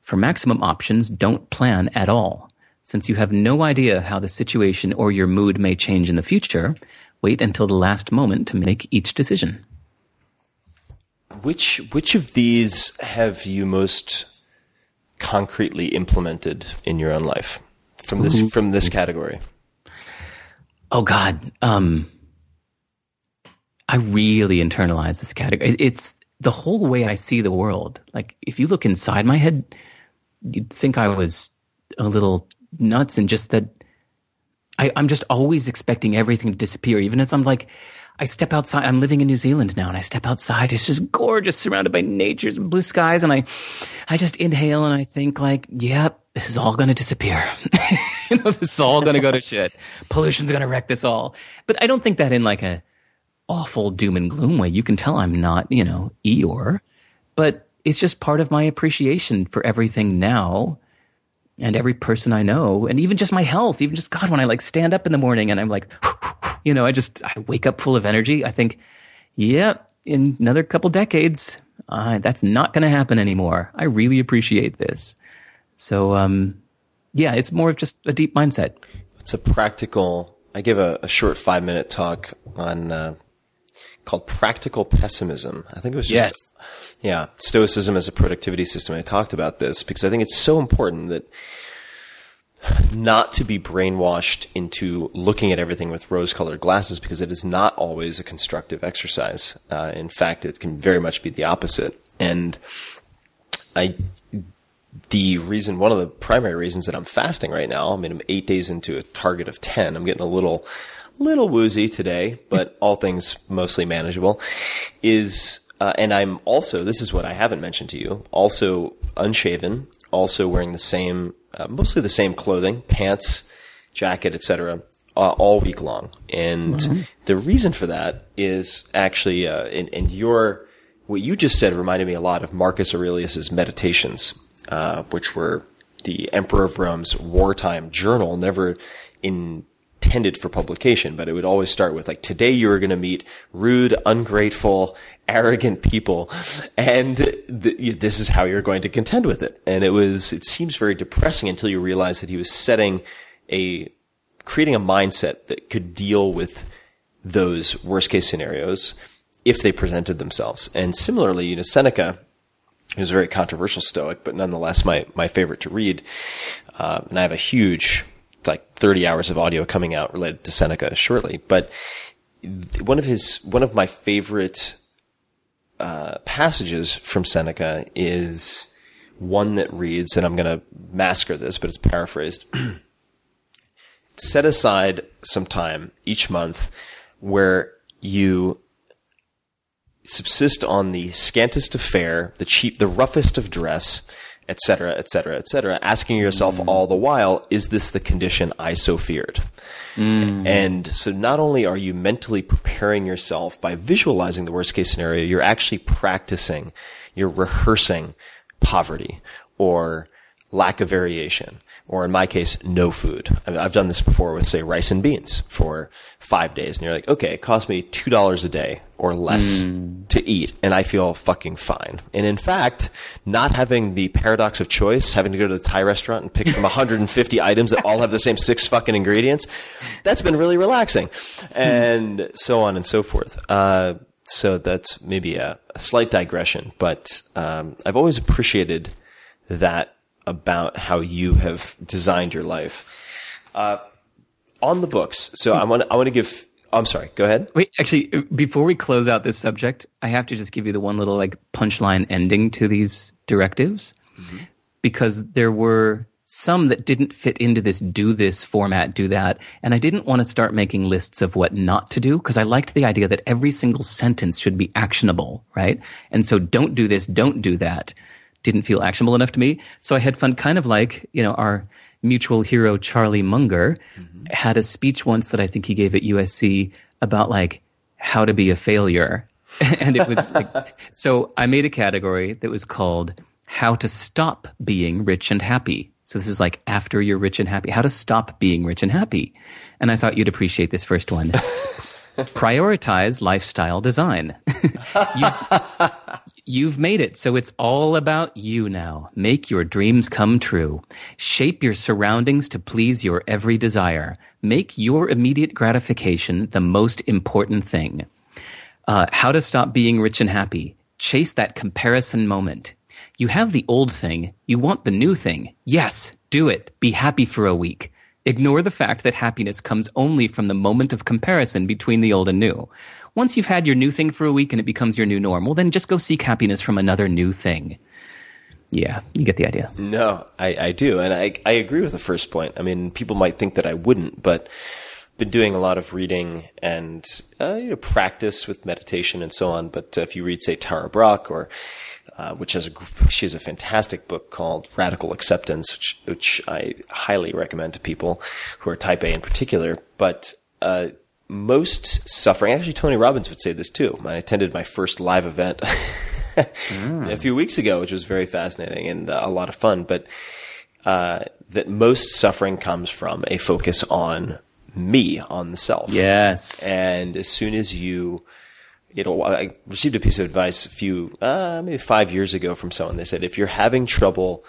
For 0.02 0.16
maximum 0.16 0.64
options, 0.64 1.10
don't 1.10 1.50
plan 1.50 1.90
at 1.94 2.10
all. 2.10 2.47
Since 2.88 3.10
you 3.10 3.16
have 3.16 3.34
no 3.34 3.64
idea 3.64 4.00
how 4.00 4.18
the 4.18 4.30
situation 4.30 4.94
or 4.94 5.12
your 5.12 5.28
mood 5.28 5.60
may 5.60 5.76
change 5.76 6.10
in 6.10 6.16
the 6.16 6.24
future, 6.24 6.74
wait 7.22 7.42
until 7.42 7.68
the 7.68 7.74
last 7.74 8.14
moment 8.14 8.48
to 8.48 8.56
make 8.56 8.88
each 8.92 9.14
decision. 9.14 9.66
Which 11.42 11.82
which 11.92 12.16
of 12.16 12.32
these 12.32 12.98
have 13.02 13.46
you 13.46 13.66
most 13.66 14.28
concretely 15.20 15.88
implemented 15.88 16.66
in 16.86 16.98
your 16.98 17.12
own 17.12 17.26
life 17.26 17.60
from 18.04 18.22
this 18.22 18.40
Ooh. 18.40 18.48
from 18.48 18.72
this 18.72 18.88
category? 18.88 19.42
Oh 20.90 21.02
God, 21.02 21.52
um, 21.62 22.10
I 23.90 23.98
really 23.98 24.60
internalize 24.60 25.20
this 25.20 25.34
category. 25.34 25.76
It's 25.78 26.16
the 26.40 26.52
whole 26.52 26.88
way 26.88 27.04
I 27.04 27.16
see 27.16 27.42
the 27.42 27.52
world. 27.52 28.00
Like 28.14 28.38
if 28.44 28.62
you 28.62 28.68
look 28.68 28.86
inside 28.86 29.26
my 29.26 29.36
head, 29.36 29.76
you'd 30.42 30.70
think 30.70 30.98
I 30.98 31.10
was 31.10 31.52
a 31.98 32.08
little 32.08 32.48
nuts 32.80 33.18
and 33.18 33.30
just 33.30 33.50
that 33.52 33.66
I, 34.80 34.92
I'm 34.96 35.08
just 35.08 35.24
always 35.30 35.68
expecting 35.68 36.16
everything 36.16 36.52
to 36.52 36.58
disappear, 36.58 37.00
even 37.00 37.20
as 37.20 37.34
I'm 37.34 37.44
like, 37.44 37.68
I 38.20 38.26
step 38.26 38.52
outside. 38.54 38.86
I'm 38.86 39.00
living 39.00 39.22
in 39.22 39.28
New 39.28 39.36
Zealand 39.36 39.78
now, 39.78 39.88
and 39.90 39.98
I 39.98 40.02
step 40.02 40.26
outside. 40.26 40.74
It's 40.74 40.86
just 40.86 41.12
gorgeous, 41.12 41.56
surrounded 41.56 41.92
by 41.92 42.02
nature's 42.02 42.58
blue 42.58 42.82
skies, 42.82 43.24
and 43.24 43.32
I, 43.32 43.44
I 44.10 44.18
just 44.18 44.38
inhale 44.38 44.86
and 44.86 44.94
I 44.94 45.04
think 45.04 45.40
like, 45.40 45.68
yep, 45.70 46.20
this 46.34 46.50
is 46.50 46.58
all 46.58 46.76
going 46.76 46.90
to 46.90 46.96
disappear. 46.96 47.44
you 48.32 48.38
know, 48.38 48.52
this 48.52 48.74
is 48.74 48.80
all 48.80 49.02
going 49.02 49.14
to 49.14 49.20
go 49.20 49.32
to 49.32 49.42
shit. 49.42 49.74
Pollution's 50.10 50.52
going 50.52 50.62
to 50.62 50.68
wreck 50.68 50.88
this 50.88 51.04
all. 51.04 51.36
But 51.68 51.82
I 51.82 51.88
don't 51.88 52.02
think 52.02 52.18
that 52.18 52.32
in 52.32 52.44
like 52.44 52.64
a 52.64 52.82
awful 53.50 53.92
doom 53.92 54.18
and 54.18 54.30
gloom 54.30 54.58
way. 54.58 54.68
You 54.68 54.84
can 54.84 54.96
tell 54.96 55.18
I'm 55.18 55.40
not, 55.40 55.72
you 55.72 55.84
know, 55.84 56.12
Eeyore, 56.26 56.80
but 57.36 57.70
it's 57.86 58.00
just 58.00 58.20
part 58.20 58.40
of 58.40 58.52
my 58.52 58.64
appreciation 58.64 59.46
for 59.46 59.66
everything 59.66 60.20
now 60.20 60.80
and 61.60 61.76
every 61.76 61.94
person 61.94 62.34
I 62.34 62.44
know, 62.44 62.88
and 62.88 63.00
even 63.00 63.18
just 63.18 63.32
my 63.32 63.44
health, 63.44 63.82
even 63.82 63.96
just 63.96 64.10
God, 64.10 64.30
when 64.30 64.40
I 64.40 64.46
like 64.46 64.62
stand 64.62 64.94
up 64.94 65.06
in 65.06 65.12
the 65.12 65.18
morning 65.18 65.50
and 65.52 65.60
I'm 65.60 65.70
like, 65.70 65.88
you 66.64 66.74
know, 66.74 66.86
I 66.86 66.92
just 66.92 67.24
I 67.24 67.34
wake 67.48 67.66
up 67.66 67.82
full 67.82 67.96
of 67.96 68.06
energy. 68.06 68.46
I 68.46 68.52
think, 68.52 68.80
yeah, 69.36 69.76
in 70.06 70.38
another 70.40 70.64
couple 70.64 70.90
decades, 70.90 71.62
uh, 71.90 72.20
that's 72.20 72.44
not 72.44 72.74
going 72.74 72.84
to 72.84 72.90
happen 72.90 73.20
anymore. 73.20 73.72
I 73.76 73.86
really 73.86 74.20
appreciate 74.20 74.78
this. 74.78 75.16
So, 75.76 76.16
um, 76.16 76.62
yeah, 77.14 77.34
it's 77.34 77.52
more 77.52 77.70
of 77.70 77.76
just 77.78 77.96
a 78.06 78.14
deep 78.14 78.36
mindset. 78.36 78.76
It's 79.20 79.34
a 79.34 79.38
practical. 79.38 80.38
I 80.54 80.62
give 80.62 80.80
a, 80.80 81.00
a 81.02 81.08
short 81.08 81.38
five 81.38 81.64
minute 81.64 81.90
talk 81.90 82.34
on 82.56 82.92
uh, 82.92 83.16
called 84.08 84.26
practical 84.26 84.86
pessimism. 84.86 85.66
I 85.72 85.80
think 85.80 85.94
it 85.94 85.98
was 85.98 86.08
just, 86.08 86.56
yes, 86.58 86.66
yeah, 87.02 87.28
stoicism 87.38 87.96
as 87.96 88.08
a 88.08 88.12
productivity 88.12 88.66
system. 88.66 88.96
I 88.96 89.02
talked 89.02 89.34
about 89.34 89.60
this 89.60 89.84
because 89.84 90.04
I 90.04 90.10
think 90.10 90.24
it's 90.24 90.38
so 90.38 90.60
important 90.60 91.10
that 91.10 91.30
not 92.94 93.32
to 93.34 93.44
be 93.44 93.60
brainwashed 93.60 94.48
into 94.56 95.12
looking 95.14 95.52
at 95.52 95.60
everything 95.60 95.90
with 95.90 96.10
rose 96.10 96.34
colored 96.34 96.60
glasses 96.60 97.00
because 97.00 97.22
it 97.22 97.32
is 97.32 97.44
not 97.44 97.76
always 97.76 98.20
a 98.20 98.24
constructive 98.24 98.84
exercise. 98.84 99.58
Uh, 99.70 99.92
in 99.94 100.10
fact, 100.10 100.46
it 100.46 100.60
can 100.60 100.78
very 100.78 101.00
much 101.00 101.22
be 101.22 101.30
the 101.30 101.44
opposite. 101.44 102.02
And 102.20 102.58
I, 103.76 103.96
the 105.10 105.38
reason, 105.38 105.80
one 105.80 105.92
of 105.92 106.00
the 106.00 106.08
primary 106.08 106.56
reasons 106.56 106.86
that 106.88 106.96
I'm 106.96 107.06
fasting 107.06 107.52
right 107.52 107.70
now, 107.70 107.94
I 107.94 107.96
mean, 107.98 108.12
I'm 108.12 108.22
eight 108.28 108.48
days 108.48 108.70
into 108.70 108.98
a 108.98 109.04
target 109.04 109.48
of 109.48 109.62
10. 109.62 109.96
I'm 109.96 110.04
getting 110.06 110.24
a 110.24 110.26
little, 110.26 110.66
little 111.20 111.50
woozy 111.50 111.90
today, 111.90 112.40
but 112.50 112.78
all 112.80 112.96
things 112.96 113.38
mostly 113.50 113.86
manageable 113.86 114.40
is, 115.02 115.62
uh, 115.80 115.94
and 115.98 116.14
I'm 116.14 116.40
also, 116.46 116.84
this 116.84 117.02
is 117.02 117.14
what 117.14 117.26
I 117.26 117.34
haven't 117.34 117.62
mentioned 117.62 117.90
to 117.92 118.00
you, 118.00 118.24
also 118.32 118.94
unshaven, 119.16 119.88
also 120.12 120.48
wearing 120.48 120.72
the 120.72 120.80
same 120.80 121.34
uh, 121.58 121.68
mostly 121.68 122.02
the 122.02 122.10
same 122.10 122.34
clothing, 122.34 122.82
pants, 122.84 123.44
jacket, 123.94 124.36
etc., 124.36 124.82
uh, 125.16 125.32
all 125.32 125.60
week 125.60 125.82
long. 125.82 126.12
And 126.30 126.76
mm-hmm. 126.76 127.02
the 127.26 127.36
reason 127.36 127.74
for 127.74 127.88
that 127.88 128.28
is 128.38 128.88
actually, 128.94 129.48
uh, 129.48 129.66
and, 129.66 129.90
and 129.92 130.12
your 130.12 130.66
what 131.08 131.22
you 131.22 131.36
just 131.36 131.58
said 131.58 131.74
reminded 131.74 132.08
me 132.08 132.14
a 132.14 132.22
lot 132.22 132.44
of 132.44 132.54
Marcus 132.54 132.94
Aurelius's 132.94 133.52
Meditations, 133.52 134.38
uh, 134.70 135.04
which 135.04 135.36
were 135.36 135.66
the 136.04 136.32
Emperor 136.34 136.66
of 136.66 136.78
Rome's 136.78 137.18
wartime 137.18 137.90
journal, 137.90 138.38
never 138.38 138.76
intended 140.08 140.38
for 140.38 140.48
publication, 140.48 141.18
but 141.18 141.28
it 141.28 141.34
would 141.34 141.44
always 141.44 141.70
start 141.70 141.94
with 141.94 142.08
like, 142.08 142.22
today 142.22 142.50
you 142.50 142.72
are 142.72 142.80
going 142.80 142.90
to 142.90 142.96
meet 142.96 143.26
rude, 143.52 143.94
ungrateful, 144.06 144.96
arrogant 145.28 145.82
people. 145.82 146.30
And 146.78 147.18
th- 147.18 148.00
this 148.00 148.18
is 148.18 148.30
how 148.30 148.46
you're 148.46 148.62
going 148.62 148.82
to 148.84 148.90
contend 148.90 149.26
with 149.26 149.44
it. 149.44 149.62
And 149.68 149.84
it 149.84 149.90
was, 149.90 150.32
it 150.32 150.46
seems 150.46 150.78
very 150.78 150.96
depressing 150.96 151.50
until 151.50 151.68
you 151.68 151.82
realize 151.82 152.22
that 152.22 152.30
he 152.30 152.38
was 152.38 152.50
setting 152.50 153.02
a, 153.52 153.92
creating 154.46 154.76
a 154.76 154.80
mindset 154.80 155.48
that 155.48 155.70
could 155.70 155.94
deal 155.94 156.32
with 156.32 156.70
those 157.26 157.84
worst 157.84 158.10
case 158.10 158.30
scenarios 158.30 158.94
if 159.44 159.62
they 159.62 159.74
presented 159.74 160.20
themselves. 160.20 160.70
And 160.74 160.96
similarly, 160.96 161.48
you 161.48 161.58
know, 161.58 161.64
Seneca, 161.64 162.20
who's 162.96 163.12
a 163.12 163.14
very 163.14 163.28
controversial 163.28 163.82
Stoic, 163.82 164.24
but 164.24 164.36
nonetheless 164.36 164.86
my, 164.86 165.06
my 165.16 165.28
favorite 165.28 165.60
to 165.62 165.70
read, 165.70 166.02
uh, 166.80 167.02
and 167.10 167.20
I 167.20 167.24
have 167.24 167.34
a 167.34 167.36
huge, 167.36 168.06
like 168.48 168.76
30 168.76 169.06
hours 169.06 169.30
of 169.30 169.38
audio 169.38 169.66
coming 169.66 169.94
out 169.94 170.14
related 170.14 170.44
to 170.46 170.52
Seneca 170.52 170.94
shortly. 170.96 171.42
But 171.48 171.72
one 172.82 173.00
of 173.00 173.06
his, 173.06 173.44
one 173.44 173.64
of 173.64 173.74
my 173.74 173.86
favorite 173.86 174.76
uh, 175.80 176.18
passages 176.20 176.94
from 176.94 177.26
Seneca 177.26 177.86
is 177.96 178.74
one 179.20 179.56
that 179.56 179.72
reads, 179.74 180.16
and 180.16 180.26
I'm 180.26 180.36
going 180.36 180.60
to 180.60 180.66
massacre 180.92 181.38
this, 181.38 181.58
but 181.58 181.70
it's 181.70 181.78
paraphrased. 181.78 182.46
Set 184.18 184.46
aside 184.46 185.06
some 185.24 185.46
time 185.46 185.92
each 186.06 186.30
month 186.30 186.72
where 187.20 187.74
you 188.00 188.62
subsist 190.04 190.64
on 190.64 190.92
the 190.92 191.12
scantest 191.12 191.76
of 191.76 191.82
fare, 191.82 192.34
the 192.38 192.46
cheap, 192.46 192.80
the 192.80 192.88
roughest 192.88 193.38
of 193.38 193.52
dress, 193.52 194.02
etc., 194.50 194.92
etc., 194.92 195.38
etc., 195.38 195.80
asking 195.82 196.18
yourself 196.18 196.58
mm. 196.58 196.68
all 196.68 196.88
the 196.88 196.96
while, 196.96 197.46
is 197.50 197.68
this 197.68 197.92
the 197.92 198.00
condition 198.00 198.54
I 198.58 198.74
so 198.74 198.98
feared? 198.98 199.42
Mm. 199.96 200.46
And 200.48 200.88
so 200.88 201.12
not 201.12 201.40
only 201.40 201.66
are 201.66 201.78
you 201.78 201.94
mentally 201.94 202.42
preparing 202.42 203.06
yourself 203.06 203.60
by 203.60 203.76
visualizing 203.76 204.46
the 204.46 204.52
worst 204.52 204.74
case 204.74 204.92
scenario, 204.92 205.24
you're 205.24 205.42
actually 205.42 205.80
practicing, 205.80 206.72
you're 207.16 207.30
rehearsing 207.30 208.14
poverty 208.60 209.22
or 209.58 210.08
lack 210.52 210.80
of 210.82 210.90
variation. 210.90 211.60
Or 211.90 212.04
in 212.04 212.12
my 212.12 212.26
case, 212.28 212.62
no 212.64 212.92
food. 212.92 213.30
I've 213.46 213.72
done 213.72 213.88
this 213.88 214.02
before 214.02 214.34
with, 214.34 214.46
say, 214.46 214.62
rice 214.62 214.92
and 214.92 215.02
beans 215.02 215.44
for 215.48 215.90
five 216.20 216.54
days. 216.54 216.78
And 216.78 216.86
you're 216.86 216.94
like, 216.94 217.08
okay, 217.08 217.34
it 217.36 217.42
cost 217.42 217.70
me 217.70 217.82
$2 217.82 218.46
a 218.46 218.50
day 218.50 218.82
or 218.98 219.14
less 219.14 219.62
to 220.10 220.28
eat. 220.28 220.54
And 220.62 220.74
I 220.74 220.84
feel 220.84 221.14
fucking 221.14 221.56
fine. 221.56 222.02
And 222.14 222.26
in 222.26 222.36
fact, 222.36 222.90
not 223.26 223.52
having 223.52 223.96
the 223.96 224.10
paradox 224.10 224.60
of 224.60 224.68
choice, 224.68 225.14
having 225.14 225.32
to 225.32 225.38
go 225.38 225.48
to 225.48 225.54
the 225.54 225.64
Thai 225.64 225.84
restaurant 225.84 226.24
and 226.24 226.34
pick 226.34 226.50
from 226.50 226.64
150 226.68 227.42
items 227.42 227.72
that 227.72 227.86
all 227.86 228.00
have 228.00 228.12
the 228.12 228.20
same 228.20 228.38
six 228.38 228.68
fucking 228.68 228.96
ingredients, 228.96 229.48
that's 230.04 230.22
been 230.22 230.36
really 230.36 230.58
relaxing. 230.58 231.10
And 231.56 232.32
so 232.34 232.62
on 232.62 232.76
and 232.76 232.86
so 232.86 233.02
forth. 233.02 233.40
Uh, 233.50 233.96
so 234.28 234.58
that's 234.58 235.02
maybe 235.02 235.38
a, 235.38 235.58
a 235.74 235.80
slight 235.80 236.12
digression, 236.12 236.74
but 236.80 237.22
um, 237.36 237.78
I've 237.86 237.96
always 237.96 238.18
appreciated 238.18 238.90
that 239.50 239.97
about 240.28 240.78
how 240.78 241.00
you 241.00 241.34
have 241.34 241.76
designed 241.84 242.34
your 242.34 242.44
life. 242.44 242.86
Uh, 243.56 243.78
on 244.62 244.82
the 244.82 244.88
books, 244.88 245.32
so 245.36 245.54
I 245.54 245.64
want 245.64 245.84
I 245.90 245.96
want 245.96 246.08
to 246.08 246.12
give. 246.12 246.46
I'm 246.74 246.86
sorry. 246.86 247.10
Go 247.16 247.26
ahead. 247.26 247.50
Wait, 247.56 247.70
actually, 247.80 248.08
before 248.36 248.64
we 248.64 248.76
close 248.76 249.08
out 249.08 249.24
this 249.24 249.38
subject, 249.38 249.86
I 250.02 250.08
have 250.08 250.26
to 250.28 250.36
just 250.36 250.52
give 250.52 250.68
you 250.68 250.74
the 250.74 250.80
one 250.80 250.98
little 250.98 251.16
like 251.16 251.38
punchline 251.54 252.06
ending 252.10 252.52
to 252.52 252.68
these 252.68 253.14
directives 253.26 253.96
because 254.82 255.32
there 255.32 255.52
were 255.52 256.08
some 256.26 256.68
that 256.68 256.86
didn't 256.86 257.14
fit 257.14 257.38
into 257.38 257.62
this 257.62 257.80
do 257.80 258.14
this 258.14 258.44
format, 258.44 258.94
do 258.94 259.08
that. 259.08 259.40
And 259.64 259.74
I 259.74 259.78
didn't 259.78 260.06
want 260.06 260.20
to 260.20 260.26
start 260.26 260.54
making 260.54 260.90
lists 260.90 261.22
of 261.22 261.36
what 261.36 261.54
not 261.54 261.90
to 261.92 262.02
do 262.02 262.18
because 262.18 262.38
I 262.38 262.44
liked 262.44 262.74
the 262.74 262.84
idea 262.84 263.08
that 263.08 263.22
every 263.26 263.52
single 263.52 263.84
sentence 263.84 264.38
should 264.38 264.58
be 264.58 264.72
actionable, 264.76 265.46
right? 265.56 265.80
And 266.12 266.26
so 266.26 266.38
don't 266.38 266.76
do 266.76 266.88
this, 266.88 267.06
don't 267.06 267.42
do 267.42 267.56
that 267.58 267.94
didn't 268.48 268.62
feel 268.62 268.82
actionable 268.82 269.14
enough 269.14 269.34
to 269.34 269.40
me. 269.40 269.60
So 269.82 269.94
I 269.94 270.00
had 270.00 270.16
fun, 270.16 270.34
kind 270.34 270.58
of 270.58 270.66
like, 270.66 271.06
you 271.12 271.22
know, 271.22 271.34
our 271.34 271.68
mutual 272.02 272.44
hero, 272.44 272.78
Charlie 272.78 273.22
Munger, 273.22 273.78
mm-hmm. 273.96 274.26
had 274.32 274.56
a 274.56 274.64
speech 274.64 275.06
once 275.06 275.30
that 275.30 275.42
I 275.42 275.48
think 275.48 275.66
he 275.66 275.74
gave 275.74 275.94
at 275.94 276.04
USC 276.04 276.72
about 277.02 277.30
like 277.30 277.62
how 277.98 278.24
to 278.24 278.34
be 278.34 278.50
a 278.50 278.56
failure. 278.56 279.28
and 279.82 279.98
it 279.98 280.08
was 280.08 280.32
like, 280.32 280.48
so 280.94 281.34
I 281.36 281.46
made 281.46 281.66
a 281.66 281.70
category 281.70 282.34
that 282.34 282.50
was 282.50 282.64
called 282.64 283.14
how 283.48 283.76
to 283.76 283.90
stop 283.90 284.48
being 284.64 285.04
rich 285.04 285.30
and 285.30 285.42
happy. 285.42 285.92
So 286.06 286.18
this 286.18 286.28
is 286.28 286.40
like 286.40 286.62
after 286.68 287.02
you're 287.02 287.18
rich 287.18 287.42
and 287.42 287.50
happy, 287.50 287.70
how 287.70 287.82
to 287.82 287.90
stop 287.90 288.40
being 288.40 288.64
rich 288.64 288.82
and 288.82 288.94
happy. 288.94 289.34
And 289.82 289.92
I 289.92 289.98
thought 289.98 290.18
you'd 290.18 290.30
appreciate 290.30 290.72
this 290.72 290.86
first 290.86 291.12
one. 291.12 291.32
Prioritize 292.18 293.22
lifestyle 293.22 293.82
design. 293.82 294.38
you've, 295.18 295.92
you've 296.48 296.80
made 296.80 297.02
it. 297.02 297.18
So 297.18 297.36
it's 297.36 297.54
all 297.58 297.96
about 297.96 298.36
you 298.38 298.70
now. 298.70 299.10
Make 299.16 299.50
your 299.50 299.64
dreams 299.64 300.10
come 300.10 300.40
true. 300.40 300.82
Shape 301.18 301.64
your 301.64 301.74
surroundings 301.74 302.50
to 302.50 302.60
please 302.60 303.04
your 303.04 303.24
every 303.28 303.58
desire. 303.58 304.18
Make 304.42 304.78
your 304.78 305.10
immediate 305.10 305.54
gratification 305.54 306.50
the 306.52 306.60
most 306.60 307.02
important 307.08 307.64
thing. 307.64 308.06
Uh, 308.88 309.08
how 309.12 309.32
to 309.32 309.42
stop 309.42 309.74
being 309.74 310.00
rich 310.00 310.22
and 310.22 310.30
happy. 310.30 310.76
Chase 310.98 311.34
that 311.34 311.56
comparison 311.56 312.28
moment. 312.28 312.74
You 313.18 313.28
have 313.28 313.52
the 313.52 313.66
old 313.68 313.92
thing. 313.92 314.34
You 314.46 314.60
want 314.60 314.86
the 314.86 314.92
new 314.92 315.16
thing. 315.16 315.54
Yes, 315.66 316.16
do 316.30 316.50
it. 316.50 316.72
Be 316.80 316.92
happy 316.92 317.26
for 317.26 317.46
a 317.46 317.56
week. 317.56 317.92
Ignore 318.26 318.62
the 318.62 318.72
fact 318.72 319.04
that 319.04 319.14
happiness 319.14 319.62
comes 319.62 319.90
only 319.96 320.28
from 320.28 320.50
the 320.50 320.54
moment 320.54 320.92
of 320.92 321.06
comparison 321.06 321.66
between 321.66 322.02
the 322.02 322.12
old 322.12 322.28
and 322.28 322.40
new. 322.40 322.68
Once 323.18 323.36
you've 323.36 323.48
had 323.48 323.66
your 323.66 323.76
new 323.76 323.90
thing 323.90 324.12
for 324.12 324.28
a 324.28 324.32
week 324.32 324.54
and 324.54 324.60
it 324.60 324.64
becomes 324.64 324.96
your 324.96 325.08
new 325.08 325.20
normal, 325.20 325.56
then 325.56 325.72
just 325.72 325.88
go 325.88 325.98
seek 325.98 326.22
happiness 326.22 326.62
from 326.62 326.78
another 326.78 327.08
new 327.10 327.34
thing. 327.34 327.80
Yeah, 328.70 329.02
you 329.16 329.26
get 329.26 329.38
the 329.38 329.48
idea. 329.48 329.72
No, 329.80 330.24
I, 330.38 330.56
I 330.68 330.72
do. 330.72 331.00
And 331.00 331.12
I, 331.12 331.34
I 331.44 331.54
agree 331.54 331.82
with 331.82 331.94
the 331.94 331.98
first 331.98 332.30
point. 332.30 332.54
I 332.58 332.62
mean, 332.62 332.92
people 332.92 333.16
might 333.16 333.40
think 333.40 333.56
that 333.56 333.66
I 333.66 333.74
wouldn't, 333.74 334.22
but 334.22 334.50
been 335.18 335.32
doing 335.32 335.56
a 335.56 335.60
lot 335.60 335.80
of 335.80 335.96
reading 335.96 336.48
and 336.62 337.08
uh, 337.42 337.56
you 337.56 337.72
know, 337.72 337.76
practice 337.76 338.46
with 338.48 338.68
meditation 338.68 339.24
and 339.24 339.34
so 339.34 339.50
on. 339.50 339.70
But 339.70 339.98
uh, 339.98 340.02
if 340.02 340.16
you 340.16 340.24
read, 340.24 340.44
say, 340.44 340.56
Tara 340.56 340.88
Brach 340.88 341.32
or 341.32 341.50
uh, 342.20 342.36
which 342.36 342.54
has 342.54 342.68
a 342.68 343.10
she 343.10 343.26
has 343.26 343.34
a 343.34 343.40
fantastic 343.40 344.08
book 344.08 344.30
called 344.30 344.68
Radical 344.76 345.12
Acceptance, 345.12 345.72
which, 345.72 346.02
which 346.06 346.42
I 346.48 346.76
highly 346.90 347.32
recommend 347.32 347.74
to 347.74 347.80
people 347.80 348.22
who 348.60 348.70
are 348.70 348.76
Type 348.76 349.02
A 349.02 349.12
in 349.12 349.22
particular. 349.22 349.80
But 349.98 350.36
uh, 350.62 350.90
most 351.30 352.08
suffering, 352.08 352.54
actually, 352.54 352.74
Tony 352.74 352.96
Robbins 352.96 353.30
would 353.30 353.42
say 353.42 353.54
this 353.54 353.70
too. 353.70 354.00
I 354.06 354.16
attended 354.16 354.54
my 354.54 354.64
first 354.64 355.00
live 355.00 355.26
event 355.26 355.62
a 356.38 357.18
few 357.18 357.36
weeks 357.36 357.58
ago, 357.58 357.80
which 357.80 357.92
was 357.92 358.04
very 358.04 358.26
fascinating 358.26 358.88
and 358.88 359.10
uh, 359.10 359.22
a 359.24 359.30
lot 359.30 359.50
of 359.50 359.56
fun. 359.56 359.84
But 359.84 360.08
uh, 360.86 361.20
that 361.50 361.68
most 361.68 362.16
suffering 362.16 362.58
comes 362.58 362.90
from 362.90 363.24
a 363.28 363.38
focus 363.38 363.84
on 363.84 364.40
me, 364.76 365.20
on 365.20 365.50
the 365.50 365.58
self. 365.58 365.90
Yes. 365.90 366.64
And 366.64 367.18
as 367.18 367.28
soon 367.28 367.54
as 367.54 367.76
you 367.76 368.24
you 368.94 369.04
know, 369.04 369.22
I 369.22 369.54
received 369.68 369.96
a 369.96 370.00
piece 370.00 370.18
of 370.18 370.26
advice 370.26 370.66
a 370.66 370.70
few, 370.70 371.16
uh, 371.22 371.62
maybe 371.64 371.78
five 371.78 372.12
years 372.12 372.34
ago 372.34 372.56
from 372.56 372.72
someone. 372.72 372.98
They 372.98 373.06
said, 373.06 373.24
if 373.24 373.38
you're 373.38 373.46
having 373.46 373.86
trouble 373.86 374.44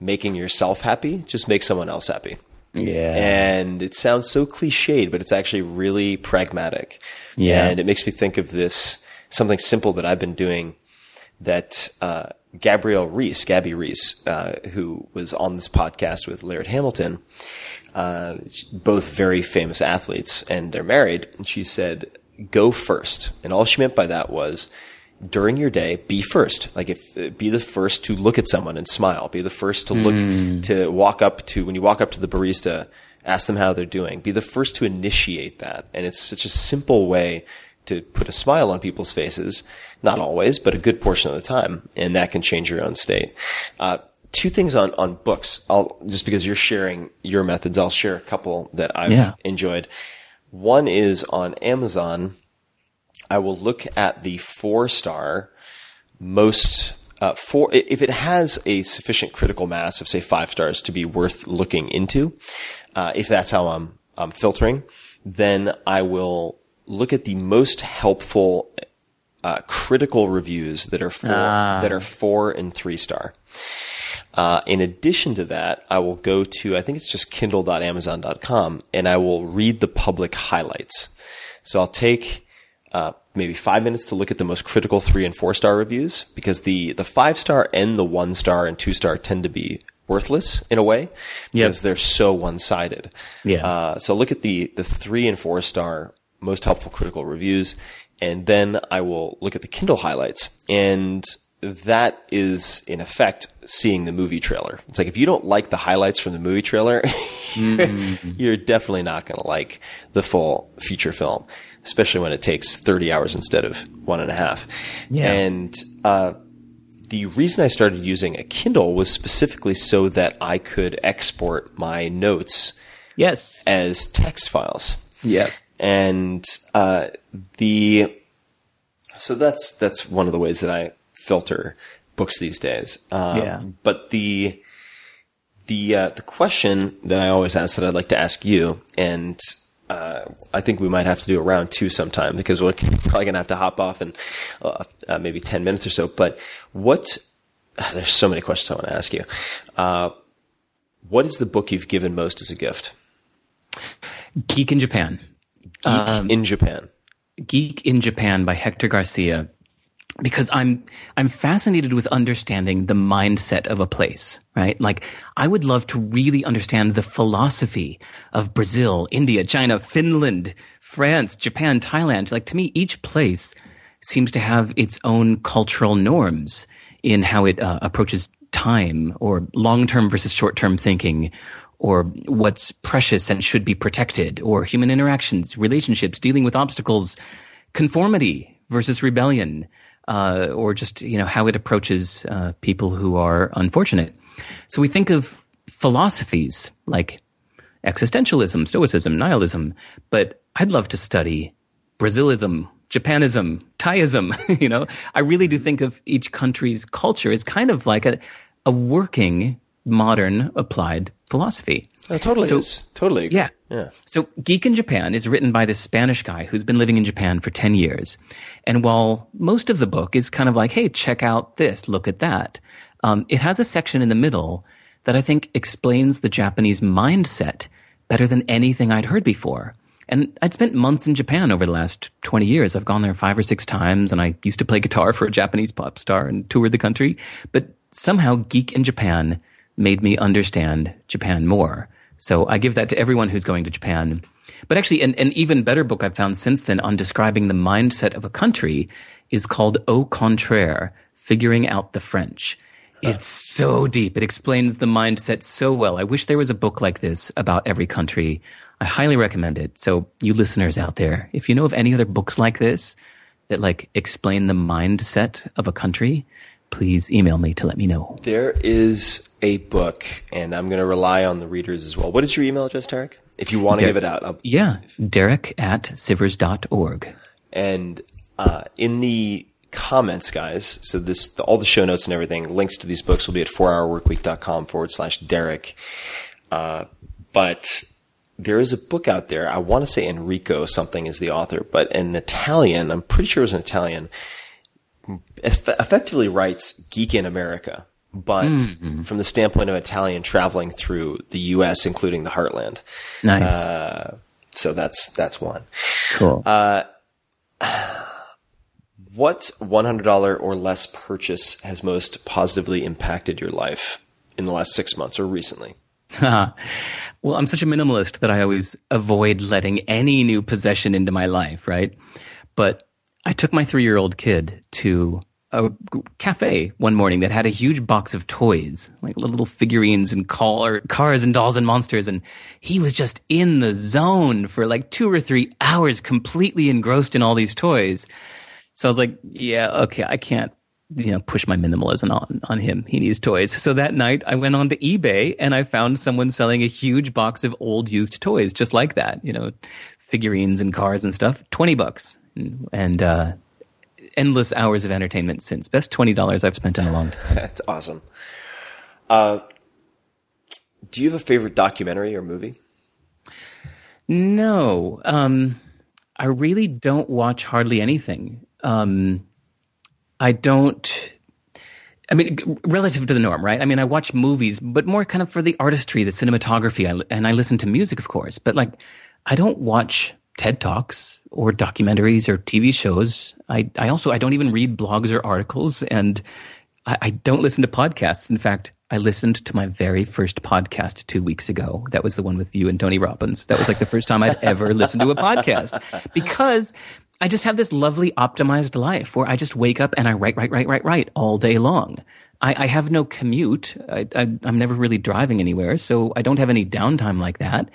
making 0.00 0.34
yourself 0.34 0.80
happy, 0.80 1.18
just 1.26 1.48
make 1.48 1.62
someone 1.62 1.90
else 1.90 2.06
happy. 2.06 2.38
Yeah. 2.72 3.14
And 3.14 3.82
it 3.82 3.94
sounds 3.94 4.30
so 4.30 4.46
cliched, 4.46 5.10
but 5.10 5.20
it's 5.20 5.32
actually 5.32 5.62
really 5.62 6.16
pragmatic. 6.16 7.02
Yeah. 7.36 7.66
And 7.68 7.80
it 7.80 7.86
makes 7.86 8.06
me 8.06 8.12
think 8.12 8.38
of 8.38 8.50
this, 8.50 8.98
something 9.28 9.58
simple 9.58 9.92
that 9.94 10.04
I've 10.04 10.18
been 10.18 10.34
doing 10.34 10.76
that, 11.40 11.88
uh, 12.00 12.26
Gabrielle 12.58 13.06
Reece, 13.06 13.44
Gabby 13.44 13.74
Reece, 13.74 14.26
uh, 14.26 14.58
who 14.72 15.06
was 15.14 15.32
on 15.34 15.54
this 15.54 15.68
podcast 15.68 16.26
with 16.26 16.42
Laird 16.42 16.66
Hamilton, 16.66 17.20
uh, 17.94 18.36
both 18.72 19.14
very 19.14 19.42
famous 19.42 19.80
athletes 19.80 20.42
and 20.44 20.72
they're 20.72 20.82
married. 20.82 21.28
And 21.36 21.46
she 21.46 21.64
said, 21.64 22.10
go 22.50 22.70
first. 22.72 23.30
And 23.44 23.52
all 23.52 23.64
she 23.64 23.80
meant 23.80 23.94
by 23.94 24.06
that 24.06 24.30
was 24.30 24.68
during 25.28 25.56
your 25.56 25.70
day, 25.70 25.96
be 26.08 26.22
first. 26.22 26.74
Like 26.74 26.88
if, 26.88 27.36
be 27.36 27.50
the 27.50 27.60
first 27.60 28.04
to 28.04 28.16
look 28.16 28.38
at 28.38 28.48
someone 28.48 28.76
and 28.78 28.88
smile. 28.88 29.28
Be 29.28 29.42
the 29.42 29.50
first 29.50 29.86
to 29.88 29.94
look, 29.94 30.62
to 30.64 30.88
walk 30.90 31.20
up 31.22 31.44
to, 31.48 31.64
when 31.64 31.74
you 31.74 31.82
walk 31.82 32.00
up 32.00 32.10
to 32.12 32.20
the 32.20 32.28
barista, 32.28 32.88
ask 33.24 33.46
them 33.46 33.56
how 33.56 33.72
they're 33.72 33.84
doing. 33.84 34.20
Be 34.20 34.30
the 34.30 34.40
first 34.40 34.76
to 34.76 34.84
initiate 34.84 35.58
that. 35.58 35.86
And 35.92 36.06
it's 36.06 36.18
such 36.18 36.44
a 36.44 36.48
simple 36.48 37.06
way 37.06 37.44
to 37.86 38.00
put 38.02 38.28
a 38.28 38.32
smile 38.32 38.70
on 38.70 38.80
people's 38.80 39.12
faces. 39.12 39.62
Not 40.02 40.18
always, 40.18 40.58
but 40.58 40.74
a 40.74 40.78
good 40.78 41.00
portion 41.02 41.30
of 41.30 41.36
the 41.36 41.42
time. 41.46 41.88
And 41.96 42.16
that 42.16 42.30
can 42.30 42.40
change 42.40 42.70
your 42.70 42.82
own 42.82 42.94
state. 42.94 43.34
Uh, 43.78 43.98
two 44.32 44.48
things 44.48 44.74
on, 44.74 44.94
on 44.94 45.14
books. 45.16 45.64
I'll, 45.68 45.98
just 46.06 46.24
because 46.24 46.46
you're 46.46 46.54
sharing 46.54 47.10
your 47.22 47.44
methods, 47.44 47.76
I'll 47.76 47.90
share 47.90 48.16
a 48.16 48.20
couple 48.20 48.70
that 48.72 48.90
I've 48.96 49.12
Yeah. 49.12 49.32
enjoyed. 49.44 49.86
One 50.50 50.88
is 50.88 51.24
on 51.24 51.54
Amazon. 51.56 52.36
I 53.30 53.38
will 53.38 53.56
look 53.56 53.86
at 53.96 54.22
the 54.22 54.38
four 54.38 54.88
star 54.88 55.50
most 56.18 56.94
uh, 57.20 57.34
four 57.34 57.70
if 57.72 58.02
it 58.02 58.10
has 58.10 58.58
a 58.66 58.82
sufficient 58.82 59.32
critical 59.32 59.66
mass 59.66 60.00
of 60.00 60.08
say 60.08 60.20
five 60.20 60.50
stars 60.50 60.82
to 60.82 60.92
be 60.92 61.04
worth 61.04 61.46
looking 61.46 61.88
into. 61.88 62.36
Uh, 62.94 63.12
if 63.14 63.28
that's 63.28 63.50
how 63.50 63.68
I'm 63.68 63.98
I'm 64.18 64.30
filtering, 64.30 64.82
then 65.24 65.74
I 65.86 66.02
will 66.02 66.58
look 66.86 67.12
at 67.12 67.24
the 67.24 67.36
most 67.36 67.82
helpful 67.82 68.70
uh, 69.42 69.60
critical 69.66 70.28
reviews 70.28 70.86
that 70.86 71.02
are 71.02 71.10
four 71.10 71.30
that 71.30 71.92
are 71.92 72.00
four 72.00 72.50
and 72.50 72.74
three 72.74 72.96
star. 72.96 73.32
Uh, 74.34 74.60
in 74.66 74.80
addition 74.80 75.34
to 75.34 75.44
that, 75.44 75.84
I 75.90 75.98
will 75.98 76.16
go 76.16 76.44
to, 76.44 76.76
I 76.76 76.82
think 76.82 76.96
it's 76.96 77.10
just 77.10 77.30
kindle.amazon.com 77.30 78.82
and 78.94 79.08
I 79.08 79.16
will 79.16 79.46
read 79.46 79.80
the 79.80 79.88
public 79.88 80.34
highlights. 80.34 81.08
So 81.62 81.80
I'll 81.80 81.88
take, 81.88 82.46
uh, 82.92 83.12
maybe 83.34 83.54
five 83.54 83.82
minutes 83.82 84.06
to 84.06 84.14
look 84.14 84.30
at 84.30 84.38
the 84.38 84.44
most 84.44 84.64
critical 84.64 85.00
three 85.00 85.24
and 85.24 85.34
four 85.34 85.54
star 85.54 85.76
reviews 85.76 86.24
because 86.34 86.62
the, 86.62 86.92
the 86.94 87.04
five 87.04 87.38
star 87.38 87.68
and 87.72 87.98
the 87.98 88.04
one 88.04 88.34
star 88.34 88.66
and 88.66 88.78
two 88.78 88.94
star 88.94 89.16
tend 89.16 89.42
to 89.44 89.48
be 89.48 89.80
worthless 90.08 90.62
in 90.70 90.76
a 90.76 90.82
way 90.82 91.08
because 91.52 91.82
they're 91.82 91.96
so 91.96 92.32
one 92.32 92.58
sided. 92.58 93.10
Yeah. 93.44 93.64
Uh, 93.66 93.98
so 93.98 94.14
look 94.14 94.32
at 94.32 94.42
the 94.42 94.72
the 94.76 94.84
three 94.84 95.28
and 95.28 95.38
four 95.38 95.62
star 95.62 96.14
most 96.40 96.64
helpful 96.64 96.90
critical 96.90 97.24
reviews, 97.24 97.74
and 98.20 98.46
then 98.46 98.80
I 98.90 99.02
will 99.02 99.38
look 99.40 99.54
at 99.54 99.62
the 99.62 99.68
Kindle 99.68 99.98
highlights, 99.98 100.50
and 100.68 101.24
that 101.60 102.22
is 102.30 102.82
in 102.86 103.00
effect 103.00 103.46
seeing 103.66 104.04
the 104.04 104.12
movie 104.12 104.40
trailer. 104.40 104.80
It's 104.88 104.98
like 104.98 105.06
if 105.06 105.16
you 105.16 105.26
don't 105.26 105.44
like 105.44 105.70
the 105.70 105.76
highlights 105.76 106.18
from 106.18 106.32
the 106.32 106.38
movie 106.38 106.62
trailer, 106.62 107.02
you're 107.54 108.56
definitely 108.56 109.02
not 109.02 109.26
going 109.26 109.40
to 109.40 109.46
like 109.46 109.80
the 110.14 110.22
full 110.22 110.72
feature 110.80 111.12
film, 111.12 111.44
especially 111.84 112.20
when 112.20 112.32
it 112.32 112.42
takes 112.42 112.76
30 112.76 113.10
hours 113.12 113.34
instead 113.34 113.64
of 113.64 113.82
one 114.06 114.20
and 114.20 114.30
a 114.30 114.34
half. 114.34 114.66
Yeah. 115.08 115.32
And, 115.32 115.74
uh, 116.04 116.34
the 117.08 117.26
reason 117.26 117.64
I 117.64 117.68
started 117.68 118.04
using 118.04 118.38
a 118.38 118.44
Kindle 118.44 118.94
was 118.94 119.10
specifically 119.10 119.74
so 119.74 120.08
that 120.10 120.36
I 120.40 120.58
could 120.58 120.98
export 121.02 121.76
my 121.76 122.06
notes 122.08 122.72
Yes. 123.16 123.64
as 123.66 124.06
text 124.06 124.48
files 124.48 124.96
yeah. 125.24 125.50
and 125.80 126.44
uh, 126.72 127.08
the 127.58 128.16
so 129.18 129.34
that's 129.34 129.76
that's 129.76 130.08
one 130.08 130.26
of 130.26 130.32
the 130.32 130.38
ways 130.38 130.60
that 130.60 130.70
I 130.70 130.92
filter 131.14 131.76
books 132.14 132.38
these 132.38 132.60
days. 132.60 132.98
Um, 133.10 133.38
Yeah. 133.38 133.62
But 133.82 134.10
the 134.10 134.62
the 135.66 135.94
uh, 135.96 136.08
the 136.10 136.22
question 136.22 136.96
that 137.04 137.18
I 137.18 137.28
always 137.28 137.56
ask 137.56 137.74
that 137.76 137.84
I'd 137.84 137.92
like 137.94 138.08
to 138.10 138.16
ask 138.16 138.44
you, 138.44 138.80
and 138.96 139.38
uh, 139.90 140.32
I 140.54 140.60
think 140.60 140.78
we 140.78 140.88
might 140.88 141.06
have 141.06 141.18
to 141.20 141.26
do 141.26 141.38
a 141.38 141.42
round 141.42 141.72
two 141.72 141.90
sometime 141.90 142.36
because 142.36 142.62
we're 142.62 142.72
probably 142.72 143.24
gonna 143.24 143.38
have 143.38 143.48
to 143.48 143.56
hop 143.56 143.80
off 143.80 144.00
in 144.00 144.14
uh, 144.62 144.84
uh, 145.08 145.18
maybe 145.18 145.40
ten 145.40 145.64
minutes 145.64 145.84
or 145.86 145.90
so. 145.90 146.06
But 146.06 146.38
what? 146.72 147.18
There's 147.92 148.12
so 148.12 148.28
many 148.28 148.40
questions 148.40 148.70
I 148.70 148.74
want 148.74 148.88
to 148.88 148.94
ask 148.94 149.12
you. 149.12 149.24
Uh, 149.76 150.10
what 151.08 151.26
is 151.26 151.38
the 151.38 151.46
book 151.46 151.72
you've 151.72 151.88
given 151.88 152.14
most 152.14 152.40
as 152.40 152.50
a 152.50 152.54
gift? 152.54 152.94
Geek 154.46 154.70
in 154.70 154.78
Japan. 154.78 155.18
Geek 155.82 156.30
in 156.30 156.44
Japan. 156.44 156.88
Geek 157.44 157.84
in 157.84 158.00
Japan 158.00 158.44
by 158.44 158.54
Hector 158.54 158.86
Garcia 158.86 159.48
because 160.22 160.50
I'm 160.52 160.84
I'm 161.16 161.28
fascinated 161.28 161.92
with 161.92 162.06
understanding 162.08 162.86
the 162.86 162.94
mindset 162.94 163.66
of 163.66 163.80
a 163.80 163.86
place, 163.86 164.40
right? 164.54 164.80
Like 164.80 165.04
I 165.36 165.48
would 165.48 165.64
love 165.64 165.86
to 165.88 166.00
really 166.00 166.44
understand 166.44 166.94
the 166.94 167.02
philosophy 167.02 167.98
of 168.32 168.54
Brazil, 168.54 169.06
India, 169.10 169.44
China, 169.44 169.78
Finland, 169.78 170.54
France, 170.80 171.36
Japan, 171.36 171.80
Thailand. 171.80 172.32
Like 172.32 172.46
to 172.46 172.56
me 172.56 172.72
each 172.74 173.00
place 173.02 173.54
seems 174.00 174.30
to 174.32 174.40
have 174.40 174.72
its 174.76 174.98
own 175.04 175.36
cultural 175.40 175.94
norms 175.94 176.66
in 177.02 177.22
how 177.22 177.44
it 177.44 177.60
uh, 177.60 177.78
approaches 177.82 178.28
time 178.52 179.16
or 179.20 179.46
long-term 179.54 180.10
versus 180.10 180.32
short-term 180.32 180.76
thinking 180.76 181.30
or 181.80 182.04
what's 182.26 182.72
precious 182.72 183.30
and 183.30 183.42
should 183.42 183.64
be 183.64 183.74
protected, 183.74 184.38
or 184.40 184.64
human 184.64 184.90
interactions, 184.90 185.56
relationships, 185.56 186.18
dealing 186.18 186.44
with 186.44 186.54
obstacles, 186.54 187.16
conformity 187.72 188.60
versus 188.68 189.02
rebellion, 189.02 189.66
uh, 190.08 190.48
or 190.54 190.74
just 190.74 191.02
you 191.02 191.18
know 191.18 191.26
how 191.26 191.46
it 191.46 191.56
approaches 191.56 192.26
uh, 192.28 192.52
people 192.60 192.90
who 192.90 193.16
are 193.16 193.50
unfortunate. 193.54 194.14
So 194.68 194.80
we 194.80 194.88
think 194.88 195.10
of 195.10 195.42
philosophies 195.68 196.70
like 196.86 197.22
existentialism, 197.84 198.68
stoicism, 198.68 199.16
nihilism, 199.18 199.74
but 200.10 200.42
I'd 200.56 200.70
love 200.70 200.88
to 200.88 200.96
study 200.96 201.54
Brazilism, 201.98 202.68
Japanism, 202.90 203.64
Thaiism. 203.78 204.32
you 204.60 204.68
know, 204.68 204.86
I 205.14 205.20
really 205.20 205.48
do 205.48 205.58
think 205.58 205.80
of 205.80 206.00
each 206.06 206.32
country's 206.32 206.84
culture 206.84 207.30
as 207.30 207.44
kind 207.44 207.70
of 207.70 207.86
like 207.86 208.04
a, 208.06 208.18
a 208.66 208.70
working 208.70 209.60
modern 209.84 210.50
applied 210.56 211.12
philosophy. 211.30 211.88
Oh, 212.10 212.18
totally 212.18 212.48
So- 212.48 212.58
is. 212.58 212.82
Totally. 212.94 213.28
Yeah. 213.30 213.48
Yeah. 213.70 213.90
So 214.04 214.26
Geek 214.42 214.66
in 214.66 214.74
Japan 214.74 215.14
is 215.14 215.28
written 215.28 215.52
by 215.52 215.64
this 215.64 215.78
Spanish 215.78 216.22
guy 216.24 216.44
who's 216.44 216.64
been 216.64 216.76
living 216.78 216.96
in 216.96 217.04
Japan 217.04 217.38
for 217.40 217.50
10 217.50 217.74
years. 217.76 218.18
And 218.64 218.82
while 218.84 219.28
most 219.38 219.70
of 219.70 219.78
the 219.78 219.86
book 219.86 220.16
is 220.16 220.28
kind 220.28 220.48
of 220.48 220.56
like, 220.56 220.72
hey, 220.72 220.88
check 220.88 221.22
out 221.22 221.56
this, 221.56 221.88
look 221.88 222.08
at 222.08 222.18
that, 222.18 222.58
um, 223.04 223.24
it 223.28 223.38
has 223.40 223.60
a 223.60 223.64
section 223.64 224.02
in 224.02 224.08
the 224.08 224.14
middle 224.16 224.64
that 225.04 225.16
I 225.16 225.20
think 225.22 225.48
explains 225.54 226.20
the 226.20 226.28
Japanese 226.28 226.80
mindset 226.80 227.68
better 228.08 228.26
than 228.26 228.42
anything 228.48 228.90
I'd 228.90 229.06
heard 229.06 229.24
before. 229.24 229.74
And 230.08 230.36
I'd 230.42 230.52
spent 230.52 230.74
months 230.74 231.06
in 231.06 231.14
Japan 231.14 231.52
over 231.52 231.64
the 231.64 231.70
last 231.72 232.10
20 232.22 232.44
years. 232.44 232.74
I've 232.74 232.84
gone 232.84 233.02
there 233.02 233.14
five 233.14 233.38
or 233.38 233.44
six 233.44 233.64
times 233.64 234.10
and 234.10 234.20
I 234.20 234.34
used 234.42 234.58
to 234.58 234.64
play 234.64 234.80
guitar 234.80 235.12
for 235.14 235.26
a 235.26 235.30
Japanese 235.30 235.70
pop 235.70 235.98
star 235.98 236.26
and 236.26 236.50
toured 236.50 236.72
the 236.72 236.78
country. 236.78 237.16
But 237.52 237.68
somehow 237.92 238.34
Geek 238.48 238.72
in 238.72 238.82
Japan 238.82 239.40
made 239.80 240.02
me 240.02 240.16
understand 240.18 240.92
Japan 241.08 241.46
more. 241.46 241.88
So 242.16 242.46
I 242.46 242.58
give 242.58 242.74
that 242.74 242.90
to 242.90 242.98
everyone 242.98 243.30
who's 243.30 243.44
going 243.44 243.64
to 243.64 243.70
Japan. 243.70 244.20
But 244.68 244.76
actually, 244.76 245.00
an, 245.00 245.14
an 245.14 245.32
even 245.32 245.62
better 245.62 245.84
book 245.84 246.04
I've 246.04 246.14
found 246.14 246.36
since 246.36 246.62
then 246.62 246.80
on 246.80 246.96
describing 246.96 247.48
the 247.48 247.54
mindset 247.54 248.14
of 248.14 248.24
a 248.24 248.30
country 248.30 248.88
is 249.30 249.46
called 249.46 249.78
Au 249.88 250.04
Contraire, 250.04 250.92
Figuring 251.14 251.66
Out 251.68 251.94
the 251.94 252.00
French. 252.00 252.58
It's 253.02 253.26
so 253.26 253.86
deep. 253.86 254.18
It 254.18 254.22
explains 254.22 254.76
the 254.76 254.86
mindset 254.86 255.42
so 255.42 255.72
well. 255.72 255.96
I 255.96 256.04
wish 256.04 256.26
there 256.26 256.36
was 256.36 256.50
a 256.50 256.54
book 256.54 256.82
like 256.82 257.00
this 257.00 257.32
about 257.36 257.66
every 257.66 257.86
country. 257.86 258.42
I 258.80 258.84
highly 258.84 259.16
recommend 259.16 259.56
it. 259.56 259.78
So 259.78 260.06
you 260.20 260.34
listeners 260.34 260.76
out 260.76 260.96
there, 260.96 261.30
if 261.32 261.48
you 261.48 261.54
know 261.54 261.64
of 261.64 261.72
any 261.72 261.94
other 261.94 262.04
books 262.04 262.38
like 262.38 262.58
this 262.58 262.96
that 263.48 263.60
like 263.60 263.88
explain 263.94 264.46
the 264.46 264.54
mindset 264.54 265.48
of 265.56 265.66
a 265.66 265.72
country, 265.72 266.26
please 266.70 267.10
email 267.12 267.38
me 267.38 267.52
to 267.54 267.66
let 267.66 267.76
me 267.76 267.86
know. 267.86 268.18
There 268.22 268.52
is 268.62 269.28
a 269.42 269.58
book, 269.58 270.04
and 270.32 270.54
I'm 270.54 270.68
going 270.68 270.78
to 270.80 270.86
rely 270.86 271.24
on 271.24 271.38
the 271.38 271.46
readers 271.46 271.84
as 271.84 271.96
well. 271.96 272.10
What 272.12 272.24
is 272.24 272.36
your 272.36 272.44
email 272.46 272.66
address, 272.66 272.86
Derek? 272.86 273.20
If 273.38 273.52
you 273.52 273.60
want 273.60 273.80
to 273.80 273.86
Der- 273.86 273.90
give 273.90 273.96
it 273.96 274.04
out, 274.04 274.24
I'll, 274.24 274.38
Yeah, 274.42 274.76
Derek 275.08 275.54
at 275.58 275.84
sivers.org. 275.84 277.14
and 277.52 278.00
uh, 278.38 278.64
in 278.76 279.00
the 279.00 279.46
comments, 279.70 280.30
guys. 280.30 280.78
So 280.82 280.98
this, 280.98 281.28
the, 281.28 281.42
all 281.44 281.58
the 281.58 281.64
show 281.64 281.84
notes 281.84 282.04
and 282.06 282.12
everything, 282.14 282.54
links 282.54 282.76
to 282.78 282.86
these 282.86 283.02
books 283.02 283.26
will 283.26 283.34
be 283.34 283.40
at 283.42 283.48
4hourworkweek.com 283.48 284.66
forward 284.66 284.90
slash 284.90 285.18
Derek. 285.20 285.76
Uh, 286.50 286.84
but 287.32 287.84
there 288.38 288.58
is 288.58 288.72
a 288.72 288.78
book 288.78 289.06
out 289.08 289.28
there. 289.28 289.48
I 289.48 289.58
want 289.58 289.84
to 289.84 289.90
say 289.90 290.08
Enrico 290.08 290.66
something 290.66 291.06
is 291.06 291.18
the 291.18 291.30
author, 291.30 291.64
but 291.70 291.94
an 291.94 292.14
Italian, 292.16 292.90
I'm 292.90 293.02
pretty 293.02 293.26
sure 293.28 293.42
it 293.42 293.44
was 293.44 293.52
an 293.52 293.60
Italian, 293.60 294.08
effectively 295.42 296.28
writes 296.28 296.80
Geek 296.90 297.14
in 297.14 297.26
America, 297.26 297.86
but 298.12 298.48
from 299.04 299.18
the 299.18 299.24
standpoint 299.24 299.70
of 299.70 299.76
Italian 299.76 300.22
traveling 300.22 300.70
through 300.70 301.18
the 301.30 301.38
U.S., 301.38 301.86
including 301.86 302.24
the 302.24 302.30
heartland. 302.30 302.78
Nice. 303.22 303.66
Uh, 303.66 304.18
so 304.52 304.72
that's, 304.72 305.10
that's 305.12 305.40
one. 305.40 305.64
cool. 306.12 306.42
What 309.14 309.50
$100 309.60 310.40
or 310.40 310.54
less 310.54 310.86
purchase 310.86 311.60
has 311.62 311.82
most 311.82 312.24
positively 312.24 312.84
impacted 312.84 313.40
your 313.40 313.50
life 313.50 314.04
in 314.38 314.44
the 314.44 314.52
last 314.52 314.72
six 314.72 314.96
months 314.96 315.18
or 315.18 315.26
recently? 315.26 315.74
well, 316.22 316.54
I'm 317.24 317.46
such 317.46 317.62
a 317.62 317.66
minimalist 317.66 318.20
that 318.20 318.30
I 318.30 318.42
always 318.42 318.76
avoid 318.90 319.40
letting 319.40 319.80
any 319.80 320.22
new 320.22 320.42
possession 320.42 320.94
into 320.94 321.12
my 321.12 321.26
life, 321.26 321.66
right? 321.66 321.92
But 322.54 322.88
I 323.26 323.32
took 323.32 323.52
my 323.52 323.64
three 323.64 323.82
year 323.82 323.96
old 323.96 324.16
kid 324.16 324.64
to 324.72 325.20
a 325.52 325.70
cafe 326.18 326.72
one 326.78 326.94
morning 326.94 327.20
that 327.20 327.30
had 327.30 327.46
a 327.46 327.50
huge 327.50 327.84
box 327.84 328.14
of 328.14 328.26
toys, 328.26 328.90
like 329.02 329.16
little 329.16 329.46
figurines 329.46 330.12
and 330.12 330.28
car, 330.28 330.80
cars 330.88 331.24
and 331.24 331.34
dolls 331.34 331.56
and 331.56 331.66
monsters. 331.66 332.06
And 332.06 332.22
he 332.60 332.78
was 332.78 332.92
just 332.92 333.20
in 333.28 333.58
the 333.58 333.74
zone 333.74 334.46
for 334.46 334.66
like 334.66 334.90
two 334.90 335.10
or 335.10 335.20
three 335.20 335.52
hours, 335.60 336.00
completely 336.00 336.70
engrossed 336.70 337.16
in 337.16 337.22
all 337.22 337.34
these 337.34 337.54
toys. 337.54 338.06
So 338.74 338.88
I 338.88 338.90
was 338.90 338.98
like, 338.98 339.18
yeah, 339.24 339.70
okay, 339.70 340.04
I 340.04 340.16
can't, 340.16 340.52
you 340.94 341.10
know, 341.10 341.20
push 341.20 341.46
my 341.46 341.56
minimalism 341.56 342.10
on, 342.12 342.40
on 342.48 342.58
him. 342.58 342.84
He 342.88 343.00
needs 343.00 343.18
toys. 343.18 343.50
So 343.60 343.72
that 343.72 343.94
night 343.94 344.22
I 344.26 344.36
went 344.36 344.54
on 344.54 344.68
to 344.68 344.76
eBay 344.76 345.34
and 345.38 345.54
I 345.54 345.64
found 345.64 345.98
someone 345.98 346.30
selling 346.30 346.62
a 346.62 346.68
huge 346.68 347.12
box 347.12 347.42
of 347.42 347.56
old 347.58 347.90
used 347.90 348.22
toys, 348.22 348.52
just 348.52 348.72
like 348.72 348.94
that, 348.94 349.24
you 349.24 349.32
know, 349.32 349.50
figurines 349.98 350.60
and 350.60 350.72
cars 350.72 351.04
and 351.04 351.14
stuff, 351.14 351.42
20 351.50 351.74
bucks. 351.74 352.16
And, 352.36 353.02
uh, 353.02 353.32
endless 354.16 354.52
hours 354.54 354.84
of 354.84 354.90
entertainment 354.90 355.42
since. 355.42 355.68
Best 355.68 355.90
$20 355.90 356.44
I've 356.44 356.56
spent 356.56 356.78
in 356.78 356.86
a 356.86 356.92
long 356.92 357.10
time. 357.10 357.34
That's 357.34 357.60
awesome. 357.68 358.02
Uh, 359.08 359.40
do 360.90 361.02
you 361.02 361.10
have 361.10 361.20
a 361.20 361.24
favorite 361.24 361.54
documentary 361.54 362.14
or 362.14 362.22
movie? 362.22 362.60
No, 364.08 365.00
um, 365.04 365.60
I 366.16 366.26
really 366.26 366.66
don't 366.66 367.08
watch 367.08 367.44
hardly 367.44 367.80
anything. 367.80 368.46
Um, 368.62 369.26
I 370.18 370.32
don't. 370.32 371.12
I 372.10 372.16
mean, 372.16 372.58
relative 372.66 373.06
to 373.06 373.14
the 373.14 373.20
norm, 373.20 373.44
right? 373.44 373.62
I 373.62 373.64
mean, 373.64 373.78
I 373.78 373.84
watch 373.84 374.12
movies, 374.12 374.58
but 374.58 374.84
more 374.84 375.04
kind 375.04 375.22
of 375.22 375.30
for 375.30 375.42
the 375.42 375.54
artistry, 375.60 376.02
the 376.02 376.10
cinematography, 376.10 376.88
I, 376.88 377.04
and 377.08 377.26
I 377.26 377.32
listen 377.32 377.56
to 377.58 377.68
music, 377.68 378.00
of 378.00 378.08
course. 378.08 378.38
But 378.38 378.56
like, 378.56 378.82
I 379.26 379.36
don't 379.36 379.58
watch 379.58 380.14
TED 380.38 380.60
talks 380.60 381.20
or 381.30 381.52
documentaries 381.52 382.28
or 382.28 382.38
TV 382.38 382.72
shows. 382.72 383.34
I, 383.48 383.70
I 383.76 383.88
also 383.88 384.10
I 384.10 384.18
don't 384.18 384.32
even 384.32 384.52
read 384.52 384.76
blogs 384.76 385.12
or 385.12 385.24
articles, 385.24 385.82
and 385.84 386.20
I, 386.86 386.98
I 387.02 387.10
don't 387.10 387.42
listen 387.42 387.62
to 387.62 387.68
podcasts. 387.68 388.30
In 388.30 388.38
fact, 388.38 388.72
I 388.90 388.98
listened 388.98 389.44
to 389.44 389.54
my 389.54 389.66
very 389.66 390.04
first 390.04 390.42
podcast 390.42 391.06
two 391.06 391.22
weeks 391.22 391.48
ago. 391.48 391.86
That 391.92 392.02
was 392.02 392.16
the 392.16 392.22
one 392.22 392.36
with 392.36 392.56
you 392.56 392.68
and 392.68 392.80
Tony 392.80 392.98
Robbins. 392.98 393.46
That 393.46 393.58
was 393.58 393.68
like 393.68 393.78
the 393.78 393.86
first 393.86 394.08
time 394.08 394.22
I'd 394.22 394.42
ever 394.42 394.74
listened 394.74 395.02
to 395.02 395.10
a 395.10 395.14
podcast 395.14 396.12
because 396.12 396.72
I 397.20 397.28
just 397.28 397.44
have 397.44 397.56
this 397.56 397.72
lovely 397.72 398.10
optimized 398.12 398.74
life 398.74 399.14
where 399.14 399.28
I 399.28 399.36
just 399.36 399.54
wake 399.54 399.80
up 399.80 399.94
and 399.96 400.08
I 400.08 400.14
write, 400.14 400.36
write, 400.36 400.50
write, 400.50 400.66
write, 400.66 400.84
write 400.84 401.10
all 401.14 401.38
day 401.38 401.58
long. 401.58 401.98
I, 402.40 402.64
I 402.64 402.66
have 402.66 402.90
no 402.90 403.04
commute. 403.04 403.76
I, 403.88 404.08
I, 404.16 404.22
I'm 404.42 404.58
never 404.58 404.74
really 404.74 404.98
driving 404.98 405.38
anywhere, 405.38 405.78
so 405.78 406.12
I 406.16 406.22
don't 406.22 406.38
have 406.38 406.50
any 406.50 406.64
downtime 406.64 407.20
like 407.20 407.38
that. 407.38 407.68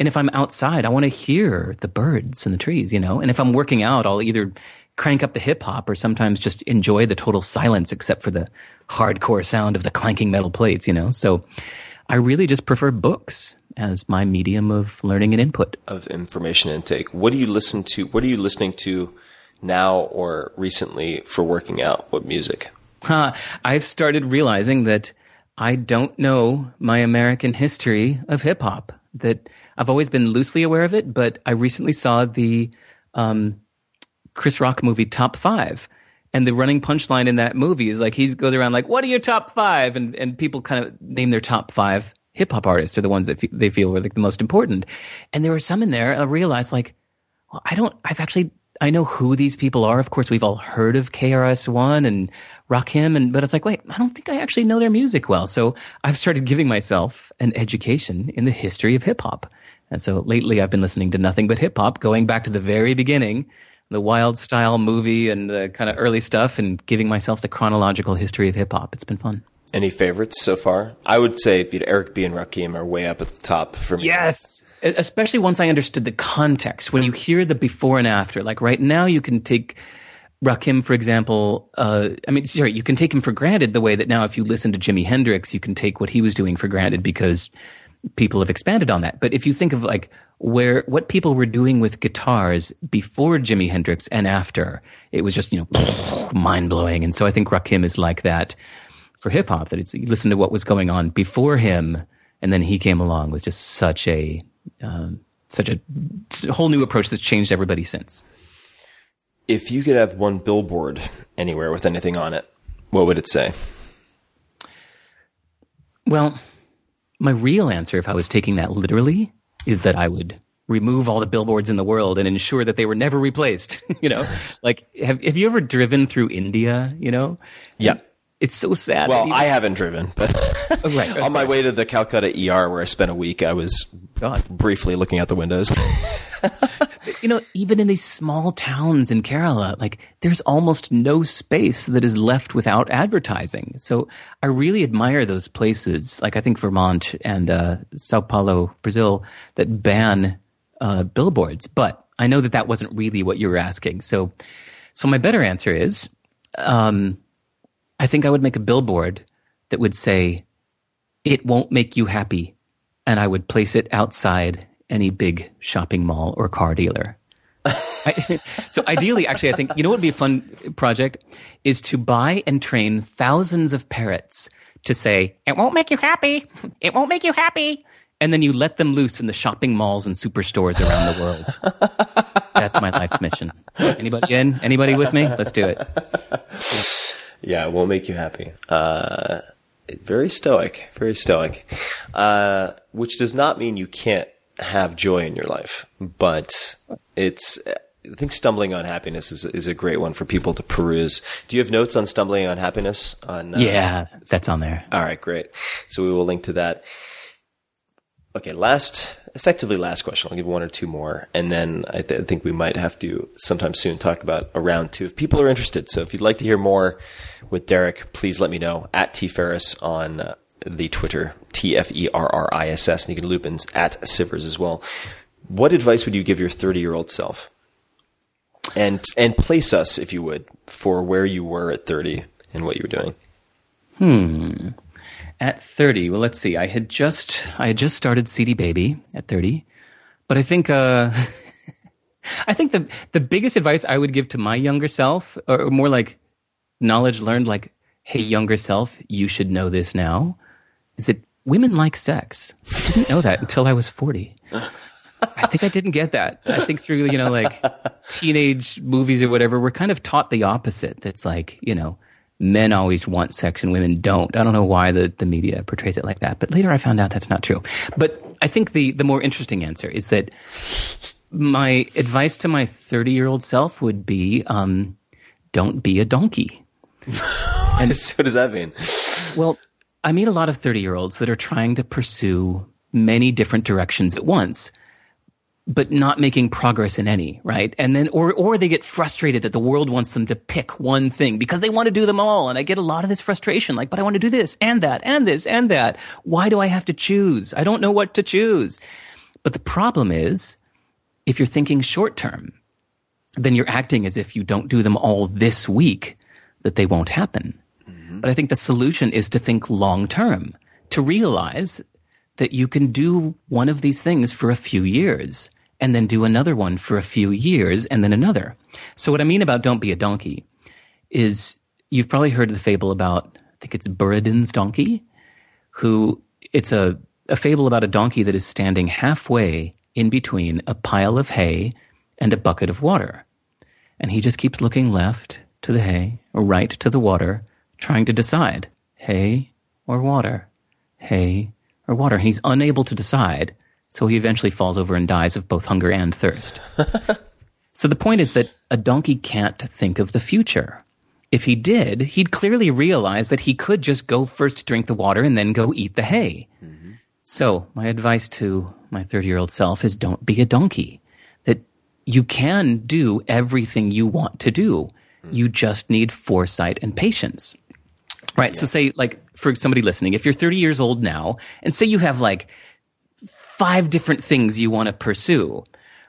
And 0.00 0.08
if 0.08 0.16
I'm 0.16 0.30
outside, 0.32 0.86
I 0.86 0.88
want 0.88 1.04
to 1.04 1.08
hear 1.08 1.76
the 1.80 1.88
birds 1.88 2.46
and 2.46 2.54
the 2.54 2.58
trees, 2.58 2.90
you 2.90 2.98
know? 2.98 3.20
And 3.20 3.30
if 3.30 3.38
I'm 3.38 3.52
working 3.52 3.82
out, 3.82 4.06
I'll 4.06 4.22
either 4.22 4.50
crank 4.96 5.22
up 5.22 5.34
the 5.34 5.40
hip 5.40 5.62
hop 5.62 5.90
or 5.90 5.94
sometimes 5.94 6.40
just 6.40 6.62
enjoy 6.62 7.04
the 7.04 7.14
total 7.14 7.42
silence 7.42 7.92
except 7.92 8.22
for 8.22 8.30
the 8.30 8.48
hardcore 8.88 9.44
sound 9.44 9.76
of 9.76 9.82
the 9.82 9.90
clanking 9.90 10.30
metal 10.30 10.50
plates, 10.50 10.88
you 10.88 10.94
know? 10.94 11.10
So 11.10 11.44
I 12.08 12.16
really 12.16 12.46
just 12.46 12.64
prefer 12.64 12.90
books 12.90 13.56
as 13.76 14.08
my 14.08 14.24
medium 14.24 14.70
of 14.70 15.04
learning 15.04 15.34
and 15.34 15.40
input. 15.40 15.76
Of 15.86 16.06
information 16.06 16.70
intake. 16.70 17.12
What 17.12 17.30
do 17.30 17.38
you 17.38 17.46
listen 17.46 17.82
to? 17.84 18.06
What 18.06 18.24
are 18.24 18.26
you 18.26 18.38
listening 18.38 18.72
to 18.78 19.14
now 19.60 19.98
or 20.00 20.52
recently 20.56 21.20
for 21.26 21.44
working 21.44 21.82
out? 21.82 22.10
What 22.10 22.24
music? 22.24 22.70
Huh. 23.02 23.34
I've 23.66 23.84
started 23.84 24.24
realizing 24.24 24.84
that 24.84 25.12
I 25.58 25.76
don't 25.76 26.18
know 26.18 26.72
my 26.78 26.98
American 26.98 27.52
history 27.52 28.20
of 28.28 28.42
hip 28.42 28.62
hop. 28.62 28.99
That 29.14 29.48
I've 29.76 29.90
always 29.90 30.08
been 30.08 30.28
loosely 30.28 30.62
aware 30.62 30.84
of 30.84 30.94
it, 30.94 31.12
but 31.12 31.38
I 31.44 31.52
recently 31.52 31.92
saw 31.92 32.24
the 32.24 32.70
um, 33.14 33.60
Chris 34.34 34.60
Rock 34.60 34.82
movie 34.82 35.06
Top 35.06 35.36
Five. 35.36 35.88
And 36.32 36.46
the 36.46 36.54
running 36.54 36.80
punchline 36.80 37.26
in 37.26 37.36
that 37.36 37.56
movie 37.56 37.88
is 37.88 37.98
like 37.98 38.14
he 38.14 38.32
goes 38.36 38.54
around 38.54 38.70
like, 38.70 38.88
"What 38.88 39.02
are 39.02 39.08
your 39.08 39.18
top 39.18 39.50
five? 39.50 39.96
And 39.96 40.14
and 40.14 40.38
people 40.38 40.62
kind 40.62 40.84
of 40.84 41.00
name 41.00 41.30
their 41.30 41.40
top 41.40 41.72
five 41.72 42.14
hip 42.32 42.52
hop 42.52 42.66
artists 42.66 42.96
are 42.96 43.02
the 43.02 43.08
ones 43.08 43.26
that 43.26 43.44
they 43.52 43.70
feel 43.70 43.90
were 43.90 44.00
like 44.00 44.14
the 44.14 44.20
most 44.20 44.40
important. 44.40 44.86
And 45.32 45.44
there 45.44 45.52
were 45.52 45.58
some 45.58 45.82
in 45.82 45.90
there. 45.90 46.16
I 46.16 46.22
realized 46.22 46.72
like, 46.72 46.94
well, 47.52 47.62
I 47.64 47.74
don't. 47.74 47.94
I've 48.04 48.20
actually 48.20 48.50
I 48.80 48.88
know 48.88 49.04
who 49.04 49.36
these 49.36 49.56
people 49.56 49.84
are. 49.84 50.00
Of 50.00 50.10
course, 50.10 50.30
we've 50.30 50.42
all 50.42 50.56
heard 50.56 50.96
of 50.96 51.12
KRS 51.12 51.68
One 51.68 52.06
and 52.06 52.30
Rakim, 52.70 53.14
and 53.14 53.32
but 53.32 53.44
it's 53.44 53.52
like, 53.52 53.66
wait, 53.66 53.82
I 53.90 53.98
don't 53.98 54.14
think 54.14 54.28
I 54.30 54.40
actually 54.40 54.64
know 54.64 54.78
their 54.78 54.90
music 54.90 55.28
well. 55.28 55.46
So 55.46 55.74
I've 56.02 56.16
started 56.16 56.46
giving 56.46 56.66
myself 56.66 57.30
an 57.40 57.52
education 57.56 58.30
in 58.30 58.46
the 58.46 58.50
history 58.50 58.94
of 58.94 59.02
hip 59.02 59.20
hop. 59.20 59.50
And 59.90 60.00
so 60.00 60.20
lately, 60.20 60.62
I've 60.62 60.70
been 60.70 60.80
listening 60.80 61.10
to 61.10 61.18
nothing 61.18 61.46
but 61.46 61.58
hip 61.58 61.76
hop, 61.76 62.00
going 62.00 62.26
back 62.26 62.44
to 62.44 62.50
the 62.50 62.60
very 62.60 62.94
beginning, 62.94 63.44
the 63.90 64.00
Wild 64.00 64.38
Style 64.38 64.78
movie 64.78 65.28
and 65.28 65.50
the 65.50 65.68
kind 65.74 65.90
of 65.90 65.96
early 65.98 66.20
stuff, 66.20 66.58
and 66.58 66.84
giving 66.86 67.08
myself 67.08 67.42
the 67.42 67.48
chronological 67.48 68.14
history 68.14 68.48
of 68.48 68.54
hip 68.54 68.72
hop. 68.72 68.94
It's 68.94 69.04
been 69.04 69.18
fun. 69.18 69.42
Any 69.74 69.90
favorites 69.90 70.42
so 70.42 70.56
far? 70.56 70.96
I 71.04 71.18
would 71.18 71.38
say 71.38 71.68
Eric 71.86 72.14
B 72.14 72.24
and 72.24 72.34
Rakim 72.34 72.74
are 72.74 72.84
way 72.84 73.06
up 73.06 73.20
at 73.20 73.32
the 73.34 73.40
top 73.40 73.76
for 73.76 73.98
me. 73.98 74.04
Yes. 74.04 74.64
Especially 74.82 75.38
once 75.38 75.60
I 75.60 75.68
understood 75.68 76.04
the 76.04 76.12
context. 76.12 76.92
When 76.92 77.02
you 77.02 77.12
hear 77.12 77.44
the 77.44 77.54
before 77.54 77.98
and 77.98 78.06
after, 78.06 78.42
like 78.42 78.60
right 78.60 78.80
now, 78.80 79.04
you 79.06 79.20
can 79.20 79.40
take 79.40 79.76
Rakim, 80.44 80.82
for 80.82 80.94
example. 80.94 81.70
Uh, 81.76 82.10
I 82.26 82.30
mean, 82.30 82.46
sorry, 82.46 82.72
you 82.72 82.82
can 82.82 82.96
take 82.96 83.12
him 83.12 83.20
for 83.20 83.32
granted 83.32 83.74
the 83.74 83.80
way 83.80 83.94
that 83.94 84.08
now, 84.08 84.24
if 84.24 84.36
you 84.36 84.44
listen 84.44 84.72
to 84.72 84.78
Jimi 84.78 85.04
Hendrix, 85.04 85.52
you 85.52 85.60
can 85.60 85.74
take 85.74 86.00
what 86.00 86.10
he 86.10 86.22
was 86.22 86.34
doing 86.34 86.56
for 86.56 86.66
granted 86.66 87.02
because 87.02 87.50
people 88.16 88.40
have 88.40 88.48
expanded 88.48 88.90
on 88.90 89.02
that. 89.02 89.20
But 89.20 89.34
if 89.34 89.46
you 89.46 89.52
think 89.52 89.72
of 89.72 89.84
like 89.84 90.10
where 90.38 90.84
what 90.86 91.08
people 91.08 91.34
were 91.34 91.46
doing 91.46 91.80
with 91.80 92.00
guitars 92.00 92.72
before 92.88 93.38
Jimi 93.38 93.68
Hendrix 93.68 94.08
and 94.08 94.26
after, 94.26 94.80
it 95.12 95.22
was 95.22 95.34
just 95.34 95.52
you 95.52 95.58
know 95.58 96.30
mind 96.34 96.70
blowing. 96.70 97.04
And 97.04 97.14
so 97.14 97.26
I 97.26 97.30
think 97.30 97.48
Rakim 97.48 97.84
is 97.84 97.98
like 97.98 98.22
that 98.22 98.56
for 99.18 99.28
hip 99.28 99.50
hop. 99.50 99.68
That 99.68 99.78
it's 99.78 99.92
you 99.92 100.06
listen 100.06 100.30
to 100.30 100.38
what 100.38 100.52
was 100.52 100.64
going 100.64 100.88
on 100.88 101.10
before 101.10 101.58
him, 101.58 102.02
and 102.40 102.50
then 102.50 102.62
he 102.62 102.78
came 102.78 103.00
along 103.00 103.30
with 103.30 103.44
just 103.44 103.60
such 103.60 104.08
a 104.08 104.40
um, 104.82 105.20
such 105.48 105.68
a 105.68 105.80
whole 106.52 106.68
new 106.68 106.82
approach 106.82 107.10
that's 107.10 107.22
changed 107.22 107.52
everybody 107.52 107.84
since. 107.84 108.22
If 109.48 109.70
you 109.70 109.82
could 109.82 109.96
have 109.96 110.14
one 110.14 110.38
billboard 110.38 111.02
anywhere 111.36 111.72
with 111.72 111.84
anything 111.84 112.16
on 112.16 112.34
it, 112.34 112.48
what 112.90 113.06
would 113.06 113.18
it 113.18 113.28
say? 113.28 113.52
Well, 116.06 116.38
my 117.18 117.32
real 117.32 117.68
answer, 117.68 117.98
if 117.98 118.08
I 118.08 118.14
was 118.14 118.28
taking 118.28 118.56
that 118.56 118.70
literally, 118.70 119.32
is 119.66 119.82
that 119.82 119.96
I 119.96 120.08
would 120.08 120.40
remove 120.68 121.08
all 121.08 121.20
the 121.20 121.26
billboards 121.26 121.68
in 121.68 121.76
the 121.76 121.84
world 121.84 122.16
and 122.16 122.28
ensure 122.28 122.64
that 122.64 122.76
they 122.76 122.86
were 122.86 122.94
never 122.94 123.18
replaced. 123.18 123.82
you 124.00 124.08
know, 124.08 124.26
like 124.62 124.88
have 124.96 125.22
have 125.22 125.36
you 125.36 125.46
ever 125.46 125.60
driven 125.60 126.06
through 126.06 126.30
India? 126.30 126.96
You 126.98 127.10
know, 127.10 127.38
yeah. 127.78 127.98
It's 128.40 128.54
so 128.54 128.72
sad. 128.72 129.10
Well, 129.10 129.30
I 129.30 129.44
haven't 129.44 129.74
driven, 129.74 130.12
but 130.16 130.32
right, 130.84 131.18
on 131.20 131.32
my 131.32 131.44
way 131.44 131.60
to 131.60 131.72
the 131.72 131.84
Calcutta 131.84 132.28
ER 132.28 132.70
where 132.70 132.80
I 132.80 132.86
spent 132.86 133.10
a 133.10 133.14
week, 133.14 133.42
I 133.42 133.52
was 133.52 133.94
God. 134.18 134.42
briefly 134.48 134.96
looking 134.96 135.18
out 135.18 135.28
the 135.28 135.36
windows. 135.36 135.70
you 137.20 137.28
know, 137.28 137.42
even 137.52 137.78
in 137.78 137.86
these 137.86 138.02
small 138.02 138.52
towns 138.52 139.10
in 139.10 139.22
Kerala, 139.22 139.78
like 139.78 139.98
there's 140.20 140.40
almost 140.42 140.90
no 140.90 141.22
space 141.22 141.84
that 141.84 142.02
is 142.02 142.16
left 142.16 142.54
without 142.54 142.90
advertising. 142.90 143.74
So 143.76 144.08
I 144.42 144.46
really 144.46 144.84
admire 144.84 145.26
those 145.26 145.46
places, 145.46 146.20
like 146.22 146.34
I 146.34 146.40
think 146.40 146.58
Vermont 146.58 147.14
and 147.22 147.50
uh, 147.50 147.76
Sao 147.96 148.22
Paulo, 148.22 148.74
Brazil, 148.80 149.22
that 149.56 149.82
ban 149.82 150.38
uh, 150.80 151.02
billboards. 151.02 151.66
But 151.66 152.02
I 152.18 152.26
know 152.26 152.40
that 152.40 152.52
that 152.52 152.68
wasn't 152.68 152.96
really 152.96 153.22
what 153.22 153.36
you 153.36 153.50
were 153.50 153.58
asking. 153.58 154.00
So, 154.00 154.32
so 154.94 155.08
my 155.08 155.18
better 155.18 155.42
answer 155.42 155.72
is, 155.74 156.08
um, 156.56 157.18
I 158.00 158.06
think 158.06 158.24
I 158.24 158.30
would 158.30 158.42
make 158.42 158.56
a 158.56 158.60
billboard 158.60 159.20
that 159.68 159.78
would 159.78 159.94
say, 159.94 160.46
"It 161.22 161.44
won't 161.44 161.70
make 161.70 161.98
you 161.98 162.06
happy," 162.06 162.56
and 163.06 163.20
I 163.20 163.26
would 163.26 163.46
place 163.46 163.76
it 163.76 163.88
outside 163.92 164.66
any 164.88 165.10
big 165.10 165.52
shopping 165.60 166.06
mall 166.06 166.32
or 166.38 166.48
car 166.48 166.74
dealer. 166.74 167.18
I, 167.66 168.40
so 168.70 168.82
ideally, 168.88 169.26
actually, 169.26 169.52
I 169.52 169.56
think 169.56 169.72
you 169.76 169.82
know 169.82 169.90
what 169.90 169.96
would 169.96 170.02
be 170.02 170.08
a 170.08 170.12
fun 170.12 170.40
project 170.76 171.22
is 171.62 171.82
to 171.82 171.98
buy 171.98 172.42
and 172.46 172.62
train 172.62 173.02
thousands 173.02 173.74
of 173.74 173.86
parrots 173.90 174.48
to 174.84 174.94
say, 174.94 175.36
"It 175.44 175.58
won't 175.58 175.74
make 175.74 175.90
you 175.90 175.98
happy. 175.98 176.46
It 176.80 176.94
won't 176.94 177.10
make 177.10 177.22
you 177.22 177.34
happy." 177.34 177.84
And 178.22 178.32
then 178.32 178.40
you 178.40 178.52
let 178.52 178.78
them 178.78 178.94
loose 178.94 179.20
in 179.20 179.26
the 179.26 179.32
shopping 179.32 179.76
malls 179.76 180.06
and 180.06 180.16
superstores 180.16 180.80
around 180.80 181.14
the 181.14 181.22
world. 181.22 181.46
That's 182.54 182.80
my 182.80 182.90
life 182.90 183.20
mission. 183.20 183.52
Anybody 183.78 184.34
in? 184.34 184.60
Anybody 184.62 184.94
with 184.94 185.12
me? 185.14 185.26
Let's 185.26 185.52
do 185.52 185.66
it. 185.66 185.78
Yeah, 187.42 187.66
it 187.66 187.72
won't 187.72 187.88
make 187.88 188.08
you 188.08 188.14
happy. 188.14 188.52
Uh, 188.68 189.40
very 190.02 190.28
stoic, 190.30 190.88
very 190.94 191.14
stoic. 191.14 191.66
Uh, 192.14 192.72
which 192.92 193.18
does 193.18 193.34
not 193.34 193.58
mean 193.58 193.76
you 193.76 193.86
can't 193.86 194.28
have 194.58 194.96
joy 194.96 195.24
in 195.24 195.36
your 195.36 195.46
life, 195.46 195.86
but 196.00 196.76
it's. 197.16 197.58
I 198.02 198.14
think 198.14 198.32
stumbling 198.32 198.72
on 198.72 198.86
happiness 198.86 199.30
is 199.30 199.44
is 199.44 199.66
a 199.66 199.74
great 199.74 200.00
one 200.00 200.14
for 200.14 200.24
people 200.24 200.54
to 200.54 200.62
peruse. 200.62 201.20
Do 201.48 201.56
you 201.56 201.62
have 201.62 201.70
notes 201.70 201.94
on 201.96 202.06
stumbling 202.06 202.46
on 202.46 202.56
happiness? 202.56 203.14
On 203.28 203.54
uh, 203.54 203.58
yeah, 203.58 204.06
that's 204.26 204.48
on 204.48 204.60
there. 204.60 204.84
All 204.90 205.02
right, 205.02 205.20
great. 205.20 205.50
So 205.90 206.02
we 206.02 206.10
will 206.10 206.24
link 206.24 206.42
to 206.44 206.54
that. 206.54 206.82
Okay, 208.34 208.52
last, 208.52 209.06
effectively 209.34 209.76
last 209.76 210.02
question. 210.02 210.28
I'll 210.30 210.36
give 210.36 210.46
one 210.46 210.62
or 210.62 210.68
two 210.68 210.86
more, 210.86 211.28
and 211.34 211.50
then 211.50 211.84
I, 211.88 212.02
th- 212.02 212.20
I, 212.20 212.24
think 212.24 212.44
we 212.44 212.52
might 212.52 212.76
have 212.76 212.98
to 213.00 213.28
sometime 213.36 213.74
soon 213.74 213.98
talk 213.98 214.22
about 214.22 214.50
a 214.54 214.60
round 214.60 214.92
two 214.92 215.04
if 215.04 215.16
people 215.16 215.40
are 215.40 215.48
interested. 215.48 215.88
So 215.88 216.00
if 216.02 216.12
you'd 216.12 216.22
like 216.22 216.38
to 216.38 216.44
hear 216.44 216.58
more 216.58 216.98
with 217.48 217.66
Derek, 217.66 218.12
please 218.12 218.40
let 218.40 218.50
me 218.50 218.58
know 218.58 218.88
at 218.92 219.14
T 219.14 219.28
Ferriss 219.28 219.74
on 219.76 220.20
uh, 220.20 220.34
the 220.66 220.88
Twitter 220.88 221.34
T 221.52 221.76
F 221.76 221.90
E 221.92 222.08
R 222.12 222.28
R 222.32 222.48
I 222.52 222.68
S 222.68 222.88
S, 222.88 223.04
and 223.04 223.14
you 223.14 223.20
can 223.20 223.28
loop 223.28 223.46
in 223.46 223.58
at 223.74 224.00
Sivers 224.02 224.44
as 224.44 224.58
well. 224.58 224.82
What 225.48 225.72
advice 225.72 226.04
would 226.04 226.14
you 226.14 226.22
give 226.22 226.38
your 226.38 226.50
30 226.50 226.80
year 226.80 226.94
old 226.94 227.10
self? 227.10 227.50
And 228.76 229.04
and 229.16 229.36
place 229.36 229.72
us, 229.72 229.98
if 229.98 230.12
you 230.12 230.22
would, 230.22 230.44
for 230.66 231.02
where 231.02 231.26
you 231.26 231.42
were 231.42 231.72
at 231.72 231.86
30 231.86 232.24
and 232.52 232.64
what 232.64 232.76
you 232.76 232.82
were 232.84 233.00
doing. 233.00 233.14
Hmm. 233.98 234.68
At 235.40 235.62
30, 235.62 236.10
well, 236.10 236.20
let's 236.20 236.38
see. 236.38 236.56
I 236.58 236.66
had 236.66 236.88
just 236.90 237.48
I 237.58 237.68
had 237.68 237.78
just 237.78 237.96
started 237.96 238.28
CD 238.28 238.52
Baby 238.52 238.98
at 239.14 239.26
30, 239.26 239.64
but 240.28 240.36
I 240.36 240.42
think 240.42 240.68
uh, 240.68 241.10
I 242.46 242.52
think 242.52 242.72
the 242.72 242.86
the 243.12 243.20
biggest 243.20 243.56
advice 243.56 243.84
I 243.86 243.96
would 243.96 244.12
give 244.12 244.28
to 244.28 244.38
my 244.38 244.54
younger 244.54 244.88
self, 244.88 245.38
or 245.48 245.70
more 245.70 245.88
like 245.88 246.18
knowledge 246.78 247.20
learned, 247.20 247.46
like, 247.46 247.72
hey, 248.02 248.20
younger 248.20 248.58
self, 248.58 248.98
you 249.08 249.28
should 249.28 249.50
know 249.50 249.70
this 249.70 249.94
now, 249.94 250.36
is 250.96 251.06
that 251.06 251.24
women 251.44 251.76
like 251.76 251.96
sex. 251.96 252.54
I 252.70 252.92
didn't 252.92 253.08
know 253.08 253.20
that 253.20 253.40
until 253.40 253.66
I 253.66 253.72
was 253.72 253.88
40. 253.88 254.34
I 255.22 255.46
think 255.46 255.64
I 255.64 255.68
didn't 255.68 255.92
get 255.92 256.12
that. 256.12 256.40
I 256.46 256.64
think 256.64 256.80
through, 256.80 257.04
you 257.06 257.18
know, 257.18 257.30
like 257.30 257.62
teenage 258.08 258.80
movies 258.80 259.22
or 259.22 259.28
whatever, 259.28 259.60
we're 259.60 259.70
kind 259.70 259.90
of 259.90 260.02
taught 260.02 260.30
the 260.30 260.42
opposite. 260.44 261.00
That's 261.00 261.24
like, 261.24 261.58
you 261.62 261.74
know, 261.74 261.98
men 262.40 262.72
always 262.72 263.06
want 263.06 263.34
sex 263.34 263.62
and 263.62 263.70
women 263.70 264.00
don't. 264.00 264.34
I 264.36 264.42
don't 264.42 264.54
know 264.54 264.64
why 264.64 264.90
the, 264.90 265.12
the 265.18 265.26
media 265.26 265.62
portrays 265.62 265.96
it 265.96 266.04
like 266.04 266.20
that, 266.20 266.38
but 266.40 266.50
later 266.50 266.70
I 266.70 266.78
found 266.78 266.98
out 266.98 267.10
that's 267.10 267.30
not 267.30 267.42
true. 267.42 267.62
But 267.96 268.24
I 268.42 268.48
think 268.48 268.72
the, 268.72 268.90
the 268.92 269.04
more 269.04 269.20
interesting 269.20 269.62
answer 269.62 269.88
is 269.88 270.08
that 270.08 270.30
my 271.30 271.86
advice 271.94 272.36
to 272.38 272.48
my 272.48 272.66
30 272.66 273.12
year 273.12 273.26
old 273.26 273.44
self 273.44 273.80
would 273.82 274.04
be, 274.04 274.42
um, 274.46 274.96
don't 275.52 275.82
be 275.82 276.00
a 276.00 276.04
donkey. 276.04 276.64
and 277.78 277.90
what 277.90 278.24
does 278.24 278.34
that 278.34 278.52
mean? 278.52 278.72
Well, 279.36 279.58
I 280.02 280.12
meet 280.12 280.28
a 280.28 280.32
lot 280.32 280.48
of 280.48 280.56
30 280.56 280.80
year 280.80 280.94
olds 280.94 281.18
that 281.18 281.28
are 281.28 281.36
trying 281.36 281.74
to 281.74 281.84
pursue 281.84 282.66
many 282.92 283.30
different 283.32 283.64
directions 283.64 284.16
at 284.16 284.24
once, 284.24 284.72
but 285.70 285.92
not 285.92 286.18
making 286.18 286.48
progress 286.48 286.98
in 286.98 287.06
any, 287.06 287.40
right? 287.44 287.76
And 287.78 287.94
then, 287.94 288.08
or, 288.08 288.32
or 288.32 288.58
they 288.58 288.66
get 288.66 288.82
frustrated 288.82 289.42
that 289.42 289.52
the 289.52 289.60
world 289.60 289.88
wants 289.88 290.14
them 290.14 290.26
to 290.26 290.34
pick 290.34 290.80
one 290.80 291.10
thing 291.10 291.38
because 291.38 291.60
they 291.60 291.70
want 291.70 291.86
to 291.86 291.92
do 291.92 292.06
them 292.06 292.18
all. 292.18 292.48
And 292.48 292.58
I 292.58 292.62
get 292.62 292.76
a 292.76 292.82
lot 292.82 293.04
of 293.04 293.08
this 293.08 293.20
frustration, 293.20 293.76
like, 293.76 293.88
but 293.88 294.00
I 294.00 294.02
want 294.02 294.14
to 294.14 294.20
do 294.20 294.30
this 294.30 294.56
and 294.60 294.82
that 294.82 295.00
and 295.04 295.28
this 295.28 295.46
and 295.46 295.70
that. 295.70 295.96
Why 296.24 296.48
do 296.48 296.58
I 296.58 296.66
have 296.66 296.84
to 296.86 296.92
choose? 296.92 297.54
I 297.54 297.62
don't 297.62 297.80
know 297.80 297.92
what 297.92 298.14
to 298.14 298.22
choose. 298.24 298.80
But 299.44 299.52
the 299.52 299.60
problem 299.60 300.10
is, 300.10 300.56
if 301.24 301.38
you're 301.38 301.46
thinking 301.46 301.82
short 301.82 302.16
term, 302.16 302.52
then 303.36 303.54
you're 303.54 303.70
acting 303.70 304.06
as 304.06 304.16
if 304.16 304.34
you 304.34 304.42
don't 304.42 304.68
do 304.68 304.82
them 304.82 304.96
all 304.96 305.28
this 305.28 305.68
week, 305.68 306.18
that 306.62 306.74
they 306.74 306.84
won't 306.84 307.10
happen. 307.10 307.56
Mm-hmm. 307.88 308.20
But 308.20 308.28
I 308.28 308.34
think 308.34 308.50
the 308.50 308.56
solution 308.56 309.12
is 309.12 309.28
to 309.28 309.38
think 309.38 309.70
long 309.70 310.08
term, 310.08 310.56
to 310.90 311.00
realize 311.00 311.80
that 312.38 312.52
you 312.52 312.66
can 312.66 312.90
do 312.90 313.36
one 313.48 313.68
of 313.68 313.82
these 313.82 314.02
things 314.02 314.32
for 314.32 314.50
a 314.50 314.56
few 314.56 314.82
years 314.82 315.48
and 315.80 315.94
then 315.94 316.06
do 316.06 316.24
another 316.24 316.54
one 316.54 316.76
for 316.76 316.98
a 316.98 317.02
few 317.02 317.30
years 317.30 317.86
and 317.86 318.04
then 318.04 318.12
another. 318.12 318.56
So 318.94 319.10
what 319.10 319.20
I 319.20 319.24
mean 319.24 319.42
about 319.42 319.62
don't 319.62 319.80
be 319.80 319.92
a 319.92 319.96
donkey 319.96 320.44
is 321.10 321.56
you've 321.90 322.08
probably 322.08 322.30
heard 322.30 322.50
the 322.50 322.58
fable 322.58 322.90
about, 322.90 323.36
I 323.36 323.56
think 323.60 323.74
it's 323.74 323.88
Buridan's 323.88 324.52
donkey, 324.52 325.02
who 325.70 326.22
it's 326.52 326.72
a, 326.72 326.98
a 327.28 327.36
fable 327.36 327.66
about 327.66 327.84
a 327.84 327.88
donkey 327.88 328.22
that 328.22 328.34
is 328.34 328.46
standing 328.46 328.88
halfway 328.88 329.74
in 329.94 330.10
between 330.10 330.62
a 330.66 330.74
pile 330.74 331.18
of 331.18 331.30
hay 331.30 331.72
and 332.18 332.32
a 332.32 332.36
bucket 332.36 332.70
of 332.70 332.82
water. 332.82 333.24
And 333.98 334.10
he 334.10 334.20
just 334.20 334.38
keeps 334.38 334.60
looking 334.60 334.92
left 334.92 335.40
to 335.62 335.72
the 335.72 335.80
hay 335.80 336.20
or 336.32 336.42
right 336.42 336.70
to 336.70 336.90
the 336.90 337.00
water, 337.00 337.42
trying 337.78 338.04
to 338.06 338.12
decide 338.12 338.68
hay 338.94 339.52
or 339.86 340.00
water, 340.00 340.48
hay 340.98 341.50
or 341.88 341.94
water. 341.94 342.16
And 342.16 342.24
he's 342.24 342.40
unable 342.44 342.84
to 342.84 342.94
decide, 342.94 343.54
so 343.90 344.06
he 344.06 344.16
eventually 344.16 344.50
falls 344.50 344.78
over 344.78 344.94
and 344.94 345.06
dies 345.06 345.36
of 345.36 345.48
both 345.48 345.66
hunger 345.66 345.90
and 345.90 346.14
thirst. 346.14 346.60
so 347.72 347.88
the 347.88 347.96
point 347.96 348.20
is 348.20 348.34
that 348.34 348.54
a 348.70 348.76
donkey 348.76 349.16
can't 349.16 349.58
think 349.58 349.98
of 349.98 350.12
the 350.12 350.20
future. 350.20 350.84
If 351.32 351.44
he 351.44 351.56
did, 351.56 352.00
he'd 352.00 352.30
clearly 352.30 352.70
realize 352.70 353.28
that 353.28 353.40
he 353.40 353.52
could 353.52 353.82
just 353.82 354.06
go 354.06 354.26
first 354.26 354.64
drink 354.64 354.86
the 354.86 354.94
water 354.94 355.22
and 355.24 355.36
then 355.36 355.52
go 355.52 355.74
eat 355.74 355.96
the 355.96 356.04
hay. 356.04 356.46
Mm-hmm. 356.64 356.92
So 357.24 357.66
my 357.74 357.88
advice 357.88 358.28
to 358.28 358.72
my 358.90 359.02
30 359.02 359.26
year 359.26 359.38
old 359.38 359.50
self 359.50 359.84
is 359.84 359.96
don't 359.96 360.24
be 360.24 360.40
a 360.40 360.46
donkey. 360.46 361.00
That 361.44 361.60
you 362.06 362.22
can 362.22 362.78
do 362.78 363.22
everything 363.26 363.90
you 363.90 364.06
want 364.06 364.38
to 364.40 364.52
do. 364.52 364.88
Mm. 365.26 365.34
You 365.34 365.48
just 365.48 365.90
need 365.90 366.12
foresight 366.12 366.78
and 366.80 366.96
patience. 366.96 367.56
Right. 368.36 368.54
So 368.54 368.66
say 368.66 368.92
like 368.94 369.20
for 369.36 369.54
somebody 369.56 369.82
listening, 369.82 370.14
if 370.14 370.24
you're 370.24 370.34
30 370.34 370.56
years 370.56 370.78
old 370.78 371.02
now 371.02 371.38
and 371.64 371.74
say 371.74 371.86
you 371.86 371.98
have 371.98 372.20
like 372.20 372.46
five 373.60 373.90
different 373.90 374.24
things 374.24 374.58
you 374.58 374.70
want 374.70 374.86
to 374.86 374.92
pursue, 374.94 375.62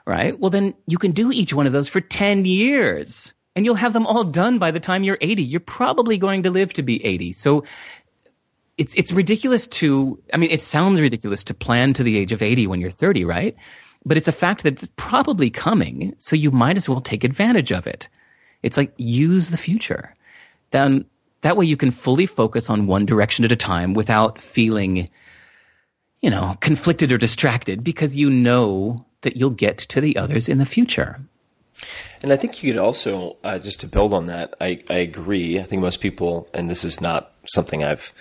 right? 0.06 0.40
Well, 0.40 0.48
then 0.48 0.72
you 0.86 0.96
can 0.96 1.10
do 1.10 1.30
each 1.30 1.52
one 1.52 1.66
of 1.66 1.74
those 1.74 1.86
for 1.86 2.00
10 2.00 2.46
years 2.46 3.34
and 3.54 3.66
you'll 3.66 3.74
have 3.74 3.92
them 3.92 4.06
all 4.06 4.24
done 4.24 4.58
by 4.58 4.70
the 4.70 4.80
time 4.80 5.04
you're 5.04 5.18
80. 5.20 5.42
You're 5.42 5.60
probably 5.60 6.16
going 6.16 6.44
to 6.44 6.50
live 6.50 6.72
to 6.72 6.82
be 6.82 7.04
80. 7.04 7.34
So 7.34 7.64
it's, 8.78 8.94
it's 8.94 9.12
ridiculous 9.12 9.66
to, 9.66 10.18
I 10.32 10.38
mean, 10.38 10.50
it 10.50 10.62
sounds 10.62 11.02
ridiculous 11.02 11.44
to 11.44 11.52
plan 11.52 11.92
to 11.92 12.02
the 12.02 12.16
age 12.16 12.32
of 12.32 12.40
80 12.40 12.68
when 12.68 12.80
you're 12.80 12.90
30, 12.90 13.26
right? 13.26 13.54
But 14.02 14.16
it's 14.16 14.28
a 14.28 14.32
fact 14.32 14.62
that 14.62 14.72
it's 14.72 14.90
probably 14.96 15.50
coming. 15.50 16.14
So 16.16 16.34
you 16.34 16.52
might 16.52 16.78
as 16.78 16.88
well 16.88 17.02
take 17.02 17.22
advantage 17.22 17.70
of 17.70 17.86
it. 17.86 18.08
It's 18.62 18.78
like 18.78 18.94
use 18.96 19.50
the 19.50 19.58
future. 19.58 20.14
Then 20.70 21.04
that 21.42 21.58
way 21.58 21.66
you 21.66 21.76
can 21.76 21.90
fully 21.90 22.24
focus 22.24 22.70
on 22.70 22.86
one 22.86 23.04
direction 23.04 23.44
at 23.44 23.52
a 23.52 23.56
time 23.56 23.92
without 23.92 24.40
feeling, 24.40 25.10
you 26.22 26.30
know, 26.30 26.56
conflicted 26.60 27.12
or 27.12 27.18
distracted 27.18 27.84
because 27.84 28.16
you 28.16 28.30
know 28.30 29.04
that 29.22 29.36
you'll 29.36 29.50
get 29.50 29.76
to 29.78 30.00
the 30.00 30.16
others 30.16 30.48
in 30.48 30.58
the 30.58 30.64
future. 30.64 31.20
And 32.22 32.32
I 32.32 32.36
think 32.36 32.62
you 32.62 32.72
could 32.72 32.80
also, 32.80 33.36
uh, 33.42 33.58
just 33.58 33.80
to 33.80 33.88
build 33.88 34.14
on 34.14 34.26
that, 34.26 34.54
I, 34.60 34.82
I 34.88 34.94
agree. 34.98 35.58
I 35.58 35.64
think 35.64 35.82
most 35.82 36.00
people, 36.00 36.48
and 36.54 36.70
this 36.70 36.84
is 36.84 37.00
not 37.00 37.32
something 37.46 37.82
I've 37.82 38.12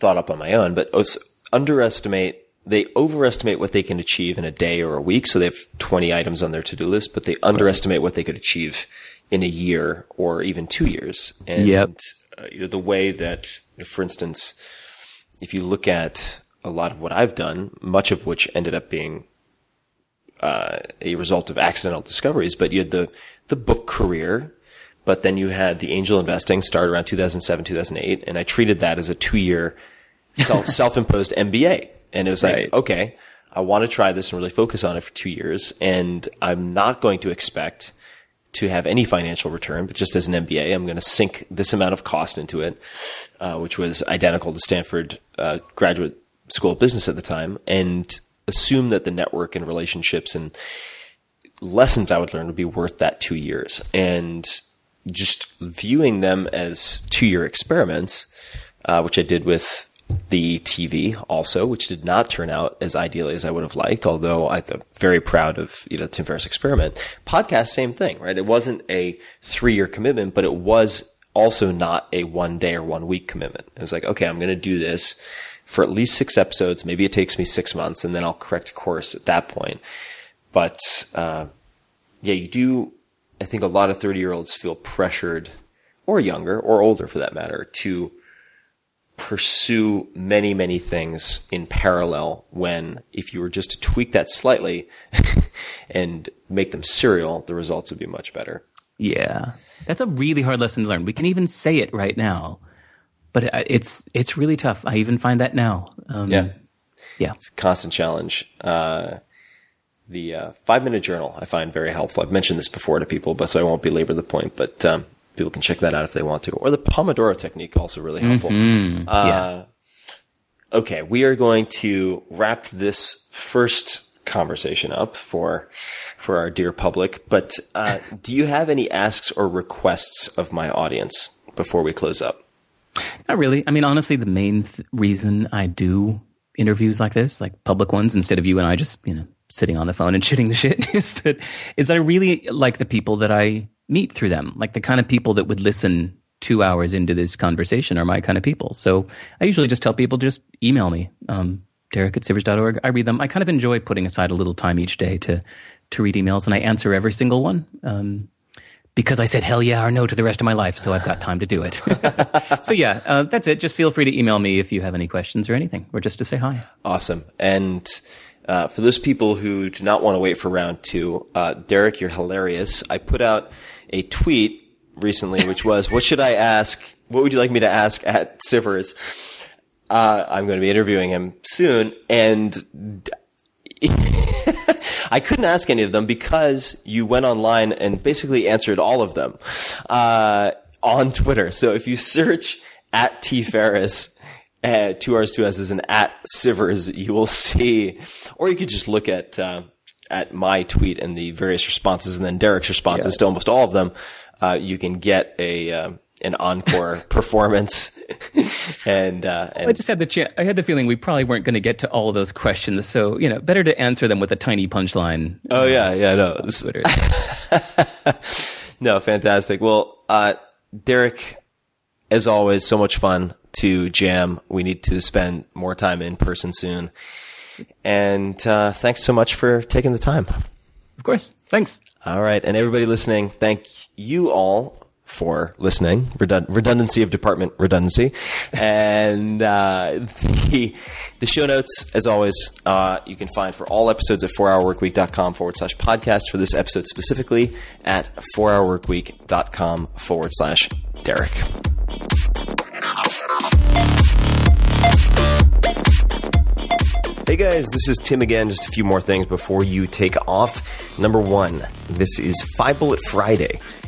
thought 0.00 0.16
up 0.16 0.30
on 0.30 0.38
my 0.38 0.52
own, 0.52 0.74
but 0.74 0.92
underestimate, 1.52 2.44
they 2.66 2.86
overestimate 2.96 3.60
what 3.60 3.70
they 3.70 3.84
can 3.84 4.00
achieve 4.00 4.36
in 4.36 4.44
a 4.44 4.50
day 4.50 4.82
or 4.82 4.94
a 4.94 5.00
week. 5.00 5.28
So 5.28 5.38
they 5.38 5.44
have 5.44 5.78
20 5.78 6.12
items 6.12 6.42
on 6.42 6.50
their 6.50 6.62
to-do 6.62 6.86
list, 6.86 7.14
but 7.14 7.22
they 7.22 7.36
underestimate 7.42 8.02
what 8.02 8.14
they 8.14 8.24
could 8.24 8.36
achieve 8.36 8.86
in 9.30 9.44
a 9.44 9.48
year 9.48 10.06
or 10.10 10.42
even 10.42 10.66
two 10.66 10.86
years. 10.86 11.34
And 11.46 11.68
Yep. 11.68 11.90
uh, 12.36 12.46
you 12.50 12.60
know, 12.60 12.66
the 12.66 12.78
way 12.78 13.12
that, 13.12 13.46
for 13.84 14.02
instance, 14.02 14.54
if 15.40 15.54
you 15.54 15.62
look 15.62 15.86
at 15.86 16.41
a 16.64 16.70
lot 16.70 16.92
of 16.92 17.00
what 17.00 17.12
I've 17.12 17.34
done, 17.34 17.70
much 17.80 18.10
of 18.10 18.26
which 18.26 18.48
ended 18.54 18.74
up 18.74 18.88
being 18.88 19.24
uh, 20.40 20.78
a 21.00 21.14
result 21.14 21.50
of 21.50 21.58
accidental 21.58 22.02
discoveries, 22.02 22.54
but 22.54 22.72
you 22.72 22.80
had 22.80 22.90
the 22.90 23.10
the 23.48 23.56
book 23.56 23.86
career, 23.86 24.54
but 25.04 25.22
then 25.22 25.36
you 25.36 25.48
had 25.48 25.80
the 25.80 25.92
angel 25.92 26.18
investing 26.18 26.62
start 26.62 26.88
around 26.88 27.04
2007, 27.04 27.64
2008, 27.64 28.24
and 28.26 28.38
I 28.38 28.42
treated 28.42 28.80
that 28.80 28.98
as 28.98 29.08
a 29.08 29.14
two 29.14 29.38
year 29.38 29.76
self 30.36 30.66
self 30.80 30.96
imposed 30.96 31.32
MBA, 31.36 31.88
and 32.12 32.28
it 32.28 32.30
was 32.30 32.42
like, 32.42 32.72
okay, 32.72 33.16
I 33.52 33.60
want 33.60 33.82
to 33.82 33.88
try 33.88 34.12
this 34.12 34.32
and 34.32 34.38
really 34.38 34.50
focus 34.50 34.84
on 34.84 34.96
it 34.96 35.02
for 35.02 35.12
two 35.12 35.30
years, 35.30 35.72
and 35.80 36.28
I'm 36.40 36.72
not 36.72 37.00
going 37.00 37.18
to 37.20 37.30
expect 37.30 37.92
to 38.52 38.68
have 38.68 38.84
any 38.84 39.04
financial 39.04 39.50
return, 39.50 39.86
but 39.86 39.96
just 39.96 40.14
as 40.14 40.28
an 40.28 40.34
MBA, 40.46 40.74
I'm 40.74 40.84
going 40.84 40.96
to 40.96 41.02
sink 41.02 41.46
this 41.50 41.72
amount 41.72 41.94
of 41.94 42.04
cost 42.04 42.36
into 42.36 42.60
it, 42.60 42.80
uh, 43.40 43.58
which 43.58 43.78
was 43.78 44.02
identical 44.04 44.52
to 44.52 44.58
Stanford 44.58 45.18
uh, 45.38 45.58
graduate 45.74 46.21
school 46.52 46.72
of 46.72 46.78
business 46.78 47.08
at 47.08 47.16
the 47.16 47.22
time, 47.22 47.58
and 47.66 48.12
assume 48.46 48.90
that 48.90 49.04
the 49.04 49.10
network 49.10 49.54
and 49.54 49.66
relationships 49.66 50.34
and 50.34 50.56
lessons 51.60 52.10
I 52.10 52.18
would 52.18 52.34
learn 52.34 52.46
would 52.46 52.56
be 52.56 52.64
worth 52.64 52.98
that 52.98 53.20
two 53.20 53.36
years. 53.36 53.80
And 53.94 54.46
just 55.10 55.52
viewing 55.60 56.20
them 56.20 56.48
as 56.52 56.98
two 57.10 57.26
year 57.26 57.44
experiments, 57.44 58.26
uh, 58.84 59.02
which 59.02 59.18
I 59.18 59.22
did 59.22 59.44
with 59.44 59.88
the 60.28 60.58
TV 60.60 61.22
also, 61.28 61.66
which 61.66 61.86
did 61.86 62.04
not 62.04 62.28
turn 62.28 62.50
out 62.50 62.76
as 62.80 62.94
ideally 62.94 63.34
as 63.34 63.44
I 63.44 63.50
would 63.50 63.62
have 63.62 63.76
liked, 63.76 64.06
although 64.06 64.48
I'm 64.48 64.82
very 64.94 65.20
proud 65.20 65.58
of, 65.58 65.86
you 65.90 65.98
know, 65.98 66.06
Tim 66.06 66.24
Ferriss 66.24 66.46
experiment. 66.46 66.98
Podcast, 67.26 67.68
same 67.68 67.92
thing, 67.92 68.18
right? 68.18 68.36
It 68.36 68.46
wasn't 68.46 68.82
a 68.90 69.18
three 69.42 69.74
year 69.74 69.86
commitment, 69.86 70.34
but 70.34 70.44
it 70.44 70.54
was 70.54 71.10
also 71.34 71.72
not 71.72 72.08
a 72.12 72.24
one 72.24 72.58
day 72.58 72.74
or 72.74 72.82
one 72.82 73.06
week 73.06 73.26
commitment. 73.26 73.66
It 73.74 73.80
was 73.80 73.92
like, 73.92 74.04
okay, 74.04 74.26
I'm 74.26 74.38
going 74.38 74.48
to 74.48 74.56
do 74.56 74.78
this 74.78 75.18
for 75.72 75.82
at 75.82 75.88
least 75.88 76.16
six 76.18 76.36
episodes. 76.36 76.84
Maybe 76.84 77.06
it 77.06 77.14
takes 77.14 77.38
me 77.38 77.46
six 77.46 77.74
months 77.74 78.04
and 78.04 78.14
then 78.14 78.22
I'll 78.22 78.34
correct 78.34 78.74
course 78.74 79.14
at 79.14 79.24
that 79.24 79.48
point. 79.48 79.80
But, 80.52 80.78
uh, 81.14 81.46
yeah, 82.20 82.34
you 82.34 82.46
do, 82.46 82.92
I 83.40 83.44
think 83.44 83.62
a 83.62 83.68
lot 83.68 83.88
of 83.88 83.98
30 83.98 84.18
year 84.18 84.32
olds 84.32 84.54
feel 84.54 84.74
pressured 84.74 85.48
or 86.04 86.20
younger 86.20 86.60
or 86.60 86.82
older 86.82 87.06
for 87.06 87.18
that 87.20 87.32
matter 87.32 87.70
to 87.72 88.12
pursue 89.16 90.08
many, 90.14 90.52
many 90.52 90.78
things 90.78 91.46
in 91.50 91.66
parallel 91.66 92.44
when 92.50 93.00
if 93.14 93.32
you 93.32 93.40
were 93.40 93.48
just 93.48 93.70
to 93.70 93.80
tweak 93.80 94.12
that 94.12 94.28
slightly 94.30 94.90
and 95.90 96.28
make 96.50 96.72
them 96.72 96.82
serial, 96.82 97.40
the 97.46 97.54
results 97.54 97.90
would 97.90 97.98
be 97.98 98.04
much 98.04 98.34
better. 98.34 98.62
Yeah. 98.98 99.52
That's 99.86 100.02
a 100.02 100.06
really 100.06 100.42
hard 100.42 100.60
lesson 100.60 100.82
to 100.82 100.90
learn. 100.90 101.06
We 101.06 101.14
can 101.14 101.24
even 101.24 101.48
say 101.48 101.78
it 101.78 101.94
right 101.94 102.16
now, 102.16 102.58
but 103.32 103.52
uh, 103.54 103.62
it's 103.66 104.08
it's 104.14 104.36
really 104.36 104.56
tough. 104.56 104.84
I 104.86 104.96
even 104.96 105.18
find 105.18 105.40
that 105.40 105.54
now. 105.54 105.90
Um, 106.08 106.30
Yeah. 106.30 106.48
yeah. 107.18 107.32
It's 107.34 107.48
a 107.48 107.52
constant 107.52 107.92
challenge. 107.92 108.50
Uh, 108.60 109.18
the 110.08 110.34
uh, 110.34 110.50
five 110.66 110.82
minute 110.84 111.02
journal 111.02 111.34
I 111.38 111.44
find 111.46 111.72
very 111.72 111.90
helpful. 111.92 112.22
I've 112.22 112.32
mentioned 112.32 112.58
this 112.58 112.68
before 112.68 112.98
to 112.98 113.06
people, 113.06 113.34
but 113.34 113.48
so 113.48 113.60
I 113.60 113.62
won't 113.62 113.82
belabor 113.82 114.14
the 114.14 114.22
point. 114.22 114.56
But 114.56 114.84
um, 114.84 115.06
people 115.36 115.50
can 115.50 115.62
check 115.62 115.78
that 115.78 115.94
out 115.94 116.04
if 116.04 116.12
they 116.12 116.22
want 116.22 116.42
to. 116.44 116.50
Or 116.52 116.70
the 116.70 116.78
Pomodoro 116.78 117.36
technique 117.36 117.76
also 117.76 118.00
really 118.02 118.20
helpful. 118.22 118.50
Uh, 119.08 119.64
Okay, 120.74 121.02
we 121.02 121.24
are 121.24 121.36
going 121.36 121.66
to 121.66 122.22
wrap 122.30 122.66
this 122.68 123.28
first 123.30 124.08
conversation 124.24 124.90
up 124.90 125.14
for 125.16 125.68
for 126.16 126.38
our 126.38 126.48
dear 126.48 126.72
public. 126.72 127.28
But 127.28 127.52
uh, 127.74 127.98
do 128.22 128.34
you 128.34 128.46
have 128.46 128.70
any 128.70 128.90
asks 128.90 129.30
or 129.32 129.48
requests 129.48 130.28
of 130.38 130.50
my 130.50 130.70
audience 130.70 131.28
before 131.56 131.82
we 131.82 131.92
close 131.92 132.22
up? 132.22 132.44
Not 133.28 133.38
really. 133.38 133.64
I 133.66 133.70
mean, 133.70 133.84
honestly, 133.84 134.16
the 134.16 134.26
main 134.26 134.64
th- 134.64 134.86
reason 134.92 135.48
I 135.52 135.66
do 135.66 136.20
interviews 136.58 137.00
like 137.00 137.14
this, 137.14 137.40
like 137.40 137.64
public 137.64 137.92
ones, 137.92 138.14
instead 138.14 138.38
of 138.38 138.46
you 138.46 138.58
and 138.58 138.66
I 138.66 138.76
just, 138.76 139.06
you 139.06 139.14
know, 139.14 139.26
sitting 139.48 139.76
on 139.76 139.86
the 139.86 139.94
phone 139.94 140.14
and 140.14 140.22
shitting 140.24 140.48
the 140.48 140.54
shit, 140.54 140.94
is 140.94 141.14
that 141.22 141.38
is 141.76 141.86
that 141.88 141.94
I 141.94 142.00
really 142.00 142.46
like 142.50 142.78
the 142.78 142.84
people 142.84 143.16
that 143.18 143.30
I 143.30 143.68
meet 143.88 144.12
through 144.12 144.30
them. 144.30 144.52
Like 144.56 144.72
the 144.72 144.80
kind 144.80 145.00
of 145.00 145.08
people 145.08 145.34
that 145.34 145.44
would 145.44 145.60
listen 145.60 146.16
two 146.40 146.62
hours 146.62 146.92
into 146.92 147.14
this 147.14 147.36
conversation 147.36 147.96
are 147.96 148.04
my 148.04 148.20
kind 148.20 148.36
of 148.36 148.42
people. 148.42 148.74
So 148.74 149.06
I 149.40 149.44
usually 149.44 149.68
just 149.68 149.82
tell 149.82 149.94
people 149.94 150.18
just 150.18 150.40
email 150.62 150.90
me, 150.90 151.08
um, 151.28 151.62
Derek 151.92 152.16
at 152.16 152.24
Sivers.org. 152.24 152.80
I 152.82 152.88
read 152.88 153.06
them. 153.06 153.20
I 153.20 153.28
kind 153.28 153.42
of 153.42 153.48
enjoy 153.48 153.78
putting 153.78 154.06
aside 154.06 154.30
a 154.30 154.34
little 154.34 154.54
time 154.54 154.78
each 154.78 154.96
day 154.96 155.18
to 155.18 155.42
to 155.90 156.02
read 156.02 156.14
emails, 156.14 156.46
and 156.46 156.54
I 156.54 156.58
answer 156.58 156.94
every 156.94 157.12
single 157.12 157.42
one. 157.42 157.66
Um, 157.82 158.28
because 158.94 159.20
I 159.20 159.24
said 159.24 159.42
hell 159.42 159.62
yeah 159.62 159.84
or 159.84 159.90
no 159.90 160.06
to 160.06 160.14
the 160.14 160.24
rest 160.24 160.40
of 160.40 160.44
my 160.44 160.52
life, 160.52 160.78
so 160.78 160.92
I've 160.92 161.04
got 161.04 161.20
time 161.20 161.38
to 161.40 161.46
do 161.46 161.62
it. 161.62 161.80
so 162.62 162.72
yeah, 162.72 163.00
uh, 163.06 163.22
that's 163.24 163.46
it. 163.46 163.60
Just 163.60 163.74
feel 163.74 163.90
free 163.90 164.04
to 164.04 164.16
email 164.16 164.38
me 164.38 164.58
if 164.58 164.72
you 164.72 164.82
have 164.82 164.94
any 164.94 165.08
questions 165.08 165.48
or 165.48 165.54
anything, 165.54 165.86
or 165.92 166.00
just 166.00 166.18
to 166.18 166.24
say 166.24 166.36
hi. 166.36 166.62
Awesome. 166.84 167.24
And 167.38 167.88
uh, 168.46 168.68
for 168.68 168.82
those 168.82 168.98
people 168.98 169.36
who 169.36 169.70
do 169.70 169.82
not 169.84 170.02
want 170.02 170.16
to 170.16 170.18
wait 170.18 170.34
for 170.34 170.48
round 170.48 170.82
two, 170.82 171.26
uh, 171.34 171.54
Derek, 171.54 172.00
you're 172.00 172.10
hilarious. 172.10 172.82
I 172.90 172.98
put 172.98 173.20
out 173.22 173.50
a 173.90 174.02
tweet 174.02 174.76
recently, 174.96 175.46
which 175.46 175.64
was, 175.64 175.90
"What 175.90 176.02
should 176.02 176.20
I 176.20 176.34
ask? 176.34 176.82
What 177.08 177.22
would 177.22 177.32
you 177.32 177.38
like 177.38 177.50
me 177.50 177.60
to 177.60 177.68
ask 177.68 178.06
at 178.06 178.40
Sivers?" 178.48 178.94
Uh, 179.88 180.24
I'm 180.28 180.46
going 180.46 180.58
to 180.58 180.62
be 180.62 180.70
interviewing 180.70 181.10
him 181.10 181.34
soon, 181.44 181.92
and 182.08 183.10
I 185.10 185.20
couldn't 185.20 185.44
ask 185.44 185.68
any 185.70 185.82
of 185.82 185.92
them 185.92 186.06
because 186.06 186.80
you 186.84 187.04
went 187.06 187.24
online 187.26 187.72
and 187.72 188.02
basically 188.02 188.48
answered 188.48 188.78
all 188.78 189.02
of 189.02 189.14
them 189.14 189.36
uh, 189.90 190.52
on 190.82 191.12
Twitter. 191.12 191.50
So 191.50 191.72
if 191.74 191.86
you 191.86 191.96
search 191.96 192.58
at 192.92 193.20
T 193.22 193.42
Ferriss, 193.42 194.18
uh, 194.64 194.94
two 194.98 195.14
R's, 195.14 195.32
two 195.32 195.44
S's, 195.46 195.70
and 195.70 195.82
at 195.90 196.12
Sivers, 196.36 196.94
you 196.96 197.12
will 197.12 197.26
see, 197.26 197.98
or 198.36 198.48
you 198.48 198.56
could 198.56 198.68
just 198.68 198.88
look 198.88 199.08
at 199.08 199.38
uh, 199.38 199.62
at 200.10 200.32
my 200.34 200.62
tweet 200.62 200.98
and 200.98 201.16
the 201.16 201.30
various 201.32 201.66
responses, 201.66 202.16
and 202.16 202.24
then 202.24 202.38
Derek's 202.38 202.68
responses 202.68 203.14
Yeah. 203.14 203.18
to 203.18 203.24
almost 203.26 203.48
all 203.48 203.64
of 203.64 203.72
them. 203.72 203.92
Uh, 204.40 204.58
you 204.60 204.76
can 204.78 204.94
get 204.94 205.34
a 205.38 205.72
um, 205.72 205.98
an 206.22 206.34
encore 206.36 206.96
performance, 207.08 207.98
and, 208.86 209.26
uh, 209.26 209.50
and 209.54 209.68
I 209.68 209.72
just 209.72 209.88
had 209.88 209.98
the 209.98 210.40
I 210.40 210.44
had 210.44 210.56
the 210.56 210.62
feeling 210.62 210.86
we 210.86 210.96
probably 210.96 211.24
weren't 211.24 211.44
going 211.44 211.54
to 211.54 211.60
get 211.60 211.78
to 211.78 211.90
all 211.90 212.08
of 212.08 212.14
those 212.14 212.32
questions, 212.32 212.86
so 212.86 213.18
you 213.18 213.28
know, 213.28 213.40
better 213.40 213.64
to 213.64 213.78
answer 213.80 214.08
them 214.08 214.20
with 214.20 214.32
a 214.32 214.36
tiny 214.36 214.68
punchline. 214.68 215.38
Oh 215.50 215.66
yeah, 215.66 215.92
yeah, 215.92 216.14
no. 216.14 216.40
No, 218.82 218.98
fantastic. 218.98 219.60
Well, 219.60 219.96
uh, 220.08 220.34
Derek, 220.84 221.36
as 222.10 222.26
always, 222.26 222.66
so 222.66 222.76
much 222.76 222.98
fun 222.98 223.32
to 223.52 223.88
jam. 223.90 224.40
We 224.48 224.64
need 224.64 224.82
to 224.84 225.00
spend 225.00 225.44
more 225.54 225.76
time 225.76 226.02
in 226.02 226.16
person 226.16 226.52
soon. 226.52 226.90
And 227.84 228.44
uh, 228.44 228.72
thanks 228.72 229.04
so 229.04 229.12
much 229.12 229.36
for 229.36 229.62
taking 229.62 229.92
the 229.92 230.00
time. 230.00 230.26
Of 230.98 231.04
course. 231.04 231.32
Thanks. 231.46 231.80
All 232.04 232.22
right, 232.22 232.44
and 232.44 232.56
everybody 232.56 232.84
listening, 232.84 233.30
thank 233.30 233.68
you 233.94 234.32
all 234.32 234.81
for 235.12 235.54
listening. 235.58 236.06
Redund- 236.18 236.46
redundancy 236.48 237.02
of 237.02 237.10
department 237.10 237.52
redundancy, 237.58 238.12
and 238.52 239.42
uh, 239.42 240.00
the 240.48 240.74
the 241.20 241.26
show 241.26 241.46
notes, 241.46 241.90
as 241.94 242.06
always, 242.06 242.34
uh, 242.66 242.98
you 243.06 243.16
can 243.16 243.28
find 243.34 243.54
for 243.54 243.66
all 243.68 243.90
episodes 243.90 244.24
at 244.24 244.30
4hourworkweek.com 244.38 245.34
forward 245.34 245.56
slash 245.56 245.76
podcast. 245.76 246.22
For 246.30 246.38
this 246.38 246.54
episode 246.54 246.86
specifically, 246.86 247.54
at 247.84 248.10
4hourworkweek.com 248.36 249.88
forward 249.96 250.30
slash 250.32 250.68
Derek. 251.04 251.32
Hey 257.26 257.36
guys, 257.36 257.66
this 257.72 257.88
is 257.88 257.96
Tim 258.02 258.20
again. 258.20 258.48
Just 258.50 258.66
a 258.66 258.72
few 258.72 258.84
more 258.84 259.00
things 259.00 259.26
before 259.26 259.64
you 259.64 259.86
take 259.86 260.16
off. 260.28 260.98
Number 260.98 261.18
one, 261.20 261.66
this 261.88 262.18
is 262.18 262.34
Five 262.58 262.78
Bullet 262.78 263.00
Friday. 263.08 263.58